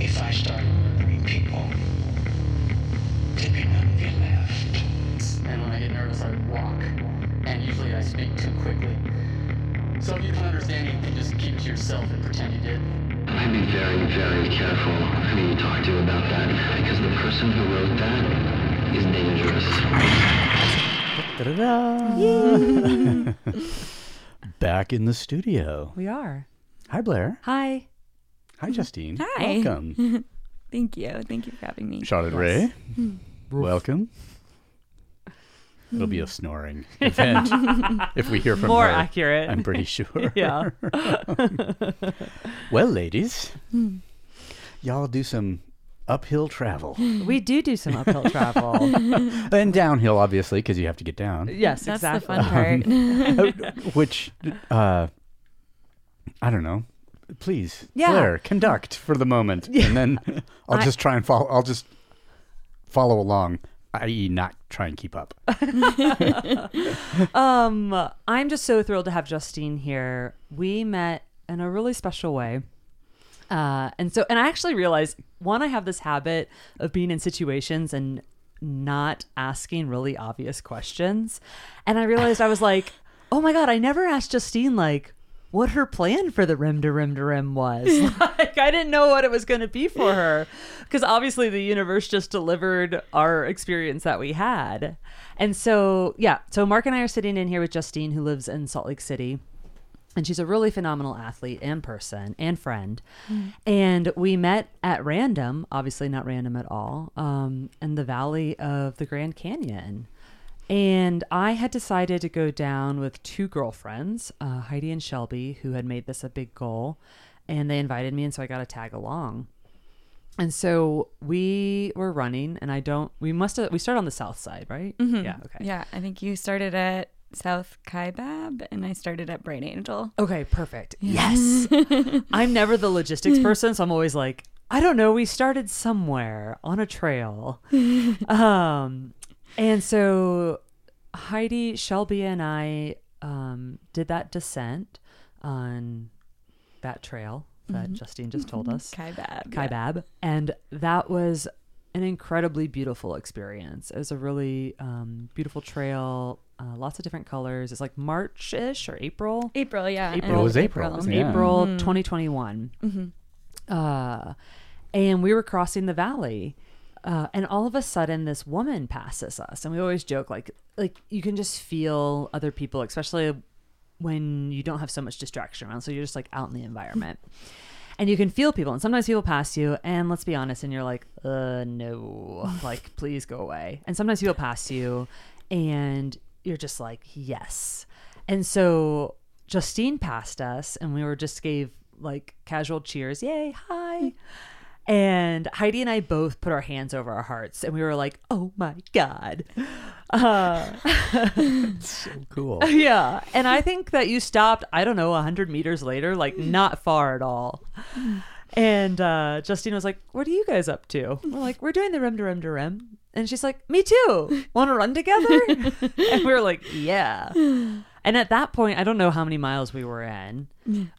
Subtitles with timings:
[0.00, 1.62] If I start murdering people,
[3.34, 4.76] there'd be none of you left.
[5.46, 6.80] And when I get nervous, I walk.
[7.46, 8.96] And usually I speak too quickly.
[10.00, 12.80] So if you don't understand anything, just keep it to yourself and pretend you did.
[13.28, 16.48] I'd be very, very careful who you talk to about that,
[16.78, 18.24] because the person who wrote that
[18.96, 19.66] is dangerous.
[24.58, 25.92] Back in the studio.
[25.94, 26.46] We are.
[26.88, 27.38] Hi, Blair.
[27.42, 27.89] Hi.
[28.60, 28.74] Hi, mm.
[28.74, 29.16] Justine.
[29.18, 29.62] Hi.
[29.64, 30.24] Welcome.
[30.70, 31.10] Thank you.
[31.26, 32.04] Thank you for having me.
[32.04, 32.72] Charlotte Ray.
[32.98, 33.16] Mm.
[33.50, 34.10] Welcome.
[35.92, 36.28] It'll be a mm.
[36.28, 37.48] snoring event
[38.14, 38.90] if we hear from More her.
[38.90, 39.48] accurate.
[39.48, 40.06] I'm pretty sure.
[40.34, 40.70] Yeah.
[42.70, 43.50] well, ladies,
[44.82, 45.62] y'all do some
[46.06, 48.74] uphill travel we do do some uphill travel.
[49.54, 51.48] and downhill, obviously, because you have to get down.
[51.48, 52.36] yes, That's exactly.
[52.36, 53.68] the fun part.
[53.86, 54.32] Uh, which,
[54.70, 55.06] uh,
[56.42, 56.84] I don't know.
[57.38, 58.10] Please, Yeah.
[58.12, 60.18] Blair, conduct for the moment, and then
[60.68, 61.46] I'll I- just try and follow.
[61.48, 61.86] I'll just
[62.88, 63.60] follow along,
[63.94, 65.34] i.e., not try and keep up.
[67.34, 70.34] Um, I'm just so thrilled to have Justine here.
[70.50, 72.62] We met in a really special way.
[73.50, 77.18] Uh, and so, and I actually realized one, I have this habit of being in
[77.18, 78.22] situations and
[78.60, 81.40] not asking really obvious questions.
[81.86, 82.92] And I realized I was like,
[83.32, 85.14] oh my God, I never asked Justine, like,
[85.50, 87.86] what her plan for the rim to rim to rim was.
[88.20, 90.46] like, I didn't know what it was going to be for her.
[90.80, 94.96] Because obviously the universe just delivered our experience that we had.
[95.36, 98.48] And so, yeah, so Mark and I are sitting in here with Justine, who lives
[98.48, 99.38] in Salt Lake City
[100.16, 103.00] and she's a really phenomenal athlete and person and friend.
[103.64, 108.96] And we met at random, obviously not random at all, um, in the valley of
[108.96, 110.08] the Grand Canyon.
[110.70, 115.72] And I had decided to go down with two girlfriends, uh, Heidi and Shelby, who
[115.72, 116.96] had made this a big goal.
[117.48, 119.48] And they invited me, and so I got to tag along.
[120.38, 124.12] And so we were running, and I don't, we must have, we started on the
[124.12, 124.94] south side, right?
[125.00, 125.58] Yeah, okay.
[125.60, 130.12] Yeah, I think you started at South Kaibab and I started at Bright Angel.
[130.18, 130.96] Okay, perfect.
[131.00, 131.66] Yes.
[132.32, 136.58] I'm never the logistics person, so I'm always like, I don't know, we started somewhere
[136.62, 137.60] on a trail.
[138.28, 139.14] um
[139.60, 140.60] and so
[141.14, 144.98] Heidi, Shelby and I um did that descent
[145.42, 146.10] on
[146.80, 148.90] that trail that Justine just told us.
[148.90, 149.50] Kaibab.
[149.50, 150.04] Kaibab.
[150.22, 151.48] And that was
[151.94, 153.90] an incredibly beautiful experience.
[153.90, 157.72] It was a really um, beautiful trail, uh, lots of different colors.
[157.72, 159.50] It's like March ish or April.
[159.54, 160.14] April, yeah.
[160.14, 160.32] April.
[160.32, 161.16] end It was April, isn't it?
[161.16, 161.30] Yeah.
[161.30, 162.70] April 2021.
[163.68, 164.34] Uh,
[164.92, 166.56] and we were crossing the valley.
[167.02, 170.50] Uh, and all of a sudden, this woman passes us, and we always joke like,
[170.76, 173.34] like you can just feel other people, especially
[173.98, 175.80] when you don't have so much distraction around.
[175.80, 177.18] So you're just like out in the environment,
[177.98, 178.72] and you can feel people.
[178.72, 182.94] And sometimes people pass you, and let's be honest, and you're like, uh, no, like
[182.96, 183.80] please go away.
[183.86, 185.08] And sometimes people pass you,
[185.50, 187.86] and you're just like, yes.
[188.28, 194.12] And so Justine passed us, and we were just gave like casual cheers, yay, hi.
[194.90, 198.18] And Heidi and I both put our hands over our hearts, and we were like,
[198.28, 199.44] "Oh my god!"
[200.12, 200.72] Uh,
[201.78, 202.58] So cool.
[202.68, 204.64] yeah, and I think that you stopped.
[204.72, 207.62] I don't know, hundred meters later, like not far at all.
[208.54, 211.92] And uh, Justine was like, "What are you guys up to?" We're like, "We're doing
[211.92, 214.44] the rim to rim to rim," and she's like, "Me too.
[214.54, 215.40] Want to run together?"
[216.10, 217.30] and we were like, "Yeah."
[218.04, 220.48] And at that point, I don't know how many miles we were in,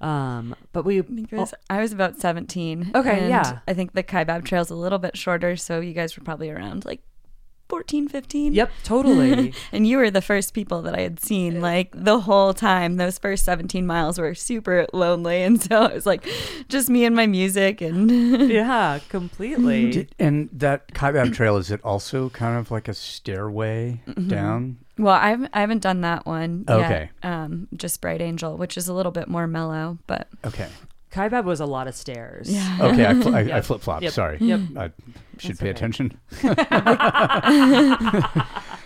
[0.01, 2.91] um, but we I think it was, I was about 17.
[2.93, 3.59] Okay, and yeah.
[3.67, 6.85] I think the Kaibab trail's a little bit shorter, so you guys were probably around
[6.85, 7.01] like
[7.71, 8.53] 14, 15.
[8.53, 9.53] Yep, totally.
[9.71, 12.97] And you were the first people that I had seen like the whole time.
[12.97, 15.41] Those first 17 miles were super lonely.
[15.43, 16.27] And so it was like
[16.67, 17.79] just me and my music.
[17.79, 18.11] And
[18.49, 19.91] yeah, completely.
[19.91, 24.79] Did, and that Kaibab Trail, is it also kind of like a stairway down?
[25.01, 26.65] Well, I haven't, I haven't done that one.
[26.69, 27.09] Okay.
[27.23, 27.29] Yet.
[27.31, 30.67] Um, just Bright Angel, which is a little bit more mellow, but Okay.
[31.11, 32.49] Kaibab was a lot of stairs.
[32.49, 32.77] yeah.
[32.81, 34.03] Okay, I, fl- I, I flip flopped.
[34.03, 34.13] Yep.
[34.13, 34.37] Sorry.
[34.39, 34.59] Yep.
[34.77, 34.91] I
[35.39, 35.69] should That's pay okay.
[35.71, 36.17] attention.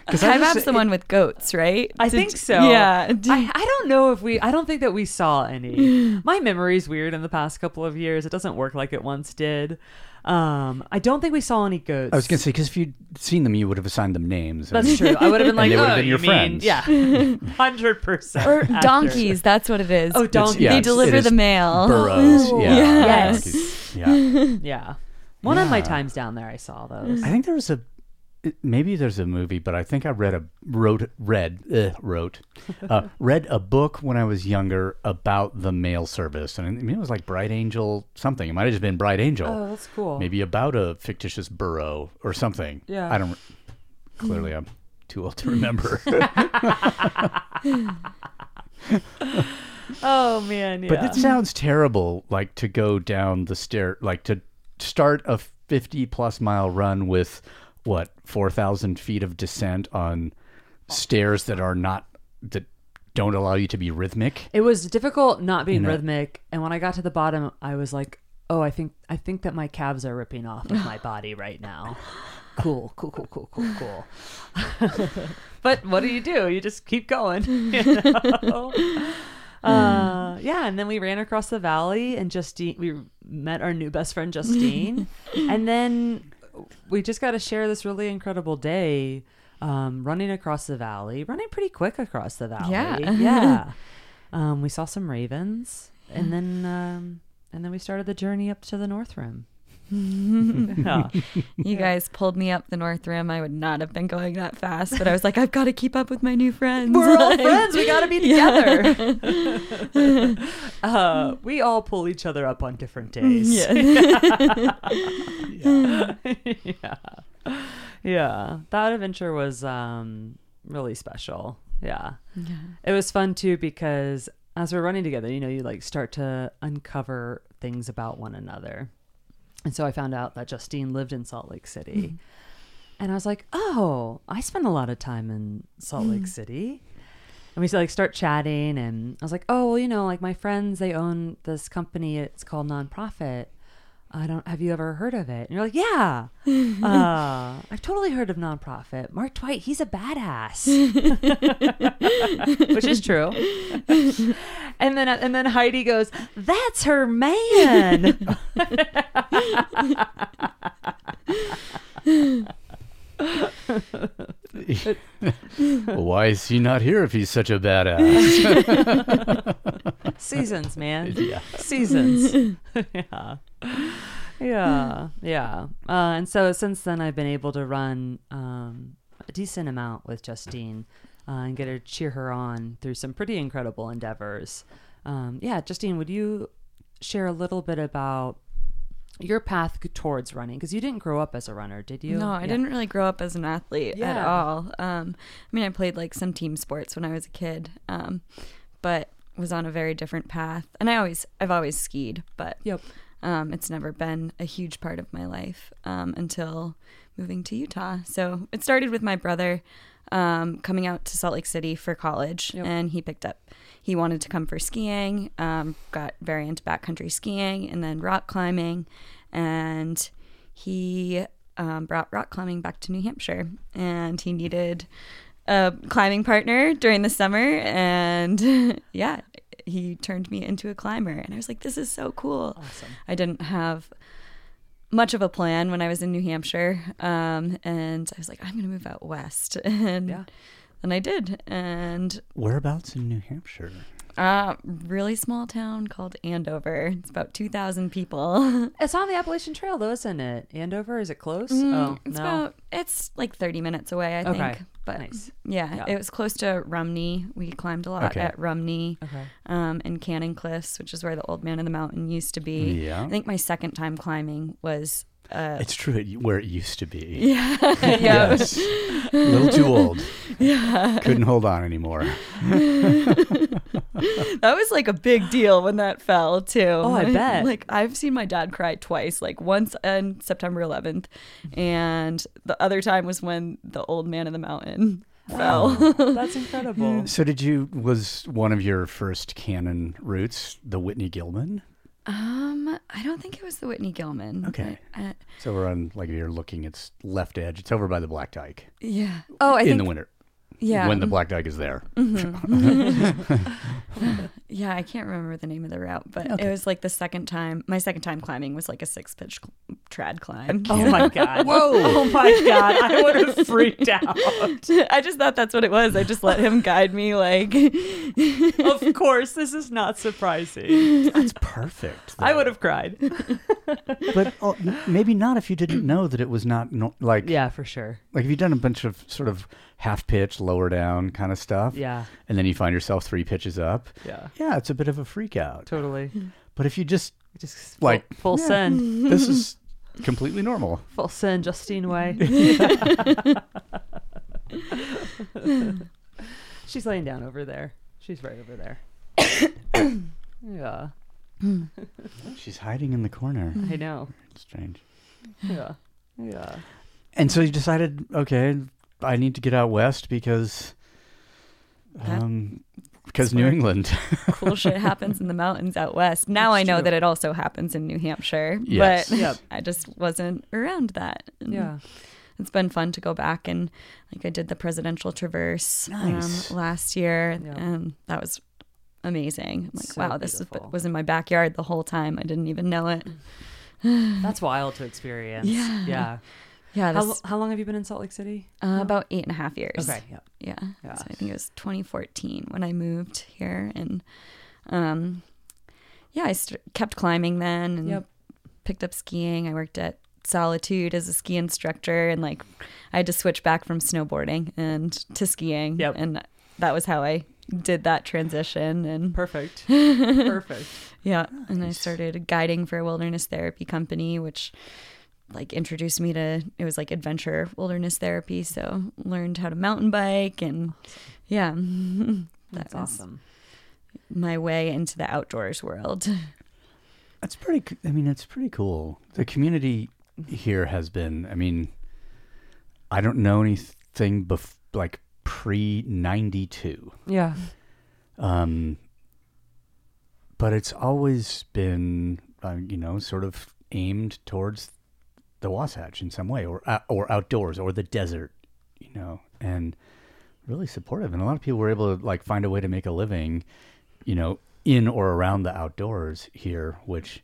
[0.08, 1.92] Kaibab's the one with goats, right?
[2.00, 2.68] I Did- think so.
[2.70, 3.08] Yeah.
[3.08, 6.20] Did- I, I don't know if we I don't think that we saw any.
[6.24, 8.26] My memory's weird in the past couple of years.
[8.26, 9.78] It doesn't work like it once did.
[10.25, 12.12] Um, I don't think we saw any goats.
[12.12, 14.27] I was going to say, because if you'd seen them, you would have assigned them
[14.27, 14.72] names.
[14.72, 15.16] That's true.
[15.19, 16.66] I would have been And like, they would have oh, been your you mean- friends.
[16.66, 18.48] Yeah, hundred percent.
[18.48, 19.44] or donkeys.
[19.44, 20.13] That's what it is.
[20.16, 20.57] Oh, donkeys.
[20.62, 21.88] yeah, they it's- deliver it is the mail.
[21.88, 22.51] Burros.
[22.54, 22.75] Yeah.
[22.75, 23.44] Yes.
[23.44, 23.95] donkeys.
[23.95, 24.45] Yeah.
[24.63, 24.94] Yeah.
[25.42, 25.83] One of my Yeah.
[25.83, 27.22] times down there, I saw those.
[27.24, 27.80] I think there was a.
[28.64, 32.42] maybe there's a movie, but I think I read a wrote read uh, wrote
[32.90, 36.96] uh, read a book when I was younger about the mail service, and I mean,
[36.96, 38.50] it was like Bright Angel something.
[38.50, 39.48] It might have just been Bright Angel.
[39.48, 40.20] Oh, that's cool.
[40.20, 42.82] Maybe about a fictitious burro or something.
[42.88, 43.12] Yeah.
[43.12, 43.38] I don't.
[44.18, 44.66] Clearly, I'm
[45.08, 46.02] too old to remember.
[50.02, 50.90] Oh man, yeah.
[50.90, 54.42] But it sounds terrible, like to go down the stair, like to
[54.80, 57.42] start a 50 plus mile run with
[57.86, 60.34] what, 4,000 feet of descent on
[60.90, 62.06] stairs that are not,
[62.42, 62.66] that
[63.14, 64.50] don't allow you to be rhythmic.
[64.52, 65.90] It was difficult not being You know?
[65.94, 69.16] rhythmic, and when I got to the bottom, I was like, "Oh, I think I
[69.16, 71.96] think that my calves are ripping off of my body right now."
[72.58, 74.06] Cool, cool, cool, cool, cool, cool.
[75.62, 76.50] but what do you do?
[76.50, 77.44] You just keep going.
[77.74, 78.02] You
[78.44, 78.74] know?
[79.64, 82.94] Uh, yeah, and then we ran across the valley, and Justine, we
[83.28, 86.32] met our new best friend Justine, and then
[86.90, 89.24] we just got to share this really incredible day,
[89.62, 92.72] um, running across the valley, running pretty quick across the valley.
[92.72, 93.12] Yeah.
[93.12, 93.72] yeah.
[94.34, 97.22] Um, we saw some ravens, and then um,
[97.54, 99.46] and then we started the journey up to the North Rim.
[99.92, 101.10] Yeah.
[101.58, 103.30] You guys pulled me up the North Rim.
[103.32, 105.74] I would not have been going that fast, but I was like, I've got to
[105.74, 106.96] keep up with my new friends.
[106.96, 107.76] We're all Like- friends.
[107.76, 108.20] We got to be
[109.96, 110.38] together.
[110.84, 113.54] uh, we all pull each other up on different days.
[113.54, 113.74] Yeah.
[116.64, 116.96] yeah.
[118.04, 118.60] Yeah.
[118.70, 120.38] That adventure was um,
[120.68, 121.58] really special.
[121.82, 122.14] Yeah.
[122.84, 126.52] It was fun too because as we're running together, you know, you like start to
[126.62, 128.90] uncover things about one another.
[129.66, 131.92] And so I found out that Justine lived in Salt Lake City.
[131.96, 132.16] Mm-hmm.
[133.00, 136.28] And I was like, oh, I spent a lot of time in Salt Lake mm.
[136.30, 136.82] City.
[137.56, 140.34] And we like start chatting, and I was like, oh, well, you know, like my
[140.34, 142.18] friends, they own this company.
[142.18, 143.48] It's called Nonprofit.
[144.12, 144.48] I don't.
[144.48, 145.50] Have you ever heard of it?
[145.50, 146.28] And you're like, yeah.
[146.48, 149.12] uh, I've totally heard of Nonprofit.
[149.12, 150.66] Mark Twight, he's a badass,
[152.75, 153.31] which is true.
[154.80, 158.38] and then and then Heidi goes, that's her man.
[163.20, 164.96] Well,
[166.04, 168.06] why is he not here if he's such a badass?
[170.18, 171.14] Seasons, man.
[171.18, 171.40] yeah.
[171.58, 172.56] seasons.
[172.94, 173.38] yeah.
[174.40, 175.10] Yeah.
[175.22, 175.68] Yeah.
[175.88, 178.98] Uh, and so since then, I've been able to run um,
[179.28, 180.86] a decent amount with Justine
[181.28, 184.64] uh, and get her cheer her on through some pretty incredible endeavors.
[185.06, 186.50] Um, yeah, Justine, would you
[187.02, 188.38] share a little bit about
[189.20, 190.58] your path towards running?
[190.58, 192.18] Because you didn't grow up as a runner, did you?
[192.20, 192.48] No, I Yeah.
[192.48, 194.72] didn't really grow up as an athlete at all.
[194.80, 198.22] Um, I mean, I played like some team sports when I was a kid, um,
[198.82, 200.68] but was on a very different path.
[200.80, 202.82] And I always, I've always skied, but Yep.
[203.24, 206.76] um, it's never been a huge part of my life um, until
[207.18, 208.00] moving to Utah.
[208.06, 209.62] So it started with my brother
[210.12, 212.66] um, coming out to Salt Lake City for college, Yep.
[212.66, 213.40] and he picked up.
[213.86, 215.30] He wanted to come for skiing.
[215.38, 218.88] Um, got very into backcountry skiing and then rock climbing,
[219.32, 220.10] and
[220.56, 221.24] he
[221.58, 224.88] um, brought rock climbing back to New Hampshire, and he needed
[225.48, 229.22] a climbing partner during the summer, and yeah.
[229.68, 232.90] He turned me into a climber, and I was like, "This is so cool." Awesome.
[233.08, 233.92] I didn't have
[234.92, 236.82] much of a plan when I was in New Hampshire.
[237.00, 239.58] Um, and I was like, I'm going to move out west.
[239.66, 240.24] And Yeah.
[240.81, 241.42] Then I did.
[241.48, 243.72] And Whereabouts in New Hampshire?
[244.18, 246.88] uh, really small town called Andover.
[246.98, 248.72] It's about 2,000 people.
[248.79, 250.48] It's on the Appalachian Trail, though, isn't it?
[250.53, 251.51] Andover, is it close?
[251.51, 252.24] Mm, oh, it's no.
[252.24, 254.38] about, it's like 30 minutes away, I Okay.
[254.53, 254.58] think.
[254.86, 255.32] But Nice.
[255.44, 255.86] yeah, Yeah.
[255.88, 257.25] it was close to Rumney.
[257.36, 258.22] We climbed a lot Okay.
[258.22, 258.98] at Rumney.
[259.03, 259.24] Okay.
[259.48, 262.39] Um, and Cannon Cliffs, which is where the Old Man of the Mountain used to
[262.39, 262.84] be.
[262.86, 263.03] Yeah.
[263.03, 267.00] I think my second time climbing was uh, It's true, where it used to be.
[267.22, 268.58] yeah, Yes.
[268.58, 270.03] a little too old.
[270.39, 271.00] Yeah.
[271.01, 272.05] Couldn't hold on anymore.
[274.41, 276.62] That was like a big deal when that fell too.
[276.62, 277.46] Oh, I bet.
[277.46, 279.22] Like I've seen my dad cry twice.
[279.22, 281.05] Like once on September 11th,
[281.53, 285.70] and the other time was when the old man of the mountain fell.
[285.70, 287.08] That's incredible.
[287.08, 291.62] So, did you, was one of your first Cannon routes the Whitney Gilman?
[292.08, 294.46] Um, I don't think it was the Whitney Gilman.
[294.48, 294.78] Okay.
[294.94, 297.60] Uh, So, we're on, like, if you're looking, it's left edge.
[297.60, 299.22] It's over by the Black Dyke yeah.
[299.42, 300.08] Oh, I in think the winter
[300.60, 300.88] yeah.
[300.88, 301.12] when the mm-hmm.
[301.12, 301.84] Black Dyke is there.
[301.96, 303.46] Mm-hmm.
[304.50, 307.28] yeah, I can't remember the name of the route, but it was like the second
[307.28, 307.64] time.
[307.68, 310.64] My second time climbing was like a six pitch cl- trad climb.
[310.70, 311.46] Oh my god!
[311.48, 311.72] Whoa!
[311.74, 312.76] Oh my god!
[312.84, 314.18] I would have freaked out.
[314.90, 315.96] I just thought that's what it was.
[315.96, 317.16] I just let him guide me.
[317.16, 321.10] Like, Of course, this is not surprising.
[321.12, 322.16] That's perfect.
[322.20, 322.98] I would have cried.
[324.14, 324.56] but oh,
[324.88, 328.00] maybe not if you didn't know that it was not no, like yeah, for sure.
[328.14, 331.38] like if you've done a bunch of sort of half pitch, lower down kind of
[331.39, 333.89] stuff, Yeah, and then you find yourself three pitches up.
[334.05, 335.65] yeah, Yeah, it's a bit of a freak out.
[335.65, 336.10] totally.
[336.55, 338.48] But if you just Just Like, full, full yeah.
[338.48, 339.58] send, this is
[340.03, 340.82] completely normal.
[340.96, 342.15] full send, Justine way.
[346.67, 347.74] She's laying down over there.
[348.00, 348.79] She's right over there.
[350.41, 350.88] yeah,
[352.38, 353.53] She's hiding in the corner.
[353.72, 354.08] I know.
[354.32, 354.82] It's Strange.
[355.41, 355.74] Yeah,
[356.17, 356.58] yeah.
[357.13, 358.58] And so you decided, okay,
[359.06, 360.74] I need to get out west because,
[361.96, 362.62] That- um,
[363.06, 363.92] because New England.
[364.32, 366.28] cool shit happens in the mountains out west.
[366.28, 366.84] Now It's I know true.
[366.86, 369.10] that it also happens in New Hampshire, Yes.
[369.10, 369.38] but Yep.
[369.52, 371.30] I just wasn't around that.
[371.40, 371.80] And Yeah.
[372.40, 373.70] it's been fun to go back and
[374.14, 376.52] like I did the presidential traverse Nice.
[376.52, 377.54] um, last year, Yeah.
[377.56, 378.42] and that was
[379.04, 379.70] amazing.
[379.72, 382.18] I'm like, So wow, this was, was in my backyard the whole time.
[382.20, 383.06] I didn't even know it.
[383.84, 385.48] That's wild to experience.
[385.50, 385.86] Yeah.
[385.86, 386.18] Yeah.
[386.75, 388.48] Yeah, How, this, how long have you been in Salt Lake City?
[388.62, 389.89] uh, about eight and a half years.
[389.89, 390.01] Okay.
[390.12, 390.20] Yeah.
[390.39, 390.55] Yeah.
[390.84, 390.94] Yeah.
[390.96, 394.03] So I think it was 2014 when I moved here, and
[394.70, 395.24] um,
[396.13, 398.05] yeah, I st- kept climbing then, and Yep.
[398.65, 399.48] picked up skiing.
[399.48, 402.44] I worked at Solitude as a ski instructor, and like
[402.91, 405.79] I had to switch back from snowboarding and to skiing.
[405.79, 405.94] Yep.
[405.98, 406.22] And
[406.60, 407.24] that was how I
[407.62, 408.86] did that transition.
[408.86, 409.65] And Perfect.
[409.67, 410.65] Perfect.
[411.03, 414.51] yeah, and I started guiding for a wilderness therapy company, which
[415.34, 418.44] like introduced me to it was like adventure wilderness therapy.
[418.44, 420.74] So learned how to mountain bike and
[421.27, 423.20] yeah, that That's was awesome.
[424.10, 426.08] my way into the outdoors world.
[427.22, 427.75] That's pretty.
[427.84, 429.00] i mean, it's pretty cool.
[429.15, 429.89] The community
[430.27, 431.25] here has been.
[431.25, 431.70] I mean,
[432.91, 437.34] I don't know anything bef- like pre ninety two, Yeah.
[438.20, 438.77] um,
[440.38, 444.70] but it's always been, uh, you know, sort of aimed towards
[445.46, 448.32] the Wasatch in some way, or uh, or outdoors, or the desert,
[448.80, 449.75] you know, and
[450.48, 451.14] really supportive.
[451.14, 452.92] And a lot of people were able to like find a way to make a
[452.92, 453.44] living,
[454.06, 457.24] you know, in or around the outdoors here, which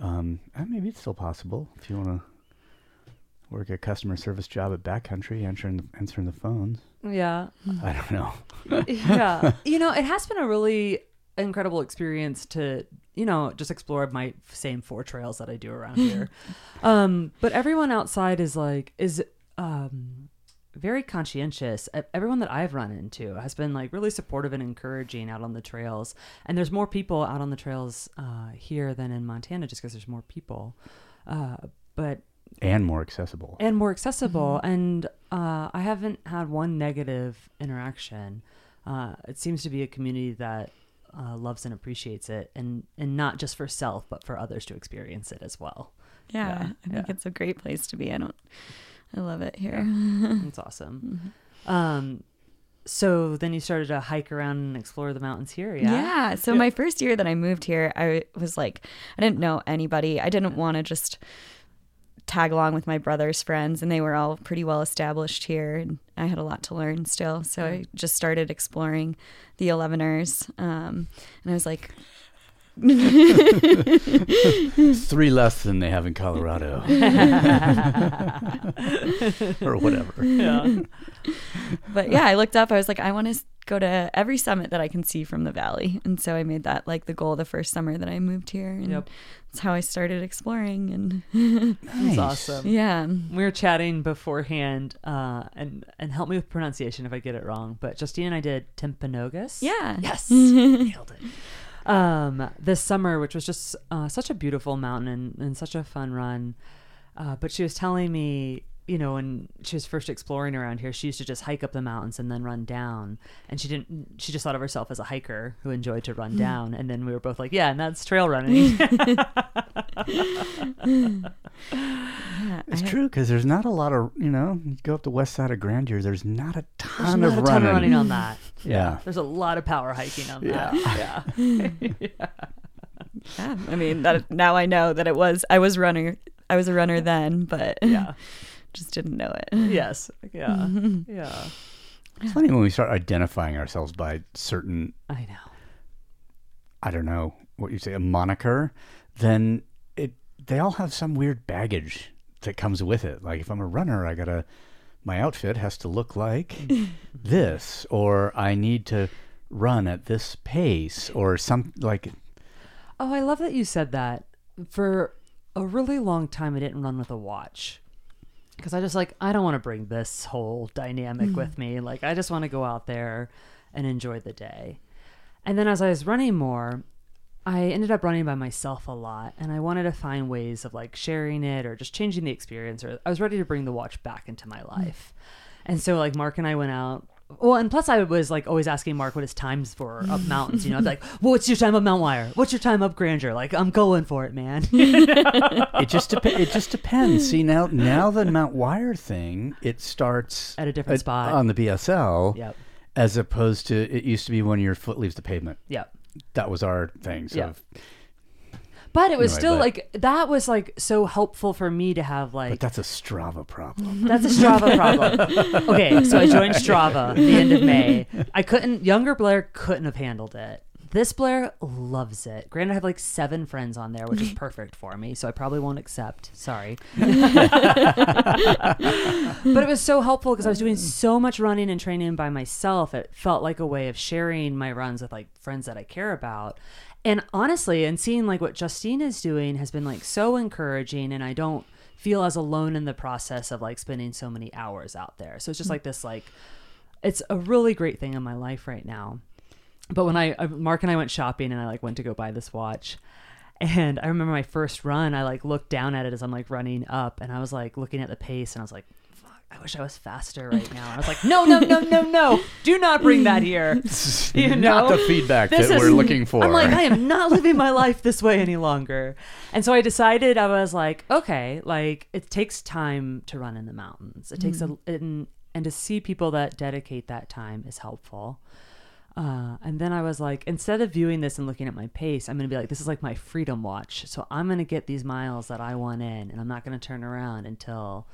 [0.00, 2.22] um, maybe it's still possible if you want to
[3.50, 6.78] work a customer service job at Backcountry, answering the, answering the phones.
[7.02, 7.48] Yeah.
[7.82, 8.84] I don't know.
[8.88, 9.52] yeah.
[9.66, 11.00] You know, it has been a really
[11.36, 12.86] incredible experience to,
[13.20, 16.30] you know, just explore my same four trails that I do around here.
[16.82, 19.22] um, but everyone outside is like, is,
[19.58, 20.30] um,
[20.74, 21.86] very conscientious.
[22.14, 25.60] Everyone that I've run into has been like really supportive and encouraging out on the
[25.60, 26.14] trails.
[26.46, 29.92] And there's more people out on the trails uh, here than in Montana just because
[29.92, 30.74] there's more people.
[31.26, 31.56] Uh,
[31.96, 32.20] but
[32.62, 33.58] And more accessible.
[33.60, 34.60] and more accessible.
[34.64, 38.40] And uh, I haven't had one negative interaction.
[38.86, 40.70] Uh, it seems to be a community that
[41.18, 44.74] uh, loves and appreciates it, and and not just for self, but for others to
[44.74, 45.92] experience it as well.
[46.30, 47.04] Yeah, Yeah, I think yeah.
[47.08, 48.12] it's a great place to be.
[48.12, 48.34] I don't.
[49.16, 49.84] I love it here.
[50.46, 51.32] It's awesome.
[51.66, 52.22] Um,
[52.86, 55.76] so then you started to hike around and explore the mountains here.
[55.76, 55.90] Yeah.
[55.92, 56.34] Yeah.
[56.36, 58.86] So my first year that I moved here, I was like,
[59.18, 60.20] I didn't know anybody.
[60.20, 61.18] I didn't want to just
[62.26, 65.98] tag along with my brother's friends, and they were all pretty well established here, and
[66.16, 67.44] I had a lot to learn still.
[67.44, 69.16] So I just started exploring
[69.58, 71.08] the 11ers, um,
[71.42, 71.90] and I was like,
[74.94, 76.82] Three less than they have in Colorado.
[79.60, 80.24] or whatever.
[80.24, 80.80] Yeah.
[81.92, 82.72] but yeah, I looked up.
[82.72, 85.44] I was like, I want to go to every summit that I can see from
[85.44, 88.18] the valley, and so I made that like the goal the first summer that I
[88.18, 89.10] moved here, and Yep.
[89.52, 91.22] that's how I started exploring.
[91.32, 92.18] And That's Nice.
[92.18, 92.66] awesome.
[92.66, 97.34] yeah, We were chatting beforehand, uh, and and help me with pronunciation if I get
[97.34, 97.76] it wrong.
[97.80, 99.62] But Justine and I did Timpanogos.
[99.62, 100.30] yeah, Yes,
[100.88, 101.22] nailed it.
[101.86, 105.82] Um, this summer, which was just uh, such a beautiful mountain and, and such a
[105.82, 106.54] fun run.
[107.16, 110.92] Uh, but she was telling me, you know, when she was first exploring around here,
[110.92, 113.18] she used to just hike up the mountains and then run down.
[113.48, 114.16] And she didn't.
[114.18, 116.38] She just thought of herself as a hiker who enjoyed to run hmm.
[116.38, 116.74] down.
[116.74, 118.76] And then we were both like, yeah, and that's trail running.
[122.42, 124.60] Yeah, It's I- true because there's not a lot of you know.
[124.64, 126.00] You go up the west side of Grandeur.
[126.00, 127.68] There's not a There's ton not of a ton running.
[127.68, 128.38] of running on that.
[128.64, 128.98] Yeah.
[129.04, 131.34] There's a lot of power hiking on that.
[131.38, 132.08] Yeah.
[133.38, 136.16] Yeah, I mean that now I know that it was I was runner
[136.48, 138.14] I was a runner then, but Yeah.
[138.72, 139.48] Just didn't know it.
[139.56, 140.10] yes.
[140.32, 140.68] Yeah.
[141.08, 141.44] Yeah.
[142.22, 145.52] It's funny when we start identifying ourselves by certain I know.
[146.82, 148.72] I don't know what you say a moniker,
[149.16, 149.62] then
[149.96, 150.12] it
[150.46, 152.12] they all have some weird baggage
[152.42, 153.22] that comes with it.
[153.22, 154.44] Like if I'm a runner, I gotta
[155.04, 156.56] my outfit has to look like
[157.14, 159.08] this, or I need to
[159.48, 162.12] run at this pace, or some like
[162.98, 164.24] Oh, I love that you said that.
[164.68, 165.14] For
[165.56, 167.79] a really long time I didn't run with a watch
[168.60, 171.58] because I just like I don't want to bring this whole dynamic with mm.
[171.58, 171.80] me.
[171.80, 173.30] Like I just want to go out there
[173.74, 174.80] and enjoy the day.
[175.44, 176.84] And then as I was running more,
[177.46, 180.74] I ended up running by myself a lot and I wanted to find ways of
[180.74, 183.72] like sharing it or just changing the experience or I was ready to bring the
[183.72, 184.76] watch back into my mm.
[184.76, 185.14] life.
[185.64, 187.06] And so like Mark and I went out
[187.38, 190.64] well, and plus I was like always asking Mark what his times for up mountains.
[190.64, 192.30] You know, I'd be like, well, "What's your time up Mount Aire?
[192.34, 194.66] What's your time up Grandeur?" Like, I'm going for it, man.
[194.72, 197.28] it just dep- it just depends.
[197.30, 201.32] See now now the Mount Aire thing it starts At a different spot.
[201.32, 202.36] on the BSL.
[202.36, 202.56] Yep.
[202.96, 205.58] As opposed to it used to be when your foot leaves the pavement.
[205.68, 205.92] yep.
[206.34, 207.28] That was our thing.
[207.28, 207.52] So Yeah.
[208.92, 212.34] But it was still but- like that was like so helpful for me to have
[212.34, 214.02] like but that's a Strava problem.
[214.02, 215.64] That's a Strava problem.
[215.70, 218.06] okay, so I joined Strava the end of May.
[218.34, 218.84] I couldn't.
[218.84, 220.64] Younger Blair couldn't have handled it.
[220.92, 222.50] This Blair loves it.
[222.50, 225.14] Granted, I have like seven friends on there, which is perfect for me.
[225.14, 226.30] So I probably won't accept.
[226.36, 226.78] Sorry.
[226.98, 227.08] but
[229.62, 232.92] it was so helpful because I was doing so much running and training by myself.
[232.92, 236.12] It felt like a way of sharing my runs with like friends that I care
[236.12, 236.58] about.
[237.04, 241.12] And honestly, and seeing like what Justine is doing has been like so encouraging.
[241.12, 241.64] And I don't
[241.96, 245.38] feel as alone in the process of like spending so many hours out there.
[245.38, 245.74] So it's just mm.
[245.74, 246.24] like this, like,
[247.02, 249.20] it's a really great thing in my life right now.
[249.88, 252.30] But when I, Mark and I went shopping and I like went to go buy
[252.30, 252.98] this watch,
[253.60, 256.48] and I remember my first run, I like looked down at it as I'm like
[256.48, 258.99] running up, and I was like looking at the pace, and I was like, "Fuck,
[259.50, 262.02] I wish I was faster right now." And I was like, "No, no, no, no,
[262.02, 262.40] no!
[262.62, 263.82] Do not bring that here."
[264.34, 266.44] You Not the feedback This that is- we're looking for.
[266.44, 269.16] I'm like, I am not living my life this way any longer.
[269.52, 273.66] And so I decided I was like, okay, like it takes time to run in
[273.66, 274.30] the mountains.
[274.30, 278.40] It takes a and, and to see people that dedicate that time is helpful.
[279.16, 282.28] Uh, and then I was like, instead of viewing this and looking at my pace,
[282.28, 284.06] I'm going to be like, this is like my freedom watch.
[284.06, 286.78] So I'm going to get these miles that I want in, and I'm not going
[286.78, 288.06] to turn around until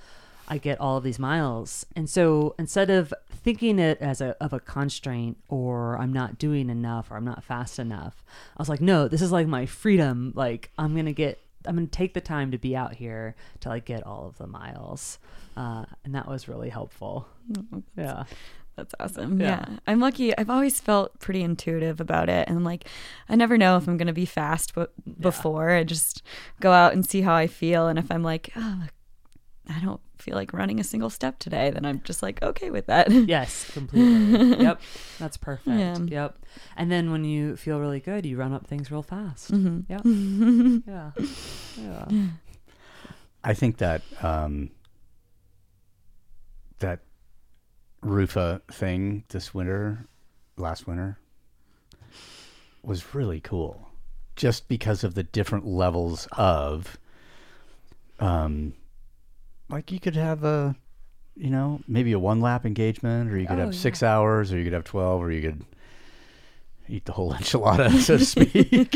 [0.49, 1.87] I get all of these miles.
[1.95, 6.71] And so instead of thinking it as a of a constraint or I'm not doing
[6.71, 8.25] enough or I'm not fast enough,
[8.57, 10.33] I was like, no, this is like my freedom.
[10.35, 13.85] Like I'm gonna get I'm gonna take the time to be out here to like
[13.85, 15.18] get all of the miles.
[15.57, 17.27] Uh, and that was really helpful.
[17.97, 18.25] Yeah.
[18.77, 19.40] That's awesome.
[19.40, 19.64] Yeah.
[19.68, 19.79] Yeah.
[19.87, 20.37] I'm lucky.
[20.37, 22.47] I've always felt pretty intuitive about it.
[22.47, 22.87] And like,
[23.27, 25.70] I never know if I'm going to be fast but before.
[25.70, 26.23] I just
[26.61, 27.88] go out and see how I feel.
[27.88, 28.83] And if I'm like, oh,
[29.70, 32.87] I don't feel like running a single step today, then I'm just like, okay with
[32.87, 33.07] that.
[33.12, 34.61] Yes, completely.
[34.62, 34.81] yep.
[35.21, 35.69] That's perfect.
[35.79, 35.97] Yeah.
[35.99, 36.39] Yep.
[36.77, 39.53] And then when you feel really good, you run up things real fast.
[39.53, 39.85] Mhm.
[39.89, 40.03] Yep.
[40.87, 41.11] yeah.
[42.11, 42.27] Yeah.
[43.45, 44.71] I think that um,
[46.81, 47.01] that
[48.03, 50.07] RUFA thing this winter,
[50.57, 51.19] last winter,
[52.83, 53.89] was really cool,
[54.35, 56.99] just because of the different levels of,
[58.19, 58.75] um,
[59.68, 60.74] like you could have a,
[61.35, 64.59] you know, maybe a one lap engagement, or you could Oh, have six hours, or
[64.59, 65.64] you could have twelve, or you could
[66.88, 68.94] eat the whole enchilada, so to speak.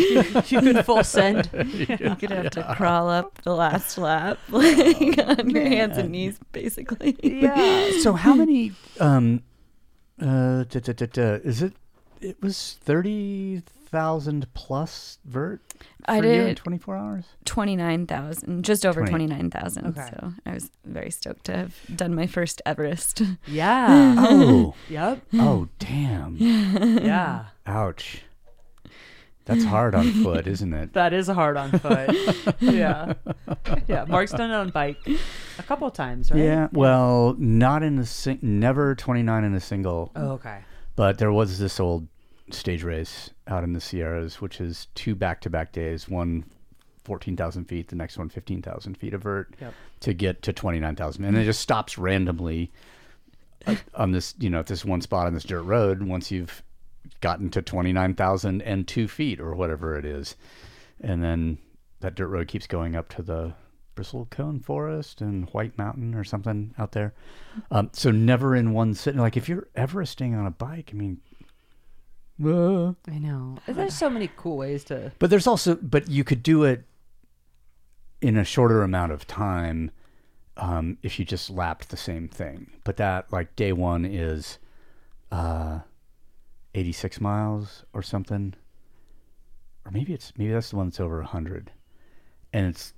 [0.51, 1.51] you could full send.
[1.55, 6.39] You could have to crawl up the last lap, like on your hands and knees,
[6.53, 7.17] basically.
[7.23, 7.91] Yeah.
[8.01, 9.43] so how many um
[10.21, 11.73] uh da, da, da, is it
[12.21, 12.75] it was
[13.91, 19.87] 30,000 plus vert for I you in did 24 hours 29,000, just over 29,000.
[19.87, 20.09] Okay.
[20.11, 23.23] So I was very stoked to have done my first Everest.
[23.47, 24.15] Yeah.
[24.19, 25.21] oh yep.
[25.35, 27.47] oh damn Yeah.
[27.67, 28.23] ouch
[29.47, 32.15] that's hard on foot isn't it That is hard on foot.
[32.61, 33.15] yeah.
[33.89, 34.05] Yeah.
[34.07, 34.99] Mark's done it on bike
[35.59, 36.39] a couple of times, right?
[36.41, 40.61] yeah well not in a sing- never 29 in a single Oh, okay.
[40.95, 42.07] but there was this old
[42.55, 46.45] stage race out in the Sierras, which is two back-to-back days, one
[47.05, 49.75] 14,000 feet, the next one 15,000 feet of vert Yep.
[50.01, 51.25] to get to 29,000.
[51.25, 52.71] And it just stops randomly
[53.95, 56.63] on this, you know, at this one spot on this dirt road once you've
[57.21, 60.37] gotten to 29,002 feet or whatever it is.
[61.01, 61.59] And then
[62.01, 63.55] that dirt road keeps going up to the
[63.97, 67.13] bristlecone forest and White Mountain or something out there.
[67.71, 69.21] Um, so never in one sitting.
[69.21, 71.21] Like if you're Everesting on a bike, I mean,
[72.45, 73.57] uh, I know.
[73.67, 75.13] There's so many cool ways to.
[75.19, 76.85] but there's also, but you could do it
[78.21, 79.91] in a shorter amount of time
[80.57, 82.71] um, if you just lapped the same thing.
[82.85, 84.59] But that, like, day one is
[85.33, 85.81] uh,
[86.75, 88.55] 86 miles or something.
[89.87, 91.71] Or maybe it's, maybe that's the one that's over 100.
[92.53, 92.93] And it's,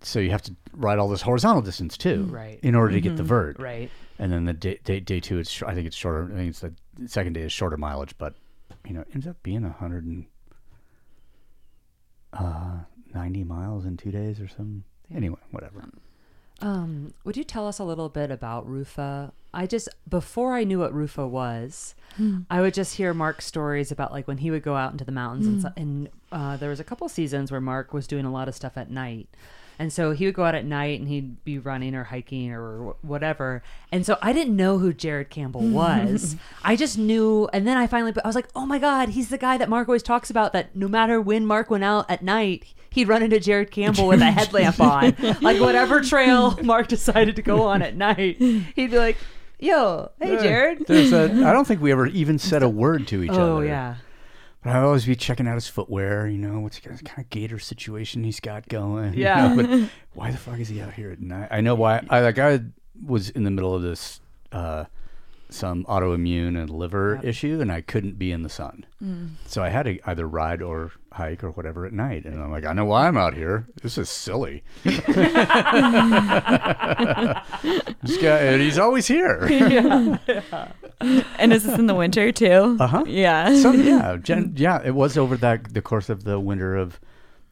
[0.00, 2.58] so you have to ride all this horizontal distance too, Right.
[2.62, 3.90] In order to get the vert, Right.
[4.18, 6.24] and then the day day, day two, it's sh- I think it's shorter.
[6.32, 6.72] I think it's the
[7.06, 8.34] second day is shorter mileage, but
[8.86, 10.26] you know, ends up being a hundred and
[12.32, 12.78] uh,
[13.14, 14.84] 90 miles in two days or something.
[15.14, 15.84] Anyway, whatever.
[16.60, 19.32] Um, would you tell us a little bit about RUFA?
[19.52, 21.94] I just before I knew what RUFA was,
[22.50, 25.12] I would just hear Mark's stories about like when he would go out into the
[25.12, 28.48] mountains and, and uh, there was a couple seasons where Mark was doing a lot
[28.48, 29.28] of stuff at night.
[29.78, 32.92] And so he would go out at night and he'd be running or hiking or
[32.92, 33.62] wh- whatever.
[33.90, 36.36] And so I didn't know who Jared Campbell was.
[36.64, 37.48] I just knew.
[37.52, 39.88] And then I finally, I was like, oh my God, he's the guy that Mark
[39.88, 43.40] always talks about that no matter when Mark went out at night, he'd run into
[43.40, 45.16] Jared Campbell with a headlamp on.
[45.40, 49.16] Like whatever trail Mark decided to go on at night, he'd be like,
[49.58, 50.86] yo, hey, Jared.
[50.86, 53.42] There's a, I don't think we ever even said a word to each oh, other.
[53.42, 53.96] Oh, yeah.
[54.64, 58.40] I'd always be checking out his footwear, you know, what's kind of gator situation he's
[58.40, 59.14] got going.
[59.14, 59.54] you Yeah.
[59.54, 61.48] know, but why the fuck is he out here at night?
[61.50, 62.02] I know why.
[62.08, 62.60] I like I
[63.04, 64.20] was in the middle of this
[64.52, 64.84] uh,
[65.54, 68.84] some autoimmune and liver issue, and I couldn't be in the sun,
[69.46, 72.24] so I had to either ride or hike or whatever at night.
[72.24, 73.66] And I'm like, I know why I'm out here.
[73.82, 74.64] This is silly.
[74.82, 74.96] this
[78.20, 79.48] guy, and he's always here.
[81.38, 82.76] And is this in the winter too?
[82.80, 83.04] Uh huh.
[83.06, 83.54] Yeah.
[83.60, 86.98] So yeah, gen- yeah, it was over that the course of the winter of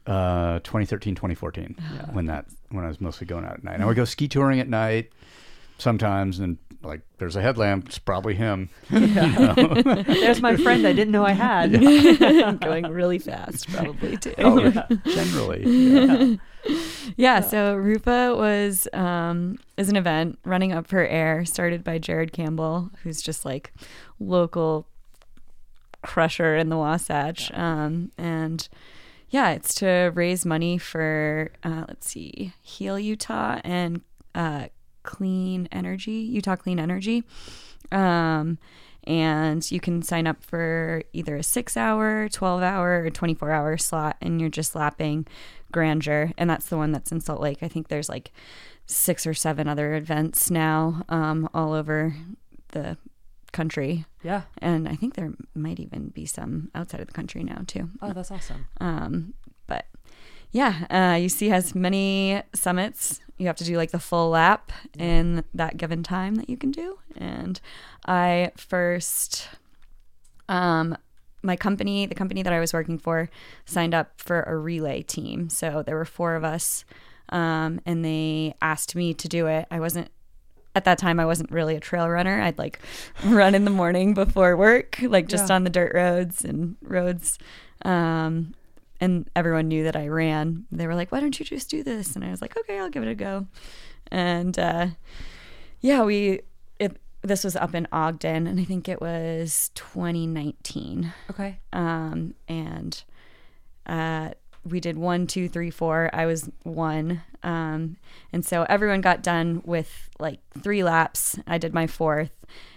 [0.07, 1.75] uh 2013 2014
[2.13, 3.79] when that when I was mostly going out at night.
[3.79, 5.11] I would go ski touring at night
[5.83, 8.69] sometimes and like there's a headlamp, it's probably him.
[8.89, 11.71] There's my friend I didn't know I had.
[12.59, 14.33] Going really fast, probably too.
[14.37, 14.69] Oh,
[15.05, 15.63] generally.
[15.65, 16.35] Yeah.
[17.17, 22.31] Yeah, so RUFA was um, is an event running up for air started by Jared
[22.31, 23.73] Campbell, who's just like
[24.19, 24.87] local
[26.01, 28.67] crusher in the Wasatch, um, and
[29.29, 34.01] yeah, it's to raise money for uh, let's see, Heal Utah and
[34.33, 34.67] uh,
[35.03, 37.23] Clean Energy, Utah Clean Energy.
[37.91, 38.57] Um,
[39.05, 43.77] and you can sign up for either a six hour, 12 hour, or 24 hour
[43.77, 45.27] slot, and you're just lapping
[45.71, 46.31] Grandeur.
[46.37, 47.59] And that's the one that's in Salt Lake.
[47.61, 48.31] I think there's like
[48.85, 52.15] six or seven other events now um, all over
[52.69, 52.97] the
[53.51, 54.05] country.
[54.23, 54.43] Yeah.
[54.59, 57.89] And I think there might even be some outside of the country now, too.
[58.01, 58.67] Oh, that's awesome.
[58.79, 59.33] Um,
[60.53, 63.19] yeah, uh, UC has many summits.
[63.37, 66.71] You have to do like the full lap in that given time that you can
[66.71, 66.99] do.
[67.17, 67.59] And
[68.05, 69.49] I first,
[70.47, 70.95] um,
[71.41, 73.29] my company, the company that I was working for,
[73.65, 75.49] signed up for a relay team.
[75.49, 76.85] So there were four of us,
[77.29, 79.65] um, and they asked me to do it.
[79.71, 80.09] I wasn't
[80.75, 82.41] at that time I wasn't really a trail runner.
[82.41, 82.79] I'd like
[83.25, 85.55] run in the morning before work, like just Yeah.
[85.55, 87.37] on the dirt roads and roads.
[87.83, 88.53] Um,
[89.03, 90.65] and everyone knew that I ran.
[90.71, 92.89] They were like, "Why don't you just do this?" And I was like, "Okay, I'll
[92.89, 93.47] give it a go."
[94.09, 94.87] And uh,
[95.81, 96.41] yeah, we
[96.79, 101.59] it this was up in Ogden, and I think it was 2019 Okay.
[101.71, 103.03] um, and
[103.85, 104.29] uh,
[104.65, 106.09] we did one, two, three, four.
[106.13, 107.97] I was one, um,
[108.31, 111.37] and so everyone got done with like three laps.
[111.47, 112.31] I did my fourth,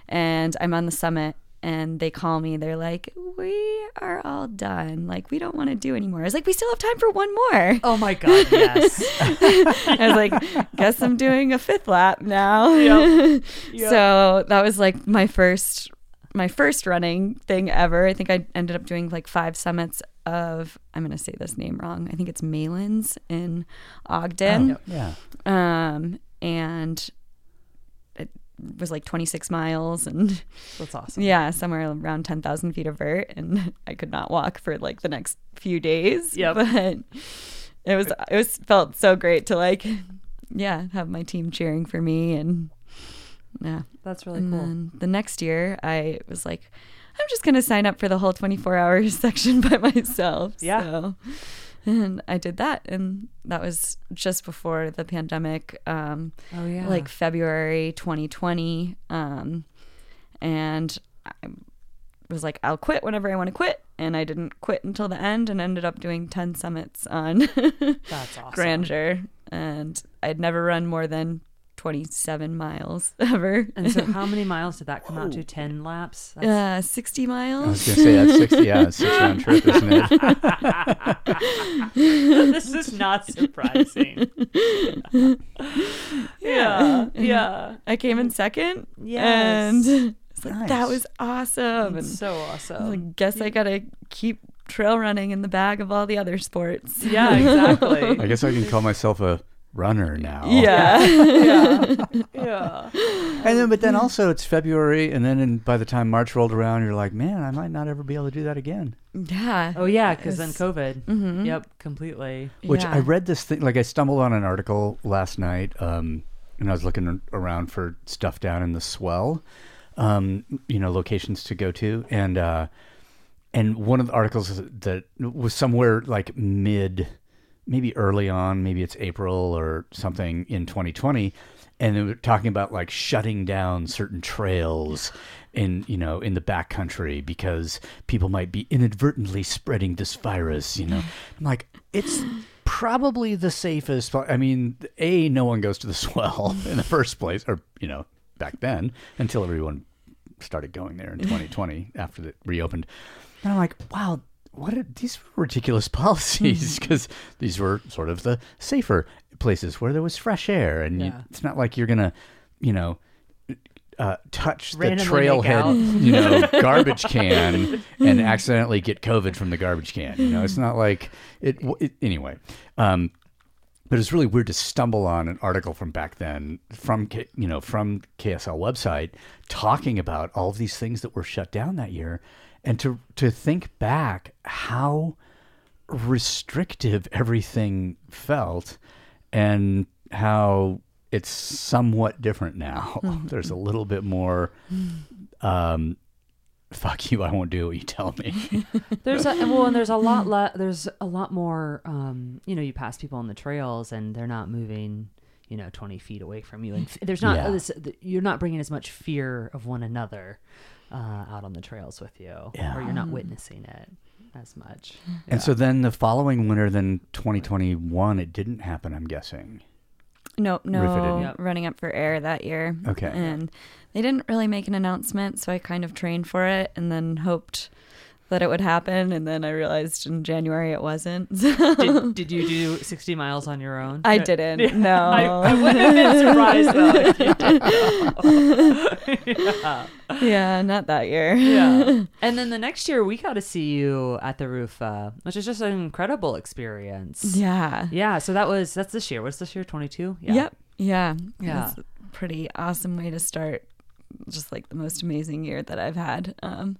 [0.08, 1.36] and I'm on the summit.
[1.66, 2.56] And they call me.
[2.56, 3.52] They're like, "We
[4.00, 5.08] are all done.
[5.08, 7.10] Like, we don't want to do anymore." I was like, "We still have time for
[7.10, 9.02] one more." Oh my God, yes.
[9.20, 10.32] I was like,
[10.76, 12.74] guess I'm doing a fifth lap now.
[13.72, 13.90] Yep.
[13.90, 15.90] So that was like my first
[16.34, 18.06] my first running thing ever.
[18.06, 21.78] I think I ended up doing like five summits of I'm gonna say this name
[21.82, 22.08] wrong.
[22.12, 23.66] I think it's Malins in
[24.06, 24.76] Ogden.
[24.86, 25.14] Yeah.
[25.44, 27.10] Um and
[28.78, 30.42] was like 26 miles and
[30.78, 31.22] That's awesome.
[31.22, 33.32] yeah, somewhere around 10,000 feet of vert.
[33.36, 36.36] And I could not walk for like the next few days.
[36.36, 36.56] Yep.
[37.86, 39.86] But it was, it was felt so great to like,
[40.50, 42.34] yeah, have my team cheering for me.
[42.34, 42.70] And
[43.60, 43.82] yeah.
[44.02, 44.60] That's really And cool.
[44.60, 46.70] then the next year, I was like,
[47.18, 50.54] I'm just going to sign up for the whole 24 hour section by myself.
[50.60, 50.82] Yeah.
[50.82, 51.14] So,
[51.92, 52.82] and I did that.
[52.86, 55.80] And that was just before the pandemic.
[55.86, 56.86] Um, Oh yeah.
[56.88, 58.96] like February 2020.
[59.10, 59.64] Um,
[60.40, 61.48] and I
[62.28, 63.82] was like, I'll quit whenever I want to quit.
[63.98, 67.38] And I didn't quit until the end and ended up doing 10 summits on
[68.10, 68.50] that's awesome.
[68.52, 69.20] Grandeur.
[69.50, 71.40] And I'd never run more than
[71.76, 73.68] 27 miles ever.
[73.76, 75.44] And so, how many miles did that come out to?
[75.56, 76.32] Ten laps.
[76.36, 78.62] That's, uh, 60 I was gonna say that's sixty.
[78.64, 80.10] Yeah, it's six round trip, isn't it?
[81.94, 84.30] this is not surprising.
[86.40, 87.06] yeah.
[87.14, 87.76] Yeah.
[87.86, 88.86] I came in second.
[89.02, 89.86] Yes.
[89.86, 91.96] And it's like, that was awesome.
[91.98, 92.76] And So awesome.
[92.82, 93.12] I awesome.
[93.12, 97.04] guess I gotta keep trail running in the bag of all the other sports.
[97.04, 98.18] Yeah, exactly.
[98.18, 99.40] I guess I can call myself a
[99.76, 100.44] runner now.
[100.50, 101.00] Yeah.
[102.34, 102.90] yeah.
[102.92, 106.52] And then, but then also it's February, and then in, by the time March rolled
[106.52, 108.96] around, you're like, man, I might not ever be able to do that again.
[109.14, 109.72] yeah.
[109.76, 111.02] Oh yeah, because then It's- COVID.
[111.02, 111.46] Mhm.
[111.46, 112.50] Yep, completely.
[112.64, 116.24] Which I read this thing, like I stumbled on an article last night, um,
[116.58, 119.42] and I was looking around for stuff down in the swell,
[119.96, 122.66] um, you know, locations to go to, and uh,
[123.54, 127.08] and one of the articles that was somewhere like mid,
[127.66, 131.32] maybe early on, maybe it's April or something in 2020,
[131.80, 135.12] and they were talking about like shutting down certain trails
[135.52, 140.78] in you know in the backcountry because people might be inadvertently spreading this virus.
[140.78, 141.02] You know,
[141.38, 142.22] I'm like it's
[142.64, 144.14] probably the safest.
[144.14, 147.88] I mean, a no one goes to the swell in the first place, or you
[147.88, 148.06] know
[148.38, 149.84] back then until everyone
[150.40, 152.86] started going there in 2020 after it reopened.
[153.42, 154.20] And I'm like, wow,
[154.56, 159.06] what are these were ridiculous policies because these were sort of the safer
[159.38, 161.22] places where there was fresh air and you, Yeah.
[161.30, 162.12] it's not like you're gonna,
[162.60, 162.98] you know,
[163.98, 165.44] uh, touch the Randomly make out.
[165.74, 170.14] trailhead, you know, garbage can and accidentally get COVID from the garbage can.
[170.18, 171.56] You know, it's not like it.
[171.80, 172.36] it anyway,
[172.76, 173.10] um,
[173.88, 177.48] but it's really weird to stumble on an article from back then from K- you
[177.48, 179.12] know from KSL website
[179.48, 182.20] talking about all of these things that were shut down that year,
[182.66, 185.16] and to to think back how
[185.88, 188.78] restrictive everything felt,
[189.32, 190.80] and how
[191.12, 193.00] it's somewhat different now.
[193.26, 194.50] There's a little bit more.
[195.40, 195.96] Um,
[196.72, 197.22] fuck you!
[197.22, 198.66] I won't do what you tell me.
[199.04, 201.82] There's a well, and there's a lot le- there's a lot more.
[201.84, 205.08] Um, you know, you pass people on the trails, and they're not moving.
[205.48, 207.50] You know, twenty feet away from you, and there's not Yeah.
[207.50, 207.70] this.
[208.00, 210.40] You're not bringing as much fear of one another
[210.92, 212.76] uh, out on the trails with you, Yeah.
[212.76, 213.90] or you're not witnessing it
[214.34, 214.94] as much.
[215.28, 218.92] And so then the following winter, then 2021, it didn't happen.
[218.94, 219.62] I'm guessing.
[220.38, 221.36] No, no Yep.
[221.38, 222.76] running up for air that year.
[222.86, 223.10] Okay.
[223.12, 223.50] And
[223.94, 227.18] they didn't really make an announcement, so I kind of trained for it and then
[227.18, 227.70] hoped
[228.28, 229.12] that it would happen.
[229.12, 231.32] And then I realized in January it wasn't.
[231.38, 234.00] did, did you do 60 miles on your own?
[234.04, 234.80] I didn't.
[234.80, 234.94] No.
[234.96, 236.92] I, I wouldn't have been surprised though.
[236.94, 237.34] if you
[239.26, 239.36] did.
[239.56, 239.86] yeah.
[240.20, 241.34] yeah, not that year.
[241.34, 242.04] yeah.
[242.20, 245.36] And then the next year we got to see you at the roof, uh, which
[245.36, 247.36] is just an incredible experience.
[247.36, 247.86] Yeah.
[247.92, 248.18] Yeah.
[248.18, 249.22] So that was that's this year.
[249.22, 249.64] What's this year?
[249.64, 250.16] Twenty two.
[250.20, 250.34] Yeah.
[250.34, 250.56] Yep.
[250.78, 251.14] Yeah.
[251.40, 251.74] Yeah.
[252.12, 253.64] Pretty awesome way to start
[254.28, 256.34] just like the most amazing year that I've had.
[256.42, 256.76] Um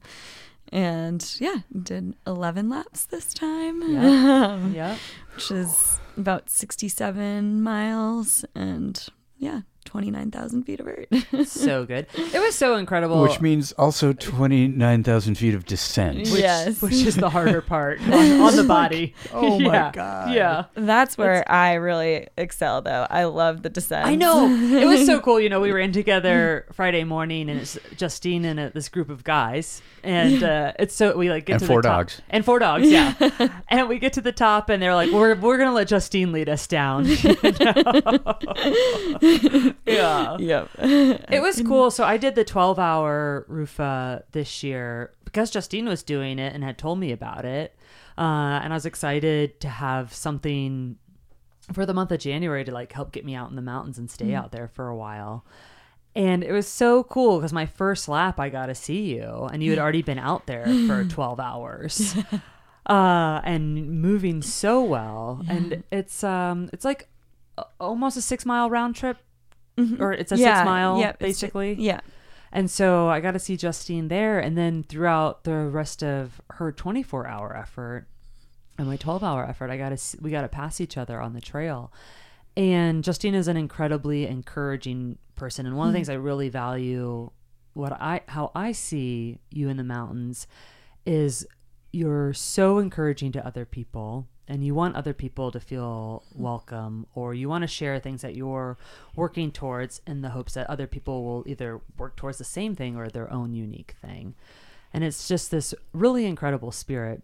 [0.72, 3.82] and yeah, did 11 laps this time.
[4.72, 4.96] Yeah.
[5.34, 9.06] Which is about 67 miles and
[9.38, 9.60] yeah
[9.96, 11.46] 29,000 feet of vert.
[11.48, 12.06] so good.
[12.14, 13.22] It was so incredible.
[13.22, 16.18] Which means also 29,000 feet of descent.
[16.18, 16.82] which, Yes.
[16.82, 19.14] which is the harder part on, on the body.
[19.32, 19.92] Oh my Yeah.
[19.92, 20.34] God.
[20.34, 20.64] Yeah.
[20.74, 23.06] That's where I really excel though.
[23.08, 24.06] I love the descent.
[24.06, 24.46] I know.
[24.46, 25.40] It was so cool.
[25.40, 29.24] You know, we ran together Friday morning, and it's Justine and uh this group of
[29.24, 32.20] guys, and uh, it's so we like get And to four the top, dogs.
[32.28, 33.14] and four dogs, yeah.
[33.68, 36.48] and we get to the top, and they're like, "We're we're gonna let Justine lead
[36.50, 37.06] us down."
[39.86, 40.36] Yeah.
[40.38, 40.68] Yep.
[41.30, 41.90] It was cool.
[41.90, 46.62] So I did the 12 hour RUFA this year because Justine was doing it and
[46.64, 47.74] had told me about it.
[48.18, 50.96] Uh, and I was excited to have something
[51.72, 54.10] for the month of January to like help get me out in the mountains and
[54.10, 55.44] stay out there for a while.
[56.14, 59.62] And it was so cool because my first lap, I got to see you, and
[59.62, 62.16] you had already been out there for 12 hours.
[62.88, 67.08] uh, and moving so well, and it's um, it's like
[67.58, 69.18] a- almost a six mile round trip,
[69.76, 70.02] Mm-hmm.
[70.02, 71.74] or it's a Yeah, six mile it's- basically.
[71.74, 72.00] Yeah.
[72.52, 74.38] And so I got to see Justine there.
[74.38, 78.06] And then throughout the rest of her 24 hour effort
[78.78, 81.34] and my 12 hour effort, I got to, we got to pass each other on
[81.34, 81.92] the trail.
[82.56, 85.66] And Justine is an incredibly encouraging person.
[85.66, 86.06] And one of the mm-hmm.
[86.06, 87.30] things I really value,
[87.74, 90.46] what I, how I see you in the mountains
[91.04, 91.46] is
[91.92, 97.34] you're so encouraging to other people and you want other people to feel welcome or
[97.34, 98.76] you want to share things that you're
[99.14, 102.96] working towards in the hopes that other people will either work towards the same thing
[102.96, 104.34] or their own unique thing
[104.92, 107.22] and it's just this really incredible spirit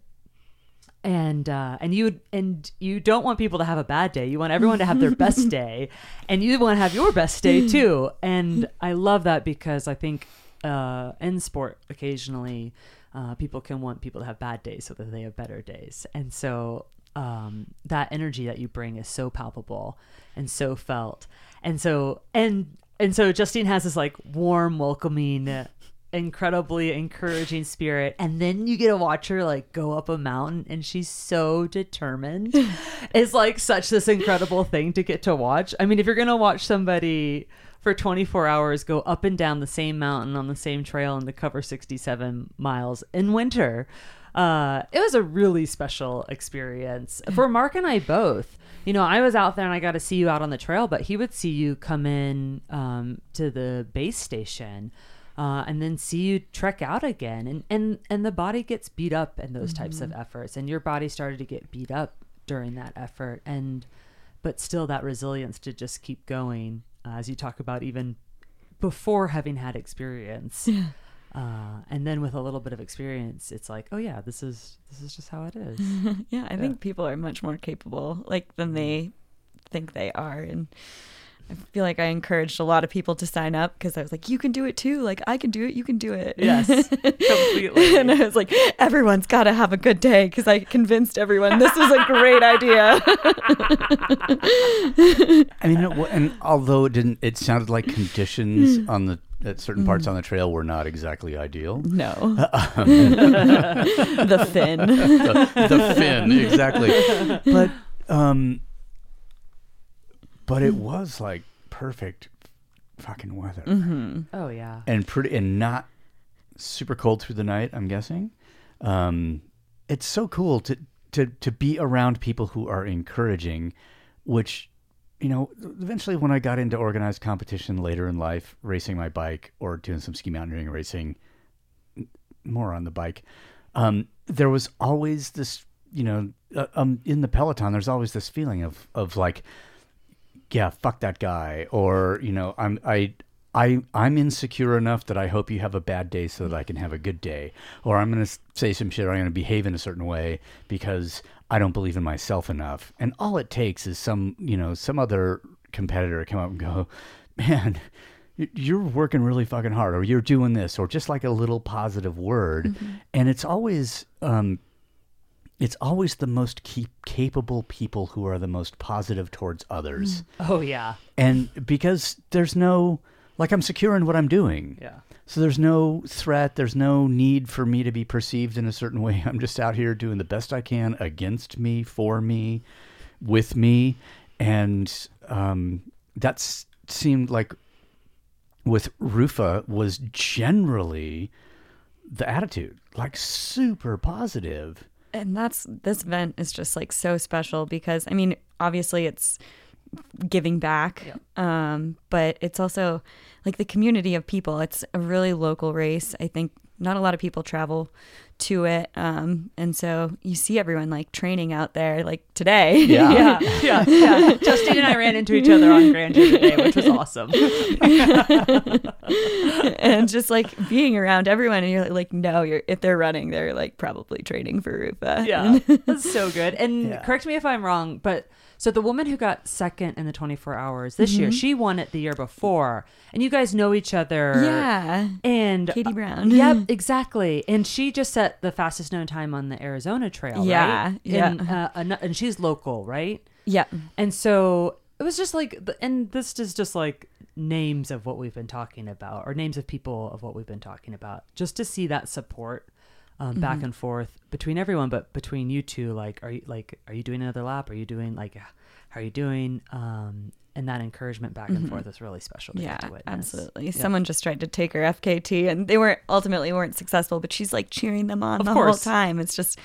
[1.03, 4.25] and uh, and you and you don't want people to have a bad day.
[4.25, 5.89] You want everyone to have their best day,
[6.29, 8.11] and you want to have your best day too.
[8.21, 10.27] And I love that because I think
[10.63, 12.73] uh, in sport occasionally
[13.13, 16.05] uh, people can want people to have bad days so that they have better days.
[16.13, 19.97] And so um, that energy that you bring is so palpable
[20.35, 21.27] and so felt.
[21.63, 25.67] And so and and so Justine has this like warm, welcoming
[26.13, 28.15] incredibly encouraging spirit.
[28.19, 31.67] And then you get to watch her like go up a mountain and she's so
[31.67, 32.55] determined.
[33.13, 35.75] It's like such this incredible thing to get to watch.
[35.79, 37.47] I mean if you're gonna watch somebody
[37.79, 41.27] for 24 hours go up and down the same mountain on the same trail and
[41.27, 43.87] to cover 67 miles in winter
[44.35, 48.57] uh, it was a really special experience for mark and i both.
[48.85, 50.57] You know i was out there and i got to see you out on the
[50.57, 54.91] trail but he would see you come in um, to the base station
[55.37, 57.47] uh, and then see you trek out again.
[57.47, 60.79] And and and the body gets beat up in those types of efforts and your
[60.79, 63.41] body started to get beat up during that effort.
[63.45, 63.85] And
[64.41, 68.15] but still that resilience to just keep going uh, as you talk about even
[68.79, 70.69] before having had experience
[71.35, 74.77] uh, and then with a little bit of experience it's like oh yeah this is
[74.89, 75.79] this is just how it is
[76.29, 79.11] yeah, I think people are much more capable like than they
[79.69, 80.67] think they are and
[81.49, 84.11] I feel like I encouraged a lot of people to sign up because I was
[84.11, 85.01] like, you can do it too.
[85.01, 85.73] Like, I can do it.
[85.73, 86.35] You can do it.
[86.37, 90.59] yes completely and I was like, everyone's got to have a good day because I
[90.59, 93.01] convinced everyone this was a great idea.
[95.61, 99.85] I mean, it, and although it didn't, it sounded like conditions on the at certain
[99.85, 101.81] parts on the trail were not exactly ideal.
[101.85, 102.13] no.
[102.75, 104.79] the fin.
[104.87, 106.89] the, the fin, exactly.
[107.51, 107.69] But
[108.09, 108.61] um,
[110.45, 112.29] but it was like perfect
[112.99, 114.21] fucking weather Mm-hmm.
[114.33, 115.87] oh yeah and pretty and not
[116.57, 117.71] super cold through the night.
[117.73, 118.31] I'm guessing.
[118.81, 119.41] Um,
[119.89, 120.77] it's so cool to
[121.13, 123.73] to to be around people who are encouraging,
[124.23, 124.69] which
[125.23, 129.53] you know, eventually when I got into organized competition later in life, racing my bike
[129.61, 131.15] or doing some ski mountaineering racing,
[132.43, 133.23] more on the bike,
[133.73, 138.27] um, there was always this, you know, uh, um, in the peloton, there's always this
[138.27, 139.43] feeling of of like,
[140.51, 143.13] yeah, fuck that guy, or you know, I'm I.
[143.55, 146.63] I, I'm insecure enough that I hope you have a bad day so that I
[146.63, 147.53] can have a good day.
[147.83, 150.05] Or I'm going to say some shit, or I'm going to behave in a certain
[150.07, 151.21] way because
[151.53, 152.91] I don't believe in myself enough.
[152.99, 156.87] And all it takes is some, you know, some other competitor come up and go,
[157.37, 157.79] man,
[158.55, 162.17] you're working really fucking hard, or you're doing this, or just like a little positive
[162.17, 162.75] word.
[163.13, 164.57] And it's always, um,
[165.59, 170.23] it's always the most keep capable people who are the most positive towards others.
[170.39, 172.99] oh yeah And because there's no,
[173.37, 174.79] like, I'm secure in what I'm doing.
[174.81, 176.55] yeah So there's no threat.
[176.55, 179.23] There's no need for me to be perceived in a certain way.
[179.25, 182.63] I'm just out here doing the best I can against me, for me,
[183.21, 183.95] with me,
[184.39, 185.81] and um,
[186.17, 187.53] that's seemed like
[188.65, 191.31] with RUFA was generally
[192.11, 194.83] the attitude, like super positive.
[195.13, 199.37] and that's this event is just like so special because I mean, obviously it's
[200.29, 201.03] giving back,
[201.37, 203.01] um, but it's also
[203.45, 204.59] like the community of people.
[204.59, 206.15] It's a really local race.
[206.19, 207.89] I think not a lot of people travel
[208.39, 212.79] to it, um, and so you see everyone like training out there, like today.
[212.83, 213.37] Yeah.
[213.41, 214.33] yeah, yeah, yeah.
[214.41, 217.29] Justine and I ran into each other on Grand Grandeur today, which was awesome.
[219.79, 223.53] and just like being around everyone, and you're like, no, you're if they're running, they're
[223.53, 225.27] like probably training for RUFA.
[225.27, 226.53] Yeah, that's so good.
[226.55, 227.03] And Yeah.
[227.03, 230.55] correct me if I'm wrong, but so the woman who got second in the 24
[230.55, 234.41] hours this year, she won it the year before, and you guys know each other.
[234.43, 235.07] yeah.
[235.23, 236.31] And Katie Brown.
[236.31, 237.43] Yep, exactly.
[237.47, 240.45] And she just set the fastest known time on the Arizona Trail.
[240.45, 240.99] Yeah, right?
[241.03, 241.69] yeah.
[241.75, 243.25] And, uh, and she's local, right?
[243.45, 243.65] Yeah.
[243.97, 248.33] And so it was just like, and this is just like names of what we've
[248.33, 251.65] been talking about, or names of people of what we've been talking about, just to
[251.65, 252.67] see that support
[253.23, 255.93] um, back and forth between everyone, but between you two.
[255.93, 257.69] Like, are you like, are you doing another lap?
[257.69, 258.35] Are you doing like,
[258.89, 259.61] how are you doing?
[259.71, 262.53] Um, and that encouragement back and forth is really special.
[262.53, 263.03] To Yeah, get to witness.
[263.33, 263.65] absolutely.
[263.65, 263.71] Yeah.
[263.71, 267.51] Someone just tried to take her FKT and they weren't ultimately weren't successful, but she's
[267.51, 268.83] like cheering them on Of the course.
[268.83, 269.19] whole time.
[269.19, 269.57] It's just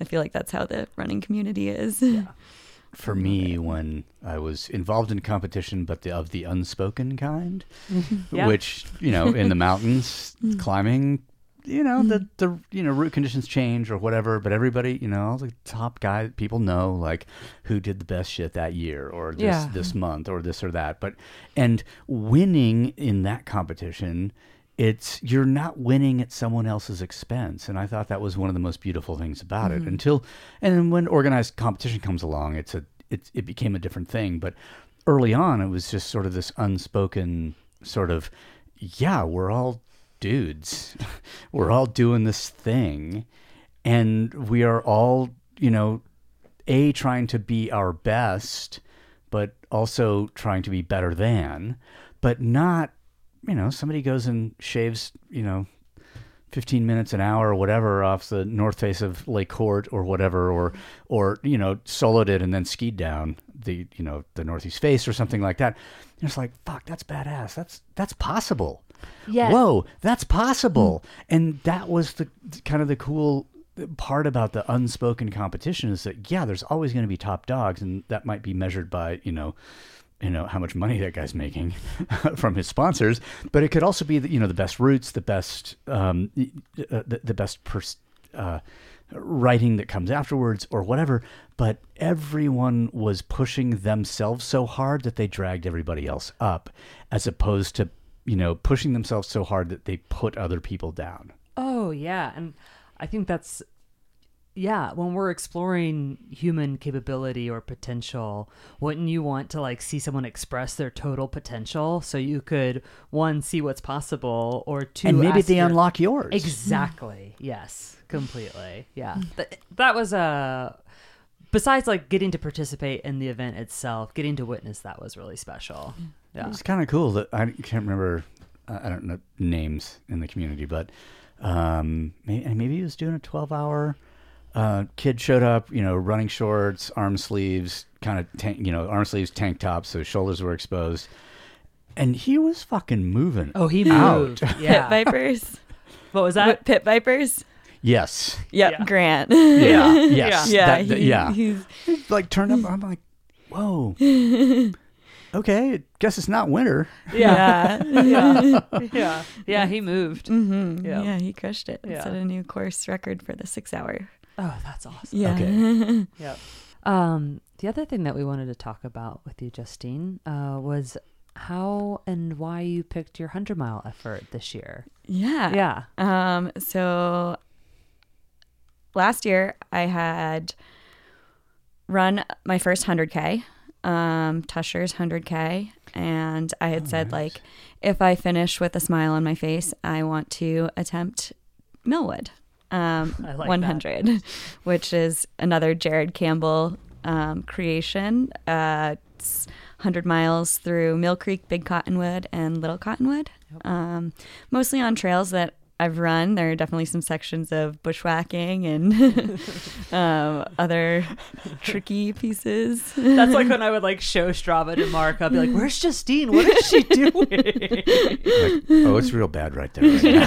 [0.00, 2.02] I feel like that's how the running community is.
[2.94, 7.64] For me, when I was involved in competition, but the, of the unspoken kind,
[8.32, 8.46] Yeah.
[8.48, 11.22] which you know, in the mountains, climbing,
[11.64, 12.24] you know, the hmm.
[12.36, 16.30] the you know route conditions change or whatever, but everybody, you know, the top guy
[16.36, 17.26] people know like
[17.64, 19.68] who did the best shit that year or this Yeah.
[19.72, 21.00] this month or this or that.
[21.00, 21.14] But
[21.56, 24.32] and winning in that competition,
[24.78, 28.54] it's you're not winning at someone else's expense, and I thought that was one of
[28.54, 29.80] the most beautiful things about it.
[29.80, 29.88] Mm-hmm.
[29.88, 30.24] Until
[30.62, 34.38] and then when organized competition comes along, it's a it it became a different thing.
[34.38, 34.54] But
[35.06, 38.30] early on, it was just sort of this unspoken sort of
[38.80, 39.82] yeah, we're all
[40.20, 40.96] dudes.
[41.52, 43.26] we're all doing this thing
[43.84, 46.02] and we are all, you know,
[46.66, 48.80] a trying to be our best,
[49.30, 51.76] but also trying to be better than,
[52.20, 52.92] but not,
[53.46, 55.66] you know, somebody goes and shaves, you know,
[56.52, 60.50] 15 minutes an hour or whatever off the north face of Lake Court or whatever,
[60.50, 60.72] or
[61.06, 65.06] or you know soloed it and then skied down the you know the northeast face
[65.06, 65.76] or something like that.
[66.20, 67.54] And it's like fuck, that's badass.
[67.54, 68.82] That's that's possible.
[69.26, 69.50] Yeah.
[69.50, 71.04] Whoa, that's possible.
[71.28, 72.28] And that was the
[72.64, 73.46] kind of the cool
[73.96, 77.82] part about the unspoken competition is that yeah, there's always going to be top dogs,
[77.82, 79.54] and that might be measured by you know
[80.20, 81.74] you know how much money that guy's making
[82.36, 83.20] from his sponsors,
[83.52, 87.02] but it could also be the, you know the best routes, the best um, uh,
[87.06, 87.96] the, the best pers-
[88.34, 88.60] uh,
[89.12, 91.22] writing that comes afterwards or whatever.
[91.56, 96.70] But everyone was pushing themselves so hard that they dragged everybody else up,
[97.10, 97.90] as opposed to
[98.30, 101.32] you know pushing themselves so hard that they put other people down.
[101.56, 102.54] Oh yeah, and
[102.96, 103.60] I think that's
[104.54, 110.24] yeah, when we're exploring human capability or potential, wouldn't you want to like see someone
[110.24, 115.42] express their total potential so you could one see what's possible or two and maybe
[115.42, 116.32] they your- unlock yours.
[116.32, 117.34] Exactly.
[117.38, 118.86] yes, completely.
[118.94, 119.20] Yeah.
[119.36, 120.78] Th- that was a
[121.52, 125.36] besides like getting to participate in the event itself, getting to witness that was really
[125.36, 125.94] special.
[126.34, 126.48] Yeah.
[126.48, 128.24] It's kind of cool that I can't remember.
[128.68, 130.90] I I don't know names in the community, but
[131.40, 133.96] um, maybe, maybe he was doing a twelve-hour.
[134.54, 138.88] Uh, kid showed up, you know, running shorts, arm sleeves, kind of tank, you know,
[138.88, 141.06] arm sleeves, tank top, so shoulders were exposed,
[141.96, 143.52] and he was fucking moving.
[143.54, 144.18] Oh, he Out.
[144.20, 144.40] moved.
[144.58, 145.56] Pit vipers.
[146.12, 146.46] What was that?
[146.48, 147.44] What, pit vipers.
[147.82, 148.36] Yes.
[148.50, 148.84] Yep, Yeah.
[148.84, 149.30] Grant.
[149.30, 149.94] Yeah.
[150.10, 150.50] Yes.
[150.50, 151.32] yeah, That- that- he- yeah.
[151.32, 151.64] He's
[152.10, 152.68] like turned up.
[152.68, 152.98] I'm like,
[153.50, 153.94] whoa.
[155.34, 156.88] okay, I guess it's not winter.
[157.14, 157.82] yeah.
[157.86, 158.60] yeah.
[158.92, 159.22] yeah.
[159.46, 160.28] Yeah, he moved.
[160.28, 161.02] hmm Yeah.
[161.02, 161.18] Yeah.
[161.18, 161.80] he crushed it.
[161.86, 162.02] Yeah.
[162.04, 164.08] Set a new course record for the six hour.
[164.38, 165.18] Oh, that's awesome.
[165.18, 165.34] Yeah.
[165.34, 166.06] Okay.
[166.18, 166.38] Yep.
[166.84, 170.96] Um, the other thing that we wanted to talk about with you, Justine, uh, was
[171.36, 174.86] how and why you picked your hundred mile effort this year.
[175.06, 175.54] yeah.
[175.54, 176.36] Yeah.
[176.36, 177.36] Um, so
[178.94, 180.54] last year I had
[181.86, 183.42] run my first 100K,
[183.84, 185.72] um, Tushar's 100K.
[185.94, 187.40] And I had said, like,
[187.82, 191.32] if I finish with a smile on my face, I want to attempt
[191.84, 192.30] Millwood
[192.70, 194.22] um, like 100,
[194.64, 198.30] which is another Jared Campbell um, creation.
[198.46, 199.46] Uh, it's
[199.78, 203.30] 100 miles through Mill Creek, Big Cottonwood, and Little Cottonwood.
[203.64, 204.12] Um,
[204.50, 206.34] mostly on trails that I've run.
[206.34, 209.40] There are definitely some sections of bushwhacking and
[209.94, 211.06] um, other
[211.62, 212.92] tricky pieces.
[212.94, 215.22] That's like when I would like show Strava to Mark.
[215.22, 216.32] I'd be like, "Where's Justine?
[216.32, 219.84] What is she doing?" Like, oh, it's real bad right there.
[219.84, 220.26] Right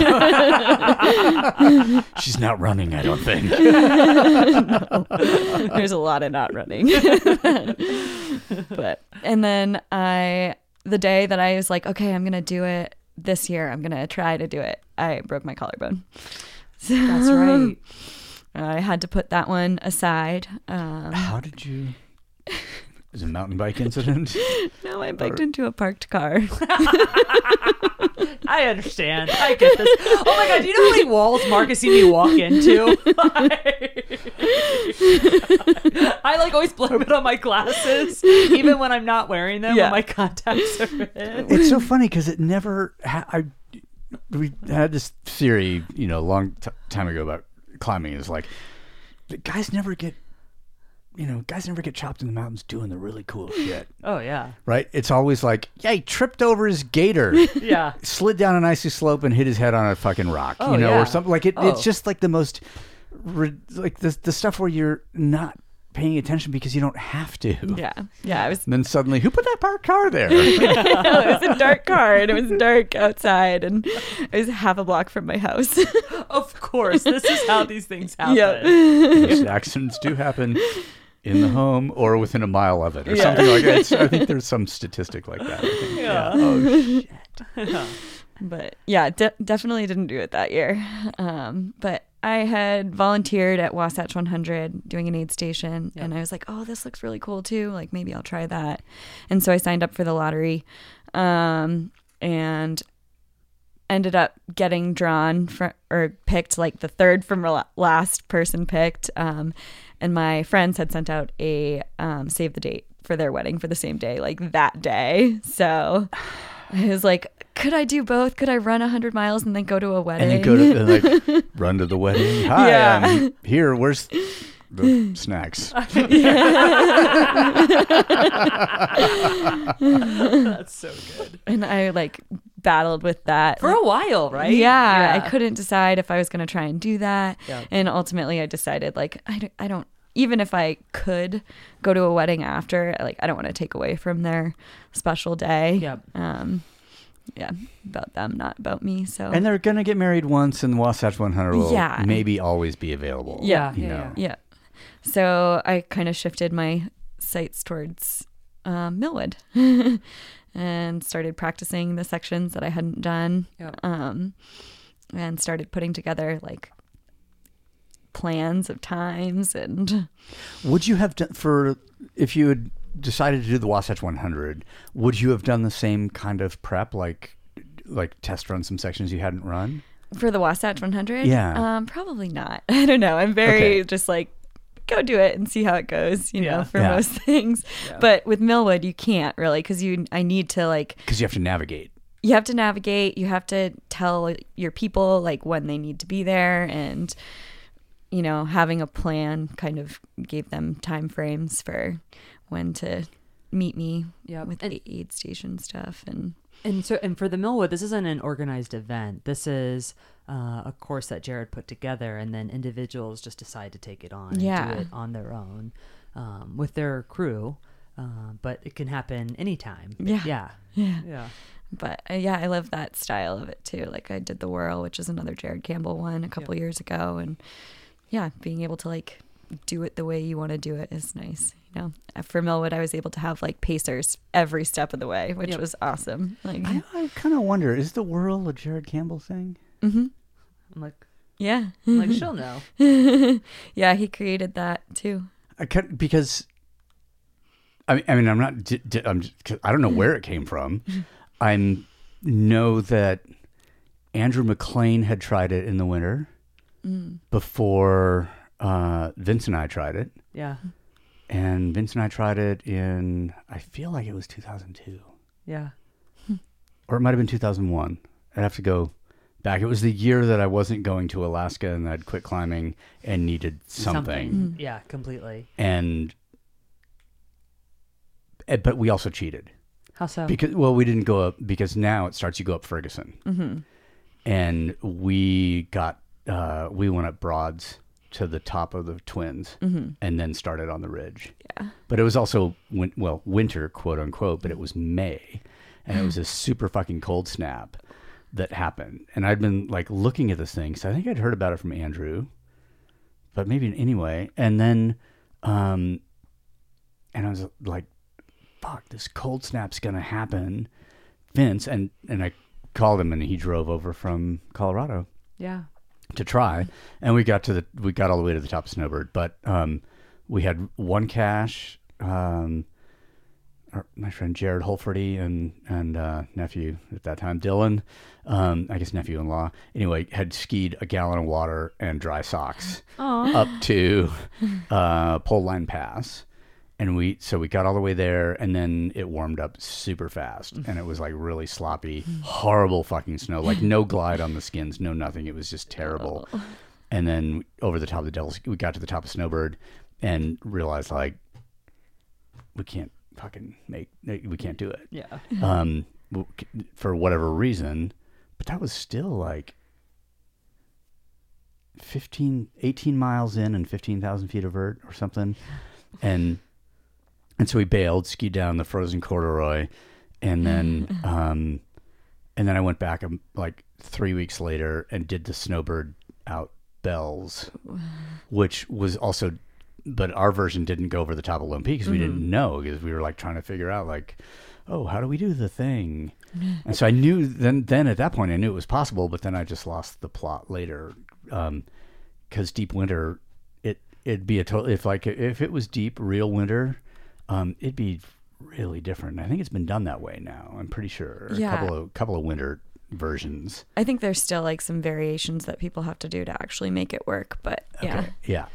[1.60, 2.04] now.
[2.20, 3.52] She's not running, I don't think.
[5.70, 6.88] There's a lot of not running.
[8.70, 12.96] but and then I the day that I was like, okay, I'm gonna do it
[13.18, 13.70] this year.
[13.70, 14.83] I'm gonna try to do it.
[14.98, 16.04] I broke my collarbone.
[16.78, 17.78] So That's right.
[18.56, 20.48] I had to put that one aside.
[20.68, 21.90] Um, How did you?
[23.14, 24.36] Is it a mountain bike incident?
[24.84, 26.40] no, I biked into a parked car.
[28.48, 29.32] I understand.
[29.32, 29.88] I get this.
[30.02, 32.98] Oh my god, do you know how many walls Mark has seen me walk into?
[36.24, 39.76] I like always blame it on my glasses, even when I'm not wearing them.
[39.78, 39.84] Yeah.
[39.84, 41.48] When my contacts are in.
[41.50, 42.96] it's so funny because it never.
[43.06, 43.46] Ha- I
[44.30, 47.46] we had this theory, you know, a long t- time ago about
[47.80, 48.14] climbing.
[48.14, 48.46] Is like
[49.28, 50.16] the guys never get,
[51.16, 54.20] you know, guys never get chopped in the mountains doing the really cool shit, Oh
[54.20, 54.88] yeah, right?
[54.94, 57.34] It's always like, yeah, he tripped over his gaiter.
[57.56, 57.94] yeah.
[58.04, 60.80] slid down an icy slope and hit his head on a fucking rock, Oh, you
[60.80, 61.02] know, yeah.
[61.02, 61.54] or something like it.
[61.58, 61.70] Oh.
[61.70, 62.62] It's just like the most,
[63.26, 65.58] like the the stuff where you're not
[65.94, 67.56] paying attention because you don't have to.
[67.78, 68.44] yeah, yeah.
[68.44, 68.66] I was.
[68.66, 70.28] And then suddenly, who put that parked car there?
[70.32, 74.84] it was a dark car, and it was dark outside, and it was half a
[74.84, 75.80] block from my house.
[76.30, 78.36] Of course, this is how these things happen.
[78.38, 78.64] Yep.
[79.30, 80.58] These accidents do happen
[81.24, 83.24] in the home or within a mile of it, or Yeah.
[83.24, 83.78] something like that.
[83.80, 85.64] It's, I think there's some statistic like that.
[85.64, 86.00] I think.
[86.00, 86.32] Yeah.
[86.34, 87.88] Oh shit.
[88.42, 90.84] but yeah, de- definitely didn't do it that year.
[91.20, 96.32] Um, but I had volunteered at Wasatch 100 doing an aid station, and I was
[96.32, 97.70] like, oh, this looks really cool too.
[97.72, 98.82] Like maybe I'll try that.
[99.30, 100.64] And so I signed up for the lottery,
[101.14, 102.82] um, and
[103.90, 109.10] ended up getting drawn for or picked like the third from la- last person picked.
[109.18, 109.54] Um,
[110.00, 113.68] and my friends had sent out a um, save the date for their wedding for
[113.68, 115.40] the same day, like that day.
[115.44, 116.08] So
[116.72, 118.36] I was like, could I do both?
[118.36, 120.32] Could I run 100 miles and then go to a wedding?
[120.32, 122.46] And then go to and, like run to the wedding.
[122.50, 123.02] Hi, Yeah.
[123.04, 123.76] I'm here.
[123.76, 124.10] Where's
[124.72, 125.72] the snacks?
[129.80, 131.40] That's so good.
[131.48, 132.20] and I like
[132.58, 134.54] battled with that For a while, right?
[134.54, 137.38] yeah, I couldn't decide if I was going to try and do that.
[137.48, 137.64] Yeah.
[137.72, 141.42] And ultimately, I decided, like, I don't, I don't, even if I could
[141.82, 144.56] go to a wedding after, like, I don't want to take away from their
[144.92, 145.76] special day.
[145.76, 146.02] Yep.
[146.16, 146.64] Um,
[147.36, 147.52] yeah,
[147.86, 149.06] about them, not about me.
[149.06, 152.04] So, And they're gonna get married once, and the Wasatch 100 will Yeah.
[152.06, 153.40] maybe always be available.
[153.44, 153.74] Yeah.
[153.74, 154.12] you Yeah, know.
[154.16, 154.36] yeah.
[155.02, 158.26] So I kind of shifted my sights towards
[158.66, 159.36] um, Millwood
[160.56, 163.48] and started practicing the sections that I hadn't done.
[163.60, 163.80] Yep.
[163.84, 164.34] Um,
[165.14, 166.72] and started putting together like
[168.14, 170.08] plans of times and
[170.64, 171.76] Would you have done for
[172.16, 172.70] if you had
[173.00, 174.66] decided to do the Wasatch 100?
[174.94, 177.38] Would you have done the same kind of prep, like
[177.86, 179.84] like test run some sections you hadn't run?
[180.20, 181.26] for the Wasatch 100.
[181.26, 181.78] Yeah.
[181.78, 182.62] Um, probably not.
[182.70, 183.18] I don't know.
[183.18, 183.84] I'm very Okay.
[183.84, 184.30] just like
[184.86, 186.32] go do it and see how it goes.
[186.36, 186.92] You know, for Yeah.
[186.96, 187.64] most things.
[188.00, 190.06] But with Millwood, you can't really because you.
[190.12, 191.90] I need to like Because you have to navigate.
[192.22, 196.06] you have to navigate you have to tell your people like when they need to
[196.06, 197.14] be there and
[198.12, 202.00] you know having a plan kind of gave them time frames for
[202.54, 203.04] when to
[203.52, 204.48] meet me Yep.
[204.48, 206.34] with And- the aid station stuff and
[206.64, 209.26] And so, and for the Millwood, this isn't an organized event.
[209.26, 209.94] This is
[210.30, 214.14] uh, a course that Jared put together, and then individuals just decide to take it
[214.14, 214.74] on Yeah.
[214.76, 215.74] do it on their own
[216.16, 217.58] um, with their crew.
[217.98, 219.92] Uh, but it can happen anytime.
[220.00, 220.22] Yeah.
[220.26, 220.50] Yeah.
[220.76, 221.28] yeah Yeah.
[221.72, 224.82] but uh, yeah i love that style of it too like i did the whirl
[224.82, 227.38] which is another jared campbell one a couple years ago and
[228.10, 229.20] yeah being able to like
[229.66, 232.42] do it the way you want to do it is nice you know Uh, for
[232.42, 235.60] millwood i was able to have like pacers every step of the way which Yep.
[235.60, 239.58] was awesome like I, I kind of wonder: is the whirl a Jared Campbell thing?
[239.82, 240.08] hmm
[240.76, 241.06] I'm like,
[241.38, 242.62] yeah I'm like she'll know.
[243.76, 245.24] yeah, he created that too.
[245.60, 246.48] I can because
[247.88, 248.64] I mean, I mean, I'm not.
[248.64, 249.22] d- d- I'm.
[249.22, 250.82] Just, 'cause I don't know where it came from.
[251.42, 251.78] I
[252.24, 253.20] know that
[254.14, 256.28] Andrew McLean had tried it in the winter
[257.30, 258.30] before
[258.64, 260.56] uh, Vince and I tried it, Yeah.
[261.30, 263.34] and Vince and I tried it in.
[263.50, 265.00] I feel like it was 2002,
[265.46, 265.70] Yeah.
[266.88, 267.98] or it might have been 2001.
[268.36, 268.92] I'd have to go
[269.44, 269.62] back.
[269.62, 273.26] It was the year that I wasn't going to Alaska and I'd quit climbing and
[273.26, 274.56] needed something.
[274.58, 275.46] Yeah, completely.
[275.58, 276.16] and
[278.48, 279.52] eh, but we also cheated
[279.94, 280.26] How so?
[280.26, 283.58] because well we didn't go up because now it starts you go up Ferguson Mm-hmm.
[284.26, 287.80] and we got uh we went up Broads
[288.14, 291.34] to the top of the Twins and then started on the ridge.
[291.60, 291.70] Yeah.
[291.88, 295.42] but it was also win- well winter quote unquote but it was May.
[295.86, 297.76] And it was a super fucking cold snap
[298.32, 299.06] that happened.
[299.16, 301.60] And I'd been like looking at this thing so I think I'd heard about it
[301.60, 302.28] from Andrew
[303.36, 304.30] but maybe anyway.
[304.38, 304.96] And then
[305.44, 306.00] um
[307.14, 307.86] and I was like
[308.62, 310.68] fuck this cold snap's gonna happen.
[311.36, 312.32] Vince and and I
[312.74, 315.06] called him and he drove over from Colorado.
[315.38, 315.64] Yeah.
[316.16, 316.66] To try
[317.02, 319.12] and we got to the we got all the way to the top of snowbird
[319.14, 319.82] but um
[320.28, 322.66] we had one cache um
[323.74, 327.82] our, my friend jared holferty and and uh nephew at that time dylan
[328.26, 333.48] um i guess nephew-in-law anyway had skied a gallon of water and dry socks up
[333.62, 334.10] to
[334.70, 336.26] uh pole line pass
[336.80, 340.10] and we so we got all the way there and then it warmed up super
[340.10, 344.42] fast and it was like really sloppy horrible fucking snow like no glide on the
[344.42, 346.28] skins no nothing it was just terrible.
[346.92, 349.58] And then over the top of the devils we got to the top of snowbird
[350.02, 351.16] and realized like
[352.56, 354.88] we can't fucking make we can't do it.
[354.90, 355.20] Yeah.
[355.42, 355.86] um
[356.76, 357.94] for whatever reason
[358.38, 359.56] but that was still like
[361.82, 365.36] 15 18 miles in and 15,000 feet of vert or something.
[366.02, 366.40] And
[367.40, 369.68] and so we bailed skied down the frozen corduroy
[370.22, 371.60] and then um
[372.36, 375.94] and then I went back um, like 3 weeks later and did the snowbird
[376.28, 377.52] out bells
[378.30, 379.32] which was also
[379.86, 382.62] but our version didn't go over the top of Lone Peak because we didn't know
[382.62, 384.18] because we were like trying to figure out like,
[384.68, 386.14] oh, how do we do the thing?
[386.66, 389.22] and so I knew then then at that point I knew it was possible, but
[389.22, 390.94] then I just lost the plot later
[391.26, 393.20] because deep winter
[393.62, 396.82] it it'd be a total if like if it was deep real winter,
[397.30, 398.00] um, it'd be
[398.40, 399.20] really different.
[399.20, 400.56] I think it's been done that way now.
[400.60, 401.58] I'm pretty sure a Yeah.
[401.58, 402.60] couple of couple of winter
[402.92, 403.66] versions.
[403.78, 406.94] I think there's still like some variations that people have to do to actually make
[406.94, 408.10] it work, but yeah, Okay.
[408.26, 408.46] Yeah.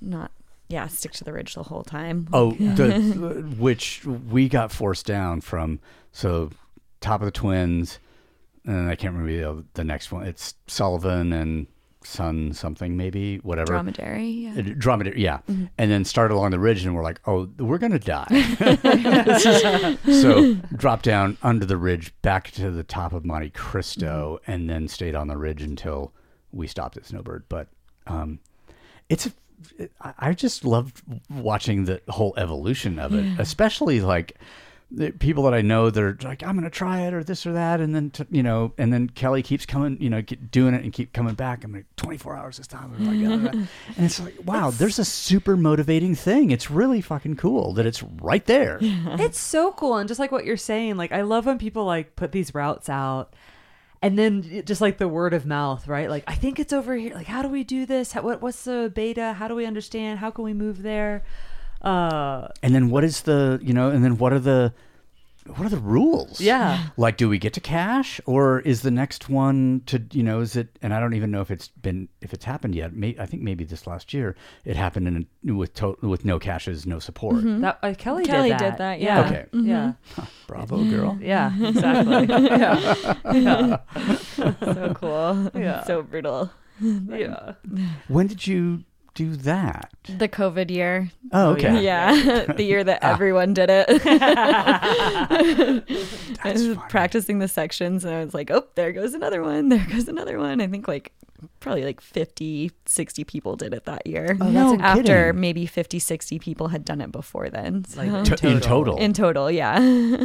[0.00, 0.30] not
[0.68, 2.28] yeah, stick to the ridge the whole time.
[2.32, 5.80] Oh, the which we got forced down from.
[6.12, 6.50] So
[7.00, 7.98] top of the Twins,
[8.64, 10.26] and I can't remember the, the next one.
[10.26, 11.66] It's Sullivan and
[12.02, 14.26] Sun something maybe whatever Dromedary.
[14.28, 14.54] Yeah.
[14.58, 15.64] Uh, dromedary, yeah, Mm-hmm.
[15.76, 18.26] and then started along the ridge, and we're like, oh, we're gonna die.
[18.30, 24.50] Is- so dropped down under the ridge, back to the top of Monte Cristo, Mm-hmm.
[24.50, 26.12] and then stayed on the ridge until
[26.52, 27.44] we stopped at Snowbird.
[27.48, 27.68] But
[28.06, 28.40] um,
[29.08, 29.32] it's a,
[30.00, 34.36] I I just loved watching the whole evolution of it, especially like
[35.18, 37.52] people that I know that are like, I'm going to try it or this or
[37.52, 37.80] that.
[37.80, 40.82] And then, t- you know, and then Kelly keeps coming, you know, get, doing it
[40.82, 41.62] and keep coming back.
[41.64, 42.92] I'm like 24 hours this time.
[42.98, 43.52] I'm like,
[43.96, 46.50] and it's like, wow, there's a super motivating thing.
[46.50, 48.78] It's really fucking cool that it's right there.
[48.80, 52.16] it's so cool and just like what you're saying like i love when people like
[52.16, 53.34] put these routes out
[54.02, 57.14] and then just like the word of mouth right like i think it's over here
[57.14, 60.18] like how do we do this how, what, what's the beta how do we understand
[60.18, 61.22] how can we move there
[61.82, 64.72] uh And then what is the, you know, and then what are the,
[65.56, 66.38] what are the rules?
[66.40, 70.40] yeah Like, do we get to cache, or is the next one to you know?
[70.40, 70.68] Is it?
[70.82, 72.92] And I don't even know if it's been if it's happened yet.
[72.94, 76.84] May, I think maybe this last year it happened in with to, with no caches,
[76.86, 77.42] no support.
[77.62, 79.20] that uh, kelly, Kelly did that, did that, yeah.
[79.26, 79.44] Okay.
[79.54, 79.92] yeah
[80.46, 81.18] Bravo, girl.
[81.22, 82.26] yeah exactly
[82.60, 83.78] yeah yeah
[84.76, 85.50] so cool.
[85.54, 85.82] Yeah.
[85.84, 86.50] So brutal.
[86.80, 87.54] yeah
[88.08, 88.84] When did you
[89.14, 89.90] do that?
[90.18, 91.10] The COVID year.
[91.32, 91.82] Oh, oh okay.
[91.82, 92.44] Yeah.
[92.56, 93.12] the year that ah.
[93.12, 93.86] everyone did it.
[96.42, 96.80] I was funny.
[96.88, 99.68] practicing the sections and I was like, oh, there goes another one.
[99.68, 100.60] There goes another one.
[100.60, 101.12] I think like
[101.60, 104.36] probably like 50, 60 people did it that year.
[104.40, 105.40] Oh, that's No After kidding.
[105.40, 107.84] maybe 50, 60 people had done it before then.
[107.86, 108.96] So- like To- in total.
[108.98, 109.76] in total, yeah.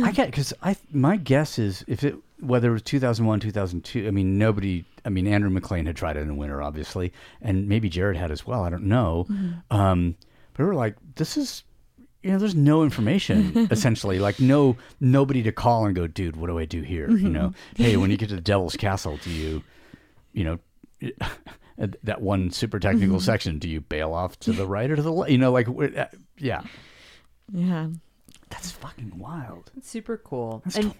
[0.03, 4.11] I get because I my guess is if it whether it was 2001 2002 I
[4.11, 7.87] mean nobody I mean Andrew McLean had tried it in the winter obviously and maybe
[7.89, 9.27] Jared had as well I don't know.
[9.71, 10.15] Um,
[10.53, 11.63] but we were like this is
[12.23, 16.47] you know there's no information essentially like no nobody to call and go dude what
[16.47, 17.09] do I do here?
[17.09, 17.53] You know?
[17.75, 19.63] Hey when you get to the Devil's Castle do you
[20.33, 20.59] you know
[22.03, 25.11] that one super technical section do you bail off to the right or to the
[25.11, 26.05] left you know like uh,
[26.37, 26.61] yeah.
[27.51, 27.89] Yeah.
[28.49, 29.71] that's fucking wild.
[29.77, 30.61] It's super cool.
[30.65, 30.97] That's and tw-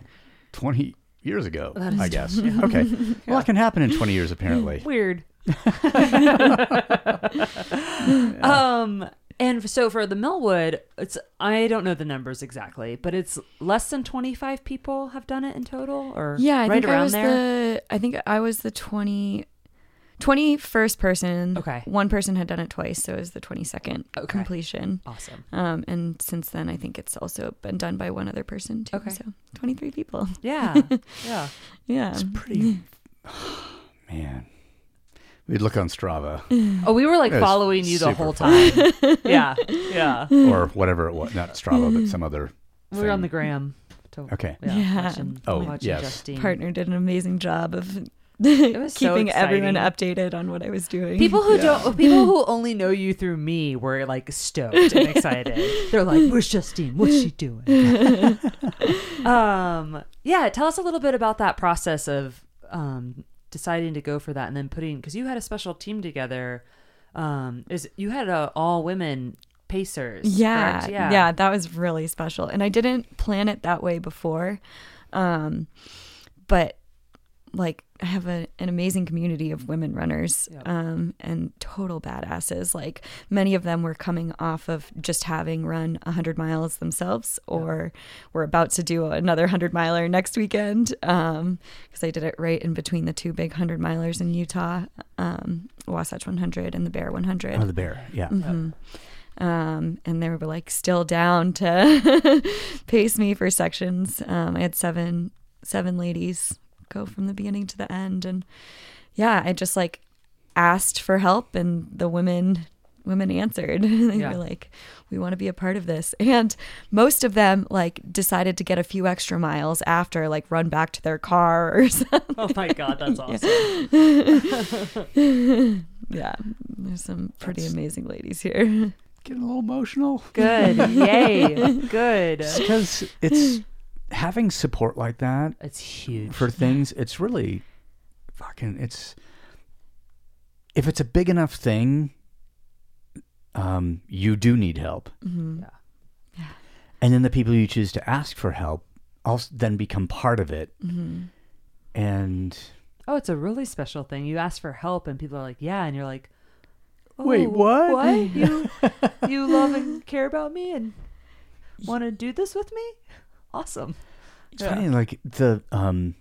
[0.52, 0.96] 20
[1.26, 2.38] years ago, That is I guess.
[2.64, 2.84] Okay.
[3.28, 4.82] Well, that can happen in 20 years, apparently.
[4.86, 5.24] Weird.
[8.44, 13.38] um and so for the Millwood, it's I don't know the numbers exactly, but it's
[13.60, 16.94] less than 25 people have done it in total or Yeah, I right think I
[16.94, 17.74] around was there.
[17.74, 19.46] the I think I was the 20
[20.20, 21.58] 21st person.
[21.58, 21.82] Okay.
[21.86, 24.26] One person had done it twice, so it was the 22nd Okay.
[24.28, 25.02] completion.
[25.06, 25.44] Awesome.
[25.52, 28.98] Um, and since then, I think it's also been done by one other person too.
[28.98, 29.10] Okay.
[29.12, 30.28] So 23 people.
[30.42, 30.82] Yeah.
[31.26, 31.48] yeah.
[31.88, 32.12] Yeah.
[32.12, 32.80] It's pretty.
[34.12, 34.46] Man.
[35.48, 36.42] We'd look on Strava
[36.88, 38.72] Oh, we were like following you the whole fun.
[38.72, 39.18] time.
[39.26, 39.54] yeah.
[39.68, 40.28] Yeah.
[40.32, 41.36] or whatever it was.
[41.36, 42.52] Not Strava, but some other.
[42.92, 43.76] We were on the gram.
[44.12, 44.58] To, Okay.
[44.64, 44.76] Yeah.
[44.76, 45.04] Yeah.
[45.08, 46.02] Watching, Oh, watching yes.
[46.02, 46.40] Justine.
[46.42, 48.08] Partner did an amazing job of
[48.40, 51.18] was so keeping everyone updated on what I was doing.
[51.18, 55.58] People who don't, people who only know you through me were like stoked and excited.
[55.92, 56.98] They're like, "Where's Justine?
[56.98, 57.64] What's she doing?"
[59.26, 60.50] um, yeah.
[60.50, 64.50] Tell us a little bit about that process of um, deciding to go for that,
[64.50, 66.66] and then putting because you had a special team together.
[67.16, 69.38] Um, is you had a all women
[69.70, 70.28] pacers?
[70.38, 70.92] yeah, correct?
[70.92, 72.48] yeah, that was really special.
[72.48, 74.60] And I didn't plan it that way before.
[75.14, 75.68] Um,
[76.48, 76.78] but
[77.56, 80.68] like I have a, an amazing community of women runners Yep.
[80.68, 82.76] um, and total badasses.
[82.76, 87.94] Like many of them were coming off of just having run 100 miles themselves or
[88.34, 92.74] were about to do another 100 miler next weekend because I did it right in
[92.74, 94.86] between the two big 100 milers in Utah,
[95.18, 98.06] um, Wasatch 100 and the Bear 100 Oh, the bear.
[98.14, 98.28] Yeah.
[98.28, 98.74] um,
[100.06, 102.42] and they were like still down to
[102.88, 104.22] pace me for sections.
[104.28, 105.32] Um, I had seven
[105.64, 106.60] seven ladies
[106.90, 108.46] go from the beginning to the end, and
[109.16, 110.02] yeah, I just like
[110.56, 112.68] asked for help, and the women
[113.06, 113.82] women answered.
[113.84, 114.32] they Yeah.
[114.32, 114.72] were like,
[115.12, 116.56] "We want to be a part of this," and
[116.92, 120.92] most of them like decided to get a few extra miles after, like run back
[120.94, 122.22] to their car or something.
[122.38, 123.50] Oh my god, that's awesome.
[126.10, 126.36] yeah,
[126.78, 128.94] there's some pretty amazing ladies here.
[129.24, 130.24] Getting a little emotional.
[130.34, 130.78] Good.
[130.78, 131.56] Yay.
[131.88, 132.40] Good.
[132.58, 133.62] Because it's
[134.16, 136.32] having support like that It's huge.
[136.34, 137.62] for things, it's really
[138.34, 139.16] fucking, it's,
[140.74, 142.14] if it's a big enough thing,
[143.54, 145.10] um, you do need help.
[145.24, 145.64] Mm-hmm.
[146.38, 146.46] Yeah.
[147.02, 148.86] And then the people you choose to ask for help
[149.24, 150.74] also then become part of it.
[150.84, 151.24] Mm-hmm.
[151.94, 152.58] And
[153.08, 154.26] Oh, it's a really special thing.
[154.26, 156.30] You ask for help, and people are like, "Yeah," and you're like,
[157.18, 157.92] Wait, "Oh, what?
[157.94, 158.36] What?
[158.36, 158.68] You
[159.30, 160.92] you love and care about me and
[161.86, 162.82] want to do this with me?
[163.56, 163.96] Awesome."
[164.52, 166.16] It's funny, like the um,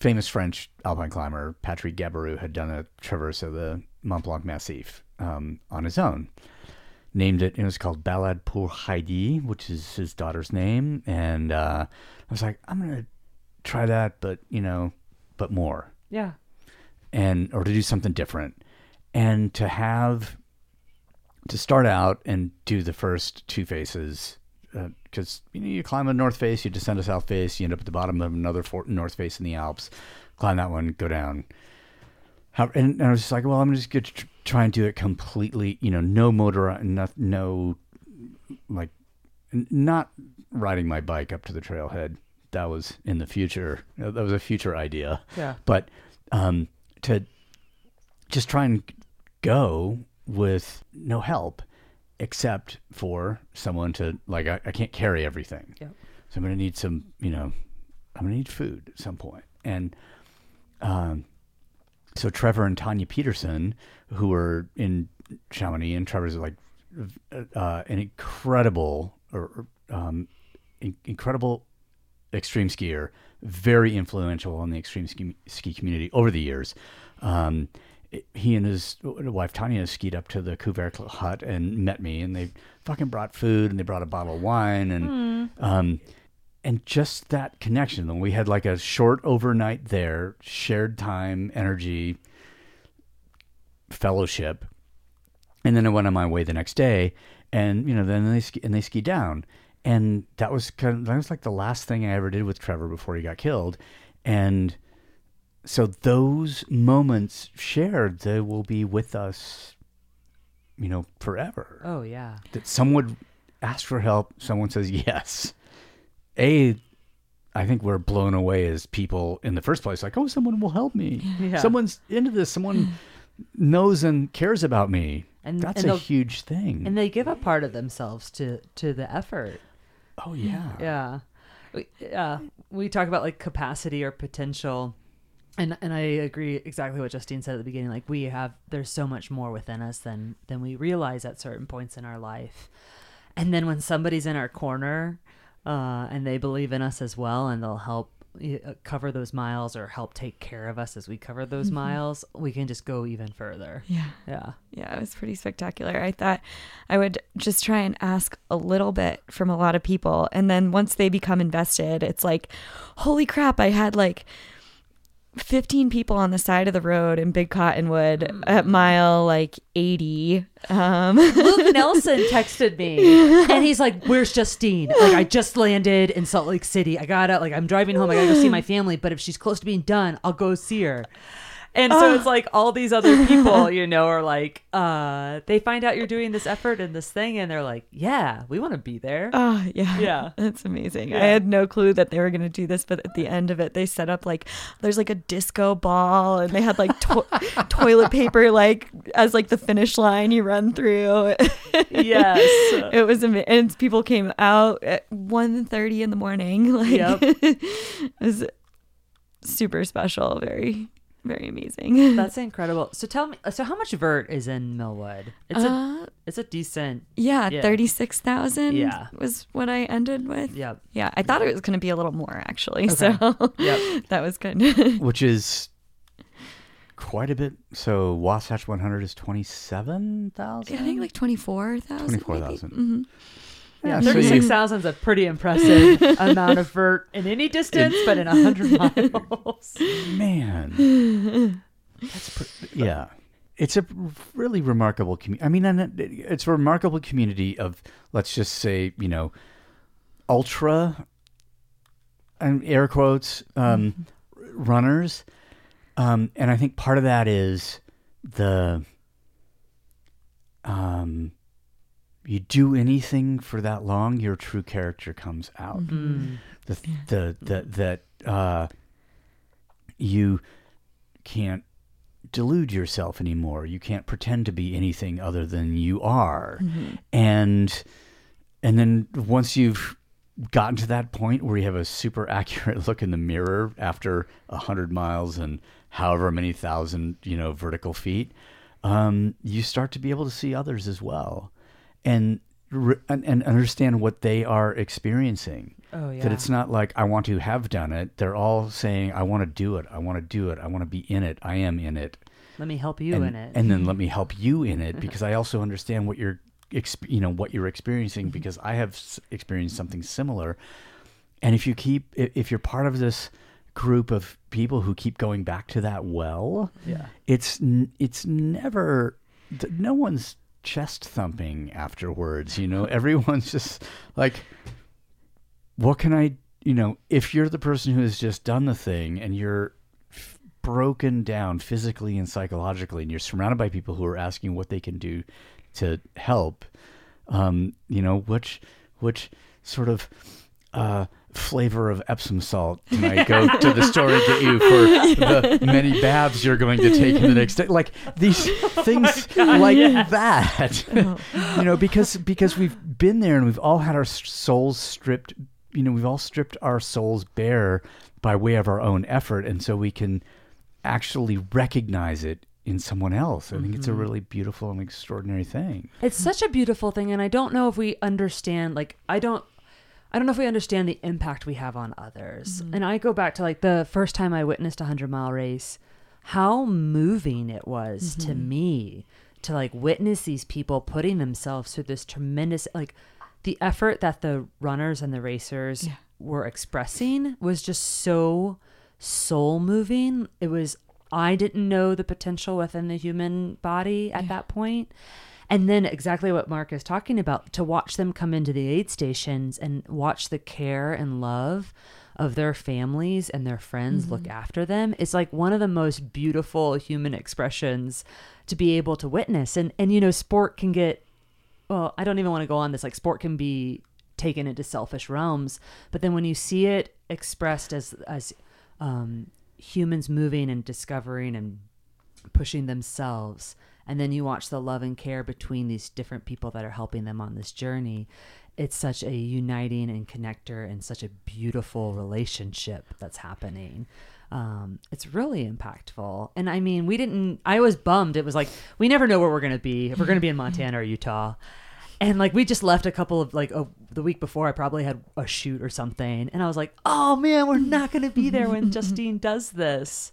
[0.00, 5.02] famous French alpine climber Patrick Gabarrou had done a traverse of the Mont Blanc Massif
[5.18, 6.28] um, on his own.
[7.14, 7.58] Named it.
[7.58, 11.02] It was called Ballade pour Heidi, which is his daughter's name.
[11.06, 13.06] And uh, I was like, I'm gonna
[13.64, 14.92] try that, but you know,
[15.38, 16.32] but more Yeah.
[17.12, 18.62] and or to do something different
[19.14, 20.36] and to have
[21.48, 24.36] to start out and do the first two faces
[25.10, 27.72] because you know you climb a north face you descend a south face you end
[27.72, 29.90] up at the bottom of another fort, north face in the alps.
[30.36, 31.44] Climb that one go down.
[32.52, 34.84] How, and, and i was just like well i'm just going to try and do
[34.84, 37.76] it completely you know no motor no, no
[38.68, 38.88] like
[39.52, 40.10] n- not
[40.50, 42.16] riding my bike up to the trailhead.
[42.52, 43.84] That was in the future.
[43.98, 45.20] That was a future idea.
[45.36, 45.54] Yeah.
[45.66, 45.88] but
[46.32, 46.68] um,
[47.02, 47.24] to
[48.30, 48.82] just try and
[49.42, 51.62] go with no help
[52.20, 55.94] except for someone to like I, I can't carry everything Yep.
[56.30, 57.52] so i'm gonna need some you know
[58.16, 59.94] i'm gonna need food at some point and
[60.80, 61.24] um,
[62.16, 63.74] so trevor and tanya petersen
[64.12, 65.08] who were in
[65.50, 66.54] chamonix and trevor's like
[67.54, 70.26] uh, an incredible or um,
[70.80, 71.64] in- incredible
[72.32, 73.08] extreme skier,
[73.42, 76.74] very influential in the extreme ski, ski community over the years.
[77.22, 77.68] Um,
[78.34, 82.34] he and his wife Tanya skied up to the Couvercle hut and met me, and
[82.34, 82.52] they
[82.84, 86.00] fucking brought food and they brought a bottle of wine and um,
[86.64, 88.08] and just that connection.
[88.08, 92.16] And we had like a short overnight there, shared time, energy,
[93.90, 94.64] fellowship,
[95.64, 97.14] and then I went on my way the next day,
[97.52, 99.44] and you know, then they ski, and they ski down,
[99.84, 102.58] and that was kind of that was like the last thing I ever did with
[102.58, 103.76] Trevor before he got killed,
[104.24, 104.74] and
[105.68, 109.76] so those moments shared, they will be with us,
[110.78, 111.82] you know, forever.
[111.84, 112.38] Oh yeah.
[112.52, 113.18] That someone
[113.60, 115.52] asks for help, someone says yes.
[116.38, 116.74] A,
[117.54, 120.70] I think we're blown away as people in the first place, like, oh, someone will
[120.70, 121.20] help me.
[121.40, 121.58] Yeah.
[121.58, 122.48] Someone's into this.
[122.50, 122.94] Someone
[123.56, 125.26] knows and cares about me.
[125.44, 126.86] And- that's and a huge thing.
[126.86, 129.60] And they give a part of themselves to to the effort.
[130.24, 130.72] oh yeah.
[130.80, 131.20] Yeah.
[131.74, 132.38] We, uh,
[132.70, 134.94] we talk about like capacity or potential.
[135.58, 137.90] And and I agree exactly what Justine said at the beginning.
[137.90, 141.66] Like we have there's so much more within us than than we realize at certain
[141.66, 142.70] points in our life.
[143.36, 145.20] And then when somebody's in our corner,
[145.64, 148.10] uh, and they believe in us as well, and they'll help
[148.42, 152.24] uh, cover those miles or help take care of us as we cover those miles,
[152.34, 153.82] we can just go even further.
[153.86, 154.04] Yeah.
[154.26, 154.52] Yeah.
[154.70, 156.00] Yeah, it was pretty spectacular.
[156.00, 156.40] I thought
[156.88, 160.28] I would just try and ask a little bit from a lot of people.
[160.30, 162.48] And then once they become invested, it's like,
[162.98, 164.24] holy crap, I had like
[165.40, 170.46] 15 people on the side of the road in Big Cottonwood at mile like 80.
[170.68, 174.88] Um, Luke Nelson texted me and he's like, Where's Justine?
[174.88, 176.98] Like, I just landed in Salt Lake City.
[176.98, 178.10] I gotta, like, I'm driving home.
[178.10, 178.96] I gotta go see my family.
[178.96, 181.04] But if she's close to being done, I'll go see her.
[181.78, 185.84] And so it's like all these other people, you know, are like, uh, they find
[185.84, 188.78] out you're doing this effort and this thing, and they're like, Yeah, we want to
[188.78, 189.30] be there.
[189.32, 189.98] Oh, yeah.
[189.98, 190.30] Yeah.
[190.36, 191.14] That's amazing.
[191.14, 193.50] I had no clue that they were going to do this, but at the end
[193.50, 194.46] of it, they set up like
[194.80, 197.26] there's like a disco ball and they had like to-
[197.68, 201.34] toilet paper, like as like the finish line you run through.
[201.90, 202.38] yes.
[202.92, 203.48] it was amazing.
[203.48, 206.72] And people came out at 1.30 in the morning.
[206.72, 207.18] Like, Yep.
[207.22, 208.44] it was
[209.42, 210.38] super special.
[210.40, 210.88] Very,
[211.28, 212.16] very amazing.
[212.16, 212.88] That's incredible.
[212.92, 215.32] So tell me, so how much vert is in Millwood?
[215.48, 217.04] It's a, Uh, it's a decent.
[217.16, 217.62] yeah, Yeah.
[217.62, 219.06] 36,000 Yeah.
[219.16, 220.54] was what I ended with.
[220.56, 220.80] Yep.
[220.92, 222.88] Yeah, I thought it was going to be a little more actually.
[222.88, 223.08] So
[223.58, 224.08] Yep.
[224.08, 224.60] that was good.
[225.00, 225.68] Which is
[226.96, 227.52] quite a bit.
[227.72, 230.74] So Wasatch 100 is 27,000?
[230.74, 232.08] I think like 24,000.
[232.08, 232.70] 24,000.
[232.70, 233.02] hmm
[233.88, 237.94] Yeah, so you- thirty-six thousand is a pretty impressive amount of vert in any distance,
[238.04, 239.76] but in hundred miles.
[240.16, 241.62] Man.
[242.00, 243.06] That's yeah.
[243.56, 243.84] It's a
[244.34, 245.44] really remarkable community.
[245.44, 245.64] I mean,
[245.98, 247.82] it's a remarkable community of,
[248.12, 249.32] let's just say, you know,
[250.28, 251.06] ultra,
[252.40, 254.06] and air quotes, um,
[254.52, 255.24] runners.
[255.96, 257.80] Um, and I think part of that is
[258.22, 258.84] the,
[260.64, 261.32] um,
[262.28, 265.86] you do anything for that long, your true character comes out.
[266.66, 266.76] The
[267.06, 268.66] the the that uh,
[269.96, 270.40] you
[271.24, 271.64] can't
[272.30, 273.64] delude yourself anymore.
[273.64, 276.58] You can't pretend to be anything other than you are,
[277.12, 277.82] and
[278.62, 279.96] and then once you've
[280.50, 284.26] gotten to that point where you have a super accurate look in the mirror after
[284.50, 288.32] a hundred miles and however many thousand you know vertical feet,
[288.84, 291.50] um, you start to be able to see others as well,
[292.08, 292.40] and
[292.70, 296.22] and, and understand what they are experiencing Oh yeah.
[296.22, 298.18] That it's not like I want to have done it.
[298.18, 299.86] They're all saying I want to do it.
[299.90, 300.58] I want to do it.
[300.58, 301.38] I want to be in it.
[301.40, 302.18] I am in it.
[302.58, 303.52] Let me help you and, in it.
[303.54, 306.40] and then let me help you in it because I also understand what you're,
[306.72, 308.32] exp- you know, what you're experiencing Mm-hmm.
[308.32, 309.00] because I have
[309.30, 310.58] experienced something similar.
[311.40, 313.30] And if you keep, if you're part of this
[313.72, 317.06] group of people who keep going back to that well, Yeah.
[317.26, 317.60] it's
[317.98, 319.16] it's never,
[319.70, 320.36] no one's
[320.68, 322.58] chest thumping afterwards.
[322.58, 323.84] You know, everyone's just
[324.16, 324.34] like,
[325.76, 329.18] what can I, you know, if you're the person who has just done the thing
[329.18, 329.72] and you're
[330.12, 334.68] f- broken down physically and psychologically, and you're surrounded by people who are asking what
[334.68, 335.24] they can do
[335.74, 336.64] to help,
[337.28, 338.60] um, you know, which
[338.98, 339.30] which
[339.62, 340.08] sort of
[340.74, 345.58] uh, flavor of Epsom salt can I go to the store and get you for
[345.58, 347.66] the many baths you're going to take in the next day?
[347.66, 351.18] Like these oh things like that, oh.
[351.56, 355.34] you know, because because we've been there and we've all had our souls stripped.
[355.72, 357.82] You know, we've all stripped our souls bare
[358.22, 360.22] by way of our own effort, and so we can
[360.82, 363.52] actually recognize it in someone else.
[363.52, 364.00] I think it's a mm-hmm.
[364.00, 365.88] really beautiful and extraordinary thing.
[366.02, 368.74] It's such a beautiful thing, and I don't know if we understand.
[368.74, 369.42] Like, I don't,
[370.12, 372.62] I don't know if we understand the impact we have on others.
[372.62, 372.74] Mm-hmm.
[372.74, 375.78] And I go back to like the first time I witnessed a hundred mile race,
[376.22, 378.48] how moving it was to mm-hmm.
[378.48, 379.06] me
[379.42, 382.94] to like witness these people putting themselves through this tremendous like
[383.44, 385.88] the effort that the runners and the racers
[386.18, 388.58] were expressing was just so
[388.98, 390.28] soul moving.
[390.40, 390.76] It was
[391.12, 394.90] I didn't know the potential within the human body at that point.
[395.50, 398.90] And then exactly what Mark is talking about to watch them come into the aid
[398.90, 401.72] stations and watch the care and love
[402.16, 406.12] of their families and their friends look after them is like one of the most
[406.12, 408.04] beautiful human expressions
[408.46, 409.56] to be able to witness.
[409.56, 411.06] And and you know, sport can get
[411.68, 412.82] well, I don't even want to go on this.
[412.82, 413.82] Like sport can be
[414.16, 415.60] taken into selfish realms,
[415.92, 418.34] but then when you see it expressed as as
[418.80, 421.60] um, humans moving and discovering and
[422.32, 423.54] pushing themselves,
[423.88, 427.04] and then you watch the love and care between these different people that are helping
[427.04, 428.06] them on this journey,
[428.58, 433.86] it's such a uniting and connector and such a beautiful relationship that's happening.
[434.30, 436.30] Um, it's really impactful.
[436.36, 438.16] And I mean, we didn't, I was bummed.
[438.16, 440.20] It was like, we never know where we're going to be, if we're going to
[440.20, 441.34] be in Montana or Utah.
[442.00, 444.84] And like, we just left a couple of like, a, the week before, I probably
[444.84, 446.28] had a shoot or something.
[446.32, 449.50] And I was like, oh man, we're not going to be there when Justine does
[449.52, 450.12] this.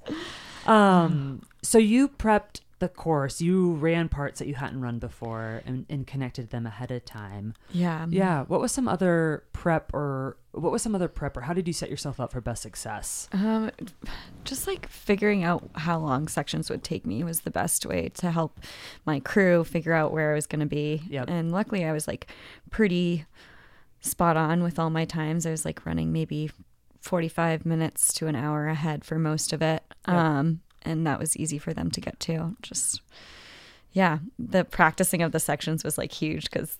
[0.65, 5.87] Um, so you prepped the course, you ran parts that you hadn't run before and,
[5.89, 7.55] and connected them ahead of time.
[7.71, 8.05] Yeah.
[8.07, 8.43] Yeah.
[8.43, 11.73] What was some other prep or what was some other prep or how did you
[11.73, 13.27] set yourself up for best success?
[13.33, 13.71] Um,
[14.43, 18.29] just like figuring out how long sections would take me was the best way to
[18.29, 18.59] help
[19.03, 21.01] my crew figure out where I was going to be.
[21.09, 21.27] Yep.
[21.27, 22.27] And luckily, I was like
[22.69, 23.25] pretty
[23.99, 25.47] spot on with all my times.
[25.47, 26.51] I was like running maybe
[27.01, 29.81] 45 minutes to an hour ahead for most of it.
[30.07, 30.15] Yep.
[30.15, 32.55] Um, and that was easy for them to get to.
[32.61, 33.01] Just,
[33.91, 36.77] yeah, the practicing of the sections was like huge because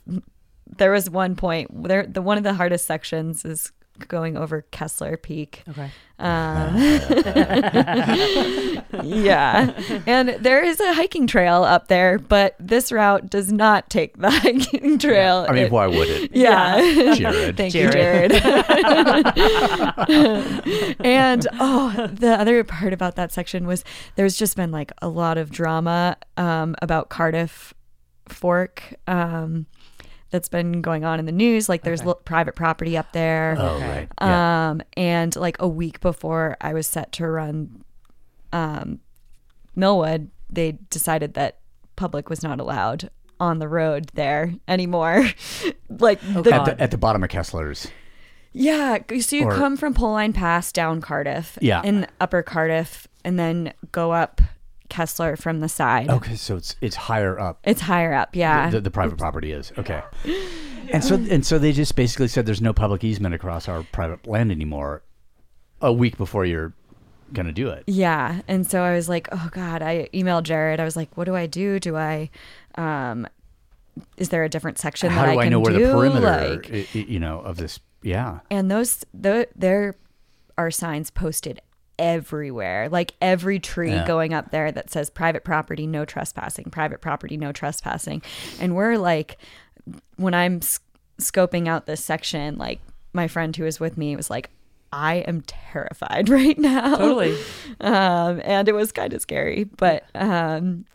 [0.78, 3.72] there was one point there, the one of the hardest sections is
[4.08, 5.64] going over Kessler Peak.
[5.70, 5.90] Okay.
[6.20, 6.76] Um,
[9.04, 9.72] yeah.
[10.08, 14.30] And there is a hiking trail up there, but this route does not take the
[14.32, 15.46] hiking trail.
[15.50, 16.32] I mean, It- why would it?
[16.36, 17.14] yeah.
[17.16, 17.58] Jared.
[17.58, 18.34] Thank Jared.
[18.34, 18.64] you, Jared.
[21.02, 23.84] and oh, the other part about that section was
[24.16, 27.74] there's just been like a lot of drama um, about Cardiff
[28.28, 28.96] Fork.
[29.08, 29.66] Um,
[30.32, 31.70] that's been going on in the news.
[31.70, 32.10] Like there's Okay.
[32.10, 33.56] li- private property up there.
[33.58, 33.90] Oh, Okay.
[33.90, 34.08] right.
[34.22, 34.70] Yeah.
[34.72, 37.84] Um, and like a week before I was set to run
[38.52, 39.00] um,
[39.76, 41.60] Millwood, they decided that
[41.96, 43.10] public was not allowed
[43.40, 45.30] on the road there anymore.
[45.90, 47.88] like the, at, the, at the bottom of Kessler's.
[48.54, 51.82] yeah, so you Or- come from Pole Line Pass down Cardiff, Yeah.
[51.84, 54.42] in Upper Cardiff, and then go up
[54.96, 56.10] Kessler from the side.
[56.10, 57.60] Okay, so it's it's higher up.
[57.64, 58.70] It's higher up, yeah.
[58.70, 60.02] The, the private property is okay.
[60.94, 64.28] And so and so they just basically said there's no public easement across our private
[64.28, 65.02] land anymore.
[65.82, 66.74] A week before you're
[67.34, 67.84] gonna do it.
[67.88, 68.42] Yeah.
[68.48, 70.80] And so I was like, oh God, I emailed Jared.
[70.80, 71.80] I was like, what do I do?
[71.80, 72.30] Do I,
[72.76, 73.28] um,
[74.16, 75.88] is there a different section How that do I, can know where do?
[75.88, 77.80] the perimeter, Like, i- i- you know, of this?
[78.04, 78.40] Yeah.
[78.52, 79.96] and those, the, there
[80.56, 81.60] are signs posted
[82.00, 84.06] everywhere, like every tree Yeah.
[84.08, 88.22] going up there that says private property, no trespassing, private property, no trespassing.
[88.60, 89.38] And we're like,
[90.18, 90.60] when I'm
[91.20, 92.80] scoping out this section, like
[93.14, 94.50] my friend who was with me was like,
[94.92, 96.96] I am terrified right now.
[96.98, 97.38] Totally.
[97.82, 100.86] um, and it was kind of scary, but um,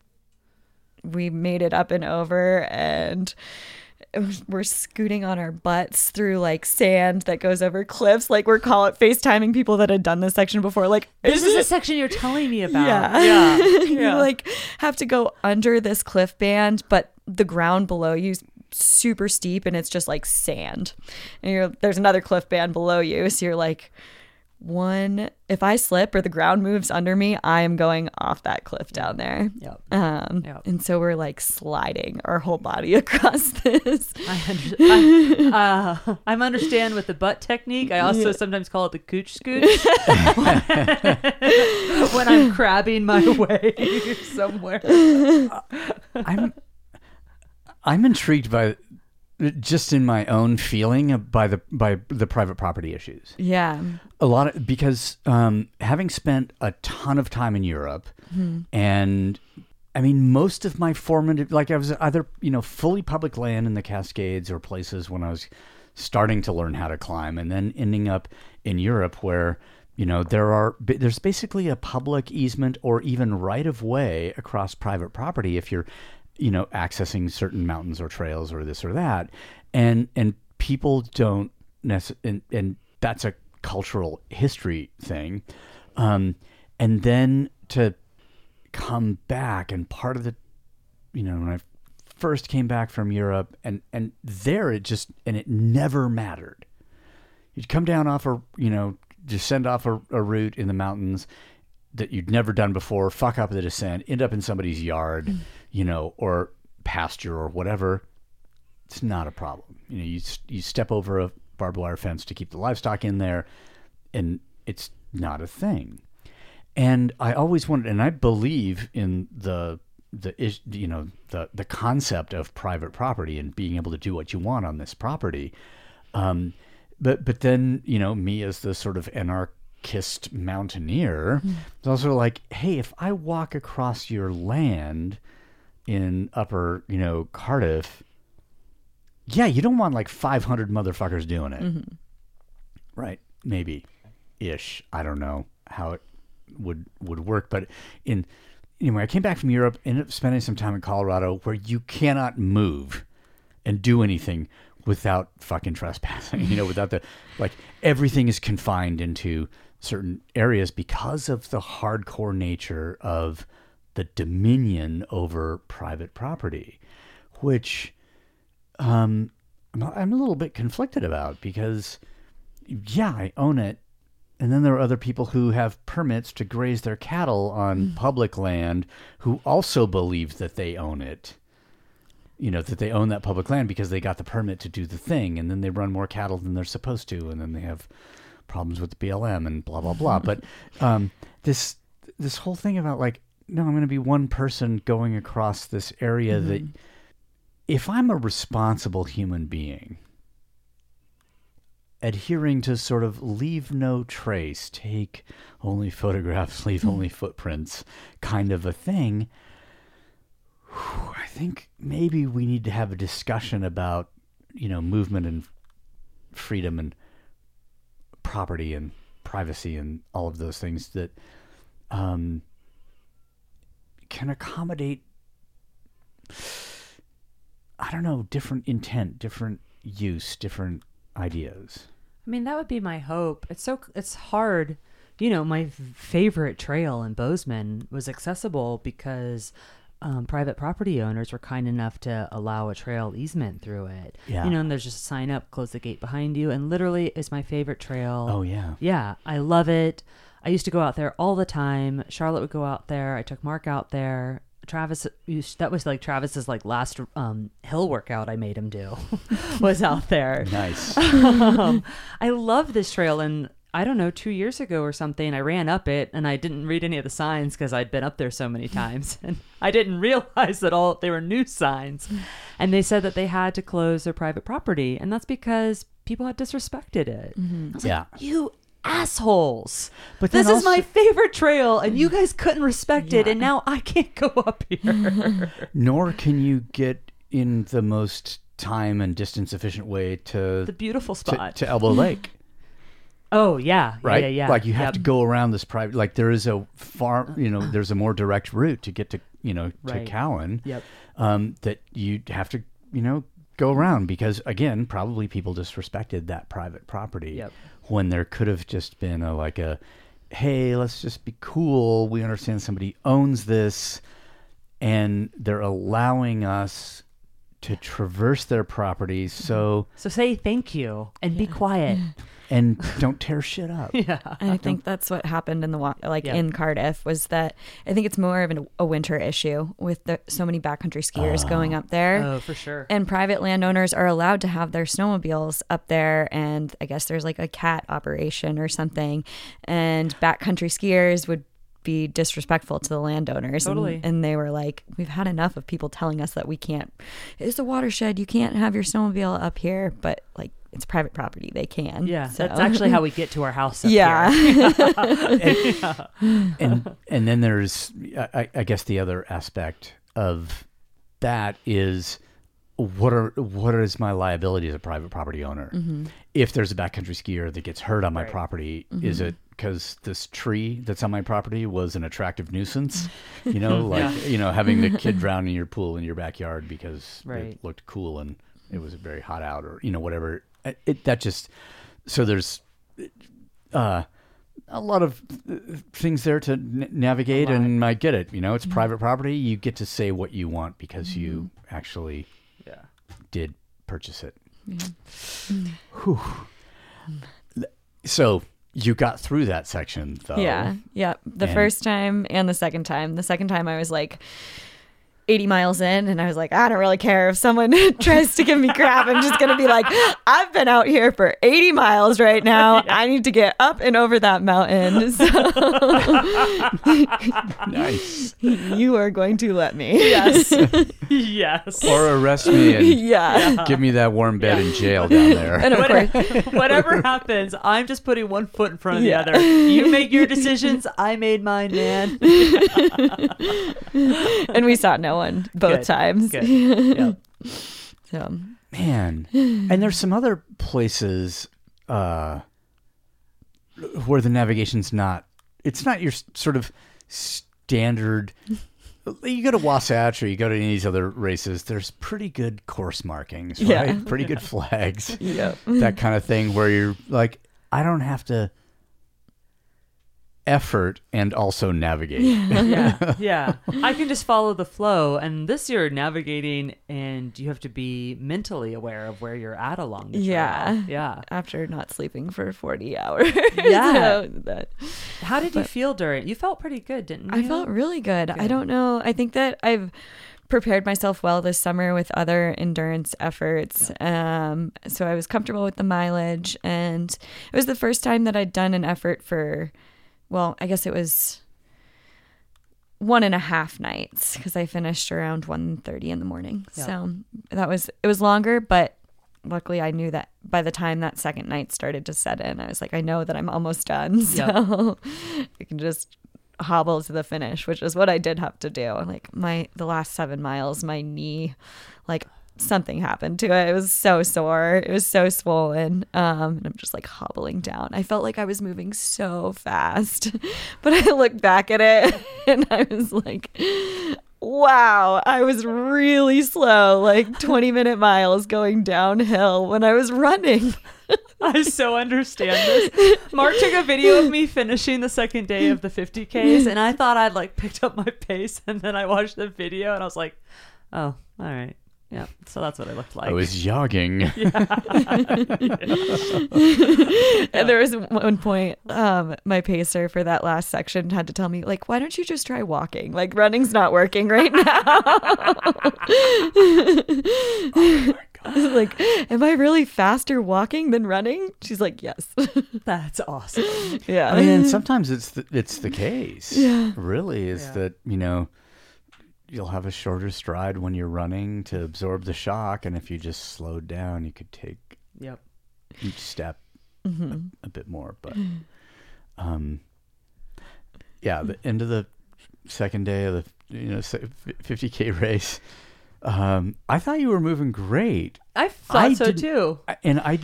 [1.03, 3.33] we made it up and over, and
[4.47, 8.29] we're scooting on our butts through like sand that goes over cliffs.
[8.29, 10.87] Like we're call it FaceTiming people that had done this section before.
[10.87, 12.85] Like This is the section you're telling me about.
[12.85, 13.23] yeah.
[13.23, 13.57] Yeah.
[13.85, 14.17] you Yeah.
[14.17, 14.47] like
[14.79, 19.65] have to go under this cliff band, but the ground below you is super steep
[19.65, 20.93] and it's just like sand.
[21.43, 23.29] And you're there's another cliff band below you.
[23.29, 23.91] So you're like
[24.61, 28.63] one if I slip or the ground moves under me, I am going off that
[28.63, 29.51] cliff down there.
[29.55, 29.81] Yep.
[29.91, 30.67] Um Yep.
[30.67, 34.13] and so we're like sliding our whole body across this.
[34.27, 34.75] I, under-
[35.53, 37.91] I, uh, I understand with the butt technique.
[37.91, 39.85] I also sometimes call it the cooch scooch
[42.15, 43.73] when I'm crabbing my way
[44.23, 44.81] somewhere.
[46.15, 46.53] I'm
[47.83, 48.77] I'm intrigued by
[49.59, 53.33] just in my own feeling by the by the private property issues.
[53.37, 53.81] Yeah.
[54.19, 58.07] A lot of because um, having spent a ton of time in Europe,
[58.71, 59.39] and
[59.95, 63.67] I mean most of my formative like I was either you know fully public land
[63.67, 65.47] in the Cascades or places when I was
[65.95, 68.27] starting to learn how to climb, and then ending up
[68.63, 69.59] in Europe where
[69.95, 74.75] you know there are there's basically a public easement or even right of way across
[74.75, 75.85] private property if you're
[76.37, 79.29] you know accessing certain mountains or trails or this or that.
[79.73, 81.51] And and people don't
[81.85, 85.41] necess- and, and that's a cultural history thing.
[85.97, 86.35] Um
[86.79, 87.93] and then to
[88.71, 90.33] come back and part of the
[91.13, 91.59] you know when i
[92.15, 96.65] first came back from europe and and there it just and it never mattered.
[97.55, 101.27] You'd come down off a you know descend off a, a route in the mountains
[101.93, 105.35] that you'd never done before fuck up the descent end up in somebody's yard
[105.71, 106.51] you know or
[106.83, 108.03] pasture or whatever
[108.91, 109.77] it's not a problem.
[109.87, 110.19] You know you
[110.49, 113.45] you step over a barbed wire fence to keep the livestock in there
[114.13, 116.01] and it's not a thing.
[116.75, 119.79] And I always wanted, and I believe in the
[120.13, 120.33] the
[120.69, 124.39] you know the the concept of private property and being able to do what you
[124.39, 125.53] want on this property.
[126.13, 126.53] Um,
[126.99, 131.41] but but then you know me as the sort of anarchist mountaineer
[131.81, 135.17] is also like, hey, if I walk across your land
[135.87, 138.03] in upper you know Cardiff,
[139.27, 141.93] yeah, you don't want like five hundred motherfuckers doing it, mm-hmm.
[142.95, 143.19] right?
[143.43, 143.85] Maybe
[144.39, 144.83] ish.
[144.91, 146.01] I don't know how it
[146.59, 147.67] would would work, but
[148.05, 148.25] in
[148.79, 151.81] anyway, I came back from Europe, ended up spending some time in Colorado, where you
[151.81, 153.05] cannot move
[153.65, 154.47] and do anything
[154.85, 156.41] without fucking trespassing.
[156.51, 157.01] You know, without the
[157.39, 157.51] like
[157.83, 159.47] everything is confined into
[159.79, 163.47] certain areas because of the hardcore nature of
[163.95, 166.79] the dominion over private property,
[167.41, 167.93] which
[168.79, 169.31] um,
[169.73, 171.99] I'm I'm a little bit conflicted about because
[172.65, 173.79] yeah, I own it.
[174.39, 178.39] And then there are other people who have permits to graze their cattle on public
[178.39, 178.87] land
[179.19, 181.35] who also believe that they own it.
[182.39, 184.87] You know, that they own that public land because they got the permit to do
[184.87, 185.37] the thing.
[185.37, 187.29] And then they run more cattle than they're supposed to.
[187.29, 187.87] And then they have
[188.47, 190.17] problems with the BLM and blah, blah, blah.
[190.23, 190.43] but
[190.79, 191.11] um,
[191.43, 191.75] this,
[192.17, 193.21] this whole thing about like,
[193.51, 196.65] no, I'm going to be one person going across this area that
[197.67, 199.97] if I'm a responsible human being,
[202.01, 205.25] adhering to sort of leave no trace, take
[205.61, 207.83] only photographs, leave only footprints
[208.21, 209.27] kind of a thing,
[210.69, 214.11] whew, I think maybe we need to have a discussion about,
[214.53, 215.43] you know, movement and
[216.31, 216.95] freedom and
[218.23, 218.91] property and
[219.25, 221.11] privacy and all of those things that
[221.91, 222.41] um,
[224.11, 225.01] can accommodate
[227.79, 230.83] I don't know, different intent, different use, different
[231.17, 231.87] ideas.
[232.25, 233.47] I mean, that would be my hope.
[233.49, 234.77] It's so it's hard.
[235.19, 239.51] You know, my favorite trail in Bozeman was accessible because
[240.01, 244.17] um, private property owners were kind enough to allow a trail easement through it.
[244.27, 244.45] Yeah.
[244.45, 247.11] You know, and there's just a sign up, close the gate behind you, and literally
[247.15, 248.27] it's my favorite trail.
[248.29, 248.75] Oh yeah.
[248.79, 250.03] Yeah, I love it.
[250.43, 252.03] I used to go out there all the time.
[252.09, 253.15] Charlotte would go out there.
[253.15, 254.41] I took Mark out there.
[254.67, 258.95] Travis, used- that was like Travis's like last um, hill workout I made him do,
[259.59, 260.45] was out there.
[260.51, 260.95] Nice.
[260.97, 261.83] um,
[262.21, 265.67] I love this trail, and I don't know, two years ago or something, I ran
[265.69, 268.29] up it and I didn't read any of the signs because I'd been up there
[268.31, 272.07] so many times, and I didn't realize that all they were new signs,
[272.59, 276.27] and they said that they had to close their private property, and that's because people
[276.27, 277.33] had disrespected it.
[277.37, 278.05] I was like, Yeah.
[278.19, 278.51] you
[278.83, 279.91] assholes!
[280.19, 283.63] But this then is my favorite trail, and you guys couldn't respect it, and now
[283.65, 285.51] I can't go up here.
[285.73, 291.15] Nor can you get in the most time and distance efficient way to the beautiful
[291.15, 291.55] to, spot.
[291.55, 292.29] to Elbow Lake,
[293.31, 294.23] oh yeah, right?
[294.23, 294.47] Yeah, yeah.
[294.49, 294.93] Like you have Yep.
[294.93, 295.95] to go around this private.
[295.95, 299.19] Like there is a far, you know, there's a more direct route to get to,
[299.41, 300.05] you know, to Right.
[300.07, 300.61] Cowen.
[300.65, 300.83] Yep.
[301.17, 302.63] Um, that you have to,
[302.93, 303.23] you know,
[303.57, 307.51] go around because again, probably people disrespected that private property Yep.
[307.83, 309.79] When there could have just been a like a
[310.29, 312.07] hey, let's just be cool.
[312.07, 314.01] We understand somebody owns this
[314.79, 317.03] and they're allowing us
[317.61, 321.99] to traverse their property so So say thank you and be quiet.
[322.51, 323.91] and don't tear shit up.
[323.93, 324.19] yeah.
[324.39, 326.35] And I think that's what happened in the like Yeah.
[326.35, 327.55] in Cardiff was that
[327.87, 331.47] I think it's more of an, a winter issue with the, so many backcountry skiers
[331.47, 331.79] going ah.
[331.79, 332.21] up there.
[332.23, 332.85] Oh, for sure.
[332.89, 337.23] And private landowners are allowed to have their snowmobiles up there, and I guess there's
[337.23, 339.23] like a cat operation or something,
[339.63, 341.45] and backcountry skiers would
[341.83, 343.65] be disrespectful to the landowners.
[343.65, 344.01] and- Totally.
[344.03, 346.93] And, they were like, "We've had enough of people telling us that we can't.
[347.39, 348.19] It's a watershed.
[348.19, 351.51] You can't have your snowmobile up here, but like it's private property.
[351.53, 352.07] They can.
[352.07, 353.83] yeah, So- that's actually how we get to our house.
[353.83, 354.31] Up yeah.
[354.31, 356.07] here.
[356.59, 357.91] and and then there's
[358.33, 360.65] I, I guess the other aspect of
[361.19, 362.19] that is
[362.77, 366.05] what are what is my liability as a private property owner mm-hmm.
[366.33, 368.31] if there's a backcountry skier that gets hurt on my Right.
[368.31, 369.05] property mm-hmm.
[369.05, 373.07] is it because this tree that's on my property was an attractive nuisance
[373.45, 376.67] you know like you know having the kid drown in your pool in your backyard
[376.67, 377.43] because Right.
[377.43, 378.35] it looked cool and
[378.71, 381.49] it was very hot out or you know whatever it, that just
[382.05, 382.61] so there's
[383.73, 384.03] uh
[384.67, 385.21] a lot of
[385.91, 388.33] things there to n- navigate, and I get it.
[388.33, 389.35] You know, it's private property.
[389.35, 392.25] You get to say what you want because you actually
[392.65, 392.83] yeah.
[393.31, 393.53] did
[393.87, 394.33] purchase it.
[398.05, 398.41] So
[398.73, 400.37] you got through that section, though.
[400.37, 400.75] Yeah.
[400.93, 401.15] Yeah.
[401.25, 403.15] The And- first time and the second time.
[403.15, 404.19] The second time I was like
[405.27, 408.43] 80 miles in and I was like, I don't really care if someone tries to
[408.43, 409.07] give me crap.
[409.07, 409.85] I'm just going to be like,
[410.27, 412.83] I've been out here for 80 miles right now.
[412.89, 415.11] I need to get up and over that mountain.
[415.21, 415.25] So
[417.67, 418.35] Nice.
[418.41, 419.97] you are going to let me.
[420.09, 420.53] Yes.
[421.09, 421.83] yes.
[421.85, 423.63] or arrest me and Yeah.
[423.65, 425.55] give me that warm bed in jail down there.
[425.59, 429.23] And of course, Whatever happens, I'm just putting one foot in front of Yeah.
[429.23, 429.39] the other.
[429.41, 430.85] You make your decisions.
[430.97, 432.17] I made mine, man.
[434.53, 435.83] and we saw no one both Good.
[435.85, 436.29] times.
[436.31, 436.43] Good.
[436.97, 437.17] Yep.
[438.11, 438.37] So,
[438.71, 439.27] Man.
[439.33, 441.47] And there's some other places
[441.89, 442.41] uh,
[444.05, 445.25] where the navigation's not,
[445.63, 446.71] it's not your sort of
[447.07, 448.33] standard.
[449.23, 452.29] You go to Wasatch or you go to any of these other races, there's pretty
[452.29, 453.87] good course markings, right?
[453.89, 453.99] Yeah.
[454.05, 455.17] Pretty good flags.
[455.19, 455.57] Yep.
[455.65, 457.41] That kind of thing where you're like,
[457.71, 458.51] I don't have to
[460.47, 462.21] effort and also navigate.
[462.21, 463.55] yeah, yeah.
[463.83, 465.17] I can just follow the flow.
[465.17, 469.79] And this you're navigating, and you have to be mentally aware of where you're at
[469.79, 470.27] along the trail.
[470.27, 470.83] Yeah.
[470.87, 471.21] yeah.
[471.29, 473.31] after not sleeping for 40 hours.
[473.61, 473.93] Yeah.
[473.93, 474.69] So that,
[475.21, 476.27] How did you feel during?
[476.27, 477.39] You felt pretty good, didn't you?
[477.39, 478.31] I felt really good.
[478.31, 479.01] I don't know.
[479.03, 479.91] I think that I've
[480.51, 483.91] prepared myself well this summer with other endurance efforts.
[483.99, 488.35] Um, so I was comfortable with the mileage, and it was the first time that
[488.35, 489.71] I'd done an effort for,
[490.31, 491.41] well, I guess it was
[492.99, 496.65] one and a half nights because I finished around 1.30 in the morning.
[496.75, 496.85] Yeah.
[496.85, 497.13] So
[497.49, 498.95] that was it was longer, but
[499.43, 502.67] luckily I knew that by the time that second night started to set in, I
[502.67, 504.21] was like, I know that I'm almost done.
[504.25, 504.97] So
[505.59, 506.15] I can just
[506.61, 508.93] hobble to the finish, which is what I did have to do.
[509.05, 511.55] Like my the last seven miles, my knee,
[512.07, 512.25] like
[512.61, 513.69] something happened to it.
[513.69, 514.81] It was so sore.
[514.85, 516.05] It was so swollen.
[516.13, 517.89] Um, and I'm just like hobbling down.
[517.91, 520.31] I felt like I was moving so fast,
[520.81, 522.15] but I looked back at it
[522.47, 523.49] and I was like.
[524.43, 530.73] Wow, I was really slow, like 20 minute miles going downhill when I was running.
[531.41, 533.19] I so understand this.
[533.31, 536.91] Mark took a video of me finishing the second day of the 50Ks, and I
[536.91, 540.05] thought I'd like picked up my pace, and then I watched the video, and I
[540.07, 540.35] was like,
[540.91, 541.75] oh, all right.
[542.11, 543.29] Yeah, so that's what I looked like.
[543.29, 544.29] I was jogging.
[547.53, 551.49] And there was one point, um, my pacer for that last section had to tell
[551.49, 553.11] me, like, why don't you just try walking?
[553.13, 554.63] Like, running's not working right now.
[558.73, 558.99] like,
[559.31, 561.49] am I really faster walking than running?
[561.61, 562.27] She's like, yes.
[562.85, 563.65] That's awesome.
[564.07, 564.33] yeah.
[564.33, 566.53] I mean, and sometimes it's the, it's the case.
[566.55, 566.91] Yeah.
[566.95, 567.71] Really, is Yeah.
[567.73, 568.47] that you know
[569.51, 573.17] you'll have a shorter stride when you're running to absorb the shock, and if you
[573.19, 575.39] just slowed down, you could take Yep.
[576.01, 576.57] each step
[577.05, 577.31] Mm-hmm.
[577.33, 578.15] a, a bit more.
[578.21, 578.37] But
[579.37, 579.81] um,
[581.21, 582.05] yeah, the end of the
[582.67, 583.33] second day of
[583.69, 585.59] the you know fifty k race,
[586.21, 589.79] um, I thought you were moving great, I thought I so too.
[590.03, 590.37] and I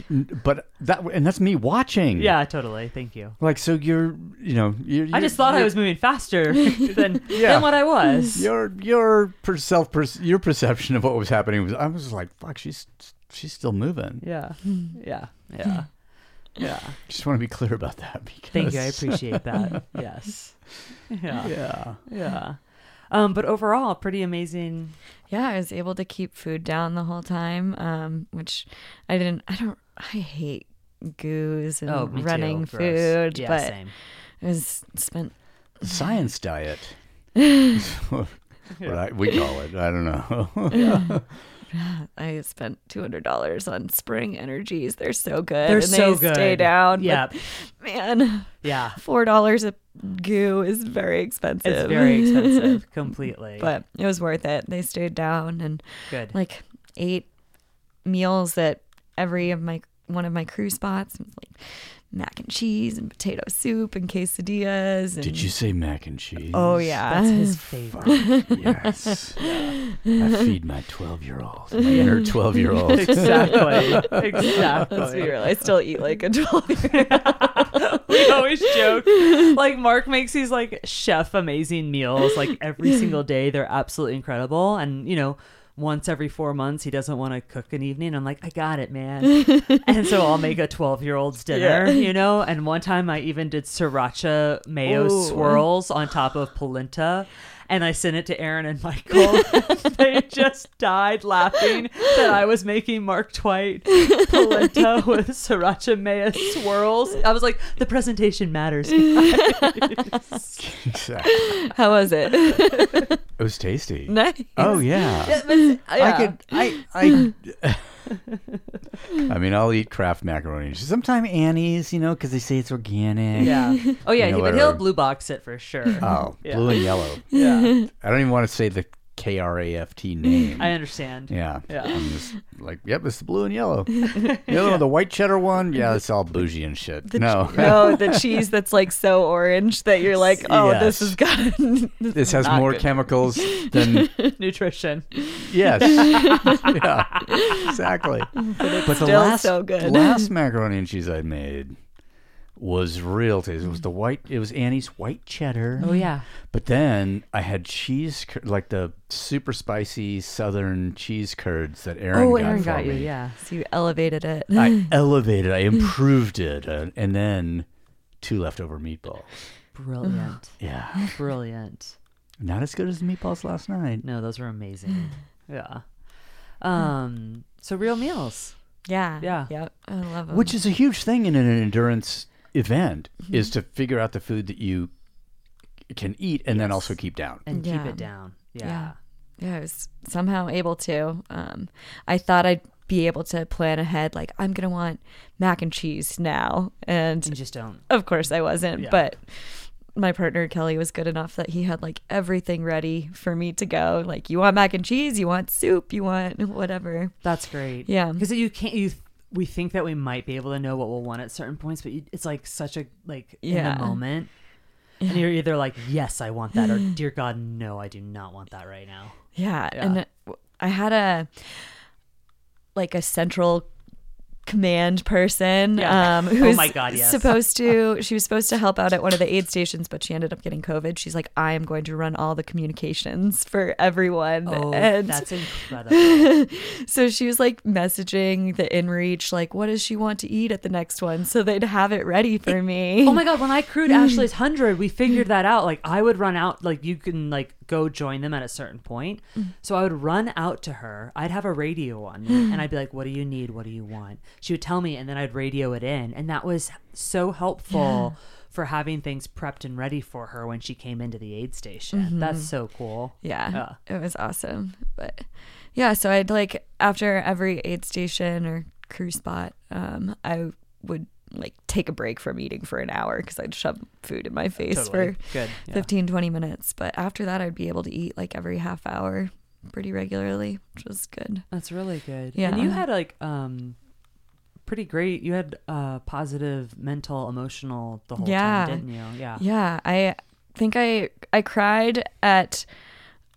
[0.44, 2.22] but that and that's me watching.
[2.22, 2.88] Yeah, totally.
[2.88, 3.36] Thank you.
[3.42, 6.54] Like so you're you know you're, I just thought I was moving faster
[6.94, 7.54] than, Yeah.
[7.54, 8.42] than what I was.
[8.42, 12.34] your your per- self per- your perception of what was happening was I was like
[12.38, 12.88] fuck she's
[13.30, 14.22] she's still moving.
[14.26, 14.54] Yeah.
[14.64, 15.26] Yeah.
[15.56, 15.84] Yeah.
[16.60, 16.80] Yeah.
[17.08, 18.80] Just want to be clear about that because Thank you.
[18.80, 19.84] I appreciate that.
[20.00, 20.56] Yes.
[21.10, 21.48] Yeah.
[21.48, 21.94] Yeah.
[22.10, 22.56] Yeah.
[23.12, 24.94] Um, but overall, pretty amazing.
[25.30, 28.66] Yeah, I was able to keep food down the whole time, um, which
[29.10, 29.44] I didn't.
[29.48, 29.78] I don't.
[29.98, 30.68] I hate
[31.18, 32.28] goos and Oh, me too.
[32.28, 33.90] running food, Yeah, but same.
[34.42, 35.34] I was spent.
[35.82, 36.80] Science diet.
[38.10, 38.28] what
[38.82, 39.76] I, we call it.
[39.76, 41.22] I don't know.
[42.18, 44.96] I spent two hundred dollars on Spring Energies.
[44.96, 45.70] They're so good.
[45.70, 47.04] They're and so they Stay down.
[47.04, 47.28] Yeah.
[47.84, 48.92] man, Yeah.
[48.96, 49.74] four dollars a
[50.22, 51.72] goo is very expensive.
[51.74, 52.92] It's very expensive.
[52.94, 53.58] Completely.
[53.60, 54.70] but it was worth it.
[54.70, 56.34] They stayed down and good.
[56.34, 56.64] like
[56.96, 57.28] ate
[58.06, 58.82] meals at
[59.18, 61.62] every of my one of my crew spots, like
[62.12, 65.16] mac and cheese and potato soup and quesadillas.
[65.16, 66.52] And, Did you say mac and cheese?
[66.54, 68.46] Oh yeah, That's his favorite.
[68.58, 69.34] Yes.
[69.38, 72.92] I feed my 12 year old, my inner 12 year old.
[72.94, 73.94] exactly.
[74.28, 74.98] exactly.
[74.98, 75.22] Let's be Exactly.
[75.22, 75.44] real.
[75.44, 78.02] I still eat like a twelve-year-old.
[78.08, 79.06] we always joke.
[79.58, 83.50] Like Mark makes these like chef amazing meals like every single day.
[83.50, 84.78] They're absolutely incredible.
[84.78, 85.38] And you know,
[85.78, 88.16] once every four months he doesn't want to cook an evening.
[88.16, 89.24] I'm like, I got it, man.
[89.88, 91.92] and so I'll make a 12 year old's dinner, Yeah.
[91.92, 92.42] you know.
[92.42, 95.28] And one time I even did sriracha mayo Ooh.
[95.28, 97.28] swirls on top of polenta.
[97.70, 99.44] And I sent it to Aaron and Michael.
[99.98, 107.14] they just died laughing that I was making Mark Twight polenta with sriracha mayo swirls.
[107.26, 108.90] I was like, the presentation matters.
[110.86, 111.32] exactly.
[111.76, 112.32] How was it?
[112.34, 114.08] It was tasty.
[114.08, 114.42] nice.
[114.58, 115.42] Oh, yeah.
[115.88, 116.18] I Yeah.
[116.18, 117.34] could, I, I,
[119.32, 120.74] I mean, I'll eat Kraft macaroni.
[120.74, 123.46] Sometimes Annie's, you know, because they say it's organic.
[123.46, 123.76] Yeah.
[124.06, 125.86] Oh yeah, You know, but he'll blue box it for sure.
[126.02, 126.56] Oh, Yeah.
[126.56, 127.10] blue and yellow.
[127.30, 127.88] yeah.
[128.04, 128.86] I don't even want to say the
[129.18, 130.62] K R A F T name.
[130.62, 131.30] I understand.
[131.30, 131.60] Yeah.
[131.70, 131.84] Yeah.
[131.84, 133.84] I'm just like, yep, it's the blue and yellow.
[134.48, 137.14] The other one, the white cheddar one, yeah, it's all bougie and shit.
[137.14, 137.52] no.
[137.58, 141.00] no, the cheese that's like so orange that you're like, oh, this Yes.
[141.02, 141.58] has got.
[141.58, 142.82] this This has more good.
[142.82, 143.36] chemicals
[143.72, 145.04] than Nutrition.
[145.52, 147.08] yes, yeah,
[147.70, 148.22] exactly.
[148.34, 149.82] But, the still last, so good.
[149.82, 151.76] the last macaroni and cheese I made
[152.62, 153.66] was real tasty.
[153.66, 154.22] It was the white.
[154.30, 155.82] It was Annie's white cheddar.
[155.86, 156.22] Oh yeah.
[156.52, 162.28] But then I had cheese, cur- like the super spicy southern cheese curds that Aaron
[162.28, 162.94] Oh, got Aaron for got you.
[162.94, 163.04] me.
[163.06, 163.30] Yeah.
[163.44, 164.46] So you elevated it.
[164.52, 167.66] I elevated, I improved it, uh, and then
[168.22, 169.24] two leftover meatballs.
[169.74, 170.50] Brilliant.
[170.60, 171.98] Yeah, Brilliant.
[172.40, 174.04] not as good as the meatballs last night.
[174.04, 175.10] No, those were amazing.
[175.50, 175.82] Yeah.
[176.62, 177.44] Um.
[177.62, 178.56] So real meals.
[178.88, 179.20] yeah.
[179.22, 179.48] Yeah.
[179.50, 179.74] Yep.
[179.88, 180.36] I love them.
[180.36, 182.26] Which is a huge thing in an endurance
[182.58, 184.90] event, is to figure out the food that you
[185.96, 187.40] can eat and then also keep down.
[187.46, 188.34] and keep it down.
[188.54, 188.68] Yeah.
[188.68, 188.92] Yeah.
[189.50, 191.24] yeah, I was somehow able to.
[191.30, 191.70] Um,
[192.08, 195.00] I thought I'd be able to plan ahead, like I'm gonna want
[195.40, 197.82] mac and cheese now, and You just don't.
[197.90, 198.84] of course I wasn't.
[198.84, 198.90] Yeah.
[198.90, 199.16] But
[199.96, 203.66] my partner Kelly was good enough that he had like everything ready for me to
[203.66, 204.04] go.
[204.06, 205.20] Like, you want mac and cheese?
[205.20, 205.92] You want soup?
[205.92, 207.12] You want whatever?
[207.24, 207.90] That's great.
[207.90, 208.12] Yeah.
[208.12, 208.74] Because you can't.
[208.74, 208.92] You.
[209.32, 211.82] We think that we might be able to know what we'll want at certain points,
[211.82, 213.76] but you, it's like such a like in Yeah.
[213.78, 214.30] the moment.
[215.00, 218.34] And you're either like, yes, I want that, or dear God, no, I do not
[218.34, 219.12] want that right now.
[219.34, 219.86] Yeah, Yeah.
[219.86, 220.06] and
[220.60, 221.28] I had a
[222.76, 223.68] like a central
[224.48, 226.18] command person Yeah.
[226.18, 227.12] um Oh who's my God, yes.
[227.12, 230.04] supposed to she was supposed to help out at one of the aid stations but
[230.04, 233.44] she ended up getting covid she's like i am going to run all the communications
[233.44, 235.32] for everyone Oh, and that's
[235.92, 236.46] incredible.
[236.88, 240.62] so she was like messaging the inreach like what does she want to eat at
[240.64, 243.62] the next one so they'd have it ready for me oh my God, when I
[243.62, 245.66] crewed Ashley's hundred, we figured that out.
[245.66, 248.80] Like I would run out, like you can like go join them at a certain
[248.80, 249.22] point.
[249.62, 251.12] So I would run out to her.
[251.16, 253.50] I'd have a radio on me, and I'd be like, "What do you need?
[253.52, 256.30] What do you want?" She would tell me, and then I'd radio it in, and
[256.30, 258.16] that was so helpful.
[258.50, 262.18] For having things prepped and ready for her when she came into the aid station.
[262.20, 263.14] That's so cool.
[263.22, 263.96] Yeah, Yeah.
[263.96, 264.74] it was awesome.
[264.96, 265.22] But
[265.76, 270.48] yeah, so I'd like after every aid station or crew spot, um, I
[270.82, 274.34] would like take a break from eating for an hour because I'd shove food in
[274.34, 275.14] my face Totally.
[275.14, 275.50] for Good.
[275.68, 275.74] Yeah.
[275.74, 276.74] 15, 20 minutes.
[276.74, 279.30] But after that, I'd be able to eat like every half hour
[279.74, 281.44] pretty regularly, which was good.
[281.52, 282.34] That's really good.
[282.36, 282.50] Yeah.
[282.50, 283.76] And you had like um
[284.66, 288.66] pretty great you had uh positive mental emotional the whole Yeah.
[288.68, 289.20] time, didn't you?
[289.20, 289.38] Yeah.
[289.42, 290.16] Yeah, I
[290.56, 292.66] think I I cried at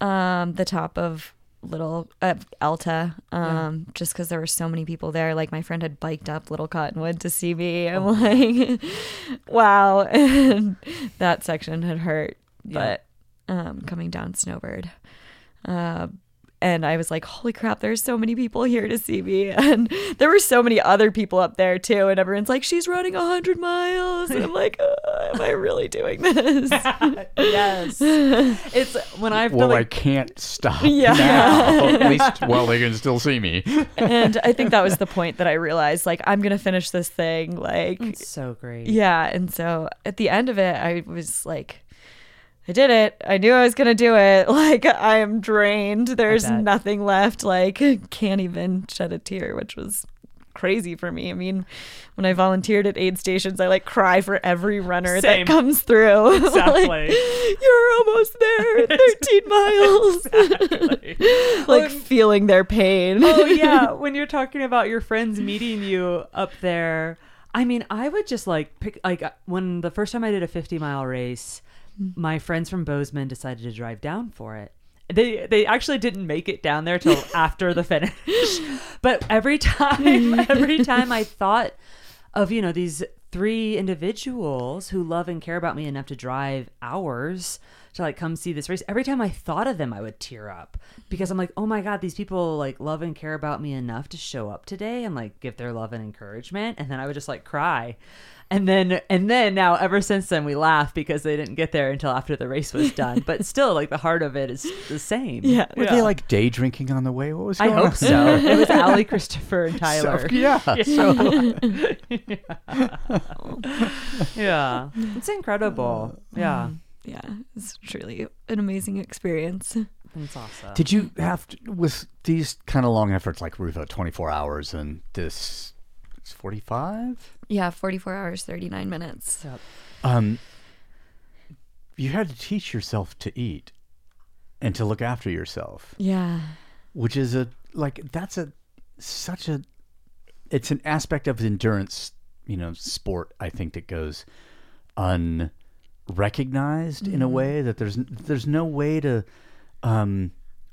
[0.00, 5.12] um the top of little uh, Alta, um, just because there were so many people
[5.12, 5.34] there.
[5.34, 7.88] Like my friend had biked up Little Cottonwood to see me.
[7.88, 8.12] I'm Oh.
[8.12, 8.80] like,
[9.48, 10.76] wow, and
[11.18, 12.96] that section had hurt, Yeah.
[13.48, 14.90] but um, coming down Snowbird.
[15.64, 16.08] Uh,
[16.62, 19.50] and I was like, holy crap, there's so many people here to see me.
[19.70, 22.08] And there were so many other people up there too.
[22.08, 24.30] And everyone's like, she's running 100 miles.
[24.30, 26.70] And I'm like, uh, am I really doing this?
[27.38, 28.00] yes.
[28.74, 31.12] It's when I have well, to I can't stop Yeah.
[31.12, 31.88] now.
[31.88, 33.62] At least, well, they can still see me.
[33.96, 36.90] and I think that was the point that I realized, like, I'm going to finish
[36.90, 37.56] this thing.
[37.56, 38.86] Like, it's so great.
[38.88, 39.26] yeah.
[39.32, 41.80] And so at the end of it, I was like,
[42.70, 43.20] I did it.
[43.26, 44.48] I knew I was going to do it.
[44.60, 46.08] Like, I am drained.
[46.08, 47.42] There's nothing left.
[47.42, 47.80] Like,
[48.10, 50.06] can't even shed a tear, which was
[50.54, 51.30] crazy for me.
[51.30, 51.66] I mean,
[52.14, 55.46] when I volunteered at aid stations, I like cry for every runner Same.
[55.46, 56.36] that comes through.
[56.46, 56.86] Exactly.
[56.86, 58.86] like, you're almost there.
[58.86, 60.26] 13 miles.
[60.26, 61.16] Exactly.
[61.66, 63.24] like feeling their pain.
[63.24, 67.18] oh yeah, when you're talking about your friends meeting you up there,
[67.52, 70.42] I mean, I would just like pick like uh, when the first time I did
[70.42, 71.62] a 50 mile race,
[72.00, 72.20] Mm-hmm.
[72.20, 74.72] my friends from Bozeman decided to drive down for it.
[75.12, 78.12] They they actually didn't make it down there till after the finish.
[79.02, 81.72] But every time every time I thought
[82.34, 83.02] of, you know, these
[83.32, 87.60] three individuals who love and care about me enough to drive hours
[87.94, 88.82] to like come see this race.
[88.88, 90.78] Every time I thought of them, I would tear up
[91.08, 94.08] because I'm like, oh my god, these people like love and care about me enough
[94.10, 97.14] to show up today and like give their love and encouragement, and then I would
[97.14, 97.96] just like cry.
[98.52, 101.92] And then and then now ever since then we laugh because they didn't get there
[101.92, 103.20] until after the race was done.
[103.26, 105.44] But still like the heart of it is the same.
[105.44, 105.66] Yeah.
[105.76, 107.32] Were they like day drinking on the way?
[107.32, 107.94] What was I hope on?
[107.94, 108.34] so.
[108.50, 110.26] It was Allie, Christopher, and So- Tyler.
[110.32, 110.58] yeah.
[110.82, 111.12] So,
[114.36, 114.90] yeah.
[115.16, 116.16] It's incredible.
[116.16, 116.68] Uh, yeah.
[116.70, 117.10] Mm-hmm.
[117.10, 119.76] yeah, it's truly an amazing experience.
[120.16, 120.74] It's awesome.
[120.74, 124.74] did you have to, with these kind of long efforts like RUFA, uh, 24 hours
[124.74, 125.72] and this
[126.30, 127.38] it's 45?
[127.48, 129.42] Yeah, 44 hours, 39 minutes.
[129.44, 129.60] Yep.
[130.04, 130.38] Um,
[131.96, 133.72] you had to teach yourself to eat
[134.60, 136.40] and to look after yourself, Yeah.
[136.92, 138.52] which is a like that's a
[138.98, 139.62] such a
[140.50, 142.12] it's an aspect of endurance,
[142.46, 143.32] you know, sport.
[143.40, 144.24] I think that goes
[144.96, 149.24] unrecognized in a way that there's there's no way to
[149.82, 150.30] um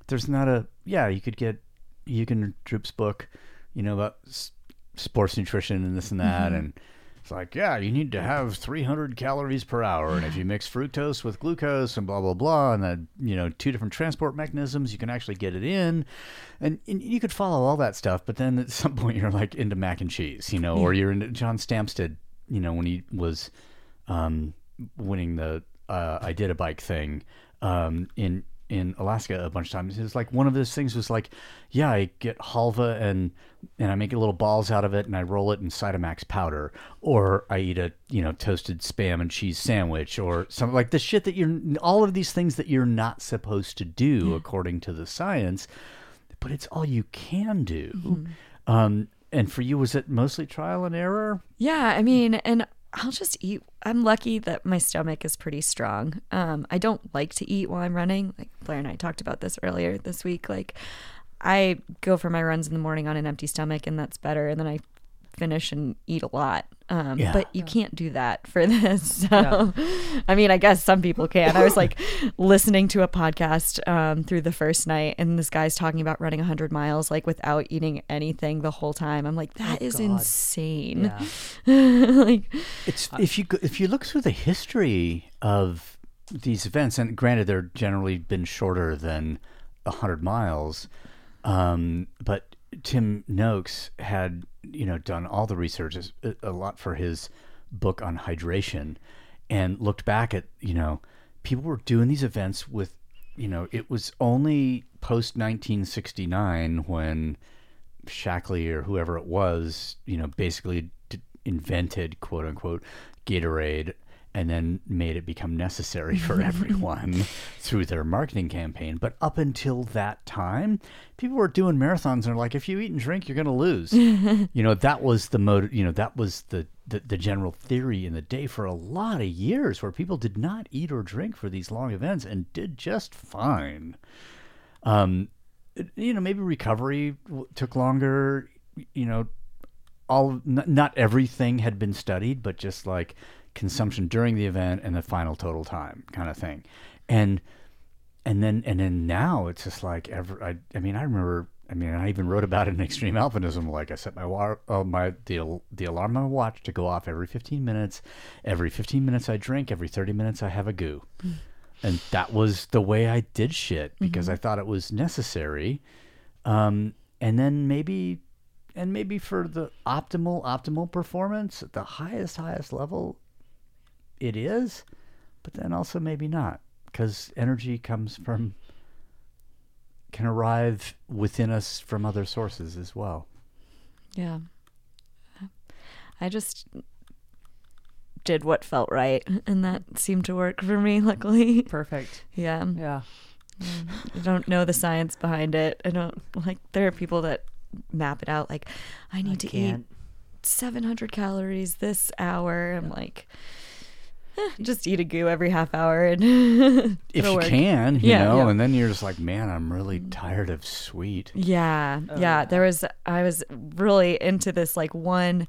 [0.08, 1.62] there's not a yeah you could get
[2.06, 3.28] you can Droop's book,
[3.74, 4.52] you know about s-
[4.98, 6.74] sports nutrition and this and that and
[7.22, 10.68] it's like yeah you need to have 300 calories per hour and if you mix
[10.70, 14.92] fructose with glucose and blah blah blah and then you know two different transport mechanisms
[14.92, 16.06] you can actually get it in
[16.62, 19.56] and, and you could follow all that stuff but then at some point you're like
[19.56, 22.16] into mac and cheese you know or you're into John Stamstad
[22.50, 23.52] you know when he was
[24.08, 24.54] um,
[24.98, 27.24] winning the uh, I did a bike thing
[27.62, 29.98] um, in in Alaska a bunch of times.
[29.98, 31.30] It was like one of those things was like,
[31.72, 33.32] yeah, I get halva and
[33.80, 36.72] and I make little balls out of it and I roll it in Cytomax powder,
[37.02, 41.00] or I eat a you know toasted spam and cheese sandwich, or something like the
[41.00, 44.94] shit that you're all of these things that you're not supposed to do according to
[44.94, 45.68] the science,
[46.40, 48.26] but it's all you can do.
[48.68, 51.42] Um, and for you, was it mostly trial and error?
[51.58, 52.68] Yeah, I mean, and
[52.98, 53.62] I'll just eat.
[53.84, 56.22] I'm lucky that my stomach is pretty strong.
[56.32, 58.34] Um, I don't like to eat while I'm running.
[58.38, 60.50] Like Blair and I talked about this earlier this week.
[60.50, 60.74] Like,
[61.40, 64.48] I go for my runs in the morning on an empty stomach, and that's better.
[64.48, 64.80] And then I
[65.38, 66.66] finish and eat a lot.
[66.90, 67.34] Um, Yeah.
[67.34, 69.28] But you can't do that for this.
[69.28, 69.74] So,
[70.28, 71.56] I mean, I guess some people can.
[71.56, 72.00] I was like
[72.38, 76.40] listening to a podcast um, through the first night, and this guy's talking about running
[76.40, 79.26] 100 miles like without eating anything the whole time.
[79.26, 80.04] I'm like, that is God.
[80.04, 81.14] insane.
[81.66, 81.76] Yeah.
[82.24, 82.54] like,
[82.86, 85.98] It's if you if you look through the history of
[86.32, 89.40] these events, and granted they're generally been shorter than
[89.86, 90.88] hundred miles,
[91.44, 96.80] um, but Tim Noakes had you know done all the research a, uh, a lot
[96.80, 97.30] for his
[97.72, 98.98] book on hydration,
[99.50, 101.02] and looked back at you know
[101.44, 102.94] people were doing these events with
[103.36, 107.38] you know it was only post 1969 when
[108.10, 112.84] Shackley or whoever it was, you know, basically d- invented quote unquote
[113.26, 113.94] Gatorade
[114.38, 117.26] and then made it become necessary for everyone
[117.58, 118.98] through their marketing campaign.
[118.98, 120.80] But up until that time,
[121.18, 123.52] people were doing marathons and they're like, if you eat and drink, you're going to
[123.52, 123.92] lose.
[123.94, 128.06] you know, that was the mode, you know, that was the, the, the general theory
[128.06, 131.36] in the day for a lot of years where people did not eat or drink
[131.36, 133.98] for these long events and did just fine
[134.84, 135.30] um,
[135.96, 138.50] you know, maybe recovery w- took longer.
[138.94, 139.28] You know,
[140.08, 143.16] all n- not everything had been studied, but just like
[143.58, 146.64] consumption during the event and the final total time kind of thing.
[147.10, 147.42] And
[148.24, 150.42] and then and then now it's just like ever.
[150.42, 151.50] I I mean I remember.
[151.70, 153.70] I mean I even wrote about it in Extreme Alpinism.
[153.70, 156.88] Like I set my war, uh, my the the alarm on my watch to go
[156.88, 158.02] off every 15 minutes.
[158.46, 159.72] Every 15 minutes I drink.
[159.72, 161.04] Every 30 minutes I have a goo.
[161.84, 165.82] And that was the way I did shit because I thought it was necessary.
[166.44, 168.20] Um, and then maybe,
[168.76, 173.20] and maybe for the optimal, optimal performance at the highest, highest level,
[174.20, 174.84] it is,
[175.44, 178.56] but then also maybe not because energy comes from,
[180.12, 183.28] can arrive within us from other sources as well.
[184.16, 184.40] Yeah.
[186.20, 186.68] I just
[188.24, 191.62] did what felt right, and that seemed to work for me, luckily.
[191.62, 192.24] Perfect.
[192.34, 192.66] Yeah.
[192.76, 193.02] Yeah.
[193.62, 195.82] I don't know the science behind it.
[195.86, 197.44] I don't like, there are people that
[197.92, 198.68] map it out like,
[199.14, 199.86] I need to can't.
[199.90, 202.74] eat 700 calories this hour.
[202.74, 203.34] I'm like, eh,
[204.62, 206.24] just eat a goo every half hour and
[207.14, 207.46] If it'll you work.
[207.48, 208.50] can, you Yeah, know, yeah.
[208.50, 211.32] and then you're just like, man, I'm really tired of sweet.
[211.36, 212.46] Yeah, Oh, yeah.
[212.46, 213.44] There was I was
[213.76, 215.48] really into this like one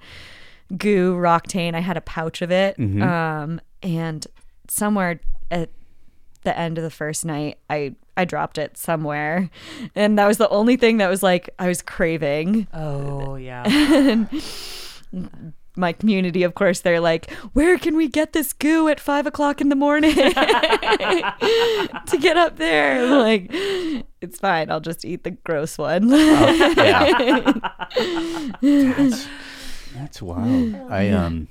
[0.77, 1.74] goo Roctane.
[1.74, 3.02] I had a pouch of it, Mhm.
[3.02, 4.27] um, and
[4.69, 5.20] somewhere
[5.51, 5.70] at
[6.44, 9.48] the end of the first night, I I dropped it somewhere,
[9.94, 12.66] and that was the only thing that was like I was craving.
[12.74, 13.62] Oh yeah.
[15.12, 19.26] and my community, of course, they're like, "Where can we get this goo at five
[19.26, 21.34] o'clock in the morning to
[22.20, 23.50] get up there?" I'm like,
[24.20, 24.70] it's fine.
[24.70, 26.09] I'll just eat the gross one.
[26.10, 27.52] yeah.
[28.60, 29.28] that's,
[29.94, 30.74] that's wild.
[30.90, 31.48] I um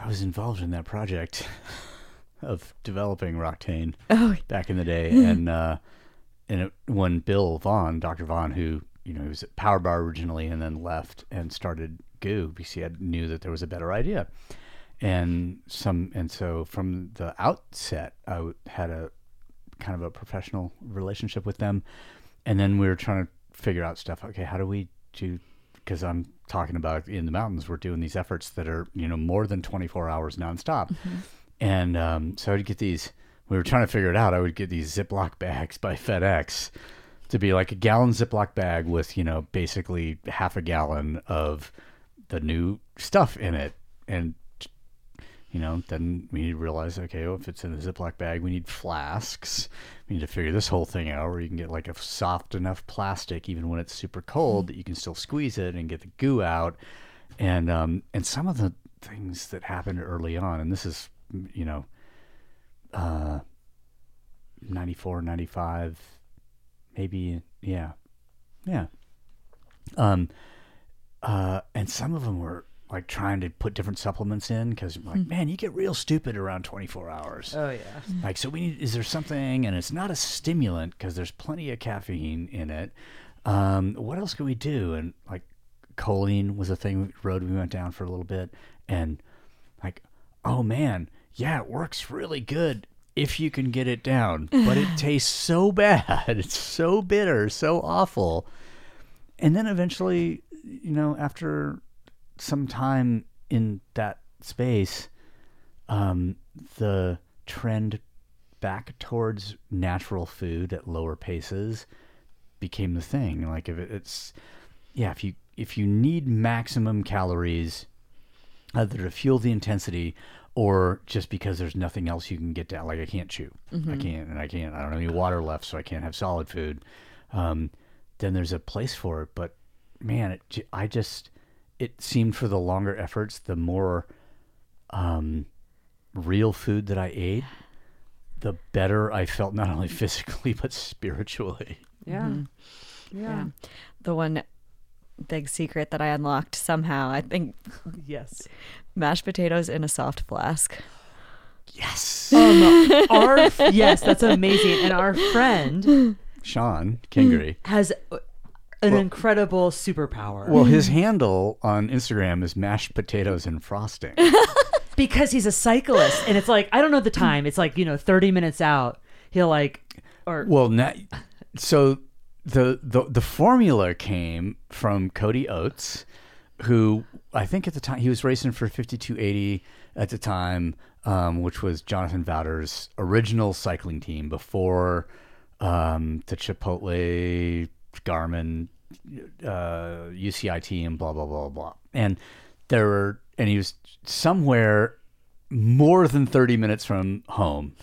[0.00, 1.48] I was involved in that project
[2.42, 5.78] of developing Roctane oh, back in the day and uh
[6.48, 8.24] and it, when Bill Vaughan, Dr.
[8.24, 11.98] Vaughan, who you know he was at Power Bar originally and then left and started
[12.20, 14.26] Goo because had knew that there was a better idea,
[15.00, 19.10] and some and so from the outset I w- had a
[19.78, 21.82] kind of a professional relationship with them,
[22.44, 24.24] and then we were trying to figure out stuff.
[24.24, 25.38] Okay, how do we do?
[25.74, 29.16] Because I'm talking about in the mountains, we're doing these efforts that are you know
[29.16, 30.94] more than 24 hours nonstop,
[31.60, 33.12] and um, so I'd get these.
[33.48, 34.34] We were trying to figure it out.
[34.34, 36.70] I would get these Ziploc bags by FedEx
[37.28, 41.72] to be like a gallon Ziploc bag with you know basically half a gallon of
[42.28, 43.74] the new stuff in it,
[44.08, 44.34] and
[45.56, 48.42] you know, then we need to realize, okay, well, if it's in a Ziploc bag,
[48.42, 49.70] we need flasks.
[50.06, 52.54] We need to figure this whole thing out where you can get like a soft
[52.54, 56.02] enough plastic, even when it's super cold, that you can still squeeze it and get
[56.02, 56.76] the goo out.
[57.38, 61.08] And um, and some of the things that happened early on, and this is,
[61.54, 61.86] you know,
[62.92, 63.40] uh,
[64.60, 65.98] 94, 95,
[66.98, 67.92] maybe, yeah,
[68.66, 68.86] yeah.
[69.96, 70.28] Um,
[71.22, 75.26] uh, and some of them were like trying to put different supplements in because like,
[75.26, 77.54] man, you get real stupid around 24 hours.
[77.56, 77.80] Oh yeah.
[78.22, 81.70] Like, so we need, is there something, and it's not a stimulant because there's plenty
[81.72, 82.92] of caffeine in it.
[83.44, 84.94] Um, what else can we do?
[84.94, 85.42] And like,
[85.96, 88.50] choline was a thing, road we went down for a little bit.
[88.88, 89.20] And
[89.82, 90.02] like,
[90.44, 92.86] oh man, yeah, it works really good
[93.16, 96.24] if you can get it down, but it tastes so bad.
[96.38, 98.46] It's so bitter, so awful.
[99.38, 101.80] And then eventually, you know, after
[102.38, 105.08] some time in that space,
[105.88, 106.36] um,
[106.78, 108.00] the trend
[108.60, 111.86] back towards natural food at lower paces
[112.60, 113.48] became the thing.
[113.48, 114.32] Like if it's,
[114.94, 117.86] yeah, if you if you need maximum calories,
[118.74, 120.14] either to fuel the intensity
[120.54, 122.86] or just because there's nothing else you can get down.
[122.86, 123.50] Like I can't chew,
[123.92, 124.74] I can't, and I can't.
[124.74, 126.84] I don't have any water left, so I can't have solid food.
[127.32, 127.70] Um,
[128.18, 129.28] then there's a place for it.
[129.34, 129.54] But
[130.00, 131.30] man, it, j- I just
[131.78, 134.06] it seemed for the longer efforts, the more
[134.90, 135.46] um,
[136.14, 137.44] real food that I ate,
[138.38, 141.78] the better I felt not only physically but spiritually.
[142.06, 142.30] Yeah.
[143.12, 143.20] Yeah.
[143.22, 143.44] yeah.
[144.00, 144.42] The one
[145.28, 147.54] big secret that I unlocked somehow, I think
[148.06, 148.42] Yes.
[148.94, 150.76] mashed potatoes in a soft flask.
[151.72, 153.38] Yes, Um, our
[153.72, 154.84] yes, that's amazing.
[154.84, 156.16] And our friend
[156.46, 157.56] Sean Kingery.
[157.64, 157.90] has
[158.82, 164.14] an Well- incredible superpower Well, his handle on Instagram is mashed potatoes and frosting.
[164.96, 167.46] because he's a cyclist, and it's like I don't know the time.
[167.46, 169.00] It's like you know, thirty minutes out,
[169.30, 170.92] he'll like or Well, na
[171.56, 171.98] so
[172.44, 176.06] the, the the formula came from Cody Oates,
[176.62, 177.04] who
[177.34, 179.64] I think at the time he was racing for 5280
[179.96, 180.74] at the time,
[181.04, 185.06] um, which was Jonathan Vaughters' original cycling team before
[185.60, 187.68] um, the Chipotle,
[188.04, 188.68] Garmin,
[189.42, 191.74] uh, UCI team, blah blah blah blah.
[191.94, 192.18] And
[192.68, 193.74] there were, and he was
[194.04, 194.96] somewhere
[195.48, 197.76] more than 30 minutes from home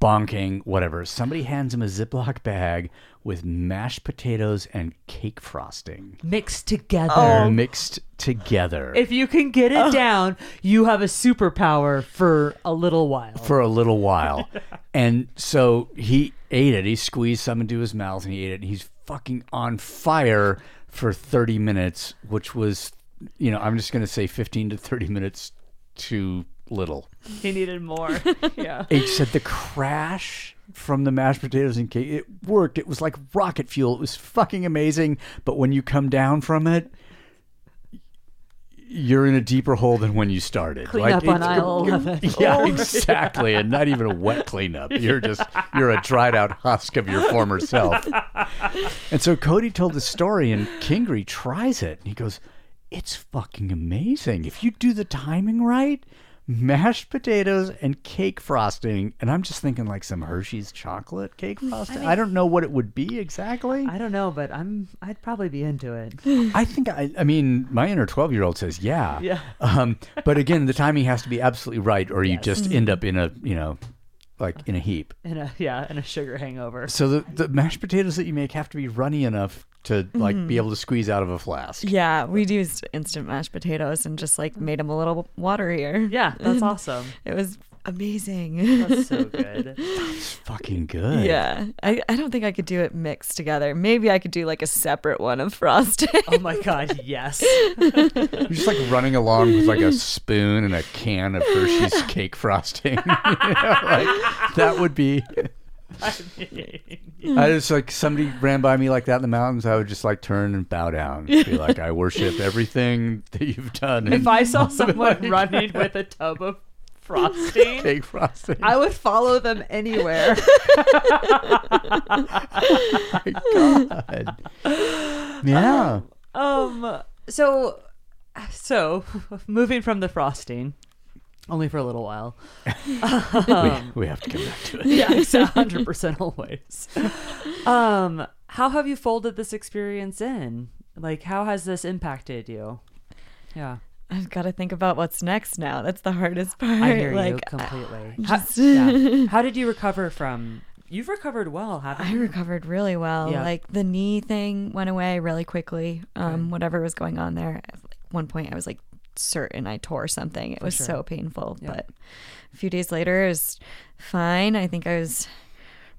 [0.00, 1.04] bonking, whatever.
[1.04, 2.90] Somebody hands him a Ziploc bag
[3.28, 7.12] with mashed potatoes and cake frosting Mixed together.
[7.14, 7.50] Oh.
[7.50, 13.08] mixed together If you can get it down, you have a superpower for a little
[13.08, 13.36] while.
[13.36, 14.48] for a little while.
[14.94, 16.86] and so he ate it.
[16.86, 18.64] He squeezed some into his mouth and he ate it.
[18.64, 22.92] He's fucking on fire for 30 minutes, which was,
[23.36, 25.52] you know, I'm just going to say 15 to 30 minutes
[25.96, 27.08] too little.
[27.40, 28.20] he needed more.
[28.56, 28.86] yeah.
[28.90, 32.78] H said the crash from the mashed potatoes and cake, it worked.
[32.78, 33.94] It was like rocket fuel.
[33.94, 35.18] It was fucking amazing.
[35.44, 36.92] But when you come down from it,
[38.90, 40.88] you're in a deeper hole than when you started.
[40.88, 42.20] Clean up on aisle 11.
[42.40, 43.54] Yeah, exactly.
[43.54, 44.92] And not even a wet cleanup.
[44.92, 45.42] You're just
[45.74, 48.06] you're a dried out husk of your former self.
[49.10, 52.40] And so Cody told the story and Kingry tries it and he goes,
[52.90, 54.46] It's fucking amazing.
[54.46, 56.02] If you do the timing right,
[56.48, 61.98] mashed potatoes and cake frosting, and I'm just thinking like some Hershey's chocolate cake frosting.
[61.98, 63.86] I, don't know what it would be exactly.
[63.86, 66.14] I don't know, but I'm I'd probably be into it.
[66.54, 69.20] I think I, I mean, my inner 12 year old says, yeah.
[69.20, 69.40] Yeah.
[69.60, 73.04] Um, but again, the timing has to be absolutely right, or you just end up
[73.04, 73.76] in a, you know,
[74.38, 75.14] like in a heap.
[75.24, 76.88] In a yeah, in a sugar hangover.
[76.88, 80.36] So the, the mashed potatoes that you make have to be runny enough to like
[80.36, 80.46] Mm-hmm.
[80.48, 81.84] be able to squeeze out of a flask.
[81.86, 86.10] Yeah, we used instant mashed potatoes and just like made them a little waterier.
[86.10, 87.06] Yeah, that's awesome.
[87.24, 87.58] It was
[87.88, 88.86] amazing.
[88.86, 89.74] That's so good.
[89.76, 91.24] That's fucking good.
[91.24, 91.66] yeah.
[91.82, 93.74] I, I don't think I could do it mixed together.
[93.74, 96.08] Maybe I could do like a separate one of frosting.
[96.28, 97.42] Oh my god, yes.
[97.78, 98.08] You're
[98.48, 102.98] just like running along with like a spoon and a can of Hershey's cake frosting.
[102.98, 105.24] You know, like that would be.
[106.00, 109.64] I mean, I just like somebody ran by me like that in the mountains.
[109.66, 113.42] I would just like turn and bow down, and be like, "I worship everything that
[113.42, 116.56] you've done." if I saw someone running with a tub of
[117.08, 120.36] frosting, cake frosting, I would follow them anywhere.
[123.12, 124.42] My god.
[125.44, 126.00] yeah.
[126.34, 127.02] Um.
[127.28, 127.80] So,
[128.50, 129.04] so
[129.46, 130.74] moving from the frosting,
[131.48, 132.36] only for a little while.
[132.86, 133.00] we,
[133.94, 134.86] we have to come back to it.
[134.86, 136.88] Yeah, it's hundred percent always.
[137.66, 138.26] Um.
[138.52, 140.70] How have you folded this experience in?
[140.96, 142.80] Like, how has this impacted you?
[143.54, 143.78] Yeah,
[144.10, 145.82] I've got to think about what's next now.
[145.82, 146.80] That's the hardest part.
[146.82, 148.14] I hear you like, completely.
[148.20, 149.26] just- how, yeah.
[149.30, 150.62] how did you recover from?
[150.88, 152.20] You've recovered well, haven't I you?
[152.20, 153.30] recovered really well.
[153.30, 153.42] Yeah.
[153.42, 156.02] Like the knee thing went away really quickly.
[156.16, 156.42] Um, Okay.
[156.52, 157.60] whatever was going on there.
[157.68, 157.78] At
[158.10, 158.78] one point, I was like
[159.14, 160.52] certain I tore something.
[160.52, 160.86] It was sure.
[160.86, 161.58] so painful.
[161.60, 161.72] Yeah.
[161.74, 161.90] But
[162.54, 163.60] a few days later, it was
[163.98, 164.56] fine.
[164.56, 165.28] I think I was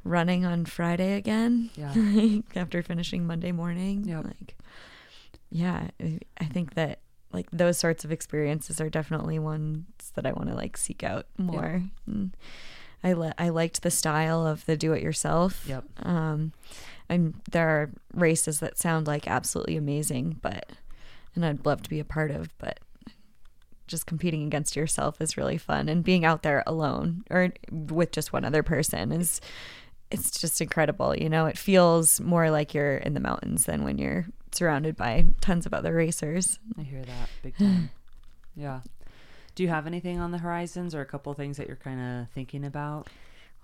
[0.04, 1.70] running on Friday again.
[1.76, 1.94] Yeah.
[2.56, 4.06] after finishing Monday morning.
[4.06, 4.24] Yep.
[4.26, 4.56] Like,
[5.52, 6.98] yeah, I- I think that
[7.32, 9.86] like those sorts of experiences are definitely ones
[10.16, 11.84] that I want to like seek out more.
[12.08, 12.36] And
[13.04, 15.66] I li- I liked the style of the do it yourself.
[15.68, 15.86] Yep.
[16.04, 16.54] Um,
[17.08, 20.72] and there are races that sound like absolutely amazing, but
[21.36, 22.80] and I'd love to be a part of, but
[23.90, 28.32] just competing against yourself is really fun and being out there alone or with just
[28.32, 29.42] one other person is
[30.12, 33.98] it's just incredible you know it feels more like you're in the mountains than when
[33.98, 37.90] you're surrounded by tons of other racers I hear that big time.
[38.56, 38.82] yeah.
[39.56, 42.30] Do you have anything on the horizons or a couple things that you're kind of
[42.34, 43.08] thinking about?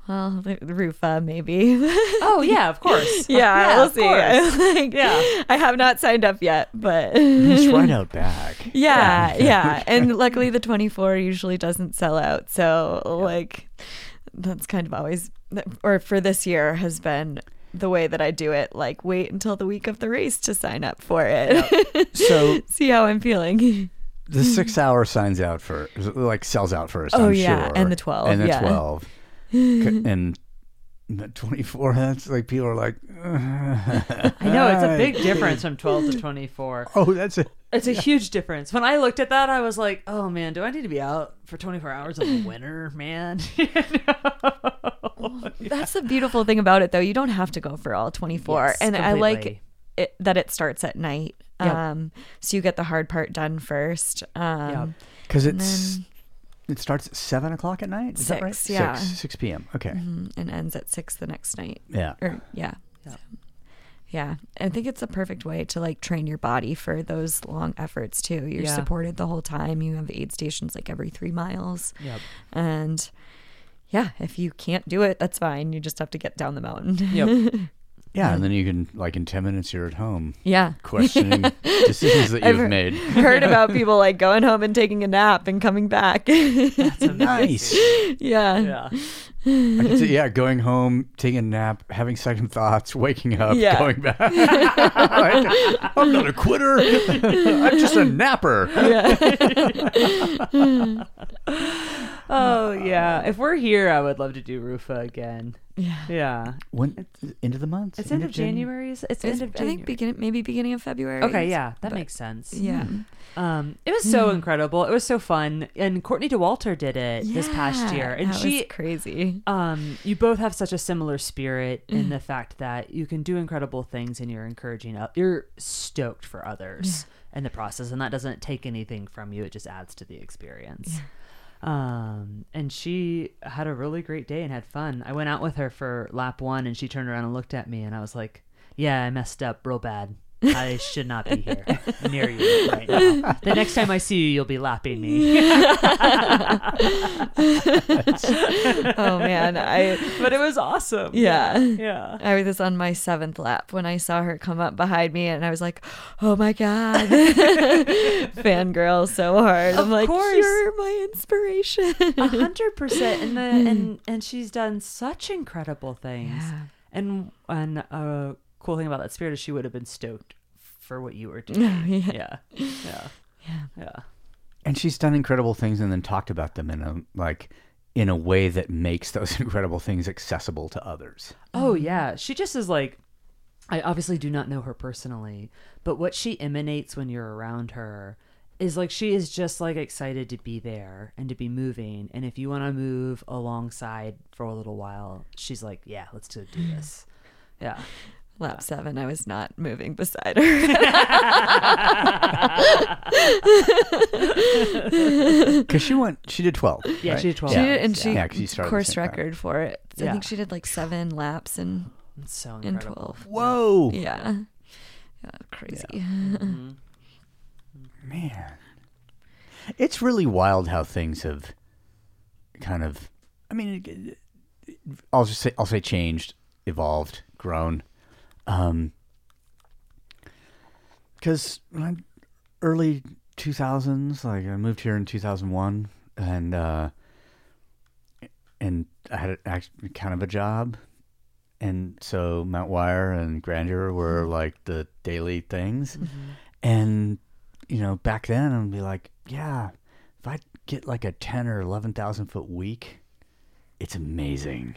[0.07, 1.79] well the, the rufa maybe
[2.21, 3.25] Oh yeah, of course.
[3.29, 4.55] yeah, we'll see course.
[4.75, 5.43] Like, Yeah.
[5.49, 8.55] i have not signed up yet but It's right out back.
[8.73, 13.67] yeah yeah and luckily the 24 usually doesn't sell out so like
[14.35, 15.31] that's kind of always
[15.81, 17.39] or for this year has been
[17.79, 20.53] the way that i do it like wait until the week of the race to
[20.53, 23.89] sign up for it So see how i'm feeling
[24.27, 27.15] the six hour signs out for like sells out first.
[27.15, 27.73] Oh, I'm yeah, sure.
[27.75, 28.59] and the 12, and the yeah.
[28.59, 29.05] twelve,
[29.51, 30.39] and
[31.09, 31.93] the twenty four.
[31.93, 36.87] That's like people are like, I know it's a big difference from 12 to 24.
[36.95, 37.49] Oh, that's it.
[37.73, 38.71] It's a huge difference.
[38.71, 41.01] When I looked at that, I was like, "Oh man, do I need to be
[41.01, 45.51] out for 24 hours in the winter, man?" You know?
[45.59, 48.65] that's the beautiful thing about it though you don't have to go for all 24
[48.67, 49.61] Yes, and i like
[49.97, 51.73] it, that it starts at night Yep.
[51.73, 52.11] um
[52.41, 54.89] so you get the hard part done first um Yep.
[55.23, 56.05] Because it's then-
[56.67, 58.19] it starts at seven o'clock at night.
[58.19, 58.55] Is that right?
[58.55, 58.95] Six, yeah.
[58.95, 59.67] Six, six p.m.
[59.75, 59.91] Okay.
[59.91, 62.13] Mhm, and ends at six the next night Yeah.
[62.21, 62.73] or yeah
[63.05, 63.11] Yeah.
[63.11, 63.17] So,
[64.09, 67.73] yeah i think it's a perfect way to like train your body for those long
[67.77, 68.75] efforts too you're Yeah.
[68.75, 72.19] supported the whole time you have aid stations like every three miles Yep.
[72.53, 73.09] and
[73.89, 76.61] yeah if you can't do it that's fine you just have to get down the
[76.61, 77.53] mountain Yep.
[78.15, 80.73] Yeah, and then you can like in ten minutes you're at home Yeah.
[80.83, 82.93] questioning decisions that I've you've heard- made.
[83.15, 86.25] Heard about people like going home and taking a nap and coming back.
[86.25, 87.75] That's nice.
[88.19, 88.57] yeah.
[88.57, 88.89] Yeah.
[89.47, 93.77] I can see, yeah, going home, taking a nap, having second thoughts, waking up, Yeah.
[93.77, 94.19] going back.
[94.19, 96.79] Like, I'm not a quitter.
[96.79, 98.67] I'm just a napper.
[102.29, 103.21] Oh yeah.
[103.27, 105.55] If we're here, I would love to do Rufa again.
[105.77, 105.97] Yeah.
[106.07, 106.53] Yeah.
[106.71, 107.05] When
[107.43, 107.99] end of the month?
[107.99, 108.91] It's end of January.
[108.91, 109.75] is- It's It's, end of I January.
[109.77, 111.21] think beginning, maybe beginning of February.
[111.23, 112.53] Okay, yeah, that but- makes sense.
[112.53, 112.85] Yeah.
[113.37, 114.85] Um, it was so incredible.
[114.85, 118.57] It was so fun, and Courtney Dauwalter did it this past year, and that she
[118.59, 119.41] was crazy.
[119.47, 123.35] um you both have such a similar spirit in the fact that you can do
[123.35, 128.11] incredible things and you're encouraging up you're stoked for others in the process and that
[128.11, 130.99] doesn't take anything from you it just adds to the experience
[131.61, 135.03] um and she had a really great day and had fun.
[135.05, 137.69] I went out with her for lap one and she turned around and looked at
[137.69, 138.43] me and i was like
[138.75, 141.65] yeah i messed up real bad I should not be here
[142.09, 143.37] near you right now.
[143.41, 145.39] The next time I see you, you'll be lapping me.
[148.97, 151.11] Oh man, I But it was awesome.
[151.13, 151.57] yeah.
[151.57, 152.17] Yeah.
[152.21, 155.45] I was on my seventh lap when I saw her come up behind me, and
[155.45, 155.83] I was like,
[156.21, 160.35] "Oh my god, fangirl so hard!" Of I'm like, course.
[160.35, 163.67] "You're my inspiration." A hundred percent, and the hmm.
[163.67, 166.43] and and she's done such incredible things.
[166.43, 166.59] Yeah.
[166.91, 170.33] And and a cool thing about that spirit is she would have been stoked
[170.79, 171.61] for what you were doing.
[171.61, 172.11] yeah.
[172.11, 173.07] yeah, yeah,
[173.47, 173.95] yeah, yeah.
[174.65, 177.49] And she's done incredible things and then talked about them in a like
[177.93, 181.35] in a way that makes those incredible things accessible to others.
[181.53, 181.85] Oh mm-hmm.
[181.85, 182.97] yeah, she just is like.
[183.67, 185.49] I obviously do not know her personally,
[185.83, 188.15] but what she emanates when you're around her
[188.59, 192.11] is like she is just like excited to be there and to be moving.
[192.13, 196.27] And if you want to move alongside for a little while, she's like, "Yeah, let's
[196.27, 197.05] do do this."
[197.61, 197.79] Yeah.
[198.37, 200.45] Lap seven, I was not moving beside her.
[204.45, 206.81] Because she went, she did twelve.
[207.03, 207.21] Yeah, right?
[207.21, 207.65] she did 12 she Yeah.
[207.65, 208.03] did, and Yeah.
[208.03, 209.09] she Yeah, 'cause you started course same time.
[209.09, 209.81] record for it.
[209.99, 210.11] I Yeah.
[210.11, 211.91] think she did like seven laps and
[212.21, 213.25] It's so in twelve.
[213.25, 214.43] Whoa, Yeah,
[215.23, 215.83] yeah crazy.
[215.91, 216.75] Mhm.
[218.03, 218.53] man,
[219.77, 221.53] it's really wild how things have
[222.61, 223.09] kind of.
[223.49, 224.17] I mean, it-
[224.67, 224.79] it-
[225.11, 226.33] I'll just say I'll say changed,
[226.65, 227.83] evolved, grown.
[228.47, 228.91] Um,
[231.15, 231.59] because
[232.61, 233.01] early
[233.35, 236.89] two thousands, like I moved here in two thousand one, and uh,
[238.61, 240.77] and I had actually kind of a job,
[241.59, 245.97] and so Mount Aire and Grandeur were like the daily things,
[246.63, 247.17] and
[247.67, 249.71] you know back then I'd be like, yeah,
[250.19, 252.99] if I get like a ten or eleven thousand foot week,
[253.79, 254.75] it's amazing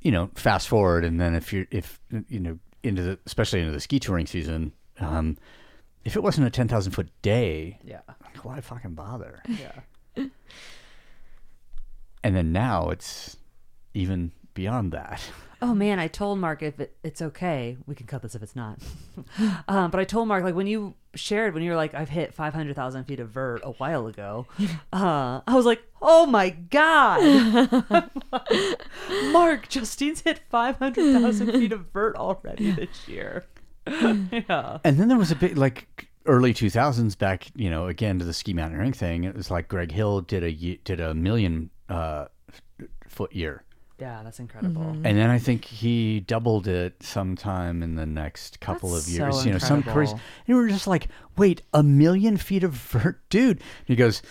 [0.00, 3.72] you know, fast forward, and then if you're if you know into the especially into
[3.72, 5.36] the ski touring season, um,
[6.04, 8.00] if it wasn't a ten thousand foot day, Yeah.
[8.22, 9.42] like, why fucking bother?
[9.46, 9.72] Yeah.
[12.24, 13.36] And then now it's
[13.94, 15.22] even beyond that.
[15.60, 18.54] Oh man, I told Mark if it, it's okay, we can cut this if it's
[18.54, 18.78] not.
[19.68, 22.32] um, but I told Mark like when you shared when you were like I've hit
[22.32, 24.46] five hundred thousand feet of vert a while ago.
[24.92, 27.20] Uh, I was like, oh my god,
[29.32, 33.44] Mark, Justine's hit five hundred thousand feet of vert already this year.
[33.86, 34.78] yeah.
[34.82, 38.24] And then there was a bit like early two thousands back, you know, again to
[38.24, 39.24] the ski mountaineering thing.
[39.24, 42.26] It was like Greg Hill did a did a million uh,
[43.08, 43.64] foot year.
[43.98, 44.82] Yeah, that's incredible.
[44.82, 49.40] And then I think he doubled it sometime in the next couple That's of years.
[49.40, 50.12] so you know, some crazy.
[50.12, 53.60] And we were just like, wait, a million feet of vert, dude.
[53.86, 54.22] He goes,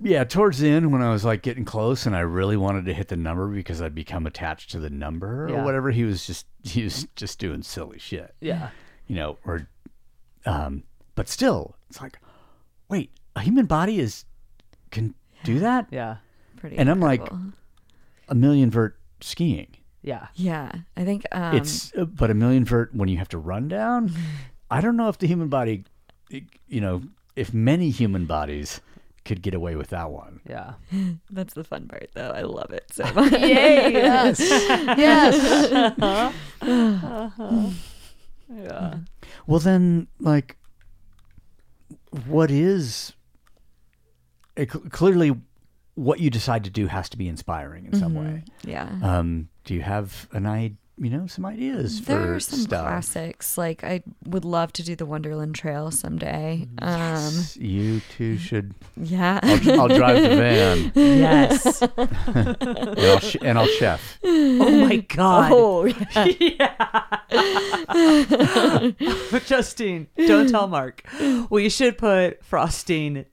[0.00, 0.22] yeah.
[0.22, 3.08] Towards the end, when I was like getting close, and I really wanted to hit
[3.08, 5.56] the number because I'd become attached to the number Yeah.
[5.60, 5.90] or whatever.
[5.90, 8.32] He was just he was just doing silly shit.
[8.40, 8.68] Yeah.
[9.08, 9.66] You know, or
[10.46, 10.84] um,
[11.16, 12.18] but still, it's like,
[12.88, 14.24] wait, a human body is
[14.92, 15.88] can do that?
[15.90, 16.18] Yeah.
[16.56, 16.78] Pretty.
[16.78, 17.52] And I'm like, incredible.
[18.28, 19.76] A million vert skiing.
[20.02, 20.26] Yeah.
[20.34, 23.68] yeah, I think um, it's uh, but a million vert when you have to run
[23.68, 24.12] down
[24.70, 25.84] i don't know if the human body
[26.28, 27.00] you know
[27.36, 28.82] if many human bodies
[29.24, 30.74] could get away with that one Yeah.
[31.30, 32.30] that's the fun part though.
[32.30, 33.32] I love it so much.
[33.32, 33.92] Yay!
[33.92, 34.40] Yes.
[34.40, 35.94] yes.
[38.54, 38.94] yeah.
[39.46, 40.56] well then like
[42.26, 43.14] what is
[44.56, 45.34] it, clearly
[45.96, 48.88] what you decide to do has to be inspiring in some way yeah.
[49.02, 52.86] um do you have an i you know some ideas There for are some stuff.
[52.86, 53.58] classics.
[53.58, 56.68] Like I would love to do the Wonderland Trail someday.
[56.80, 58.74] Um, Yes, you two should.
[58.96, 59.40] yeah.
[59.42, 61.82] I'll, I'll drive the van Yes.
[61.82, 64.20] and I'll, sh- and I'll chef.
[64.22, 65.50] oh my god.
[65.52, 65.84] oh,
[66.38, 66.74] yeah.
[69.46, 71.02] Justine, don't tell Mark.
[71.50, 73.24] We should put frosting,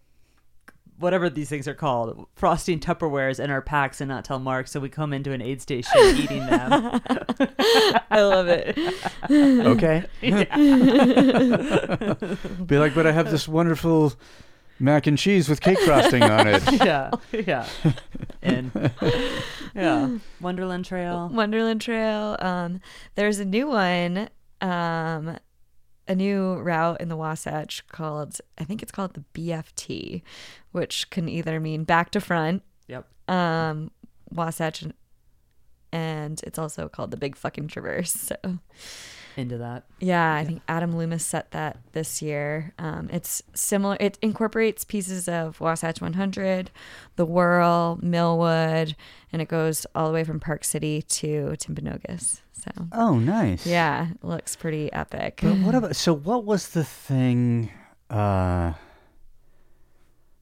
[1.01, 4.67] whatever these things are called, frosting Tupperwares in our packs and not tell Mark.
[4.67, 7.01] So we come into an aid station eating them.
[8.11, 8.77] I love it.
[9.29, 10.05] Okay.
[12.65, 14.13] Be like, but I have this wonderful
[14.79, 16.63] mac and cheese with cake frosting on it.
[16.83, 17.67] yeah, yeah,
[18.41, 18.91] and
[19.75, 21.29] yeah, Wonderland Trail.
[21.31, 22.35] Wonderland Trail.
[22.39, 22.81] Um,
[23.15, 24.29] there's a new one,
[24.59, 25.37] um,
[26.11, 30.21] a new route in the Wasatch called, I think it's called the BFT,
[30.73, 33.07] which can either mean back to front, Yep.
[33.29, 33.91] um,
[34.29, 34.93] Wasatch, and,
[35.93, 38.11] and it's also called the Big Fucking Traverse.
[38.43, 38.59] So
[39.37, 39.83] Into that.
[39.99, 42.73] yeah, I think Adam Loomis set that this year.
[42.79, 43.97] Um, it's similar.
[43.99, 46.71] It incorporates pieces of Wasatch 100,
[47.15, 48.95] the WURL, Millwood,
[49.31, 52.41] and it goes all the way from Park City to Timpanogos.
[52.53, 53.65] So Oh, nice.
[53.65, 55.39] yeah, looks pretty epic.
[55.41, 57.71] But what about so what was the thing
[58.09, 58.73] uh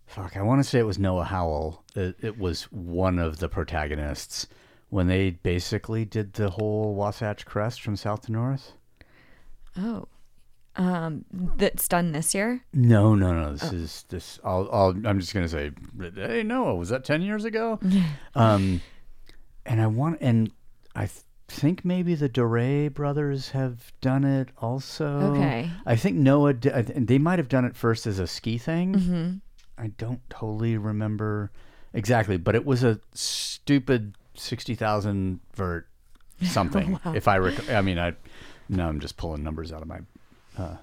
[0.05, 1.83] fuck, I want to say it was Noah Howell.
[1.95, 4.47] It, it was one of the protagonists
[4.89, 8.73] when they basically did the whole Wasatch Crest from south to north.
[9.79, 10.07] Oh,
[10.75, 11.25] um,
[11.57, 12.61] that's done this year.
[12.73, 13.53] No, no, no.
[13.53, 14.39] This is this.
[14.43, 14.89] I'll, I'll.
[15.05, 15.71] I'm just gonna say.
[16.15, 17.79] Hey, Noah, was that ten years ago?
[18.35, 18.81] um,
[19.65, 20.51] and I want, and
[20.95, 25.33] I th- think maybe the Dore brothers have done it also.
[25.35, 25.69] Okay.
[25.85, 26.53] I think Noah.
[26.53, 28.95] They might have done it first as a ski thing.
[28.95, 29.31] Mm-hmm.
[29.77, 31.51] I don't totally remember
[31.93, 35.87] exactly, but it was a stupid sixty thousand vert
[36.43, 36.99] something.
[37.07, 38.13] If I rec- I mean, I.
[38.69, 39.99] No, I'm just pulling numbers out of my.
[40.57, 40.77] Uh,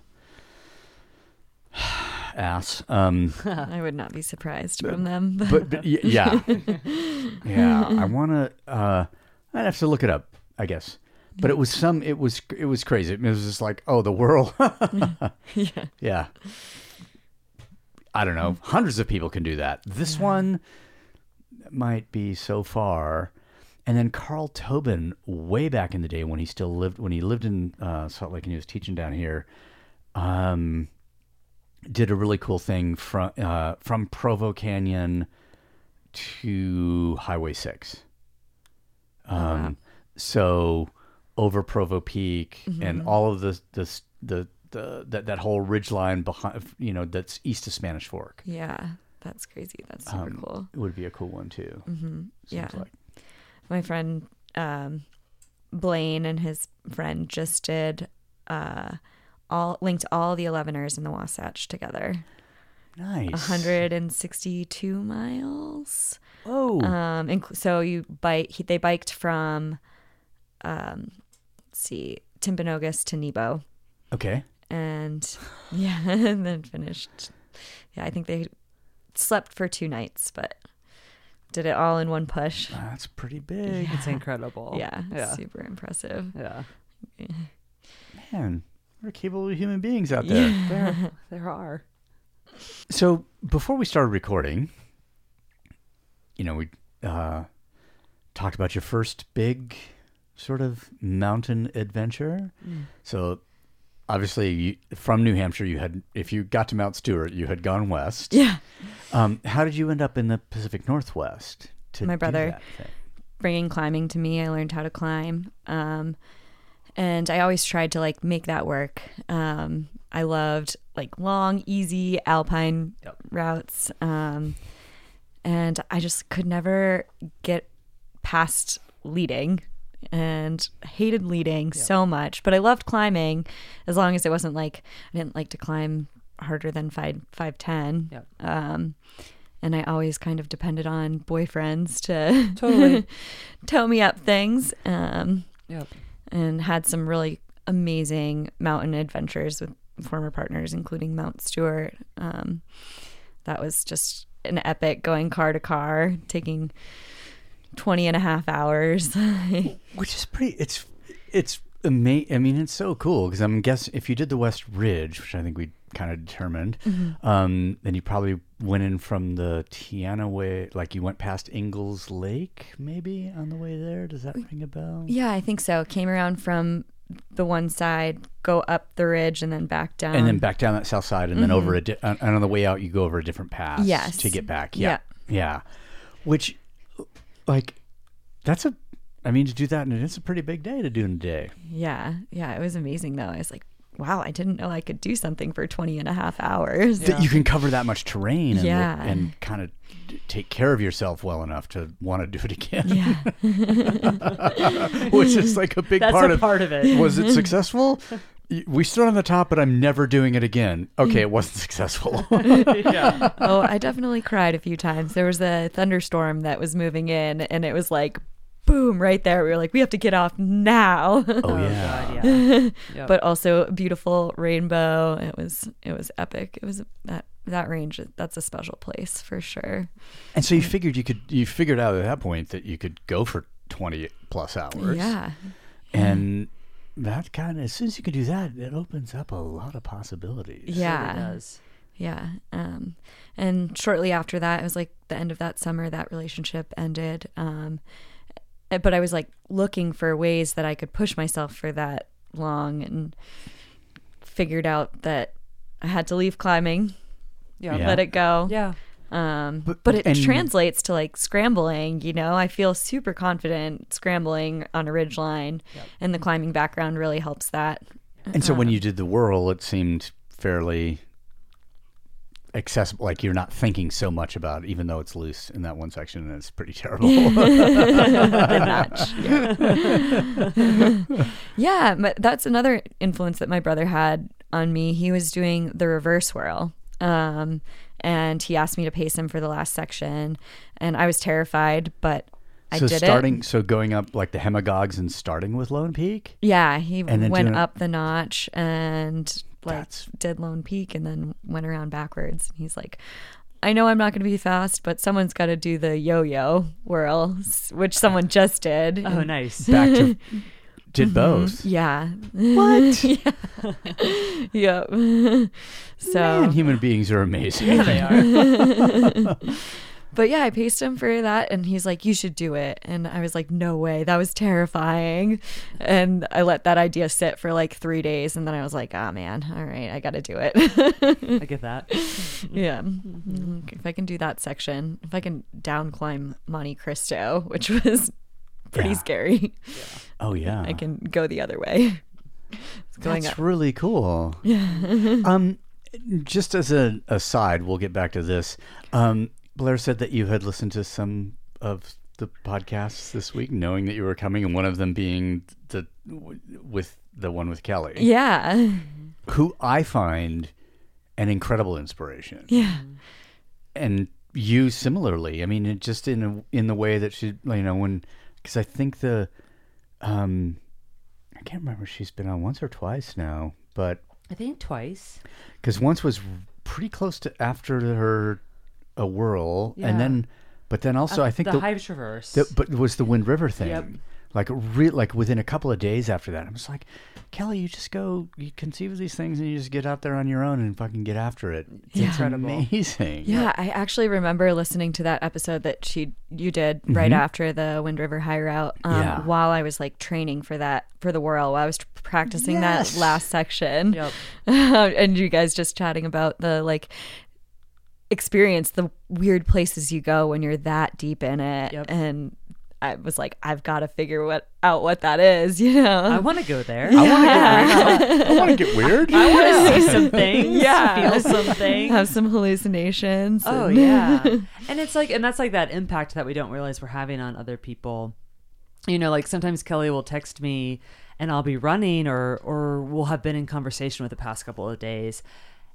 [2.36, 2.82] ass.
[2.88, 5.36] Um, I would not be surprised from them.
[5.38, 6.40] but, but y- yeah,
[7.44, 7.88] yeah.
[7.88, 8.52] I want to.
[8.66, 9.06] Uh,
[9.54, 10.28] I'd have to look it up.
[10.58, 10.98] I guess.
[11.38, 12.02] But it was some.
[12.02, 12.40] It was.
[12.56, 13.14] It was crazy.
[13.14, 14.54] It was just like, oh, the world.
[15.54, 15.84] yeah.
[16.00, 16.26] yeah.
[18.14, 18.56] I don't know.
[18.62, 19.82] Hundreds of people can do that.
[19.84, 20.60] This one
[21.70, 23.30] might be so far.
[23.86, 27.20] And then Carl Tobin, way back in the day when he still lived, when he
[27.20, 29.46] lived in uh, Salt Lake and he was teaching down here,
[30.16, 30.88] um,
[31.92, 35.26] did a really cool thing from uh, from Provo Canyon
[36.12, 38.02] to Highway Six.
[39.26, 39.76] Um,
[40.16, 40.88] so
[41.36, 46.22] over Provo Peak and all of the the the, the that that whole ridge line
[46.22, 48.42] behind, you know, that's east of Spanish Fork.
[48.44, 48.88] Yeah,
[49.20, 49.84] that's crazy.
[49.88, 50.68] That's super Um, cool.
[50.74, 51.82] It would be a cool one too.
[51.88, 52.22] Mm-hmm.
[52.48, 52.68] Yeah.
[52.74, 52.92] like.
[53.68, 55.02] My friend um,
[55.72, 58.08] Blaine and his friend just did
[58.48, 58.92] uh,
[59.50, 62.14] all linked all the 11ers in the Wasatch together.
[62.96, 63.30] Nice.
[63.30, 66.18] 162 miles.
[66.46, 68.50] Oh, Um, inc- so you bike.
[68.52, 69.78] He, they biked from,
[70.64, 71.10] um,
[71.68, 73.62] let's see, Timpanogos to Nebo,
[74.12, 74.44] okay.
[74.70, 75.36] and
[75.72, 77.30] yeah, and then finished.
[77.94, 78.46] Yeah, I think they
[79.14, 80.54] slept for two nights, but
[81.56, 82.68] did it all in one push.
[82.68, 83.88] That's pretty big.
[83.94, 84.74] It's incredible.
[84.78, 85.32] Yeah, Yeah.
[85.32, 86.32] super impressive.
[86.38, 86.64] Yeah.
[88.30, 88.62] Man,
[89.02, 90.50] we're capable human beings out there.
[90.68, 91.82] There, there are.
[92.90, 94.68] So before we started recording,
[96.36, 96.68] you know, we
[97.02, 97.44] uh,
[98.34, 99.74] talked about your first big
[100.34, 102.52] sort of mountain adventure.
[103.02, 103.40] So
[104.08, 107.62] obviously, you, from New Hampshire, you had if you got to Mount Stuart, you had
[107.62, 108.32] gone west.
[108.34, 108.56] Yeah.
[109.12, 111.68] Um, how did you end up in the Pacific Northwest?
[111.94, 112.58] To My brother.
[113.38, 114.42] bringing climbing to me.
[114.42, 115.50] I learned how to climb.
[115.66, 116.16] Um,
[116.96, 119.02] and I always tried to like make that work.
[119.28, 123.16] Um, I loved like long, easy alpine Yep.
[123.30, 123.90] routes.
[124.00, 124.54] Um,
[125.44, 127.06] and I just could never
[127.42, 127.68] get
[128.22, 129.60] past leading
[130.12, 132.42] and hated leading so much.
[132.42, 133.46] But I loved climbing
[133.86, 134.82] as long as it wasn't like
[135.14, 136.08] I didn't like to climb
[136.40, 138.08] harder than five five ten.
[138.12, 138.26] Yep.
[138.40, 138.94] Um,
[139.62, 143.06] and I always kind of depended on boyfriends to Totally.
[143.66, 144.72] tow me up things.
[144.84, 145.88] Um, Yep.
[146.30, 151.96] and had some really amazing mountain adventures with former partners, including Mount Stuart.
[152.18, 152.62] Um,
[153.44, 156.70] that was just an epic going car to car, taking
[157.76, 159.14] 20 and a half hours.
[159.94, 160.56] Which is pretty.
[160.58, 160.84] It's
[161.32, 162.34] it's amazing.
[162.34, 165.34] I mean, it's so cool because I'm guess if you did the West Ridge, which
[165.34, 166.78] I think we kind of determined.
[166.84, 167.26] Mm-hmm.
[167.26, 172.10] Um, and you probably went in from the Teanaway way, like you went past Ingalls
[172.10, 174.06] Lake, maybe on the way there.
[174.06, 175.04] Does that ring a bell?
[175.06, 175.84] Yeah, I think so.
[175.84, 176.84] Came around from
[177.30, 180.16] the one side, go up the ridge, and then back down.
[180.16, 182.48] and then back down that south side, and then over a di- and on the
[182.48, 183.88] way out, you go over a different pass Mm-hmm.
[183.88, 184.16] Yes.
[184.18, 184.76] to get back.
[184.76, 184.98] Yeah.
[185.28, 185.34] Yeah.
[185.34, 185.60] yeah,
[186.24, 186.56] Which,
[187.46, 187.74] like,
[188.44, 188.74] that's a.
[189.24, 191.16] I mean, to do that, and it's a pretty big day to do in a
[191.16, 191.50] day.
[191.68, 193.24] Yeah, yeah, it was amazing though.
[193.26, 193.64] I was like,
[193.98, 197.00] wow, I didn't know I could do something for 20 and a half hours.
[197.00, 199.02] That you can cover that much terrain, and, Yeah.
[199.02, 199.70] and kind of
[200.28, 202.86] take care of yourself well enough to want to do it again.
[203.42, 205.08] Yeah.
[205.10, 206.40] Which is like a big That's part a of.
[206.40, 206.96] part of it.
[206.98, 208.00] Was it successful?
[208.50, 210.88] Y- We stood on the top, but I'm never doing it again.
[210.98, 211.32] Okay, it mm.
[211.32, 212.24] wasn't successful.
[212.30, 213.30] yeah.
[213.38, 215.14] oh, I definitely cried a few times.
[215.14, 218.18] There was a thunderstorm that was moving in, and it was like,
[218.66, 219.44] boom, right there.
[219.44, 221.24] We were like, we have to get off now.
[221.26, 222.04] oh yeah.
[222.06, 222.70] God, yeah.
[222.94, 223.08] Yep.
[223.08, 225.14] but also beautiful rainbow.
[225.14, 226.58] It was it was epic.
[226.60, 228.00] It was that that range.
[228.16, 229.88] That's a special place for sure.
[230.34, 233.00] And so you figured you could you figured out at that point that you could
[233.06, 234.96] go for 20 plus hours.
[234.96, 235.30] Yeah.
[235.92, 236.48] And
[236.96, 239.74] that kind of as soon as you can do that, it opens up a lot
[239.74, 240.76] of possibilities.
[240.76, 241.12] Yeah.
[241.12, 241.60] It does.
[241.96, 242.28] Yeah.
[242.52, 242.96] Um,
[243.36, 247.28] and shortly after that, it was like the end of that summer, that relationship ended.
[247.36, 247.80] Um,
[248.70, 252.08] eh, but I was like looking for ways that I could push myself for that
[252.34, 253.16] long and
[254.20, 255.32] figured out that
[255.80, 256.94] I had to leave climbing,
[257.58, 257.76] Yeah.
[257.76, 257.86] Yeah.
[257.86, 258.48] let it go.
[258.50, 258.74] Yeah.
[259.10, 263.92] Um, But- but, it and- translates to like scrambling, you know, I feel super confident
[263.94, 265.62] scrambling on a ridge line
[266.00, 267.82] and the climbing background really helps that.
[268.34, 270.98] And so when you did the WURL, it seemed fairly
[272.54, 273.04] accessible.
[273.04, 275.90] Like you're not thinking so much about it, even though it's loose in that one
[275.92, 277.08] section and it's pretty terrible.
[277.30, 279.12] notch.
[281.56, 284.92] Yeah, but that's another influence that my brother had on me.
[284.92, 286.72] He was doing the reverse WURL.
[287.00, 287.60] Um,
[288.00, 290.36] and he asked me to pace him for the last section,
[290.78, 292.28] and I was terrified, but
[292.72, 293.44] I so did starting, it.
[293.44, 296.36] so going up like the Hamongogs and starting with Lone Peak.
[296.42, 299.26] Yeah, he And then went doing- up the notch and
[299.64, 302.50] like That's- did Lone Peak, and then went around backwards.
[302.50, 302.98] And He's like.
[303.62, 306.66] I know I'm not going to be fast, but someone's got to do the yo-yo
[306.86, 309.02] WURL, which someone just did.
[309.04, 309.66] Oh, nice.
[309.66, 310.16] Back to
[310.96, 311.64] did both.
[311.64, 312.08] Yeah.
[312.32, 313.04] What?
[313.04, 313.32] yeah.
[314.52, 314.88] yep.
[315.98, 317.78] so, Man, human beings are amazing.
[317.78, 319.36] they are.
[320.14, 323.06] but yeah, I paced him for that, and he's like, "You should do it." And
[323.06, 325.40] I was like, "No way, that was terrifying."
[325.80, 328.94] And I let that idea sit for like three days, and then I was like,
[328.94, 331.88] "Ah, man, all right, I got to do it." I get that.
[332.50, 337.44] yeah, Mm, if I can do that section, if I can down climb Monte Cristo,
[337.48, 338.10] which was
[338.70, 339.32] pretty scary.
[339.34, 339.50] Yeah.
[339.50, 339.52] scary,
[340.20, 340.62] Oh yeah.
[340.62, 342.00] I can go the other way.
[342.52, 343.44] It's going That's up.
[343.44, 344.36] really cool.
[344.44, 344.60] Yeah.
[345.24, 345.58] um,
[346.22, 348.56] just as a aside, we'll get back to this.
[348.92, 353.86] Um, Blair said that you had listened to some of the podcasts this week, knowing
[353.86, 355.86] that you were coming, and one of them being the
[356.62, 358.70] with the one with Kelly, Yeah.
[359.30, 360.48] who I find
[361.18, 362.44] an incredible inspiration.
[362.48, 362.76] Yeah.
[363.74, 365.42] and you similarly.
[365.42, 368.04] I mean, it just in a, in the way that she, you know, when
[368.36, 369.28] because I think the,
[370.00, 370.56] um,
[371.36, 375.20] I can't remember she's been on once or twice now, but I think twice.
[375.60, 376.20] because once was
[376.64, 378.40] pretty close to after her
[378.96, 379.88] a WURL, Yeah.
[379.88, 380.26] and then,
[380.68, 382.32] but then also I think the, the, high traverse.
[382.32, 383.68] the but it was the Wind River thing.
[383.68, 383.88] Yep.
[384.36, 386.84] Like re- like within a couple of days after that, I was like,
[387.32, 390.14] Kelly, you just go, you conceive of these things, and you just get out there
[390.14, 391.66] on your own and fucking get after it.
[391.92, 392.48] It's Incredible.
[392.50, 393.24] amazing.
[393.26, 397.80] Yeah, I actually remember listening to that episode that she you did right after the
[397.82, 398.76] Wind River High Route.
[398.84, 399.02] Um, Mm-hmm.
[399.02, 399.20] Yeah.
[399.22, 402.92] While I was like training for that for the WURL, while I was practicing Yes.
[402.94, 404.12] that last section, Yep.
[404.46, 406.88] and you guys just chatting about the like
[408.10, 411.86] experience, the weird places you go when you're that deep in it, Yep.
[411.88, 412.36] and.
[412.82, 416.00] I was like, I've got to figure what out what that is, you know.
[416.04, 416.90] I want to go there.
[416.92, 418.28] I want to get weird.
[418.30, 419.12] I want to get weird.
[419.14, 420.62] I want to see some things.
[420.62, 421.10] Yeah.
[421.10, 421.88] Feel something.
[421.88, 423.44] have some hallucinations.
[423.46, 424.24] Oh and- yeah.
[424.68, 427.36] and it's like and that's like that impact that we don't realize we're having on
[427.36, 428.14] other people.
[428.86, 430.80] You know, like sometimes Kelly will text me
[431.18, 434.68] and I'll be running or or we'll have been in conversation with the past couple
[434.68, 435.22] of days.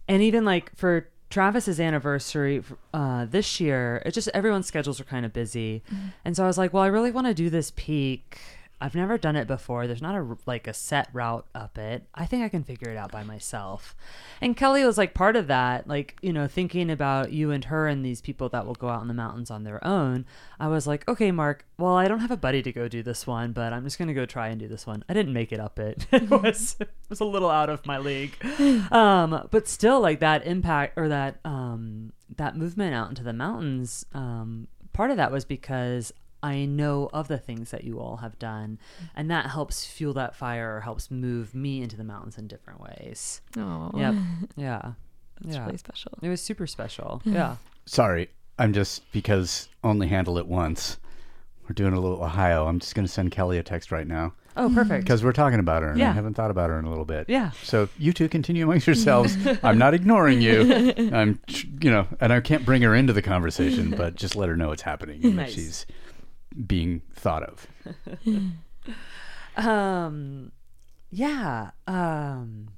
[0.07, 2.63] And even like for Travis's anniversary
[2.93, 5.81] uh, this year, it just everyone's schedules are kind of busy.
[6.23, 8.37] And so I was like, well, I really want to do this peak
[8.81, 9.85] I've never done it before.
[9.85, 12.07] There's not a like a set route up it.
[12.15, 13.95] I think I can figure it out by myself.
[14.41, 17.87] And Kelly was like part of that, like, you know, thinking about you and her
[17.87, 20.25] and these people that will go out in the mountains on their own.
[20.59, 23.27] I was like, okay, Mark, well, I don't have a buddy to go do this
[23.27, 25.03] one, but I'm just going to go try and do this one.
[25.07, 26.07] I didn't make it up it.
[26.11, 28.35] it was it was a little out of my league.
[28.91, 34.05] Um, but still like that impact or that um that movement out into the mountains
[34.13, 36.13] um part of that was because
[36.43, 39.09] I know of the things that you all have done, mm.
[39.15, 42.81] and that helps fuel that fire or helps move me into the mountains in different
[42.81, 43.41] ways.
[43.57, 44.15] Oh, Yep.
[44.55, 44.93] Yeah.
[45.41, 45.65] That's yeah.
[45.65, 46.11] really special.
[46.21, 47.21] It was super special.
[47.25, 47.55] Yeah.
[47.85, 50.97] Sorry, I'm just because only handle it once.
[51.67, 52.67] We're doing a little Ohio.
[52.67, 55.03] I'm just going to send Kelly a text right now Oh, perfect.
[55.05, 56.13] because we're talking about her, and I Yeah.
[56.13, 57.27] haven't thought about her in a little bit.
[57.29, 57.51] Yeah.
[57.63, 59.35] So you two continue amongst yourselves.
[59.63, 60.91] I'm not ignoring you.
[61.13, 61.39] I'm,
[61.81, 64.71] you know, and I can't bring her into the conversation, but just let her know
[64.71, 65.53] it's happening Nice.
[65.53, 65.85] she's
[66.67, 67.67] being thought of.
[69.55, 70.51] Um,
[71.09, 71.71] yeah.
[71.87, 72.69] Um,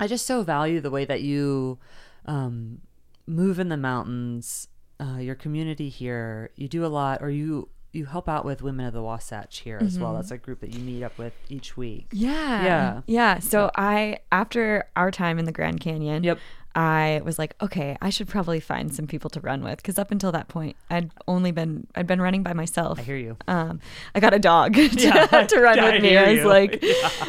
[0.00, 1.78] I just so value the way that you
[2.26, 2.80] um,
[3.26, 4.68] move in the mountains.
[5.00, 8.86] Uh, your community here, you do a lot, or you you help out with Women
[8.86, 10.14] of the Wasatch here as well.
[10.14, 12.06] That's a group that you meet up with each week.
[12.12, 12.64] Yeah.
[12.64, 13.00] Yeah.
[13.06, 13.38] Yeah.
[13.40, 16.38] So I, after our time in the Grand Canyon, Yep.
[16.74, 20.10] I was like, okay, I should probably find some people to run with because up
[20.10, 22.98] until that point, I'd only been I'd been running by myself.
[22.98, 23.36] I hear you.
[23.46, 23.80] Um,
[24.14, 25.26] I got a dog to, Yeah.
[25.46, 26.16] to run I with me.
[26.16, 26.48] I was you.
[26.48, 26.78] like,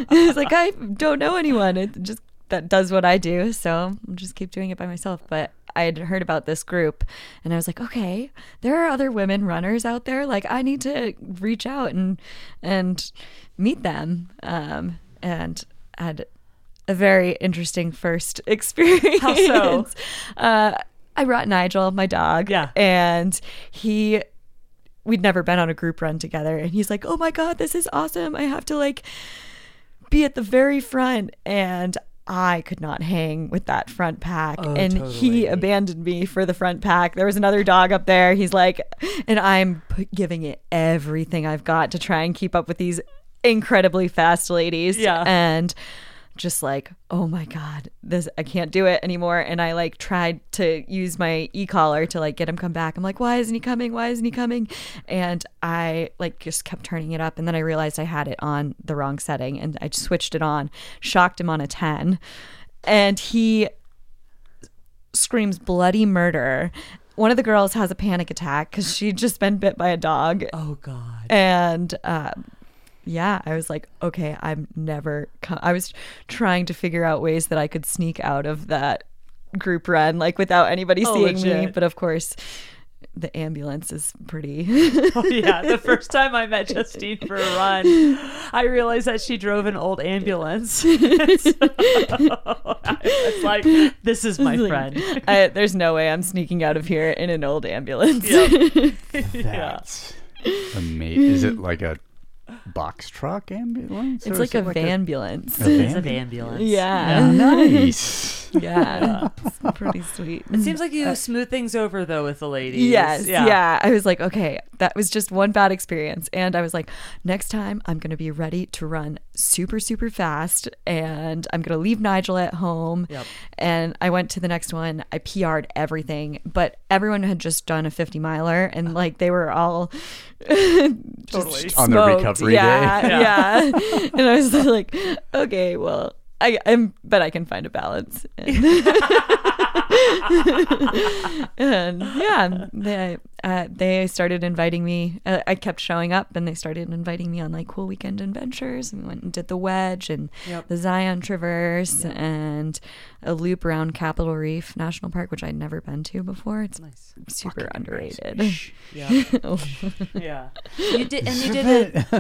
[0.10, 1.76] I was like, I don't know anyone.
[1.78, 3.74] It just that does what I do, so
[4.08, 5.22] I'll just keep doing it by myself.
[5.28, 7.04] But I had heard about this group,
[7.44, 8.30] and I was like, okay,
[8.62, 10.26] there are other women runners out there.
[10.26, 12.22] Like, I need to reach out and
[12.62, 13.12] and
[13.58, 14.30] meet them.
[14.44, 15.64] Um, and
[15.98, 16.26] had
[16.88, 19.22] a very interesting first experience.
[19.22, 19.88] How so?
[20.38, 20.76] Uh,
[21.16, 22.50] I brought Nigel, my dog.
[22.50, 22.70] Yeah.
[22.76, 23.40] And
[23.72, 24.22] he
[25.06, 27.76] we'd never been on a group run together and he's like, "Oh my god, this
[27.76, 28.36] is awesome.
[28.36, 29.04] I have to like
[30.10, 34.74] be at the very front." And I could not hang with that front pack Oh,
[34.76, 35.12] and totally.
[35.12, 37.16] he abandoned me for the front pack.
[37.16, 38.34] There was another dog up there.
[38.34, 38.80] He's like
[39.28, 39.82] and I'm
[40.16, 43.02] giving it everything I've got to try and keep up with these
[43.44, 44.98] incredibly fast ladies.
[44.98, 45.24] Yeah.
[45.28, 45.74] And
[46.36, 49.40] just like, oh my God, this I can't do it anymore.
[49.40, 52.98] And I like tried to use my e-collar to like get him come back.
[52.98, 53.94] I'm like, why isn't he coming?
[53.94, 54.68] Why isn't he coming?
[55.08, 57.38] And I like just kept turning it up.
[57.38, 60.42] And then I realized I had it on the wrong setting and I switched it
[60.42, 62.20] on, shocked him on a 10.
[62.84, 63.70] And he
[65.14, 66.72] screams bloody murder.
[67.16, 69.98] One of the girls has a panic attack because she'd just been bit by a
[69.98, 70.46] dog.
[70.52, 71.28] Oh God.
[71.30, 72.46] And um,
[73.06, 75.30] yeah, I was like, okay, I'm never.
[75.42, 75.94] Co- I was
[76.28, 79.04] trying to figure out ways that I could sneak out of that
[79.58, 81.68] group run, like without anybody Oh, seeing me.
[81.68, 82.36] But of course,
[83.16, 84.66] the ambulance is pretty.
[85.16, 85.62] Oh, yeah.
[85.62, 87.86] The first time I met Justine for a run,
[88.52, 90.84] I realized that she drove an old ambulance.
[90.88, 91.46] it's
[93.44, 93.64] like,
[94.02, 95.00] this is my friend.
[95.28, 98.28] I, there's no way I'm sneaking out of here in an old ambulance.
[99.12, 100.14] That's
[100.76, 101.24] amazing.
[101.24, 101.98] Is it like a
[102.74, 104.26] box truck ambulance?
[104.28, 105.60] It's like a it vanbulance.
[105.66, 106.62] A It's an van- ambulance.
[106.62, 107.32] Yeah.
[107.32, 108.40] Nice.
[108.54, 109.30] Yeah.
[109.46, 110.44] It's pretty sweet.
[110.52, 112.84] It seems like you uh, smooth things over though with the ladies.
[112.90, 113.28] Yes.
[113.28, 113.80] Yeah.
[113.82, 116.30] I was like, okay, that was just one bad experience.
[116.34, 116.90] And I was like,
[117.24, 120.70] next time I'm going to be ready to run super, super fast.
[120.86, 123.08] And I'm going to leave Nigel at home.
[123.10, 123.26] Yep.
[123.58, 125.04] And I went to the next one.
[125.12, 129.52] I PR'd everything, but everyone had just done a 50 miler and like they were
[129.52, 129.92] all
[130.48, 131.72] Totally.
[131.78, 132.16] On their smoked.
[132.18, 133.08] recovery yeah, day.
[133.20, 133.72] Yeah.
[134.14, 134.96] and I was like,
[135.34, 136.14] okay, well,
[136.44, 138.26] I, I'm, but I can find a balance.
[138.38, 138.48] And,
[141.58, 145.20] and yeah, they uh, they started inviting me.
[145.26, 148.94] Uh, I kept showing up, and they started inviting me on like cool weekend adventures.
[148.94, 150.68] And we went and did the Wedge and Yep.
[150.70, 152.80] the Zion Traverse and
[153.22, 156.64] a loop around Capitol Reef National Park, which I'd never been to before.
[156.64, 157.14] It's Nice.
[157.28, 158.42] super underrated.
[158.94, 159.24] Yeah.
[160.14, 160.50] yeah.
[160.78, 161.66] You did, and you did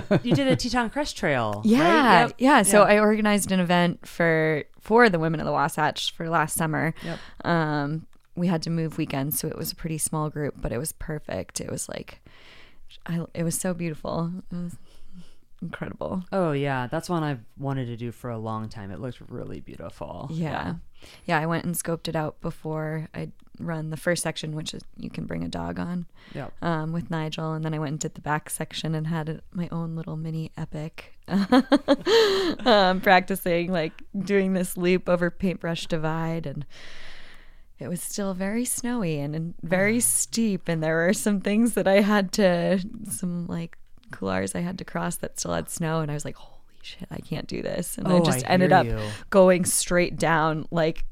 [0.01, 1.55] a you did a Teton Crest Trail.
[1.57, 1.65] right?
[1.65, 2.33] Yeah, Yep.
[2.39, 2.61] yeah.
[2.63, 6.93] So I organized an event for for the women of the Wasatch for last summer.
[7.03, 7.19] Yep.
[7.45, 10.77] Um, we had to move weekends, so it was a pretty small group, but it
[10.77, 11.61] was perfect.
[11.61, 12.21] It was like,
[13.05, 14.31] I, it was so beautiful.
[14.51, 14.75] It was
[15.61, 16.23] incredible.
[16.31, 18.91] Oh yeah, that's one I've wanted to do for a long time.
[18.91, 20.27] It looks really beautiful.
[20.31, 20.75] Yeah.
[21.25, 23.29] yeah, I went and scoped it out before I
[23.59, 26.05] run the first section, which is you can bring a dog on.
[26.33, 26.53] Yep.
[26.61, 29.69] um, with Nigel, and then I went and did the back section and had my
[29.71, 31.13] own little mini epic,
[32.65, 36.65] um, practicing like doing this loop over Paintbrush Divide, and
[37.79, 42.01] it was still very snowy and, very steep, and there were some things that I
[42.01, 42.79] had to
[43.09, 43.77] some like
[44.11, 47.07] couloirs I had to cross that still had snow, and I was like, "Holy shit,
[47.11, 48.99] I can't do this!" And Oh, I just I ended up you.
[49.29, 50.67] going straight down.
[50.71, 51.05] Like,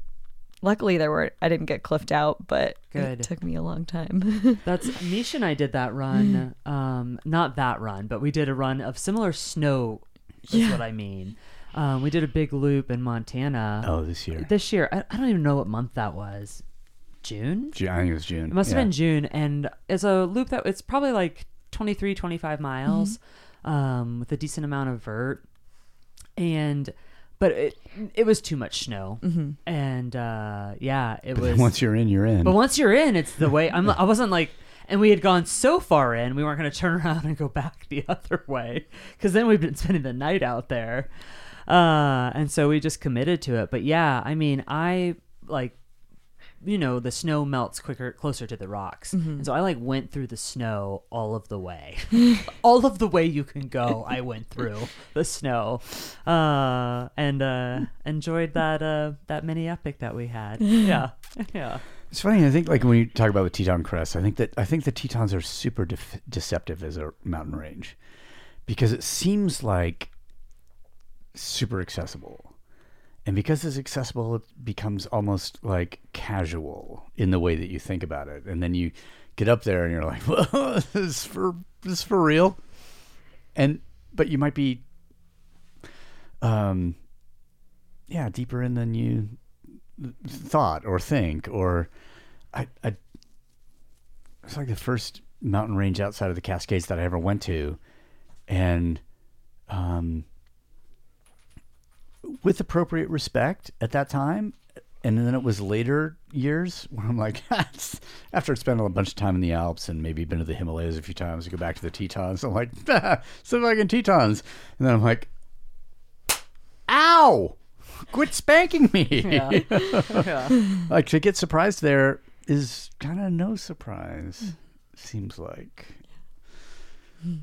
[0.62, 3.20] luckily there were I didn't get cliffed out, but Good.
[3.20, 4.58] it took me a long time.
[4.64, 6.54] That's Misha and I did that run.
[6.64, 10.00] Um, not that run, but we did a run of similar snow.
[10.44, 10.70] Is Yeah.
[10.72, 11.36] what I mean.
[11.74, 14.44] Um, we did a big loop in Montana Oh, this year.
[14.48, 14.88] this year.
[14.92, 16.62] I, I don't even know what month that was.
[17.22, 17.70] June.
[17.72, 18.46] Ju- I think it was June.
[18.50, 18.84] It must have Yeah.
[18.84, 23.18] been June, and it's a loop that it's probably like 23, 25 miles,
[23.64, 25.44] um, with a decent amount of vert,
[26.36, 26.90] and
[27.38, 27.76] but it
[28.14, 29.18] it was too much snow,
[29.66, 31.58] and uh, yeah, it But was.
[31.58, 32.42] once you're in, you're in.
[32.44, 33.70] but once you're in, it's the way.
[33.70, 33.88] I'm.
[33.90, 34.50] I wasn't like,
[34.88, 37.48] and we had gone so far in, we weren't going to turn around and go
[37.48, 38.86] back the other way,
[39.16, 41.08] because then we've been spending the night out there,
[41.72, 43.70] uh, and so we just committed to it.
[43.70, 45.16] But yeah, I mean, I
[45.46, 45.76] like
[46.64, 49.12] you know the snow melts quicker closer to the rocks.
[49.12, 51.96] And so i like went through the snow all of the way.
[52.62, 54.78] All of the way you can go i went through
[55.14, 55.80] the snow.
[56.26, 60.60] Uh and uh enjoyed that uh that mini epic that we had.
[60.92, 61.10] Yeah.
[61.54, 61.78] Yeah.
[62.10, 62.44] It's funny.
[62.46, 64.84] I think like when you talk about the Teton Crest, I think that I think
[64.84, 67.96] the Tetons are super def- deceptive as a mountain range.
[68.66, 70.11] Because it seems like
[71.34, 72.54] super accessible,
[73.26, 78.02] and because it's accessible, it becomes almost like casual in the way that you think
[78.02, 78.90] about it, and then you
[79.36, 82.58] get up there and you're like, "Well, this is for this is for real,"
[83.56, 83.80] and
[84.14, 84.82] but you might be,
[86.42, 86.94] um,
[88.08, 89.28] yeah, deeper in than you
[90.26, 91.88] thought or think or
[92.52, 92.96] I, I
[94.44, 97.78] it's like the first mountain range outside of the Cascades that I ever went to.
[98.48, 99.00] And
[99.68, 100.24] um
[102.42, 104.54] with appropriate respect at that time.
[105.04, 107.42] And then it was later years where I'm like
[108.32, 110.54] after I spent a bunch of time in the Alps and maybe been to the
[110.54, 112.44] Himalayas a few times to go back to the Tetons.
[112.44, 112.70] I'm like
[113.42, 114.42] some fucking Tetons.
[114.78, 115.28] And then I'm like
[116.88, 117.56] ow
[118.12, 119.40] quit spanking me.
[120.90, 124.52] Like to get surprised there is kind of no surprise
[124.94, 125.86] seems like.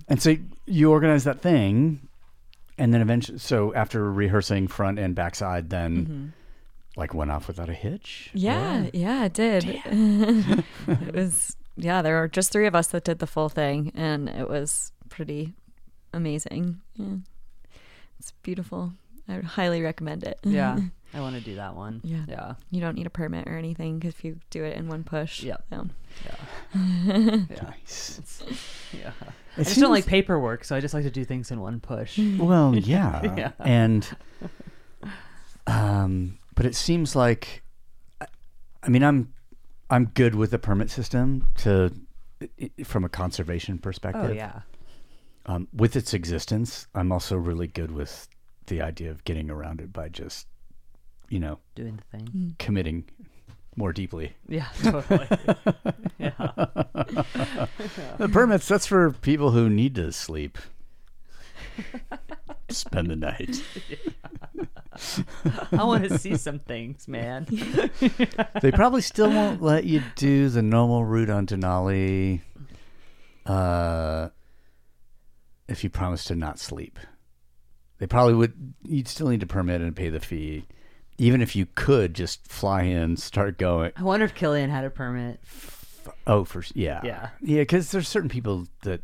[0.07, 0.35] And so
[0.65, 2.08] you organize that thing
[2.79, 6.25] and then eventually so after rehearsing front and backside then mm-hmm.
[6.95, 9.63] like went off without a hitch Yeah, yeah, it did.
[9.85, 10.65] it
[11.13, 14.49] was yeah, there were just three of us that did the full thing and it
[14.49, 15.53] was pretty
[16.13, 16.81] amazing.
[16.95, 17.17] Yeah.
[18.19, 18.93] It's beautiful.
[19.29, 20.39] I would highly recommend it.
[20.43, 20.77] yeah
[21.13, 22.23] i want to do that one Yeah.
[22.27, 25.41] yeah You don't need a permit or anything if you do it in one push.
[25.43, 25.63] Yep.
[25.71, 25.87] So,
[26.75, 28.43] nice
[28.93, 29.11] yeah
[29.57, 31.79] It i just don't like paperwork so i just like to do things in one
[31.79, 33.51] push well yeah, Yeah.
[33.59, 34.07] and
[35.67, 37.63] um but it seems like
[38.21, 38.27] I-
[38.83, 39.33] i mean i'm
[39.89, 41.91] i'm good with the permit system to
[42.41, 42.49] i-
[42.79, 44.61] i- from a conservation perspective oh yeah
[45.45, 48.27] um, with its existence, I'm also really good with
[48.69, 50.47] the idea of getting around it by just,
[51.29, 53.03] you know, doing the thing committing
[53.75, 54.33] more deeply.
[54.47, 55.27] yeah totally
[56.17, 56.31] yeah
[58.17, 60.57] The permits, that's for people who need to sleep.
[62.69, 63.63] Spend the night.
[65.71, 67.45] i want to see some things man
[68.61, 72.41] They probably still won't let you do the normal route on Denali
[73.45, 74.29] uh,
[75.69, 76.99] if you promise to not sleep.
[77.99, 80.65] They probably would, you'd still need to permit and pay the fee.
[81.17, 83.91] Even if you could just fly in, start going.
[83.97, 85.39] I wonder if Kilian had a permit.
[86.25, 87.29] Oh, for yeah, Yeah.
[87.41, 87.61] yeah.
[87.61, 89.01] Because there's certain people that,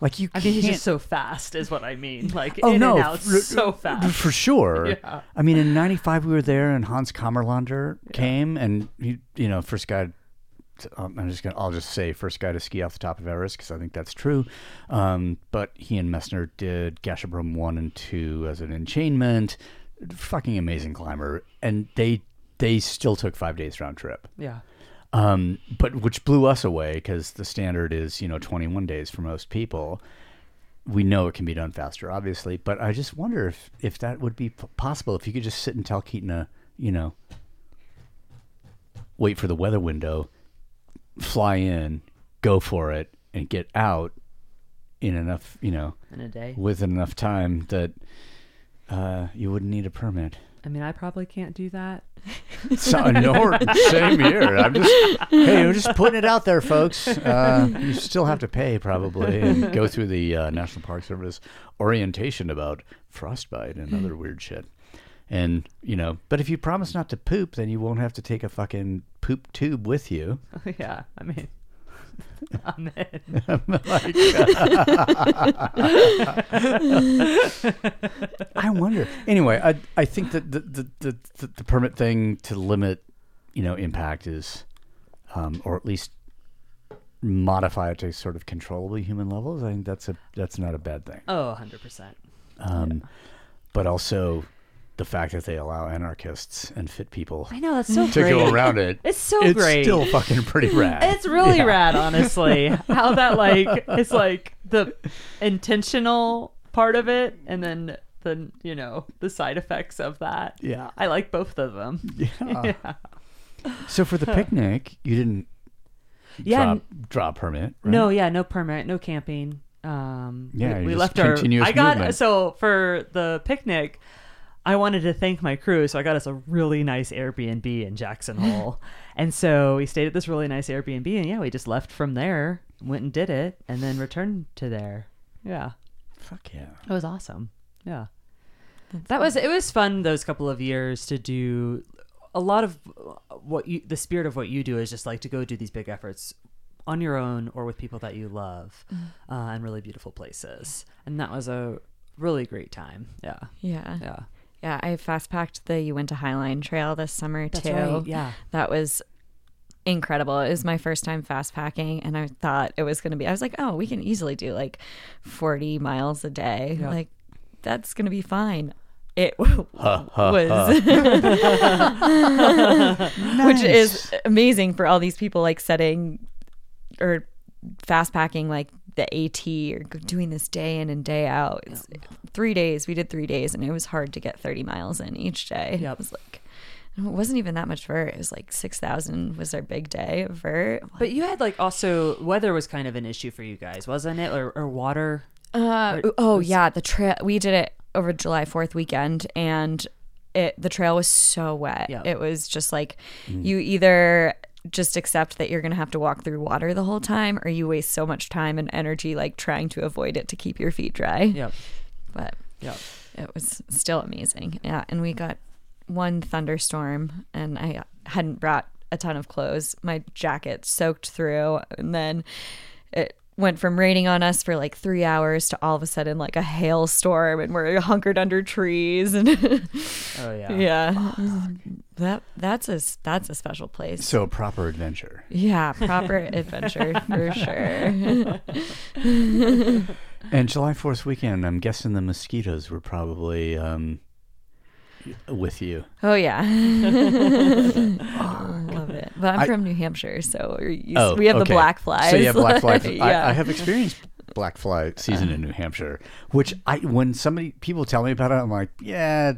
[0.00, 0.28] like you.
[0.34, 2.28] I mean, he's just so fast, is what I mean.
[2.28, 4.14] Like Oh in no, and out for, so fast.
[4.16, 4.96] for sure.
[5.04, 5.20] Yeah.
[5.36, 9.62] I mean, in '95 we were there, and Hans Kammerlander came, and he, you know,
[9.62, 10.08] first guy.
[10.96, 11.56] Um, I'm just gonna.
[11.58, 13.92] I'll just say first guy to ski off the top of Everest because I think
[13.92, 14.44] that's true.
[14.90, 19.56] Um, but he and Messner did Gasherbrum one and two as an enchainment.
[20.12, 22.22] Fucking amazing climber, and they
[22.58, 24.28] they still took five days round trip.
[24.38, 24.60] Yeah.
[25.12, 29.22] um, but which blew us away because the standard is you know 21 days for
[29.22, 30.00] most people.
[30.86, 34.20] We know it can be done faster, obviously, but I just wonder if if that
[34.20, 37.14] would be p- possible if you could just sit in Talkeetna, you know,
[39.16, 40.28] wait for the weather window,
[41.18, 42.02] fly in,
[42.42, 44.12] go for it, and get out
[45.00, 46.54] in enough, you know, In a day.
[46.56, 47.92] with enough time that
[48.88, 50.38] uh, you wouldn't need a permit.
[50.64, 52.04] I mean, I probably can't do that.
[52.78, 53.58] So, no,
[53.90, 54.56] same here.
[54.56, 54.90] I'm just
[55.28, 57.06] hey, I'm just putting it out there, folks.
[57.06, 61.42] Uh, you still have to pay probably and go through the uh, National Park Service
[61.78, 64.64] orientation about frostbite and other weird shit.
[65.30, 68.22] And you know, but if you promise not to poop, then you won't have to
[68.22, 70.38] take a fucking poop tube with you.
[70.78, 71.04] yeah.
[71.18, 71.48] I mean,
[72.66, 72.92] Amen.
[73.66, 74.14] Like,
[78.56, 79.08] I wonder.
[79.26, 83.02] Anyway, I I think that the the, the, the, the permit thing to limit,
[83.54, 84.64] you know, impact is,
[85.34, 86.10] um, or at least
[87.22, 89.62] modify it to sort of controllably human levels.
[89.62, 91.20] I think that's a that's not a bad thing.
[91.28, 92.14] Oh, 100%.
[92.58, 93.02] Um,
[93.72, 94.44] But also,
[94.96, 98.30] the fact that they allow anarchists and fit people I know, that's so to great.
[98.30, 99.84] go around it, It's so it's great.
[99.84, 101.02] still fucking pretty rad.
[101.14, 101.64] It's really Yeah.
[101.64, 102.68] rad, honestly.
[102.88, 104.94] How that like it's like the
[105.40, 110.58] intentional part of it, and then the you know the side effects of that.
[110.62, 110.90] Yeah.
[110.96, 112.00] I like both of them.
[112.16, 112.74] Yeah.
[113.88, 115.46] So for the picnic, you didn't
[116.42, 117.90] Yeah, drop, draw a permit, right?
[117.90, 119.60] No, yeah, no permit, no camping.
[119.82, 121.34] Um, Yeah, we, you we just left our.
[121.34, 122.14] continuous I got movement.
[122.14, 124.00] so for the picnic.
[124.66, 127.96] I wanted to thank my crew, so I got us a really nice Airbnb in
[127.96, 128.80] Jackson Hole,
[129.16, 132.14] and so we stayed at this really nice Airbnb, and yeah, we just left from
[132.14, 135.06] there, went and did it, and then returned to there.
[135.44, 135.72] Yeah,
[136.18, 136.68] Fuck yeah.
[136.88, 137.50] it was awesome.
[137.84, 138.06] Yeah,
[139.08, 139.48] that was it.
[139.48, 141.82] Was fun those couple of years to do
[142.34, 142.78] a lot of
[143.42, 143.82] what you.
[143.86, 146.32] The spirit of what you do is just like to go do these big efforts
[146.86, 148.86] on your own or with people that you love,
[149.28, 150.86] uh, and really beautiful places.
[151.04, 151.78] And that was a
[152.16, 153.08] really great time.
[153.22, 153.98] Yeah, Yeah.
[154.00, 154.18] yeah.
[154.64, 157.72] Yeah, I fast packed the Uinta Highline Trail this summer That's too.
[157.74, 158.32] right, yeah.
[158.52, 159.02] That was
[159.84, 160.40] incredible.
[160.40, 163.26] It was my first time fast packing and I thought it was going to be
[163.26, 164.78] I was like, "Oh, we can easily do like
[165.20, 166.88] 40 miles a day." Yeah.
[166.88, 167.08] Like
[167.60, 168.72] that's going to be fine.
[169.16, 169.66] It was
[173.44, 176.26] which is amazing for all these people like setting
[177.02, 177.26] or
[177.82, 181.64] fast packing like the AT or doing this day in and day out.
[181.66, 181.86] It's
[182.32, 182.86] three days.
[182.86, 185.78] We did three days, and it was hard to get thirty miles in each day.
[185.80, 185.92] Yep.
[185.92, 186.40] It was like
[186.96, 188.14] it wasn't even that much vert.
[188.14, 190.84] It was like six thousand was our big day of vert.
[190.98, 194.20] But you had like also weather was kind of an issue for you guys, wasn't
[194.20, 194.32] it?
[194.32, 195.24] Or, or water.
[195.52, 197.16] Uh, oh yeah, the trail.
[197.22, 199.84] We did it over July Fourth weekend, and
[200.34, 201.86] it the trail was so wet.
[201.88, 202.02] Yeah.
[202.04, 202.96] It was just like
[203.26, 204.34] you either
[204.70, 207.68] just accept that you're gonna have to walk through water the whole time, or you
[207.68, 210.92] waste so much time and energy like trying to avoid it to keep your feet
[210.94, 211.22] dry.
[211.24, 211.52] Yep.
[212.12, 212.76] But Yep.
[213.18, 214.60] it was still amazing.
[214.62, 215.36] Yeah, and we got
[215.86, 219.76] one thunderstorm, and I hadn't brought a ton of clothes.
[219.82, 222.24] My jacket soaked through, and then
[222.92, 226.18] it went from raining on us for like three hours to all of a sudden
[226.18, 229.14] like a hailstorm, and we're hunkered under trees.
[229.14, 229.28] And
[230.20, 230.52] Oh yeah.
[230.52, 231.12] yeah,
[231.96, 234.04] that that's a that's a special place.
[234.06, 235.24] So proper adventure.
[235.28, 238.40] Yeah, proper adventure for sure.
[240.32, 244.00] And July 4th weekend, I'm guessing the mosquitoes were probably um,
[245.28, 245.84] with you.
[246.02, 246.40] Oh yeah,
[247.44, 247.90] love
[248.90, 249.12] it.
[249.16, 250.58] But I'm I- from New Hampshire, so
[250.96, 252.10] Oh, we have the black flies.
[252.10, 252.76] So you have black fly.
[252.76, 253.26] yeah.
[253.26, 253.96] I, I have experienced
[254.34, 256.00] black fly season in New Hampshire,
[256.30, 259.34] which I when somebody people tell me about it, I'm like, yeah,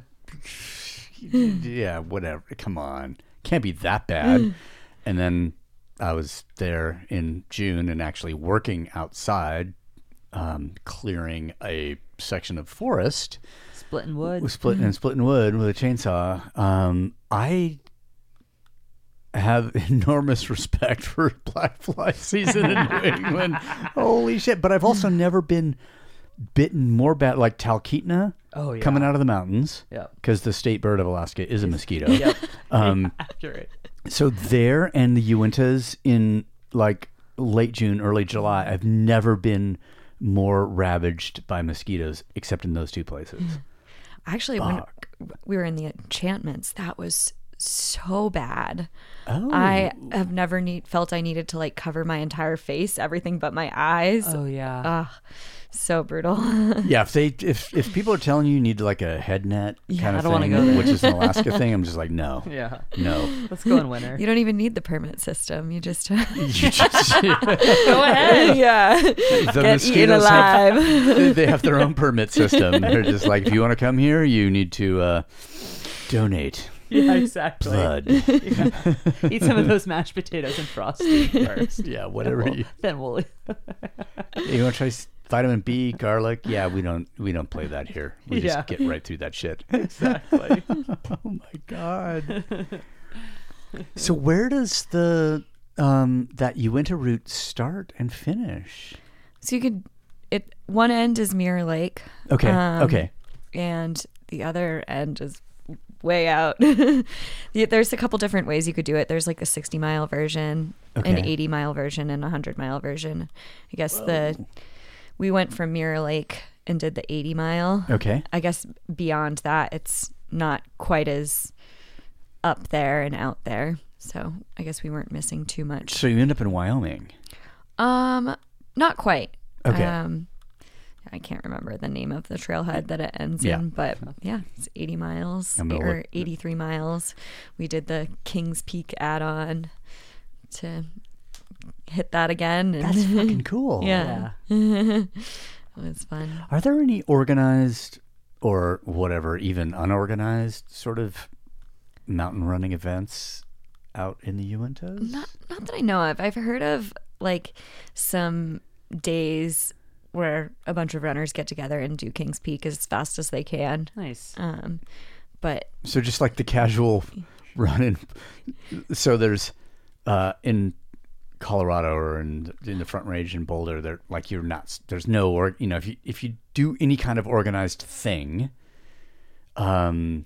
[1.20, 2.43] yeah, whatever.
[2.59, 4.55] Come on, can't be that bad.
[5.05, 5.52] and then
[6.01, 9.74] I was there in June and actually working outside,
[10.32, 13.38] um, clearing a section of forest
[13.89, 14.43] Splitting wood.
[14.43, 16.57] was splitting and splitting wood with a chainsaw.
[16.59, 17.79] Um, I
[19.35, 23.55] have enormous respect for black fly season in New England.
[23.95, 24.61] Holy shit!
[24.61, 25.77] But I've also never been
[26.55, 28.35] bitten more bad like Talkeetna.
[28.59, 28.81] Oh, yeah.
[28.83, 29.85] coming out of the mountains.
[29.91, 30.13] Yep.
[30.17, 32.11] because the state bird of Alaska is a mosquito.
[32.11, 32.37] Yep.
[32.71, 33.69] Um, Accurate.
[34.09, 39.77] so there and the Uintas in like late June, early July, I've never been
[40.21, 43.43] more ravaged by mosquitoes except in those two places.
[44.27, 44.82] Actually, when
[45.44, 48.89] we were in the enchantments, that was so bad.
[49.27, 53.39] Oh, I have never need, felt I needed to like cover my entire face, everything
[53.39, 54.33] but my eyes.
[54.33, 54.83] Oh yeah.
[55.09, 55.09] Ugh,
[55.70, 56.37] so brutal.
[56.87, 59.77] Yeah, if they if if people are telling you you need like a head net
[59.99, 60.77] kind I of don't thing, go there.
[60.77, 62.83] which is an Alaska thing, I'm just like no, yeah.
[62.97, 63.28] no.
[63.51, 64.16] Let's go in winter.
[64.20, 65.73] you don't even need the permit system.
[65.73, 67.31] You just You just, go
[68.05, 68.57] ahead.
[68.57, 69.12] yeah, the
[69.62, 71.16] get eaten mosquitoes have, alive.
[71.16, 72.81] they- they have their own permit system.
[72.81, 75.23] They're just like if you want to come here, you need to uh,
[76.09, 77.73] donate Yeah, exactly.
[77.73, 78.07] blood.
[79.31, 81.85] Eat some of those mashed potatoes and frosty first.
[81.87, 82.45] yeah, whatever.
[82.45, 83.25] Then You, we'll, then we'll
[84.55, 84.91] you want to try
[85.29, 86.41] vitamin B, garlic?
[86.45, 88.15] Yeah, we don't we don't play that here.
[88.29, 88.55] We Yeah.
[88.55, 89.65] just get right through that shit.
[89.71, 90.63] exactly.
[90.71, 92.65] Oh my god.
[93.97, 95.45] so where does the
[95.79, 98.95] um that Uinta route start and finish?
[99.41, 99.85] so you could.
[100.31, 102.03] It one end is Mirror Lake.
[102.31, 102.51] Okay.
[102.51, 103.11] Um, okay.
[103.55, 105.41] and the other end is
[106.07, 106.57] way out.
[107.53, 109.09] Yeah, There's a couple different ways you could do it.
[109.09, 113.31] There's like a 60 mile version, an 80 mile version, and a 100 mile version.
[113.73, 114.45] I guess the
[115.16, 117.87] we went from Mirror Lake and did the 80 mile.
[117.89, 118.23] Okay.
[118.33, 121.53] I guess beyond that, it's not quite as
[122.45, 123.78] up there and out there.
[123.99, 125.95] So I guess we weren't missing too much.
[125.95, 127.09] So you end up in Wyoming.
[127.78, 128.37] Um,
[128.77, 129.31] not quite.
[129.65, 129.85] Okay.
[129.85, 130.27] Um,
[131.12, 133.59] I can't remember the name of the trailhead that it ends Yeah.
[133.59, 137.15] in, but yeah, it's 80 miles or look- 83 miles.
[137.59, 139.70] We did the Kings Peak add-on
[140.53, 140.85] to
[141.91, 142.74] hit that again.
[142.74, 143.83] And That's fucking cool.
[143.85, 145.09] yeah, it
[145.77, 146.45] was fun.
[146.51, 148.01] Are there any organized
[148.41, 151.28] or whatever, even unorganized sort of
[152.07, 153.45] mountain running events
[153.95, 155.11] out in the Uintas?
[155.11, 156.20] Not, not that I know of.
[156.20, 157.55] I've heard of like
[157.95, 158.61] some
[159.03, 159.73] days
[160.16, 163.44] where a bunch of runners get together and do Kings Peak as fast as they
[163.44, 163.88] can.
[163.94, 164.34] Nice.
[164.38, 164.80] Um,
[165.43, 167.05] but So just like the casual
[167.55, 167.98] running.
[168.93, 169.52] So there's
[170.06, 170.72] uh, in
[171.38, 174.78] Colorado or in in the Front Range in Boulder, there like you're not.
[174.88, 178.48] There's no or you know if you if you do any kind of organized thing,
[179.56, 180.24] um,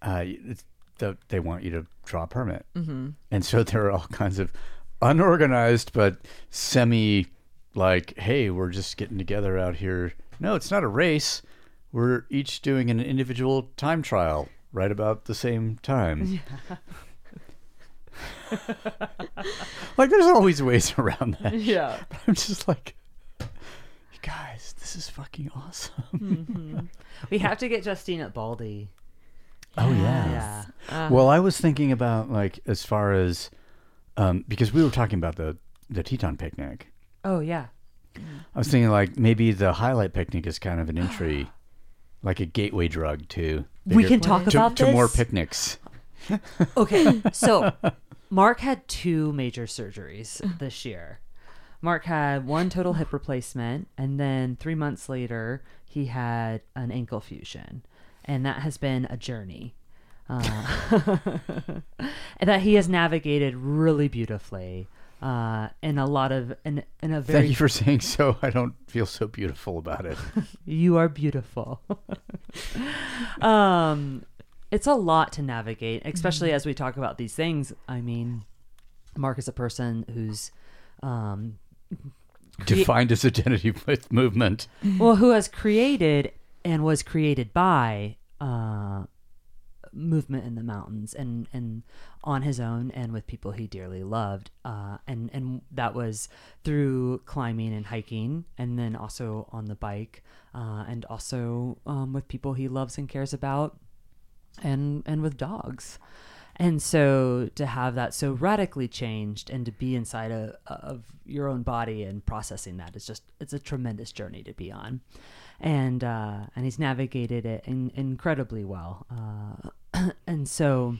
[0.00, 0.64] uh, it's,
[0.98, 3.10] the, they want you to draw a permit, mm-hmm.
[3.30, 4.50] and so there are all kinds of
[5.02, 6.16] unorganized but
[6.50, 7.26] semi
[7.74, 10.12] like, hey, we're just getting together out here.
[10.38, 11.42] No, it's not a race.
[11.92, 16.40] We're each doing an individual time trial right about the same time.
[19.96, 21.54] like, there's always ways around that.
[21.54, 21.98] Yeah.
[22.26, 22.94] I'm just like,
[23.40, 23.46] you
[24.22, 26.90] guys, this is fucking awesome.
[27.30, 28.88] We have to get Justine at Baldy.
[29.78, 30.30] Oh yeah.
[30.30, 30.64] Yeah.
[31.06, 33.50] uh, Well, I was thinking about like as far as
[34.16, 35.56] um, because we were talking about the
[35.88, 36.89] the Teton picnic.
[37.24, 37.66] Oh yeah.
[38.16, 41.48] I was thinking like maybe the highlight picnic is kind of an entry,
[42.22, 45.78] like a gateway drug to We bigger- can talk to, about to more picnics.
[46.76, 47.72] Okay, so
[48.30, 51.20] Mark had two major surgeries this year.
[51.82, 57.20] Mark had one total hip replacement, and then three months later, he had an ankle
[57.20, 57.82] fusion.
[58.24, 59.74] And that has been a journey.
[60.28, 60.42] Uh,
[62.40, 64.86] that he has navigated really beautifully.
[65.20, 68.38] Uh, in a lot of in, in a very Thank you for saying so.
[68.42, 70.16] I don't feel so beautiful about it.
[70.64, 71.82] You are beautiful.
[73.42, 74.24] um,
[74.70, 77.72] it's a lot to navigate, especially as we talk about these things.
[77.88, 78.44] I mean,
[79.16, 80.52] Mark is a person who's,
[81.02, 81.58] um,
[82.66, 84.68] Defined his identity with movement.
[84.98, 86.32] well, who has created
[86.64, 89.04] and was created by uh,
[89.92, 91.82] movement in the mountains and and
[92.22, 94.50] on his own and with people he dearly loved.
[94.64, 96.28] Uh, and and that was
[96.64, 100.22] through climbing and hiking, and then also on the bike,
[100.54, 103.78] uh, and also um, with people he loves and cares about,
[104.62, 105.98] and and with dogs.
[106.56, 111.48] And so to have that so radically changed and to be inside of, of your
[111.48, 115.00] own body and processing that is just it's a tremendous journey to be on.
[115.58, 119.06] And uh, and he's navigated it in, incredibly well.
[119.10, 119.70] Uh,
[120.26, 120.96] and so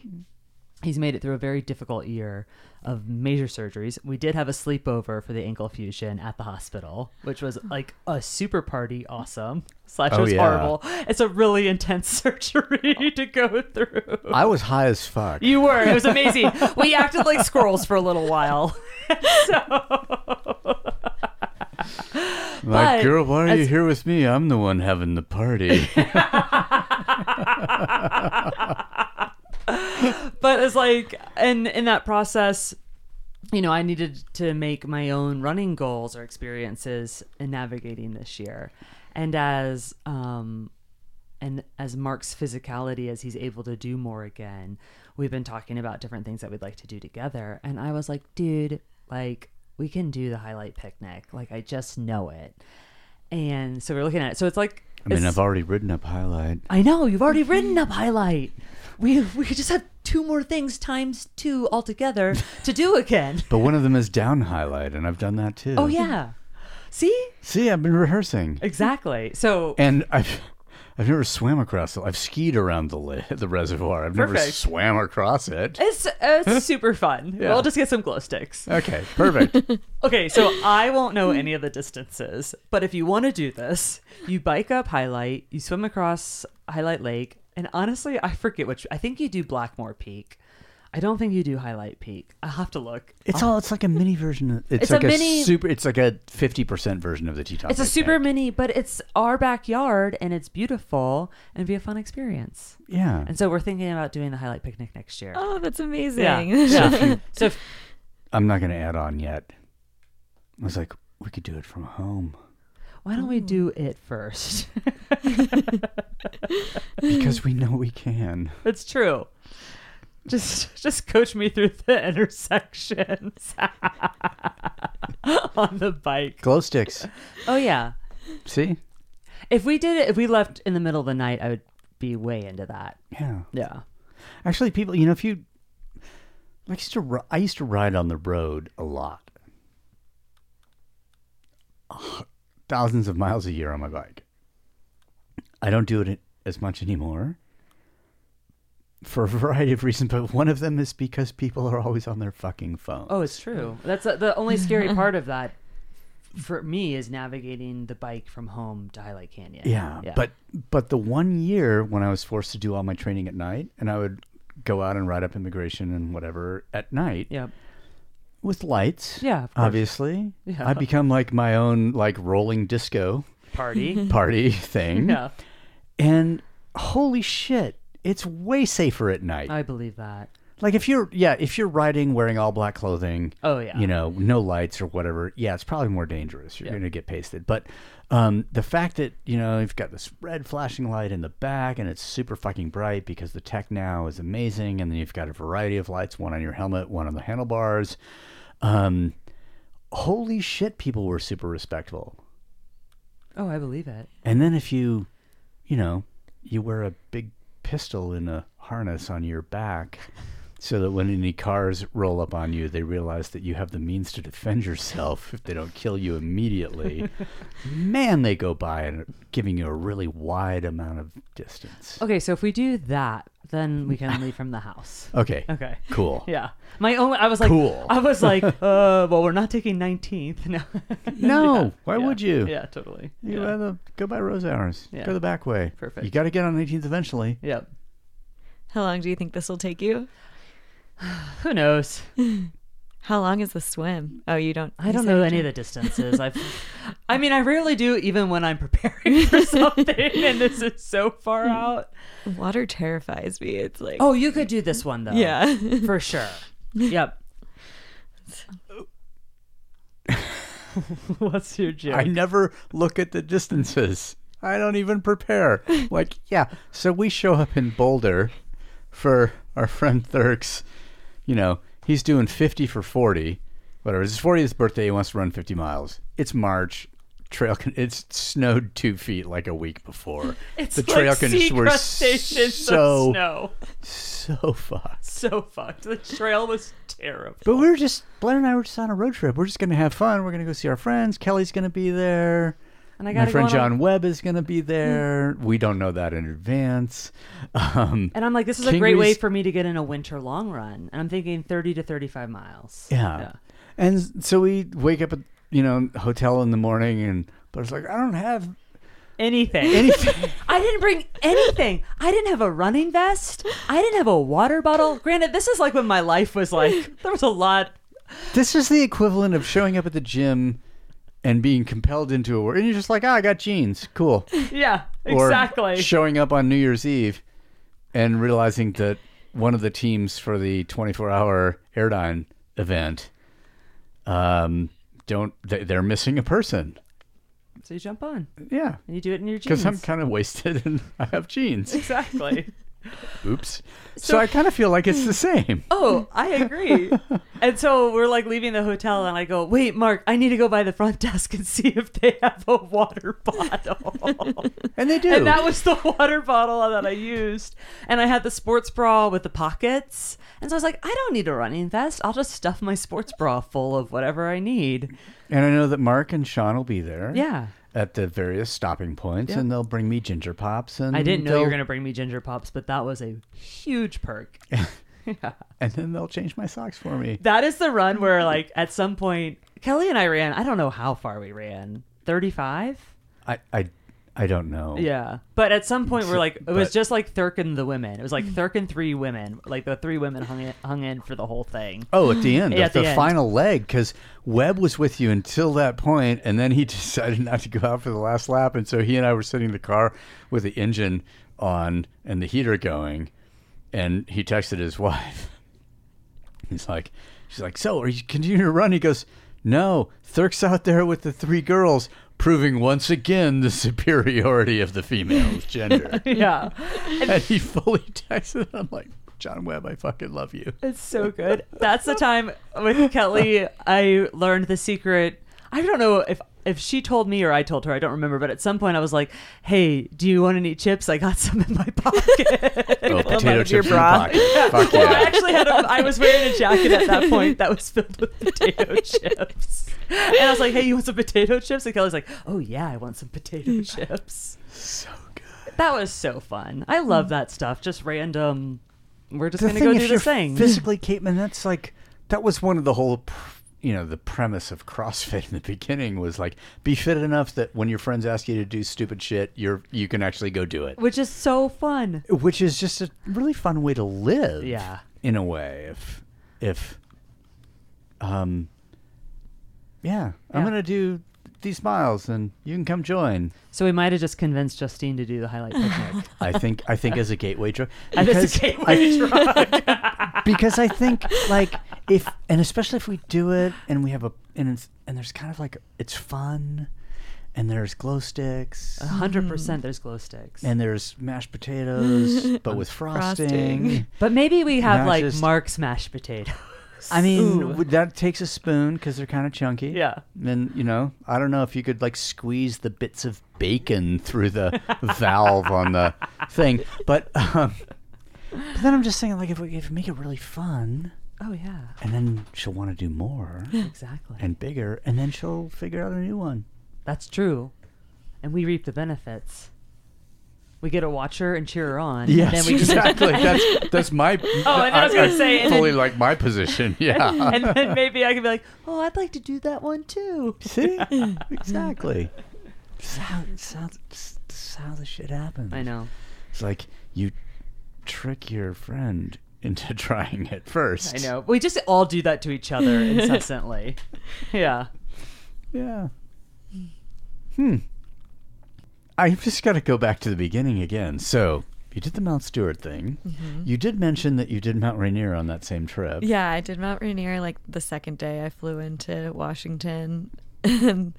[0.83, 2.47] he's made it through a very difficult year
[2.83, 3.99] of major surgeries.
[4.05, 7.63] We did have a sleepover for the ankle fusion at the hospital, which was oh.
[7.71, 9.65] like a super party, awesome.
[9.87, 10.41] Slash, it Oh, was yeah.
[10.41, 10.83] horrible.
[11.07, 13.11] It's a really intense surgery oh.
[13.11, 14.19] to go through.
[14.33, 15.43] I was high as fuck.
[15.43, 15.83] You were.
[15.83, 16.51] It was amazing.
[16.77, 18.75] we acted like squirrels for a little while.
[22.15, 24.27] like, but girl, why are you here with me?
[24.27, 25.89] I'm the one having the party.
[30.41, 32.75] but it's like and in that process
[33.53, 38.41] you know i needed to make my own running goals or experiences in navigating this
[38.41, 38.73] year
[39.15, 40.71] and as um
[41.41, 44.79] and as mark's physicality as he's able to do more again
[45.17, 48.09] we've been talking about different things that we'd like to do together and i was
[48.09, 48.81] like dude
[49.11, 49.51] like
[49.81, 52.55] we can do the highlight picnic like i just know it
[53.33, 56.05] and so we're looking at it so it's like I mean, I've already ridden up
[56.05, 56.61] highlight.
[56.69, 58.53] I know you've already written up highlight.
[58.99, 62.35] We we could just have two more things times two altogether
[62.65, 63.43] to do again.
[63.49, 65.75] But one of them is down highlight, and I've done that too.
[65.79, 66.33] Oh yeah,
[66.91, 69.31] see See, I've been rehearsing, exactly.
[69.33, 70.43] So and I've
[71.01, 72.03] I've never swam across it.
[72.05, 74.05] I've skied around the li- the reservoir.
[74.05, 75.79] I've never swam across it.
[75.81, 77.39] it's it's super fun.
[77.41, 77.55] Yeah.
[77.55, 78.69] We'll just get some glow sticks.
[78.69, 79.71] Okay, perfect.
[80.03, 83.53] Okay, so I won't know any of the distances, but if you want to do
[83.53, 88.87] this, you bike up Highlight, you swim across Highlight Lake, and honestly, I forget which.
[88.91, 90.39] I think you do Blackmore Peak.
[90.93, 92.31] I don't think you do Highlight Peak.
[92.43, 93.15] I'll have to look.
[93.25, 93.59] It's all.
[93.59, 94.51] It's like a mini version.
[94.51, 95.69] Of, it's, It's a like a, mini- super.
[95.69, 97.71] It's like a fifty percent version of the Teton.
[97.71, 98.25] It's a super Bank.
[98.25, 102.77] mini, but it's our backyard and it's beautiful and be a fun experience.
[102.89, 103.25] Yeah.
[103.27, 105.35] And so we're thinking about doing the Highlight Picnic next year.
[105.37, 106.25] Oh, that's amazing.
[106.25, 106.41] yeah.
[106.41, 107.17] yeah.
[107.33, 107.59] so if,
[108.33, 109.53] I'm not going to add on yet.
[110.61, 112.37] I was like, we could do it from home
[113.03, 113.41] why don't we oh.
[113.41, 114.69] do it first?
[117.01, 118.51] because we know we can.
[118.65, 119.27] It's true.
[120.27, 123.55] Just just coach me through the intersections
[125.57, 126.41] on the bike.
[126.41, 127.07] Glow sticks.
[127.49, 127.93] Oh yeah.
[128.45, 128.77] See?
[129.49, 131.63] If we did it if we left in the middle of the night, I would
[131.99, 132.99] be way into that.
[133.11, 133.41] Yeah.
[133.53, 133.81] Yeah.
[134.45, 135.45] Actually, people, you know, if you,
[136.69, 139.31] I used to, ri- I used to ride on the road a lot,
[141.91, 142.27] Ugh,
[142.69, 144.23] thousands of miles a year on my bike.
[145.63, 147.39] I don't do it as much anymore
[149.03, 152.19] for a variety of reasons, but one of them is because people are always on
[152.19, 153.07] their fucking phone.
[153.09, 153.79] Oh, it's true.
[153.85, 155.53] That's uh, the only scary part of that
[156.37, 159.63] for me is navigating the bike from home to Highlight Canyon.
[159.67, 160.31] Yeah, but
[160.71, 163.69] but the one year when I was forced to do all my training at night,
[163.79, 164.25] and I would
[164.65, 167.49] go out and ride up Emigration and whatever at night yeah.
[168.43, 169.23] with lights.
[169.23, 170.33] Yeah, of obviously.
[170.45, 170.69] Yeah.
[170.69, 174.07] I become like my own like rolling disco Party.
[174.09, 175.09] party thing.
[175.09, 175.31] yeah.
[175.99, 176.43] And
[176.77, 179.51] holy shit, it's way safer at night.
[179.51, 180.31] I believe that.
[180.63, 183.79] like if you're yeah, if you're riding wearing all black clothing, Oh, yeah.
[183.79, 186.59] you know, no lights or whatever, yeah, it's probably more dangerous.
[186.61, 186.73] You're Yeah.
[186.73, 187.47] going to get pasted.
[187.47, 187.67] But
[188.11, 191.79] um, the fact that you know you've got this red flashing light in the back
[191.79, 195.29] and it's super fucking bright because the tech now is amazing, and then you've got
[195.29, 197.97] a variety of lights, one on your helmet, one on the handlebars.
[198.63, 199.15] Um,
[199.93, 202.17] holy shit, people were super respectful.
[203.37, 204.09] Oh, I believe it.
[204.25, 205.07] And then if you,
[205.65, 206.05] you know,
[206.43, 207.31] you wear a big
[207.71, 210.01] pistol in a harness on your back
[210.63, 213.79] so that when any cars roll up on you, they realize that you have the
[213.79, 217.09] means to defend yourself if they don't kill you immediately.
[217.73, 221.99] Man, they go by and are giving you a really wide amount of distance.
[222.03, 225.09] Okay, so if we do that, then we can leave from the house.
[225.15, 225.47] Okay.
[225.49, 225.79] Okay.
[225.91, 226.25] Cool.
[226.29, 226.51] Yeah.
[226.79, 227.87] My only I was like Cool.
[227.89, 228.53] I was like, uh,
[229.11, 230.47] well, we're not taking 19th.
[230.47, 230.61] No.
[231.17, 232.07] No, why Yeah.
[232.07, 232.47] would you?
[232.47, 233.11] Yeah, totally.
[233.23, 233.47] You yeah.
[233.47, 234.89] rather go by Rose Hours.
[234.93, 235.07] Yeah.
[235.07, 235.73] Go the back way.
[235.79, 236.05] Perfect.
[236.05, 237.39] You got to get on 18th eventually.
[237.41, 237.67] Yep.
[238.69, 240.07] How long do you think this will take you?
[241.43, 242.03] Who knows?
[243.03, 244.23] How long is the swim?
[244.29, 244.75] Oh, you don't.
[244.79, 246.21] I don't know any of the distances.
[246.21, 246.37] I've
[247.09, 251.11] I mean, I rarely do even when I'm preparing for something and this is so
[251.11, 251.91] far out.
[252.37, 253.57] Water terrifies me.
[253.57, 253.97] It's like.
[254.01, 255.13] Oh, you could do this one though.
[255.13, 255.57] Yeah.
[255.87, 256.29] For sure.
[256.75, 257.17] Yep.
[261.19, 261.97] What's your joke?
[261.97, 264.15] I never look at the distances.
[264.43, 265.63] I don't even prepare.
[265.91, 266.47] Like, yeah.
[266.71, 268.31] So we show up in Boulder
[268.91, 270.63] for our friend Thurks.
[271.31, 273.41] You know, he's doing 50 for 40.
[273.85, 274.03] Whatever.
[274.03, 274.87] It's his 40th birthday.
[274.87, 276.01] He wants to run 50 miles.
[276.17, 276.89] It's March.
[277.31, 280.35] Trail can, it's snowed two feet like a week before.
[280.59, 283.51] It's the like trail sea conditions were so snow.
[283.81, 285.05] so fucked.
[285.05, 285.85] So fucked.
[285.85, 287.37] The trail was terrible.
[287.45, 289.37] But we were just Blair and I were just on a road trip.
[289.37, 290.25] We're just gonna have fun.
[290.25, 291.17] We're gonna go see our friends.
[291.17, 292.57] Kelly's gonna be there.
[293.01, 295.35] And I My got friend John Webb is going to be there.
[295.41, 297.13] We don't know that in advance.
[297.55, 299.83] Um, And I'm like, this is a great way for me to get in a
[299.83, 300.91] winter long run.
[300.93, 302.87] And I'm thinking 30 to 35 miles.
[302.91, 303.33] yeah.
[303.79, 305.21] And so we wake up at,
[305.51, 308.49] you know, hotel in the morning and but it's like, I don't have
[309.19, 309.65] Anything.
[309.75, 310.31] anything.
[310.49, 311.83] I didn't bring anything.
[312.01, 313.47] I didn't have a running vest.
[313.69, 314.97] I didn't have a water bottle.
[314.99, 317.73] Granted, this is like when my life was like, there was a lot.
[318.35, 320.61] this is the equivalent of showing up at the gym
[321.23, 322.57] and being compelled into a work.
[322.57, 323.89] And you're just like, ah, I got jeans.
[323.95, 324.27] Cool.
[324.51, 325.81] Yeah, Or exactly.
[325.83, 327.23] showing up on New Year's Eve
[327.95, 328.99] and realizing that
[329.33, 332.27] one of the teams for the 24 hour Airdyne
[332.57, 333.11] event
[334.07, 334.71] um,
[335.07, 336.79] don't, they- they're missing a person.
[337.63, 338.77] so you jump on Yeah.
[338.87, 339.45] and you do it in your jeans.
[339.45, 341.75] Because I'm kind of wasted and I have jeans.
[341.75, 342.51] exactly.
[343.27, 343.63] Oops.
[343.97, 345.45] So, I kind of feel like it's the hmm.
[345.45, 345.65] same.
[345.71, 346.91] Oh, I agree.
[347.43, 350.39] and so we're like leaving the hotel, and I go, "Wait, Mark, I need to
[350.39, 354.45] go by the front desk and see if they have a water bottle."
[354.77, 355.13] And they do.
[355.13, 357.55] and that was the water bottle that I used.
[357.89, 360.17] And I had the sports bra with the pockets.
[360.41, 362.01] And so I was like, I don't need a running vest.
[362.03, 364.97] I'll just stuff my sports bra full of whatever I need.
[365.29, 367.13] and I know that Mark and Sean will be there.
[367.15, 367.49] Yeah.
[367.75, 369.41] At the various stopping points, Yeah.
[369.41, 371.83] and they'll bring me ginger pops, and I didn't know you were going to bring
[371.83, 374.39] me ginger pops, but that was a huge perk.
[375.07, 375.33] yeah.
[375.61, 377.19] and then they'll change my socks for me.
[377.23, 380.59] That is the run where, like, at some point, Kelly and I ran, I don't
[380.59, 381.85] know how far we ran.
[382.07, 382.79] 35?
[383.27, 383.69] I, I,
[384.23, 384.77] I don't know.
[384.79, 387.65] Yeah, but at some point we're like, it was But- just like Thirk and the
[387.65, 387.99] women.
[387.99, 389.41] It was like Thirk and three women.
[389.47, 391.87] Like the three women hung in, hung in for the whole thing.
[391.93, 392.97] Oh, at the end, Yeah, at at the the, end.
[392.97, 393.95] final leg, because
[394.27, 397.81] Webb was with you until that point, and then he decided not to go out
[397.83, 399.95] for the last lap, and so he and I were sitting in the car
[400.31, 401.03] with the engine
[401.39, 403.09] on and the heater going,
[403.73, 405.31] and he texted his wife.
[406.49, 406.91] He's like,
[407.29, 408.73] she's like, so are you continuing to run?
[408.73, 409.07] He goes,
[409.45, 411.89] no, Thurk's out there with the three girls,
[412.21, 416.01] proving once again the superiority of the female gender.
[416.11, 416.51] Yeah,
[416.87, 418.43] and he fully texted.
[418.43, 418.49] It.
[418.53, 418.89] I'm like,
[419.19, 420.53] John Webb, I fucking love you.
[420.63, 421.45] it's so good.
[421.53, 425.23] That's the time with Kelly I learned the secret.
[425.53, 427.73] I don't know if if she told me or I told her.
[427.73, 428.19] I don't remember.
[428.19, 429.11] But at some point I was like,
[429.43, 430.89] "Hey, do you want any chips?
[430.89, 432.27] I got some in my pocket."
[432.83, 433.99] Oh, potato out of your chips in the bra.
[433.99, 434.51] pocket.
[434.51, 437.51] Fuck Well, I actually had a, I was wearing a jacket at that point that
[437.51, 439.67] was filled with potato chips.
[439.91, 441.67] And I was like, hey, you want some potato chips?
[441.67, 444.39] And Kelly's like, oh, yeah, I want some potato chips.
[444.53, 445.55] So good.
[445.57, 446.65] That was so fun.
[446.69, 447.61] I love that stuff.
[447.61, 448.61] Just random.
[449.11, 450.37] We're just The going to thing, go do you're this thing.
[450.37, 451.75] physically capable, that's like
[452.09, 453.15] that was one of the whole, pr-
[453.63, 457.55] you know, the premise of CrossFit in the beginning was like be fit enough that
[457.55, 460.65] when your friends ask you to do stupid shit, you're you can actually go do
[460.67, 462.05] it, which is so fun.
[462.09, 464.45] which is just a really fun way to live.
[464.45, 464.81] Yeah.
[465.03, 465.67] in a way.
[465.71, 466.05] If
[466.41, 466.79] if
[468.01, 468.49] um,
[469.83, 471.01] yeah, I'm gonna do
[471.43, 473.33] these miles, and you can come join.
[473.51, 476.05] So we might have just convinced Justine to do the highlight picnic.
[476.21, 479.63] I think I think as a gateway drug because a gateway drug.
[480.25, 481.55] because I think like
[481.91, 485.13] if and especially if we do it and we have a and it's, and there's
[485.13, 486.69] kind of like it's fun
[487.35, 489.63] and there's glow sticks A hundred percent.
[489.63, 490.43] There's glow sticks.
[490.43, 493.29] and there's mashed potatoes but with frosting.
[493.29, 493.87] Frosting.
[493.99, 496.35] but maybe we have Not like just- Mark's mashed potatoes.
[496.91, 497.49] I mean Ooh.
[497.51, 499.69] w- that takes a spoon because they're kind of chunky.
[499.69, 499.97] Yeah.
[500.25, 503.99] And you know I don't know if you could like squeeze the bits of bacon
[503.99, 504.61] through the
[504.99, 505.93] valve on the
[506.31, 507.53] thing, but um,
[508.31, 510.93] but then I'm just saying like if we, if we make it really fun.
[511.21, 511.61] Oh yeah.
[511.83, 514.17] And then she'll want to do more Exactly.
[514.21, 516.45] and bigger, and then she'll figure out a new one.
[516.85, 517.51] That's true.
[518.23, 519.51] And we reap the benefits.
[520.63, 522.11] We get to watch her and cheer her on.
[522.11, 523.13] and then we just- exactly.
[523.13, 524.19] that's that's my.
[524.23, 526.77] Oh, and then I was gonna say, and fully then- like my position.
[526.79, 527.13] Yeah.
[527.33, 530.37] and then maybe I can be like, oh, I'd like to do that one too.
[530.41, 530.79] See,
[531.31, 532.11] exactly.
[532.79, 533.69] This is how, this how,
[534.29, 535.53] this how the shit happens.
[535.53, 535.89] I know.
[536.31, 537.13] It's like you
[537.87, 540.95] trick your friend into trying it first.
[540.95, 541.25] I know.
[541.27, 543.77] We just all do that to each other incessantly.
[544.33, 544.67] yeah.
[545.53, 545.89] Yeah.
[547.37, 547.57] Hmm.
[548.99, 550.99] I've just got to go back to the beginning again.
[550.99, 552.99] So you did the Mount Stuart thing.
[553.45, 556.03] You did mention that you did Mount Rainier on that same trip.
[556.03, 560.11] Yeah, I did Mount Rainier like the second day I flew into Washington.
[560.43, 560.95] And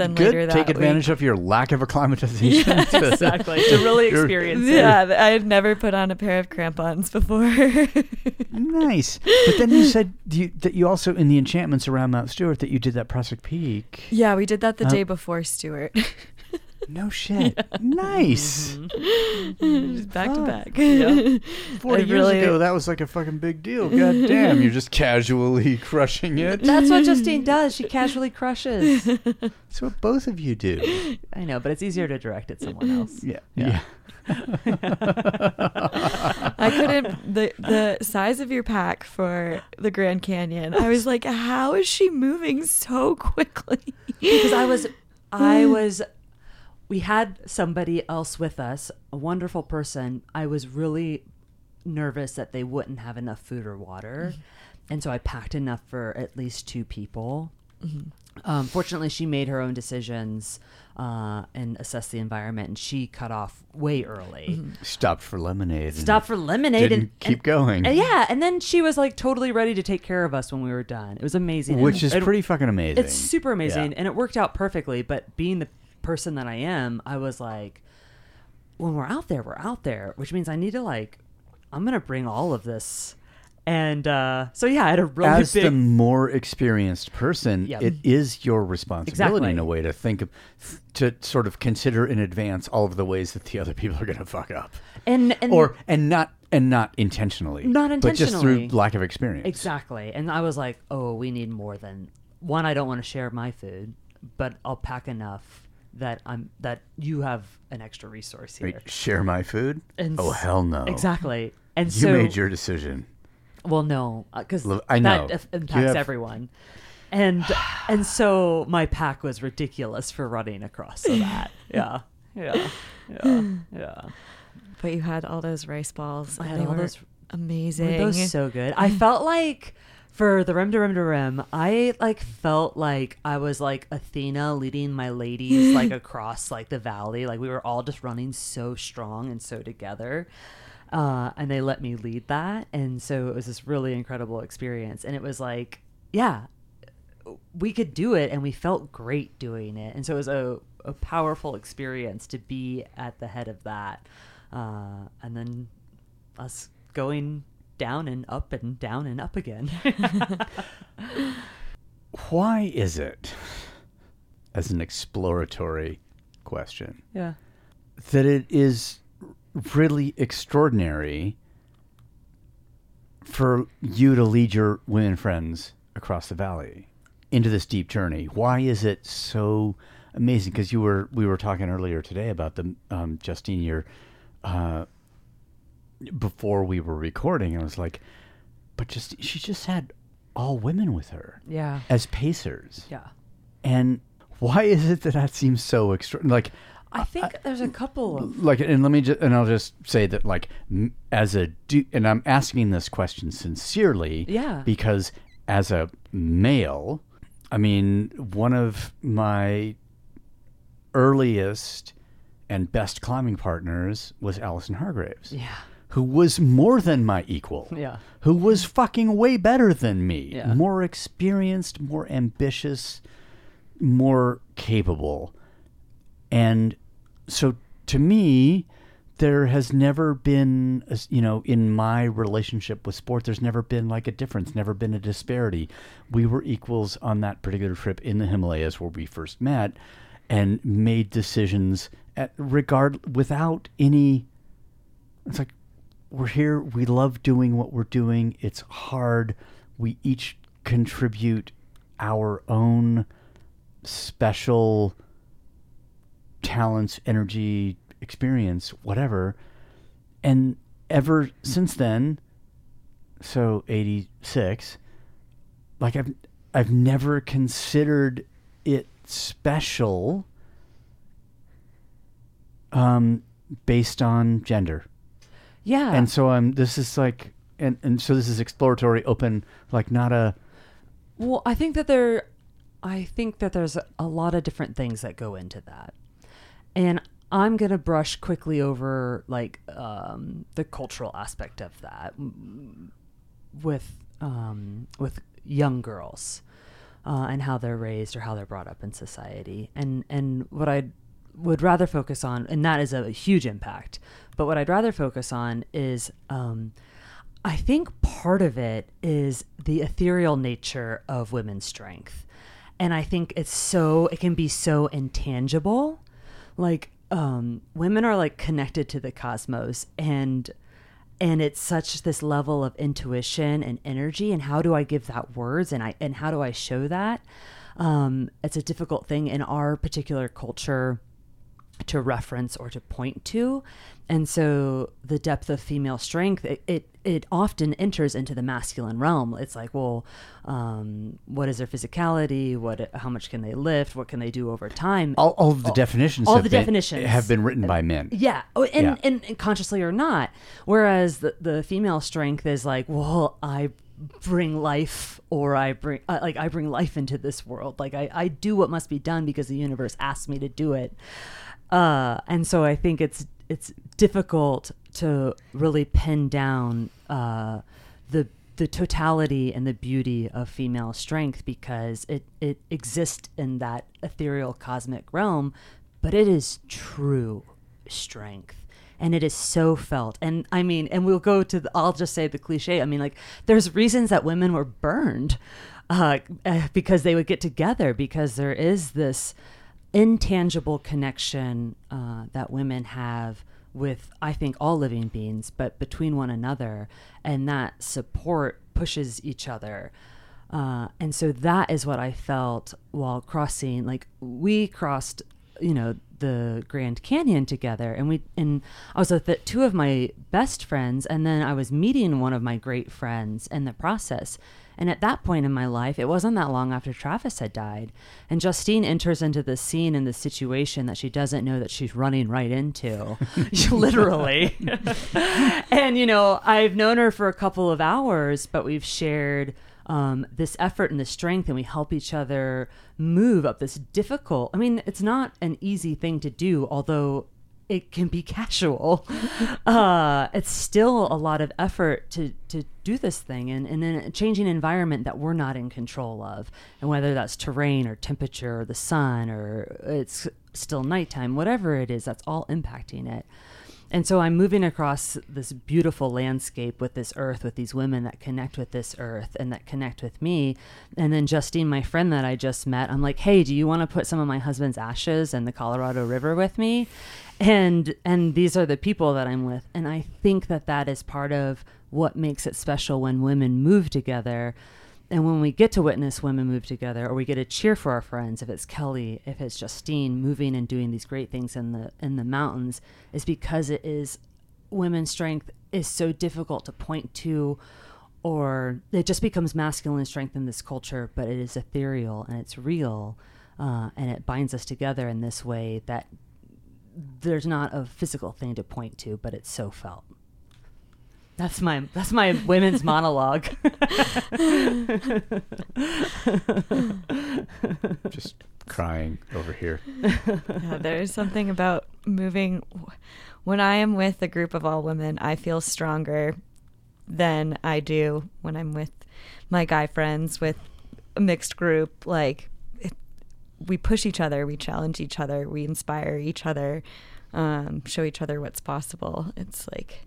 [0.00, 0.26] then Good.
[0.26, 2.76] later that Take advantage week, of your lack of acclimatization.
[2.86, 3.62] to- Exactly.
[3.62, 4.74] To really experience it.
[4.74, 7.50] Yeah, I had never put on a pair of crampons before.
[8.52, 9.18] Nice.
[9.46, 12.70] But then you said you, that you also, in the enchantments around Mount Stuart, that
[12.70, 14.04] you did that Prusik Peak.
[14.10, 15.96] yeah, we did that the Uh, day before Stuart.
[16.88, 17.58] No shit.
[17.80, 18.76] Nice.
[18.76, 19.96] Mm-hmm.
[19.96, 20.46] Just back to Fuck.
[20.46, 20.74] back.
[21.80, 23.88] Forty I years really- ago, that was like a fucking big deal.
[23.96, 26.62] God damn, you're just casually crushing it.
[26.62, 27.74] That's what Justine does.
[27.76, 29.04] She casually crushes.
[29.04, 31.16] That's what both of you do.
[31.34, 33.22] I know, but it's easier to direct at someone else.
[33.22, 33.40] Yeah.
[33.54, 33.80] Yeah.
[36.58, 40.74] I couldn't the the size of your pack for the Grand Canyon.
[40.74, 43.80] I was like, how is she moving so quickly?
[44.20, 44.86] because I was,
[45.32, 46.02] I was,
[46.90, 50.20] we had somebody else with us, a wonderful person.
[50.34, 51.22] I was really
[51.84, 54.34] nervous that they wouldn't have enough food or water,
[54.90, 57.52] and so I packed enough for at least two people.
[58.44, 60.60] Um, fortunately, she made her own decisions
[60.96, 64.60] uh, and assessed the environment, and she cut off way early.
[64.82, 65.94] Stopped for lemonade.
[65.94, 67.86] Stopped for lemonade Didn't and keep and- going.
[67.86, 70.62] and yeah, and then she was like totally ready to take care of us when
[70.62, 71.16] we were done.
[71.16, 73.02] It was amazing, Which is And- pretty fucking amazing.
[73.04, 73.98] it's super amazing Yeah.
[73.98, 75.68] and it worked out perfectly but being the
[76.02, 77.82] person that i am i was like
[78.76, 81.18] when we're out there we're out there which means i need to like
[81.72, 83.14] i'm gonna bring all of this
[83.66, 87.78] and uh so yeah i had a really As big the more experienced person, Yeah.
[87.82, 89.50] it is your responsibility Exactly.
[89.50, 90.30] in a way to think of,
[90.94, 94.06] to sort of consider in advance all of the ways that the other people are
[94.06, 94.72] going to fuck up,
[95.06, 99.02] and, and or and not and not intentionally, Not intentionally, but just through lack of
[99.02, 99.46] experience.
[99.46, 102.10] exactly and i was like oh we need more than
[102.40, 103.92] one i don't want to share my food
[104.38, 109.24] but i'll pack enough that i'm that you have an extra resource here Wait, share
[109.24, 109.80] my food?
[109.98, 110.84] And oh hell no!
[110.84, 113.06] exactly and You so made your decision.
[113.64, 115.26] Well, no, uh, because Lo- I know.
[115.28, 116.48] that impacts have- everyone,
[117.12, 117.44] and
[117.88, 121.02] and so my pack was ridiculous for running across.
[121.02, 122.00] So that, yeah,
[122.34, 122.68] yeah,
[123.24, 123.42] yeah,
[123.76, 124.00] yeah.
[124.82, 126.38] But you had all those rice balls.
[126.40, 126.98] I had all were those-
[127.30, 127.92] amazing.
[127.92, 128.72] Were those so good?
[128.76, 129.74] I felt like
[130.20, 134.54] for the rim to rim to rim, I like felt like I was like Athena
[134.54, 137.24] leading my ladies like across like the valley.
[137.24, 140.28] Like we were all just running so strong and so together.
[140.92, 142.68] Uh, and they let me lead that.
[142.70, 145.06] And so it was this really incredible experience.
[145.06, 145.80] And it was like,
[146.12, 146.48] yeah,
[147.58, 149.96] we could do it and we felt great doing it.
[149.96, 154.06] And so it was a, a powerful experience to be at the head of that.
[154.52, 155.68] Uh, and then
[156.38, 157.42] us going
[157.80, 159.70] down and up and down and up again.
[162.28, 163.32] Why is it,
[164.54, 165.98] as an exploratory
[166.44, 167.34] question, yeah.
[168.10, 168.98] that it is
[169.74, 171.38] really extraordinary
[173.24, 176.86] for you to lead your women friends across the valley
[177.30, 178.26] into this deep journey.
[178.26, 179.74] Why is it so
[180.12, 180.52] amazing?
[180.52, 183.86] Because you were we were talking earlier today about the um, Justine, your
[184.44, 184.84] uh,
[186.18, 188.00] before we were recording, I was like,
[188.76, 189.92] but just she just had
[190.34, 191.80] all women with her Yeah.
[191.88, 193.08] as pacers, Yeah.
[193.64, 194.00] and
[194.38, 196.20] why is it that that seems so extra?
[196.22, 196.50] Like
[196.92, 200.06] I think there's a couple of like and let me just and i'll just say
[200.08, 200.48] that like
[201.12, 204.62] as a du- and i'm asking this question sincerely Yeah.
[204.66, 205.12] because
[205.46, 207.00] as a male
[207.52, 209.76] i mean one of my
[210.94, 211.92] earliest
[212.48, 215.58] and best climbing partners was alison hargreaves yeah.
[215.90, 217.96] Who was more than my equal Yeah.
[218.20, 220.54] who was fucking way better than me Yeah.
[220.54, 223.00] more experienced more ambitious
[223.80, 225.34] more capable
[226.30, 226.76] and
[227.26, 227.54] so
[227.86, 228.66] to me,
[229.18, 233.88] there has never been, a you know, in my relationship with sport, there's never been
[233.88, 235.68] like a difference, never been a disparity.
[236.10, 239.72] We were equals on that particular trip in the Himalayas where we first met
[240.28, 244.26] and made decisions at regard without any.
[245.26, 245.52] It's like,
[246.10, 246.60] we're here.
[246.60, 248.36] We love doing what we're doing.
[248.40, 249.34] It's hard.
[249.78, 251.52] We each contribute
[251.98, 253.06] our own
[253.82, 254.94] special
[256.42, 259.36] talents, energy, experience, whatever.
[260.22, 260.56] And
[260.88, 262.18] ever since then,
[263.20, 264.78] so 86,
[265.78, 266.12] like I've
[266.52, 268.26] I've never considered
[268.64, 270.26] it special
[272.72, 273.22] um
[273.66, 274.84] based on gender.
[275.70, 275.92] Yeah.
[275.92, 280.10] And so I'm this is like and and so this is exploratory open like not
[280.10, 280.34] a
[281.16, 282.26] Well, I think that there,
[282.82, 285.94] I think that there's a lot of different things that go into that,
[286.74, 292.14] and I'm gonna brush quickly over like um, the cultural aspect of that
[293.62, 296.42] with um, with young girls
[297.06, 300.68] uh, and how they're raised or how they're brought up in society, and and what
[300.68, 300.88] I
[301.36, 304.00] would rather focus on, and that is a huge impact.
[304.40, 306.10] But what I'd rather focus on is.
[306.30, 306.72] Um,
[307.44, 312.24] I think part of it is the ethereal nature of women's strength.
[312.78, 316.00] And I think it's so, it can be so intangible.
[316.56, 320.50] Like, um, women are like connected to the cosmos and
[321.20, 325.36] and it's such this level of intuition and energy and how do i give that
[325.36, 327.20] words and i and how do i show that
[327.76, 331.00] um, it's a difficult thing in our particular culture
[331.86, 333.62] to reference or to point to
[334.08, 338.98] and so the depth of female strength it, it it often enters into the masculine
[338.98, 340.04] realm it's like well
[340.44, 344.50] um, what is their physicality what how much can they lift what can they do
[344.50, 347.06] over time all, all of the definitions all have the been, definitions.
[347.06, 348.08] have been written by men.
[348.12, 348.96] yeah, oh, and, Yeah.
[349.02, 350.30] And, and consciously or not.
[350.64, 353.70] Whereas the, the female strength is like, well, I
[354.22, 357.78] bring life, or I bring uh, like I bring life into this world.
[357.78, 360.72] Like I, I do what must be done because the universe asked me to do
[360.72, 360.94] it.
[361.70, 367.60] Uh, and so I think it's it's difficult to really pin down uh,
[368.10, 368.26] the
[368.56, 374.52] the totality and the beauty of female strength because it, it exists in that ethereal
[374.52, 375.54] cosmic realm,
[376.02, 377.42] but it is true
[377.88, 378.56] strength.
[379.02, 380.18] And it is so felt.
[380.20, 382.82] And I mean, and we'll go to, the, I'll just say the cliche.
[382.82, 383.16] I mean, like,
[383.46, 385.38] there's reasons that women were burned
[385.88, 386.18] uh,
[386.74, 389.34] because they would get together, because there is this
[389.92, 396.30] intangible connection uh, that women have with I think all living beings, but between one
[396.30, 396.88] another,
[397.22, 399.92] and that support pushes each other.
[400.50, 403.86] Uh, and so that is what I felt while crossing.
[403.86, 405.22] Like we crossed
[405.60, 408.62] you know, the Grand Canyon together, and we and
[408.94, 412.32] I was with the, two of my best friends, and then I was meeting one
[412.32, 414.38] of my great friends in the process.
[414.80, 417.92] And at that point in my life, it wasn't that long after Travis had died.
[418.30, 421.94] And Justine enters into the scene in the situation that she doesn't know that she's
[421.94, 423.18] running right into,
[423.70, 424.56] literally.
[425.70, 430.26] and, you know, I've known her for a couple of hours, but we've shared um,
[430.34, 434.50] this effort and the strength, and we help each other move up this difficult.
[434.54, 437.26] I mean, it's not an easy thing to do, although
[437.70, 439.06] it can be casual.
[439.66, 443.96] Uh, it's still a lot of effort to to do this thing, and and in
[443.96, 446.50] a changing environment that we're not in control of,
[446.80, 451.90] and whether that's terrain or temperature or the sun or it's still nighttime, whatever it
[451.90, 453.24] is, that's all impacting it.
[453.90, 458.20] And so I'm moving across this beautiful landscape with this earth, with these women that
[458.20, 460.56] connect with this earth and that connect with me.
[460.96, 463.82] And then Justine, my friend that I just met, I'm like, hey, do you want
[463.82, 466.86] to put some of my husband's ashes in the Colorado River with me?
[467.40, 469.64] And and these are the people that I'm with.
[469.74, 473.90] And I think that that is part of what makes it special when women move
[473.90, 474.54] together
[475.10, 477.92] and when we get to witness women move together or we get to cheer for
[477.92, 481.72] our friends if it's kelly if it's justine moving and doing these great things in
[481.72, 482.80] the in the mountains
[483.12, 484.18] is because it is
[484.70, 487.58] women's strength is so difficult to point to
[488.22, 492.56] or it just becomes masculine strength in this culture but it is ethereal and it's
[492.56, 493.18] real
[493.58, 496.06] uh, and it binds us together in this way that
[497.20, 500.04] there's not a physical thing to point to but it's so felt
[501.40, 503.46] that's my that's my women's monologue.
[508.10, 508.34] Just
[508.68, 509.80] crying over here.
[510.02, 512.62] Yeah, there's something about moving.
[513.44, 516.36] When I am with a group of all women, I feel stronger
[517.08, 518.92] than I do when I'm with
[519.48, 520.58] my guy friends with
[521.16, 522.04] a mixed group.
[522.06, 522.92] Like, it,
[523.66, 526.82] we push each other, we challenge each other, we inspire each other,
[527.32, 529.32] um, show each other what's possible.
[529.38, 530.06] It's like,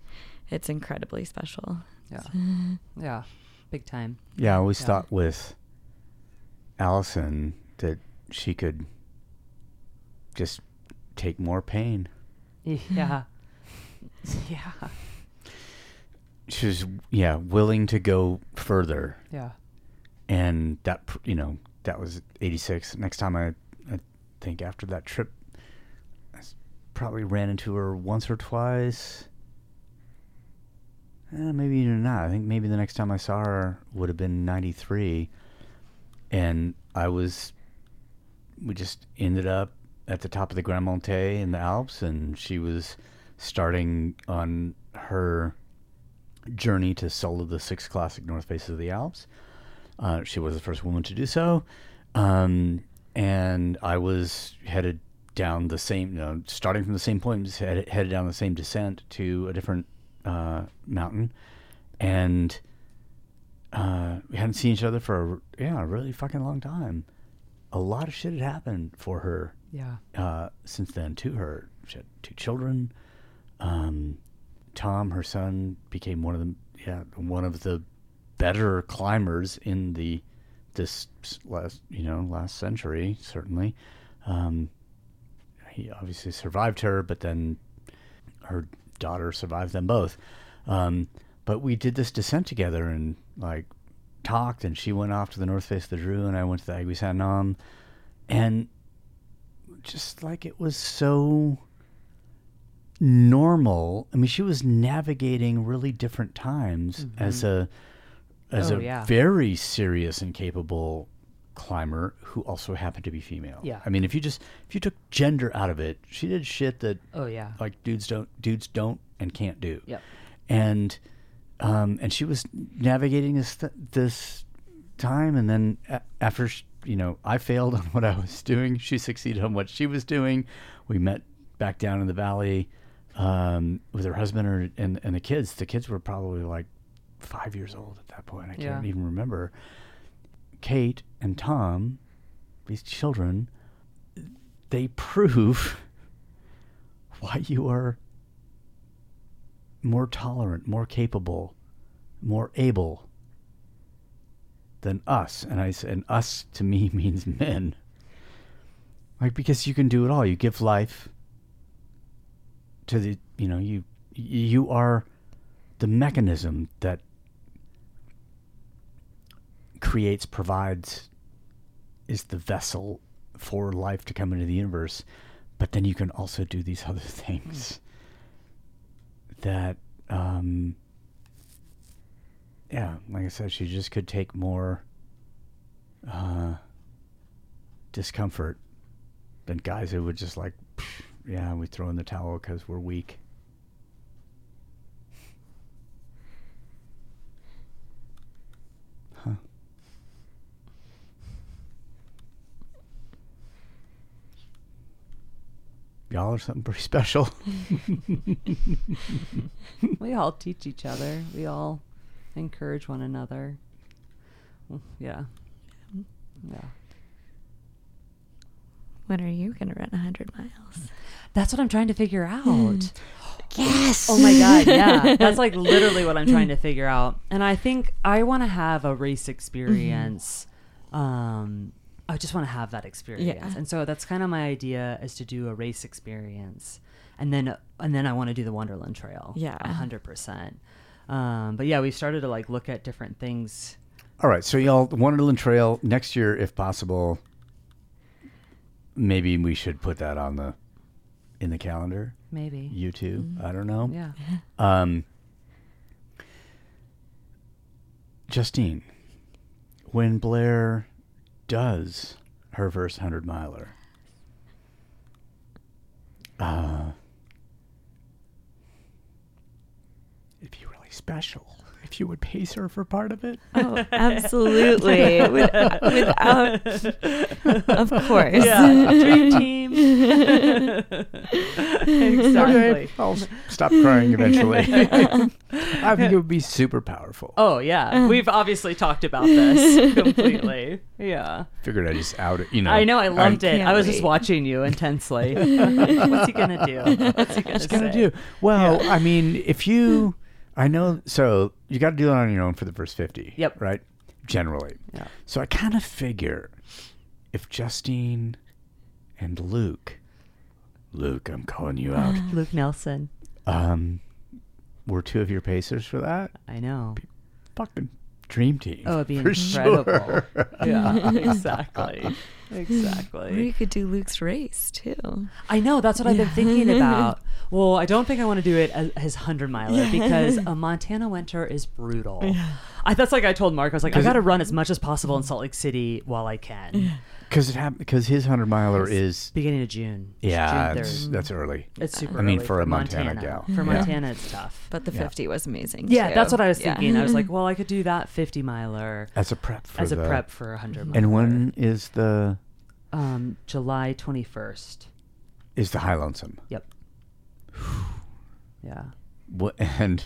[0.53, 1.77] it's incredibly special.
[2.11, 2.23] yeah,
[3.01, 3.23] yeah,
[3.72, 4.17] big time.
[4.38, 4.85] Yeah, I always Yeah.
[4.88, 5.56] thought with
[6.80, 7.99] Alison that
[8.32, 8.85] she could
[10.35, 10.61] just
[11.15, 12.07] take more pain.
[12.64, 13.23] Yeah,
[14.49, 14.72] yeah,
[16.49, 19.17] She was, yeah, willing to go further.
[19.32, 19.51] yeah.
[20.30, 22.95] And that, you know, that was 86.
[22.98, 23.48] Next time I,
[23.91, 23.99] I
[24.40, 25.32] think after that trip,
[26.33, 26.40] I
[26.93, 29.27] probably ran into her once or twice.
[31.34, 32.26] Eh, maybe even not.
[32.26, 35.30] I think maybe the next time I saw her would have been 93.
[36.32, 37.53] And I was,
[38.64, 39.72] we just ended up
[40.08, 42.98] at the top of the Grands Montets in the Alps, and she was
[43.38, 45.56] starting on her
[46.56, 49.28] journey to solo the six classic North Faces of the Alps.
[49.98, 51.64] Uh, she was the first woman to do so.
[52.16, 52.84] Um,
[53.16, 55.00] and I was headed
[55.36, 58.53] down the same, you know, starting from the same point, headed, headed down the same
[58.53, 59.86] descent to a different
[60.26, 61.32] uh, mountain.
[62.00, 62.60] And
[63.72, 67.06] uh, we hadn't seen each other for, a, yeah, a really fucking long time.
[67.72, 69.95] A lot of shit had happened for her Yeah.
[70.16, 71.69] uh, since then to her.
[71.88, 72.92] She had two children.
[73.60, 74.18] Um,
[74.76, 77.82] Tom, her son, became one of the yeah one of the
[78.38, 80.22] better climbers in the
[80.74, 81.08] this
[81.45, 83.76] last you know last century certainly.
[84.26, 84.69] Um,
[85.69, 87.58] he obviously survived her, but then
[88.43, 88.68] her
[89.00, 90.18] daughter survived them both.
[90.68, 91.08] Um,
[91.46, 93.66] but we did this descent together and like
[94.24, 96.62] talked, and she went off to the north face of the Dru, and I went
[96.62, 97.58] to the Aiguille Sans Nom,
[98.30, 98.68] and
[99.82, 101.58] just like it was so
[103.00, 104.08] normal.
[104.14, 107.68] I mean, she was navigating really different times as a
[108.52, 109.04] as Oh, a yeah.
[109.06, 111.10] very serious and capable
[111.56, 113.59] climber who also happened to be female.
[113.64, 113.80] Yeah.
[113.85, 116.80] I mean, if you just if you took gender out of it, she did shit
[116.82, 117.51] that Oh yeah.
[117.59, 119.82] like dudes don't dudes don't and can't do.
[119.85, 120.01] Yep.
[120.49, 120.98] And
[121.59, 122.43] um and she was
[122.75, 124.45] navigating this th- this
[124.98, 128.77] time and then a- after sh- you know I failed on what I was doing,
[128.77, 130.45] she succeeded on what she was doing.
[130.88, 131.22] We met
[131.59, 132.69] back down in the valley
[133.15, 135.53] um with her husband or, and and the kids.
[135.53, 136.65] The kids were probably like
[137.19, 138.48] 5 years old at that point.
[138.51, 138.90] I can't Yeah.
[138.90, 139.51] even remember.
[140.64, 142.00] Kate and Tom,
[142.67, 143.50] these children,
[144.69, 145.77] they prove
[147.19, 147.98] why you are
[149.82, 151.53] more tolerant, more capable,
[152.22, 153.09] more able
[154.82, 155.43] than us.
[155.43, 157.75] And I said, and us to me means men.
[159.19, 160.25] Like because you can do it all.
[160.25, 161.09] You give life
[162.88, 163.83] to the, you know, you
[164.16, 165.03] you are
[165.80, 167.01] the mechanism that
[169.84, 171.10] creates, provides,
[172.08, 173.00] is the vessel
[173.38, 175.03] for life to come into the universe.
[175.60, 177.80] but then you can also do these other things
[179.42, 179.78] that,
[180.10, 180.76] um,
[182.72, 184.84] yeah, like I said, she just could take more
[186.12, 186.56] uh,
[187.92, 188.58] discomfort
[189.45, 190.53] than guys who would just like,
[191.28, 193.20] yeah, we throw in the towel because we're weak.
[199.16, 199.32] Huh.
[206.14, 207.27] Y'all are something pretty special.
[210.00, 211.24] We all teach each other.
[211.35, 211.82] We all
[212.35, 213.58] encourage one another.
[215.00, 215.24] Yeah.
[216.51, 216.66] Yeah.
[219.08, 220.90] When are you going to run 100 miles?
[221.33, 222.92] That's what I'm trying to figure out.
[223.56, 224.08] Yes.
[224.09, 225.16] Oh my god, yeah.
[225.19, 227.19] That's like literally what I'm trying to figure out.
[227.32, 230.45] And I think I want to have a race experience.
[230.92, 231.74] Um
[232.14, 233.42] I just want to have that experience.
[233.42, 233.58] Yeah.
[233.58, 236.80] And so that's kind of my idea is to do a race experience.
[237.17, 239.33] And then and then I want to do the Wonderland Trail.
[239.35, 239.58] Yeah.
[239.59, 240.53] a 100%.
[241.09, 243.77] Um but yeah, we started to like look at different things.
[244.22, 247.17] All right, so y'all, the Wonderland Trail next year, if possible.
[248.95, 250.53] Maybe we should put that on the
[251.40, 252.14] in the calendar.
[252.32, 252.69] Maybe.
[252.72, 253.27] You too.
[253.43, 253.90] I don't know.
[253.92, 254.11] Yeah.
[254.59, 255.03] Um,
[258.30, 258.83] Justine,
[259.88, 260.88] when Blair
[261.53, 262.17] does
[262.53, 263.75] her first hundred miler,
[266.40, 266.93] uh,
[270.41, 271.46] it'd be really special
[271.84, 273.40] if you would pace her for part of it.
[273.54, 275.22] Oh, absolutely.
[275.30, 276.66] With, without,
[277.70, 278.46] of course.
[278.46, 278.90] Yeah.
[278.90, 279.74] Dream team.
[281.84, 282.64] exactly.
[282.64, 283.18] Okay, I'll
[283.50, 284.60] stop crying eventually.
[284.62, 287.34] I think it would be super powerful.
[287.38, 288.08] Oh yeah, uh-huh.
[288.08, 290.82] we've obviously talked about this completely.
[290.98, 292.48] Yeah, Figured I just out it.
[292.52, 292.98] You know, I know.
[292.98, 293.62] I loved it.
[293.62, 295.36] I was just watching you intensely.
[295.36, 297.12] What's he gonna do?
[297.16, 298.12] What's he gonna, What's gonna do?
[298.42, 300.16] Well, I mean, if you,
[300.56, 303.33] I know, so you got to do it on your own for the first fifty.
[303.38, 303.59] Yep.
[303.61, 303.82] Right.
[304.25, 304.75] Generally.
[304.93, 305.07] Yeah.
[305.25, 306.49] So I kind of figure
[307.33, 308.35] if Justine
[309.19, 309.98] and Luke,
[310.93, 313.09] Luke, I'm calling you out, Luke Nelson.
[313.48, 313.99] um,
[314.88, 316.32] were two of your pacers for that.
[316.48, 316.95] I know.
[317.56, 317.90] Fucking
[318.30, 318.83] dream team.
[318.85, 319.83] Oh, it'd be for incredible.
[319.85, 320.27] sure.
[320.65, 321.98] Yeah, exactly.
[321.99, 322.15] Exactly
[322.51, 323.53] we Exactly.
[323.53, 324.95] could do Luke's race too.
[325.49, 325.82] I know.
[325.82, 327.19] That's what I've been thinking about.
[327.53, 330.56] Well, I don't think I want to do it as his hundred miler because a
[330.56, 332.35] Montana winter is brutal.
[332.83, 333.73] I that's like I told Mark.
[333.73, 336.01] I was like, I got to run as much as possible in Salt Lake City
[336.03, 336.93] while I can.
[337.30, 337.77] Because it happened.
[337.77, 340.15] Because his hundred miler is Beginning of June.
[340.22, 341.67] Yeah, June it's, that's early.
[341.80, 342.17] It's super.
[342.17, 343.43] I mean, early for a Montana gal.
[343.45, 343.61] For Yeah.
[343.61, 344.65] Montana, it's tough.
[344.72, 345.03] But the Yeah.
[345.03, 345.90] 50 was amazing.
[345.90, 346.15] Yeah, too.
[346.15, 346.73] that's what I was Yeah.
[346.73, 346.98] thinking.
[346.98, 349.91] I was like, well, I could do that fifty miler As a prep for as
[349.91, 350.95] a prep for a hundred.
[350.95, 352.40] And when is the
[352.91, 354.88] Um, July twenty first.
[355.56, 356.40] is the High Lonesome?
[356.49, 356.65] Yep.
[358.64, 358.83] yeah,
[359.27, 360.03] What and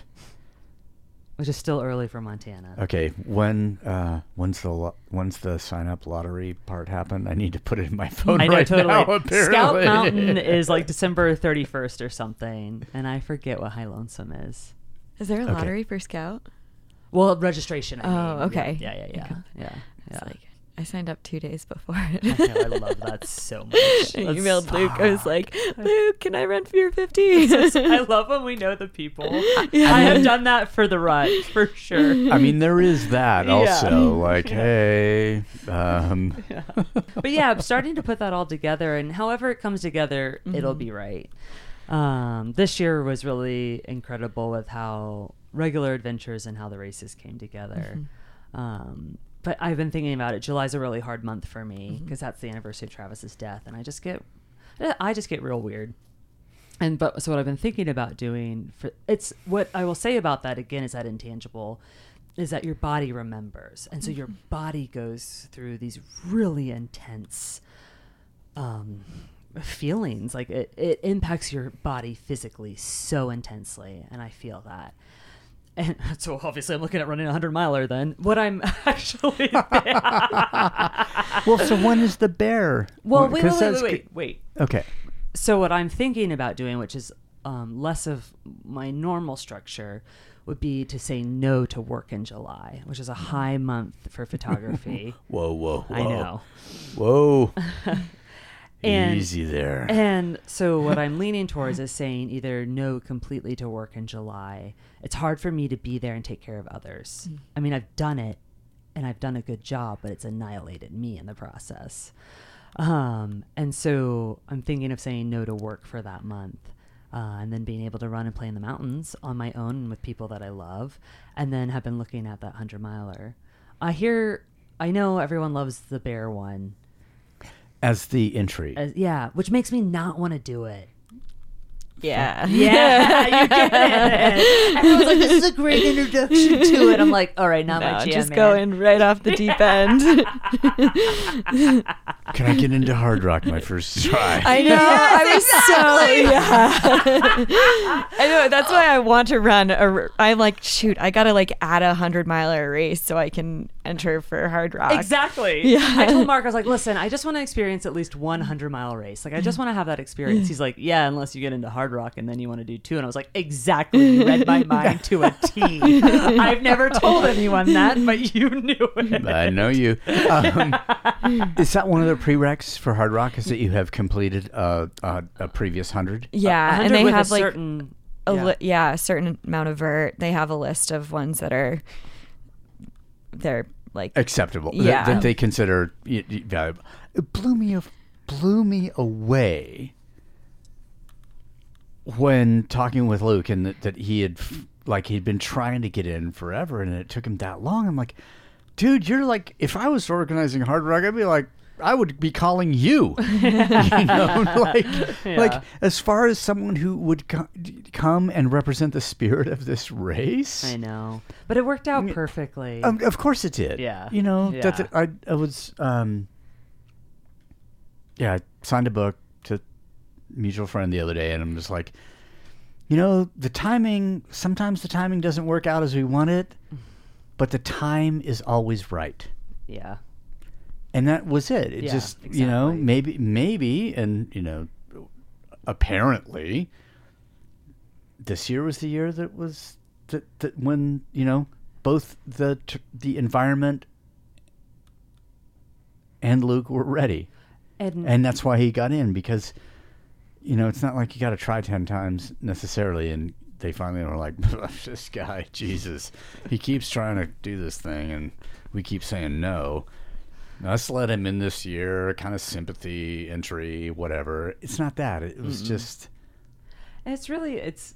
[1.35, 2.75] which is still early for Montana.
[2.79, 7.27] okay, when uh when's the lo- when's the sign up lottery part happen?
[7.27, 8.87] I need to put it in my phone I know right totally.
[8.87, 9.19] now.
[9.45, 14.31] Scout Mountain is like December thirty first or something, and I forget what High Lonesome
[14.31, 14.73] is.
[15.19, 15.53] Is there a Okay.
[15.53, 16.47] lottery for Scout?
[17.11, 18.01] Well, registration.
[18.01, 18.43] I Oh, mean.
[18.47, 18.77] okay.
[18.79, 19.35] Yeah, yeah, yeah, Okay.
[19.59, 19.75] yeah,
[20.07, 20.25] It's yeah.
[20.25, 20.39] like
[20.79, 23.73] I signed up two days before I know, I love that so much.
[24.15, 24.91] I That's- emailed Luke.
[24.99, 27.21] I was like, Luke, can I run for your 50?
[27.75, 29.27] I love when we know the people.
[29.73, 32.31] I have done that for the rut for sure.
[32.31, 33.53] I mean, there is that Yeah.
[33.53, 34.17] also.
[34.17, 36.35] Like, hey, um,
[37.15, 40.75] But yeah, I'm starting to put that all together, and however it comes together, it'll
[40.75, 41.29] be right.
[41.89, 47.39] Um, this year was really incredible with how regular adventures and how the races came
[47.39, 48.05] together.
[48.53, 50.41] Um, but I've been thinking about it.
[50.41, 53.77] July's a really hard month for me because that's the anniversary of Travis's death, and
[53.77, 54.21] I just get,
[54.99, 55.93] I just get real weird.
[56.81, 60.17] And but so what I've been thinking about doing for it's what I will say
[60.17, 61.79] about that again is that intangible
[62.35, 67.61] is that your body remembers, and so your body goes through these really intense
[68.57, 69.05] um,
[69.61, 70.35] feelings.
[70.35, 74.93] Like it, it impacts your body physically so intensely, and I feel that.
[75.77, 77.87] And so obviously I'm looking at running a hundred miler.
[77.87, 82.87] Then what I'm actually well, so when is the bear?
[83.03, 84.41] well, Well, wait, 'cause wait, wait, wait, wait, wait.
[84.59, 84.83] Okay,
[85.33, 87.11] So what I'm thinking about doing, which is
[87.45, 88.33] um, less of
[88.65, 90.03] my normal structure,
[90.45, 94.25] would be to say no to work in July, which is a high month for
[94.25, 95.13] photography.
[95.27, 96.41] whoa, whoa, whoa, I know.
[96.95, 97.53] whoa,
[98.83, 99.87] And- easy there.
[99.89, 104.73] And so what I'm leaning towards is saying either no completely to work in July.
[105.01, 107.29] It's hard for me to be there and take care of others.
[107.55, 108.37] I mean, I've done it
[108.95, 112.13] and I've done a good job, but it's annihilated me in the process.
[112.77, 116.59] Um, and so I'm thinking of saying no to work for that month.
[117.13, 119.89] Uh, and then being able to run and play in the mountains on my own
[119.89, 120.99] with people that I love,
[121.37, 123.37] and then have been looking at that hundred miler.
[123.81, 124.45] I hear,
[124.77, 126.75] I know everyone loves the bear one,
[127.81, 128.75] As the entry.
[128.75, 130.89] as, yeah, which makes me not want to do it.
[132.01, 132.45] Yeah.
[132.57, 134.77] Yeah, you get it.
[134.77, 137.91] Everyone's like, "This is a great introduction to it." I'm like, "All right, not No,
[137.93, 140.01] my jam." just man." going right off the deep end.
[142.33, 144.41] Can I get into Hardrock my first try?
[144.45, 144.75] I know.
[144.77, 148.05] I was so yeah.
[148.19, 148.49] I know.
[148.49, 149.71] That's why I want to run.
[149.71, 153.29] A, r- I'm like, shoot, I gotta like add a hundred miler race so I
[153.29, 154.91] can enter for Hardrock.
[154.97, 155.65] Exactly.
[155.67, 155.95] Yeah.
[155.97, 158.39] I told Mark, I was like, listen, I just want to experience at least one
[158.39, 159.23] 100 mile race.
[159.25, 160.47] Like, I just want to have that experience.
[160.47, 162.77] He's like, yeah, unless you get into hard rock and then you want to do
[162.77, 162.95] two.
[162.97, 164.17] And I was like, exactly.
[164.17, 165.81] You read my mind to a T.
[166.03, 169.25] I've never told anyone that, but you knew it.
[169.27, 169.97] I know you.
[170.29, 170.75] Um,
[171.57, 173.37] is that one of the prereqs for Hardrock?
[173.37, 176.27] Is that you have completed uh, uh, a previous hundred?
[176.31, 177.95] Yeah, 100 and they have a like certain.
[178.25, 178.43] a yeah.
[178.45, 180.15] li- yeah, a certain amount of vert.
[180.17, 181.81] They have a list of ones that are
[183.31, 184.71] they're like acceptable.
[184.71, 185.03] that- Yeah.
[185.05, 186.83] that, they consider y- y- valuable.
[187.13, 187.91] It blew me af-
[188.27, 189.93] blew me away
[192.15, 194.39] when talking with Luke and that, that he had
[194.85, 197.87] like he'd been trying to get in forever and it took him that long.
[197.87, 198.15] I'm like,
[198.77, 201.47] dude, you're like if I was organizing Hardrock, I'd be like.
[201.79, 204.83] I would be calling you, you know, like,
[205.25, 207.47] like as far as someone who would co-
[207.93, 210.63] come and represent the spirit of this race.
[210.63, 211.21] I know.
[211.47, 212.81] But it worked out perfectly.
[212.81, 213.79] Um, of course it did.
[213.79, 214.09] Yeah.
[214.11, 214.71] You know, Yeah.
[214.71, 216.27] that I I was um
[218.17, 219.15] yeah, I signed a book
[220.35, 221.91] mutual friend the other day and I'm just like
[222.87, 226.55] you know, the timing sometimes the timing doesn't work out as we want it,
[227.37, 229.27] but the time is always right.
[229.67, 229.97] yeah.
[230.93, 231.73] And that was it.
[231.73, 234.67] It Yeah, just you know, maybe maybe and you know
[235.67, 236.71] apparently
[238.19, 241.45] this year was the year that was that, that when you know
[241.83, 242.57] both the
[242.93, 243.85] the environment
[246.21, 247.27] and Luke were ready,
[247.79, 249.53] And, and that's why he got in because
[250.41, 254.03] you know it's not like you got to try ten times necessarily, and they finally
[254.03, 254.37] were like,
[254.85, 256.11] this guy, Jesus,
[256.49, 258.31] he keeps trying to do this thing, and
[258.73, 259.85] we keep saying no.
[260.61, 264.55] Let's let him in this year, kind of sympathy entry, whatever.
[264.61, 265.21] It's not that.
[265.21, 266.09] It was just.
[267.05, 267.95] It's really it's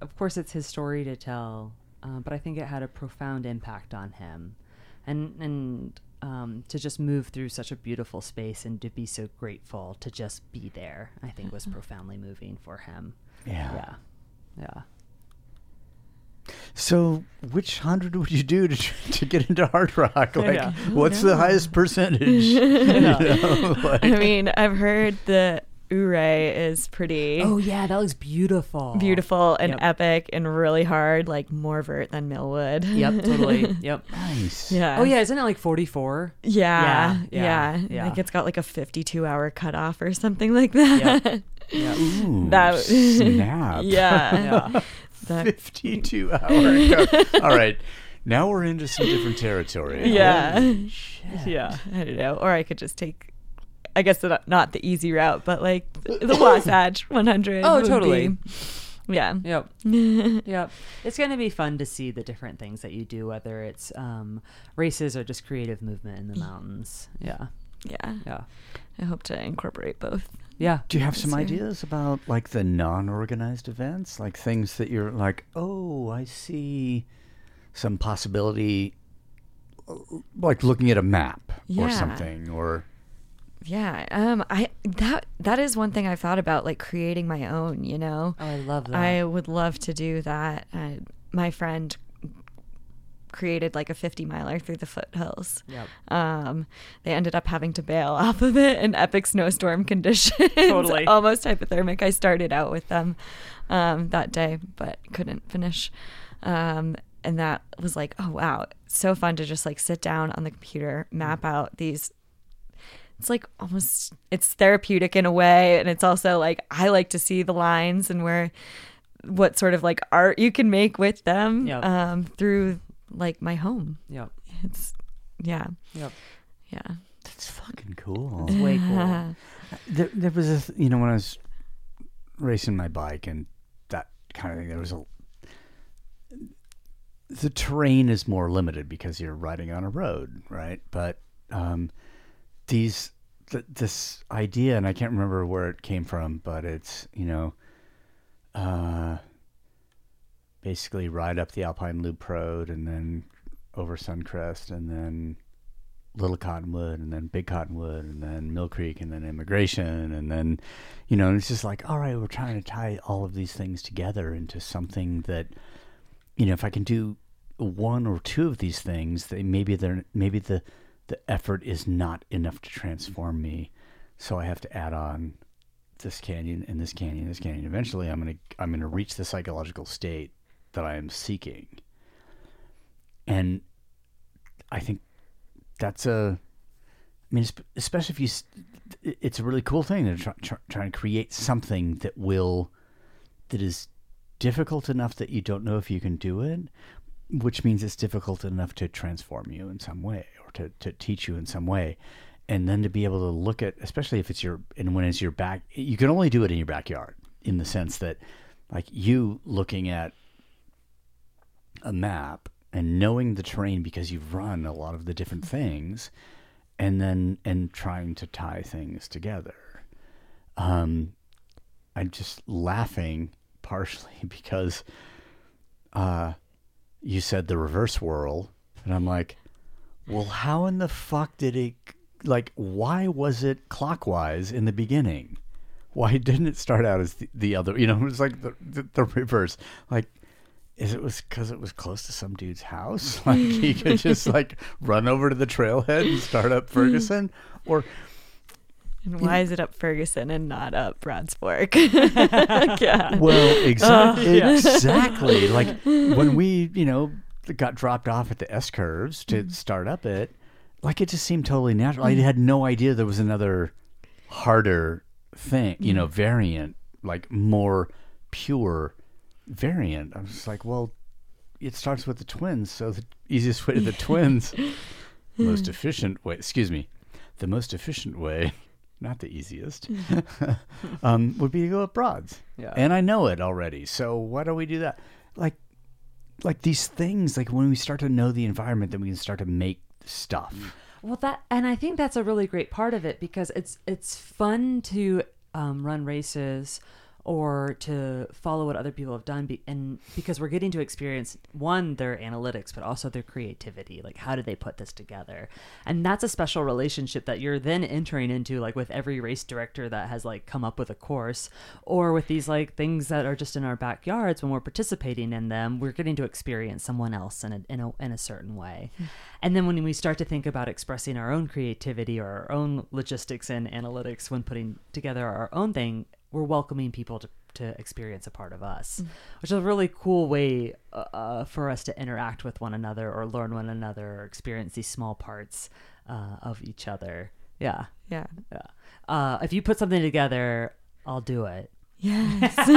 [0.00, 1.72] of course it's his story to tell,
[2.02, 4.56] uh, but I think it had a profound impact on him,
[5.06, 9.28] and and um, to just move through such a beautiful space and to be so
[9.38, 13.14] grateful to just be there, I think was profoundly moving for him.
[13.44, 13.74] Yeah.
[13.74, 13.94] Yeah,
[14.60, 14.82] yeah.
[16.74, 18.76] So, which hundred would you do to
[19.12, 20.36] to get into Hardrock?
[20.36, 20.72] Like, Yeah.
[20.92, 22.44] what's the highest percentage?
[22.52, 25.62] You know, like- I mean, I've heard the
[25.92, 28.96] Ouray is pretty Oh yeah, that looks beautiful.
[28.98, 29.78] beautiful and Yep.
[29.82, 32.84] epic and really hard, like more vert than Millwood.
[32.84, 33.76] Yep, totally.
[33.80, 34.04] Yep.
[34.12, 34.72] nice.
[34.72, 34.98] Yeah.
[34.98, 36.34] Oh yeah, isn't it like forty four?
[36.42, 38.04] Yeah, Yeah, yeah, yeah, yeah.
[38.04, 41.42] think it's got like a 52 hour cutoff or something like that.
[41.70, 41.94] Yeah.
[41.98, 43.82] Ooh, That- snap.
[43.84, 44.70] yeah.
[44.72, 44.80] Yeah.
[45.28, 47.06] That- Fifty-two hour.
[47.42, 47.78] All right,
[48.24, 50.08] now we're into some different territory.
[50.10, 50.52] Yeah.
[50.60, 51.46] Holy shit.
[51.46, 51.76] yeah.
[51.94, 52.34] I don't know.
[52.34, 53.31] Or I could just take,
[53.94, 57.64] I guess the, not the easy route, but like the, the Wasatch 100.
[57.64, 58.28] Oh, totally.
[58.28, 58.38] be-
[59.08, 59.34] yeah.
[59.42, 59.70] Yep.
[59.84, 60.70] yep.
[61.04, 63.92] It's going to be fun to see the different things that you do, whether it's
[63.96, 64.42] um,
[64.76, 67.08] races or just creative movement in the mountains.
[67.20, 67.46] Yeah.
[67.84, 68.14] Yeah.
[68.26, 68.40] Yeah.
[69.00, 70.28] I hope to incorporate both.
[70.58, 70.80] Yeah.
[70.88, 75.44] Do you have some ideas about like the non-organized events, like things that you're like,
[75.56, 77.06] oh, I see
[77.72, 78.94] some possibility,
[80.38, 82.84] like looking at a map or something, or
[83.64, 84.06] Yeah.
[84.10, 84.44] Um.
[84.50, 87.84] I that that is one thing I've thought about, like creating my own.
[87.84, 88.36] You know.
[88.38, 88.96] Oh, I love that.
[88.96, 90.66] I would love to do that.
[90.72, 90.90] Uh,
[91.32, 91.96] my friend
[93.32, 95.64] created like a 50 miler through the foothills.
[95.66, 95.88] Yep.
[96.08, 96.66] Um,
[97.02, 100.52] they ended up having to bail off of it in epic snowstorm conditions.
[100.54, 101.06] Totally.
[101.06, 102.02] Almost hypothermic.
[102.02, 103.16] I started out with them
[103.68, 105.90] um, that day, but couldn't finish.
[106.42, 108.66] Um, and that was like, oh, wow.
[108.86, 112.12] So fun to just like sit down on the computer, map out these
[113.22, 117.20] it's like almost it's therapeutic in a way and it's also like i like to
[117.20, 118.50] see the lines and where
[119.24, 121.84] what sort of like art you can make with them Yep.
[121.84, 122.80] um through
[123.12, 124.30] like my home Yep.
[124.64, 124.92] it's
[125.40, 126.10] yeah Yep.
[126.70, 128.46] yeah that's fucking cool.
[128.48, 129.36] It's way cool.
[129.86, 131.38] there, there was a, th- you know, when I was
[132.40, 133.46] racing my bike and
[133.90, 135.04] that kind of thing, there was a.
[137.30, 140.80] The terrain is more limited because you're riding on a road, right?
[140.90, 141.20] But
[141.50, 141.90] um,
[142.72, 143.10] these
[143.50, 147.52] th- this idea, and I can't remember where it came from, but it's you know,
[148.54, 149.18] uh,
[150.62, 153.24] basically ride up the Alpine Loop Road and then
[153.74, 155.36] over Suncrest and then
[156.16, 160.58] Little Cottonwood and then Big Cottonwood and then Mill Creek and then Emigration and then,
[161.08, 163.82] you know, it's just like, all right, we're trying to tie all of these things
[163.82, 165.48] together into something that,
[166.36, 167.16] you know, if I can do
[167.58, 170.62] one or two of these things, they maybe they're maybe the
[171.08, 173.70] the effort is not enough to transform me,
[174.18, 175.34] so I have to add on
[175.98, 177.64] this canyon and this canyon, and this canyon.
[177.64, 180.30] Eventually, I'm gonna I'm gonna reach the psychological state
[180.72, 181.66] that I am seeking,
[183.26, 183.60] and
[184.70, 185.00] I think
[185.78, 186.38] that's a.
[186.40, 188.28] I mean, especially if you,
[189.02, 192.70] it's a really cool thing to try, try, try and create something that will,
[193.48, 193.88] that is
[194.38, 196.60] difficult enough that you don't know if you can do it,
[197.30, 201.36] which means it's difficult enough to transform you in some way to, to teach you
[201.36, 201.96] in some way.
[202.48, 205.22] And then to be able to look at, especially if it's your, and when it's
[205.22, 208.18] your back, you can only do it in your backyard in the sense that,
[208.70, 210.12] like, you looking at
[211.82, 216.10] a map and knowing the terrain because you've run a lot of the different things
[216.78, 219.54] and then and trying to tie things together
[220.56, 221.12] um
[221.94, 223.30] i'm just laughing
[223.62, 224.84] partially because
[225.92, 226.32] uh
[227.02, 228.48] you said the reverse WURL
[228.84, 229.36] and i'm like
[230.08, 231.74] well how in the fuck did it
[232.24, 235.38] like why was it clockwise in the beginning?
[235.92, 238.54] Why didn't it start out as the, the other you know it was like the,
[238.60, 239.56] the, the reverse.
[239.90, 240.06] Like
[240.76, 243.20] is it was because it was close to some dude's house?
[243.26, 246.74] Like he could just like run over to the trailhead and start up hmm.
[246.74, 247.30] ferguson?
[247.66, 247.84] Or
[249.04, 251.74] And why is it up Ferguson and not up Broads Fork?
[251.76, 253.16] yeah.
[253.16, 255.48] well exactly exactly.
[255.48, 257.12] Like when we you know
[257.56, 259.50] got dropped off at the s curves to mm-hmm.
[259.50, 260.34] start up it
[260.82, 262.06] like it just seemed totally natural.
[262.06, 262.22] I mm-hmm.
[262.22, 263.72] had no idea there was another
[264.28, 265.04] harder
[265.34, 266.14] thing you know mm-hmm.
[266.14, 267.88] variant like more
[268.30, 268.94] pure
[269.46, 270.16] variant.
[270.16, 270.92] I was just like well
[271.60, 274.54] it starts with the twins so the easiest way to the twins.
[275.36, 276.88] Most efficient way excuse me
[277.38, 278.52] the most efficient way
[279.00, 279.90] not the easiest
[281.02, 282.72] um, would be to go up broads Yeah.
[282.76, 285.00] and i know it already so why don't we do that?
[285.34, 285.54] Like
[286.44, 289.38] like these things like when we start to know the environment then we can start
[289.38, 290.74] to make stuff.
[291.02, 294.16] Well, that and I think that's a really great part of it because it's it's
[294.16, 295.22] fun to
[295.54, 296.80] um, run races
[297.24, 301.38] or to follow what other people have done, be, and because we're getting to experience
[301.52, 304.00] one their analytics, but also their creativity.
[304.02, 305.48] Like, how did they put this together?
[305.86, 309.88] And that's a special relationship that you're then entering into, like with every race director
[309.88, 311.48] that has like come up with a course,
[311.82, 315.48] or with these like things that are just in our backyards when we're participating in
[315.48, 315.78] them.
[315.78, 318.90] We're getting to experience someone else in a in a, in a certain way.
[318.98, 319.04] Hmm.
[319.42, 322.86] And then when we start to think about expressing our own creativity or our own
[322.90, 328.26] logistics and analytics when putting together our own thing, we're welcoming people to, to experience
[328.26, 329.02] a part of us,
[329.40, 333.12] which is a really cool way uh, uh, for us to interact with one another
[333.12, 335.68] or learn one another or experience these small parts
[336.08, 337.30] uh, of each other.
[337.60, 337.86] Yeah.
[338.10, 338.26] Yeah.
[338.50, 338.62] Yeah.
[339.08, 340.74] Uh, if you put something together,
[341.06, 341.70] I'll do it.
[342.04, 342.58] Yes.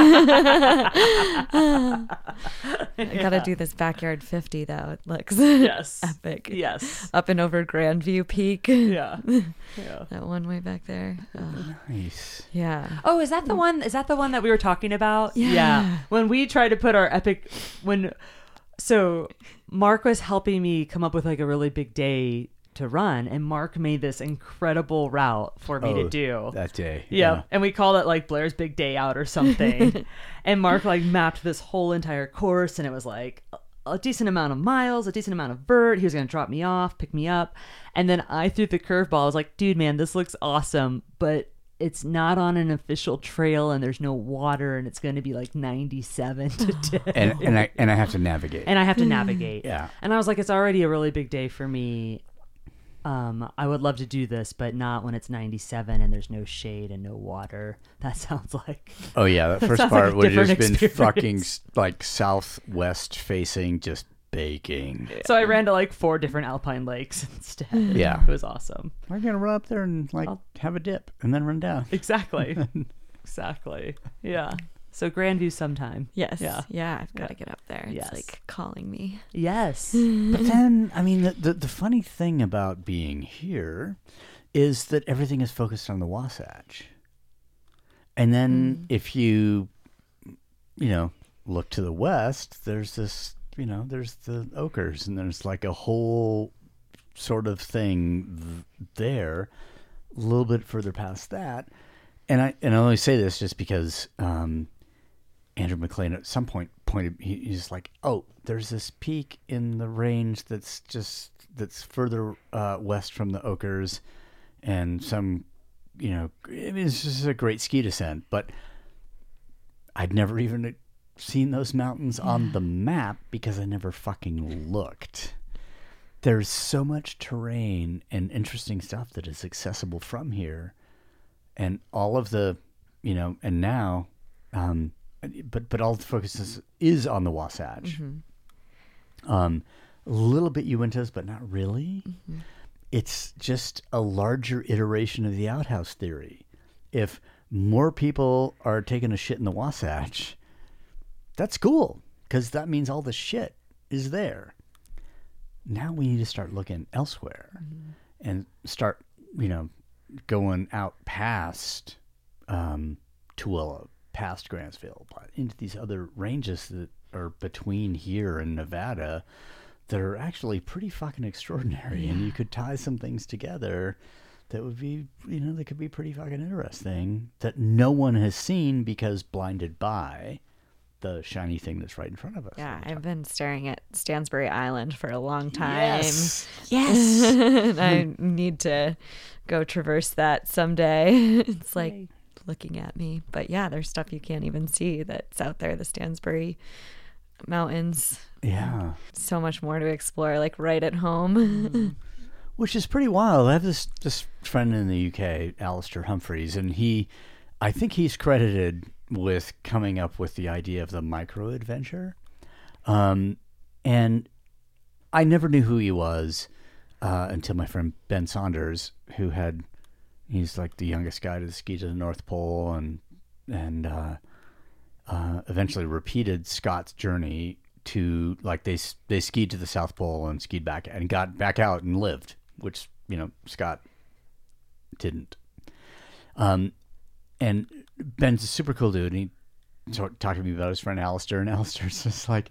[2.98, 4.90] I gotta do this backyard 50 though.
[4.94, 6.02] It looks Yes.
[6.04, 6.50] epic.
[6.52, 7.10] Yes.
[7.14, 8.68] Up and over Grandview Peak.
[8.68, 9.18] Yeah.
[9.78, 10.06] Yeah.
[10.10, 11.18] That one way back there.
[11.38, 13.00] Oh, nice yeah.
[13.04, 13.82] Oh, is that the one?
[13.82, 15.36] Is that the one that we were talking about?
[15.36, 15.98] Yeah.
[16.08, 17.52] When we tried to put our epic,
[17.84, 18.14] when,
[18.78, 19.28] so
[19.70, 23.44] Mark was helping me come up with like a really big day to run, and
[23.44, 26.52] Mark made this incredible route for me to Oh, do.
[26.54, 27.44] that day Yeah.
[27.52, 30.06] And we called it like Blair's Big Day Out or something.
[30.46, 34.28] and Mark like mapped this whole entire course and it was like a- a decent
[34.28, 36.00] amount of miles, a decent amount of vert.
[36.00, 37.56] He was going to drop me off, pick me up.
[37.94, 39.24] And then I threw the curveball.
[39.24, 43.72] I was like, dude, man, this looks awesome, but it's not on an official trail
[43.72, 47.00] and there's no water and it's going to be like 97 today.
[47.16, 49.10] and and i and i have to navigate and I have to mm.
[49.10, 49.66] navigate.
[49.66, 49.90] Yeah.
[50.02, 52.24] And I was like, it's already a really big day for me.
[53.06, 56.44] Um, I would love to do this, but not when it's 97 and there's no
[56.44, 57.78] shade and no water.
[58.02, 60.80] That sounds like Oh yeah, that first Sounds like part a would have just different
[60.80, 61.62] been fucking experience.
[61.66, 65.10] s- like southwest facing, just baking.
[65.26, 67.68] So I ran to like four different alpine lakes instead.
[67.96, 68.22] Yeah.
[68.22, 68.92] It was awesome.
[69.08, 70.28] We're gonna run up there and like
[70.60, 71.86] have a dip and then run down.
[71.92, 72.58] Exactly.
[73.24, 73.96] exactly.
[74.22, 74.52] Yeah.
[74.96, 76.08] So Grandview sometime.
[76.14, 76.38] Yes.
[76.40, 76.62] Yeah.
[76.70, 76.98] Yeah.
[77.02, 77.84] I've got to get up there.
[77.88, 78.14] It's Yes.
[78.14, 79.20] like calling me.
[79.34, 79.94] Yes.
[79.94, 83.98] But then, I mean, the, the the funny thing about being here
[84.54, 86.86] is that everything is focused on the Wasatch.
[88.16, 89.68] And then if you,
[90.78, 91.12] you know,
[91.46, 95.74] look to the west, there's this, you know, there's the Oquirrhs, and there's like a
[95.74, 96.54] whole
[97.16, 99.50] sort of thing th- there,
[100.16, 101.68] a little bit further past that,
[102.30, 104.70] and I and I only say this just because um,
[105.58, 109.88] Andrew McLean at some point pointed he, he's like, oh, there's this peak in the
[109.88, 114.02] range that's just that's further uh, west from the Oquirrhs,
[114.62, 115.46] and some,
[115.98, 118.50] you know, I mean, it's just a great ski descent, but
[119.96, 120.76] I'd never even
[121.18, 125.36] seen those mountains on the map because I never fucking looked.
[126.22, 130.74] There's so much terrain and interesting stuff that is accessible from here,
[131.56, 132.58] and all of the,
[133.02, 134.08] you know, and now,
[134.52, 138.00] um, but but all the focus is, is on the Wasatch.
[139.28, 139.64] Um,
[140.06, 142.04] a little bit Uintas, but not really.
[142.92, 146.46] It's just a larger iteration of the outhouse theory.
[146.92, 147.20] If
[147.50, 150.38] more people are taking a shit in the Wasatch,
[151.36, 153.56] that's cool because that means all the shit
[153.90, 154.54] is there.
[155.66, 157.50] Now we need to start looking elsewhere
[158.22, 159.00] and start,
[159.38, 159.70] you know,
[160.28, 161.98] going out past
[162.48, 162.98] um,
[163.38, 169.26] Tooele, past Grantsville, but into these other ranges that are between here and Nevada
[169.90, 172.08] that are actually pretty fucking extraordinary.
[172.08, 173.98] And you could tie some things together
[174.50, 178.36] that would be, you know, that could be pretty fucking interesting that no one has
[178.36, 180.40] seen because blinded by
[181.02, 182.54] the shiny thing that's right in front of us.
[182.58, 186.04] Yeah, I've been staring at Stansbury Island for a long time.
[186.04, 186.48] Yes.
[186.70, 187.78] Yes.
[187.78, 188.96] I need to
[189.46, 191.44] go traverse that someday.
[191.48, 192.08] It's like
[192.48, 193.22] looking at me.
[193.32, 196.58] But yeah, there's stuff you can't even see that's out there, the Stansbury
[197.48, 198.20] Mountains.
[198.42, 198.94] Yeah.
[199.14, 201.96] So much more to explore, like right at home.
[202.56, 203.48] which is pretty wild.
[203.48, 207.08] I have this this friend in the UK, Alastair Humphreys, and he,
[207.62, 212.16] I think he's credited with coming up with the idea of the micro adventure,
[212.86, 213.38] um,
[213.84, 214.30] and
[215.12, 216.48] I never knew who he was
[217.02, 219.64] uh, until my friend Ben Saunders, who had,
[220.30, 223.00] he's like the youngest guy to ski to the North Pole, and
[223.52, 224.16] and uh,
[225.08, 230.42] uh, eventually repeated Scott's journey to like they they skied to the South Pole and
[230.42, 233.82] skied back and got back out and lived, which you know Scott
[234.98, 235.36] didn't.
[236.36, 236.74] Um,
[237.40, 239.14] and Ben's a super cool dude.
[239.14, 239.30] And
[239.88, 242.50] he talked to me about his friend Alastair, and Alastair's just like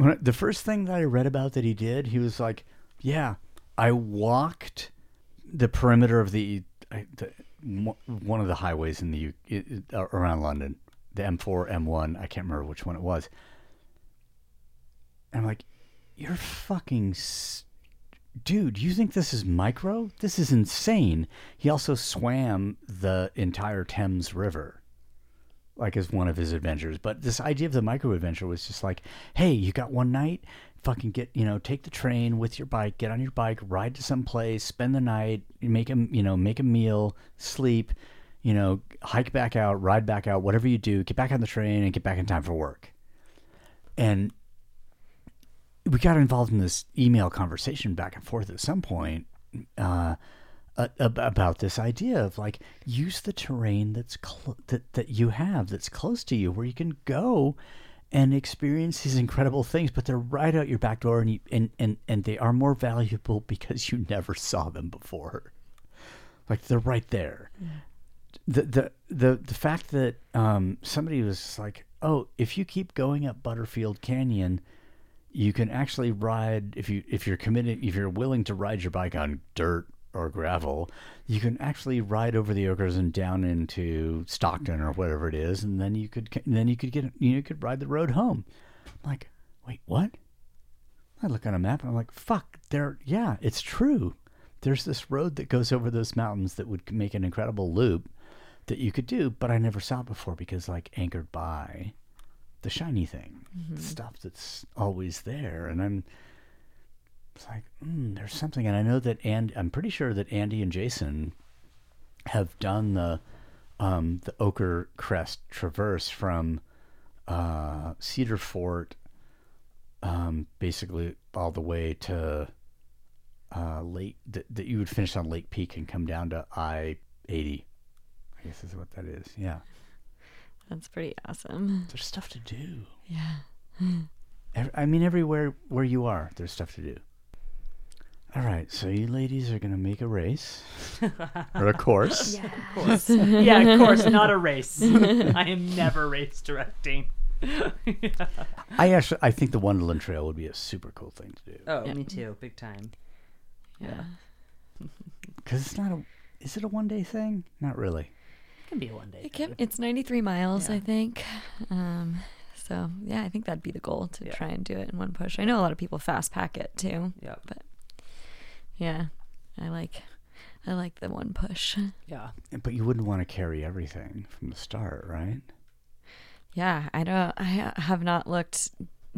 [0.00, 2.64] I- the first thing that I read about that he did, he was like,
[3.00, 3.34] "Yeah,
[3.76, 4.90] I walked
[5.52, 6.62] the perimeter of the,
[7.14, 7.32] The
[7.66, 10.76] one of the highways in the U- i- i- uh, around London,
[11.14, 12.16] the M4, M1.
[12.16, 13.28] I can't remember which one it was."
[15.32, 15.64] And I'm like,
[16.16, 17.16] "You're fucking."
[18.44, 20.10] Dude, you think this is micro?
[20.20, 21.26] This is insane.
[21.56, 24.82] He also swam the entire Thames River
[25.76, 26.98] like as one of his adventures.
[26.98, 29.02] But this idea of the micro adventure was just like,
[29.34, 30.44] hey, you got one night,
[30.82, 33.94] fucking get, you know, take the train with your bike, get on your bike, ride
[33.94, 37.92] to some place, spend the night, make a, you know, make a meal, sleep,
[38.42, 41.46] you know, hike back out, ride back out, whatever you do, get back on the
[41.46, 42.92] train and get back in time for work.
[43.96, 44.32] And
[45.86, 49.26] we got involved in this email conversation back and forth at some point
[49.78, 50.14] uh,
[50.76, 55.88] about this idea of like use the terrain that's cl- that that you have that's
[55.88, 57.54] close to you where you can go
[58.12, 61.70] and experience these incredible things but they're right out your back door and you, and,
[61.78, 65.52] and and they are more valuable because you never saw them before.
[66.48, 67.50] Like they're right there.
[68.46, 73.26] The the the the fact that um, somebody was like, "Oh, if you keep going
[73.26, 74.60] up Butterfield Canyon,
[75.30, 78.90] you can actually ride if you if you're committed if you're willing to ride your
[78.90, 80.90] bike on dirt or gravel,
[81.26, 85.62] you can actually ride over the Oquirrhs and down into Stockton or whatever it is,
[85.64, 88.44] and then you could then you could get you could ride the road home."
[88.86, 89.30] I'm like,
[89.66, 90.10] wait, what?
[91.22, 94.16] I look on a map and I'm like, fuck, there, yeah, it's true.
[94.62, 98.10] There's this road that goes over those mountains that would make an incredible loop
[98.66, 101.94] that you could do, but I never saw it before because, like, anchored by
[102.62, 105.66] the shiny thing, the stuff that's always there.
[105.66, 106.04] And I'm,
[107.34, 108.66] it's like, mm, there's something.
[108.66, 111.32] And I know that, and I'm pretty sure that Andy and Jason
[112.26, 113.20] have done the,
[113.80, 116.60] um, the Oquirrh Crest Traverse from
[117.28, 118.96] uh, Cedar Fort
[120.02, 122.48] um, basically all the way to
[123.54, 126.96] uh, Lake that, that you would finish on Lake Peak and come down to I
[127.28, 127.66] eighty.
[128.38, 129.26] I guess is what that is.
[129.36, 129.58] Yeah,
[130.68, 131.86] That's pretty awesome.
[131.88, 132.82] there's stuff to do.
[133.06, 133.36] Yeah.
[134.74, 136.96] I mean, everywhere where you are, there's stuff to do.
[138.34, 140.62] All right, so you ladies are gonna make a race
[141.54, 142.34] or a course.
[142.36, 143.10] yeah, of course.
[143.10, 144.80] Yeah, of course, not a race.
[144.82, 147.10] I am never race directing.
[148.78, 151.58] I actually, I think the Wonderland Trail would be a super cool thing to do
[151.66, 152.92] Oh, me too, big time.
[153.80, 154.04] Yeah.
[155.36, 156.02] because it's not a,
[156.40, 157.44] is it a one day thing?
[157.60, 158.02] Not really.
[158.64, 159.20] It can be a one day.
[159.24, 160.76] It can, it's 93 miles, Yeah.
[160.76, 161.22] I think.
[161.68, 162.20] Um,
[162.54, 164.32] so yeah, I think that'd be the goal to Yeah.
[164.32, 165.38] try and do it in one push.
[165.38, 167.12] I know a lot of people fast pack it too.
[167.20, 167.34] Yeah.
[167.46, 167.58] But
[168.76, 169.06] yeah,
[169.60, 170.02] I like
[170.66, 171.76] I like the one push.
[172.06, 172.30] Yeah.
[172.62, 175.40] But you wouldn't want to carry everything from the start, right?
[176.54, 177.32] Yeah, I don't.
[177.36, 178.70] I have not looked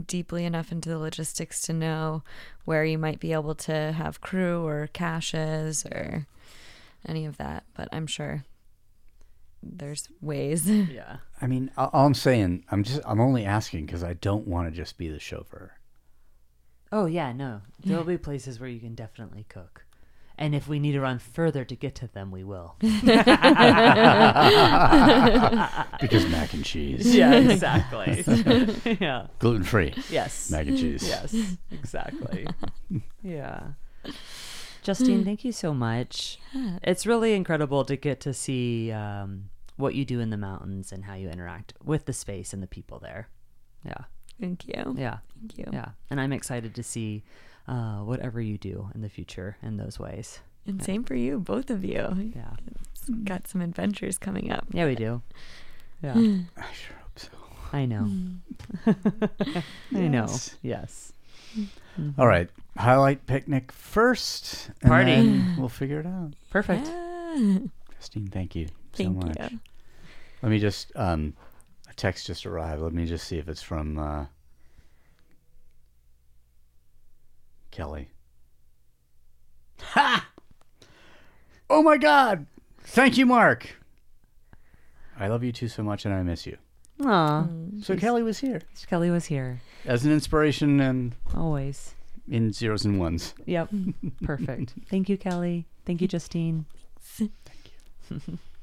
[0.07, 2.23] deeply enough into the logistics to know
[2.65, 6.27] where you might be able to have crew or caches or
[7.07, 7.65] any of that.
[7.77, 8.45] But I'm sure
[9.63, 10.69] there's ways.
[10.71, 11.17] Yeah.
[11.41, 14.69] I mean, all all I'm saying, I'm just, I'm only asking because I don't want
[14.69, 15.73] to just be the chauffeur.
[16.95, 17.61] Oh yeah, no.
[17.85, 19.85] There'll be places where you can definitely cook.
[20.39, 22.77] And if we need to run further to get to them, we will.
[26.01, 28.25] Because mac and cheese, yeah, exactly.
[29.01, 29.27] yeah.
[29.41, 30.51] gluten free Yes.
[30.51, 31.07] mac and cheese.
[31.07, 31.35] Yes,
[31.73, 32.47] exactly.
[33.23, 33.73] yeah.
[34.83, 36.39] Justine, thank you so much.
[36.83, 41.05] It's really incredible to get to see um, what you do in the mountains and
[41.07, 43.29] how you interact with the space and the people there.
[43.85, 44.05] Yeah,
[44.41, 44.95] Thank you.
[44.99, 45.67] yeah, Thank you.
[45.73, 45.91] yeah.
[46.11, 47.23] And I'm excited to see
[47.69, 50.41] uh, whatever you do in the future in those ways.
[50.67, 52.33] And same for you, both of you.
[52.35, 52.51] Yeah,
[53.25, 54.67] Got some adventures coming up.
[54.73, 55.23] yeah, we do.
[56.03, 57.29] Yeah, I sure hope so.
[57.73, 58.11] I know.
[59.95, 60.27] I know.
[60.63, 61.13] Yes.
[62.19, 64.71] All right, highlight picnic first.
[64.83, 65.11] and Party.
[65.13, 66.33] then we'll figure it out.
[66.51, 66.87] Perfect.
[66.91, 69.37] Ah, Christine, thank you so much.
[69.51, 69.61] you.
[70.43, 71.54] Let me just um, a
[71.97, 72.83] text just arrived.
[72.83, 74.27] Let me just see if it's from uh,
[77.71, 78.09] Kelly.
[79.81, 80.29] Ha!
[81.71, 82.47] Oh my God!
[82.83, 83.77] Thank you, Mark.
[85.19, 86.57] I love you too so much, and I miss you.
[87.05, 87.47] Aw,
[87.83, 91.93] So Kelly was here Kelly was here as an inspiration and always.
[92.29, 93.35] in zeros and ones.
[93.47, 93.69] Yep.
[94.23, 94.75] Perfect.
[94.89, 95.67] Thank you, Kelly.
[95.85, 96.67] Thank you, Justine.
[97.01, 97.33] Thank
[98.11, 98.39] you.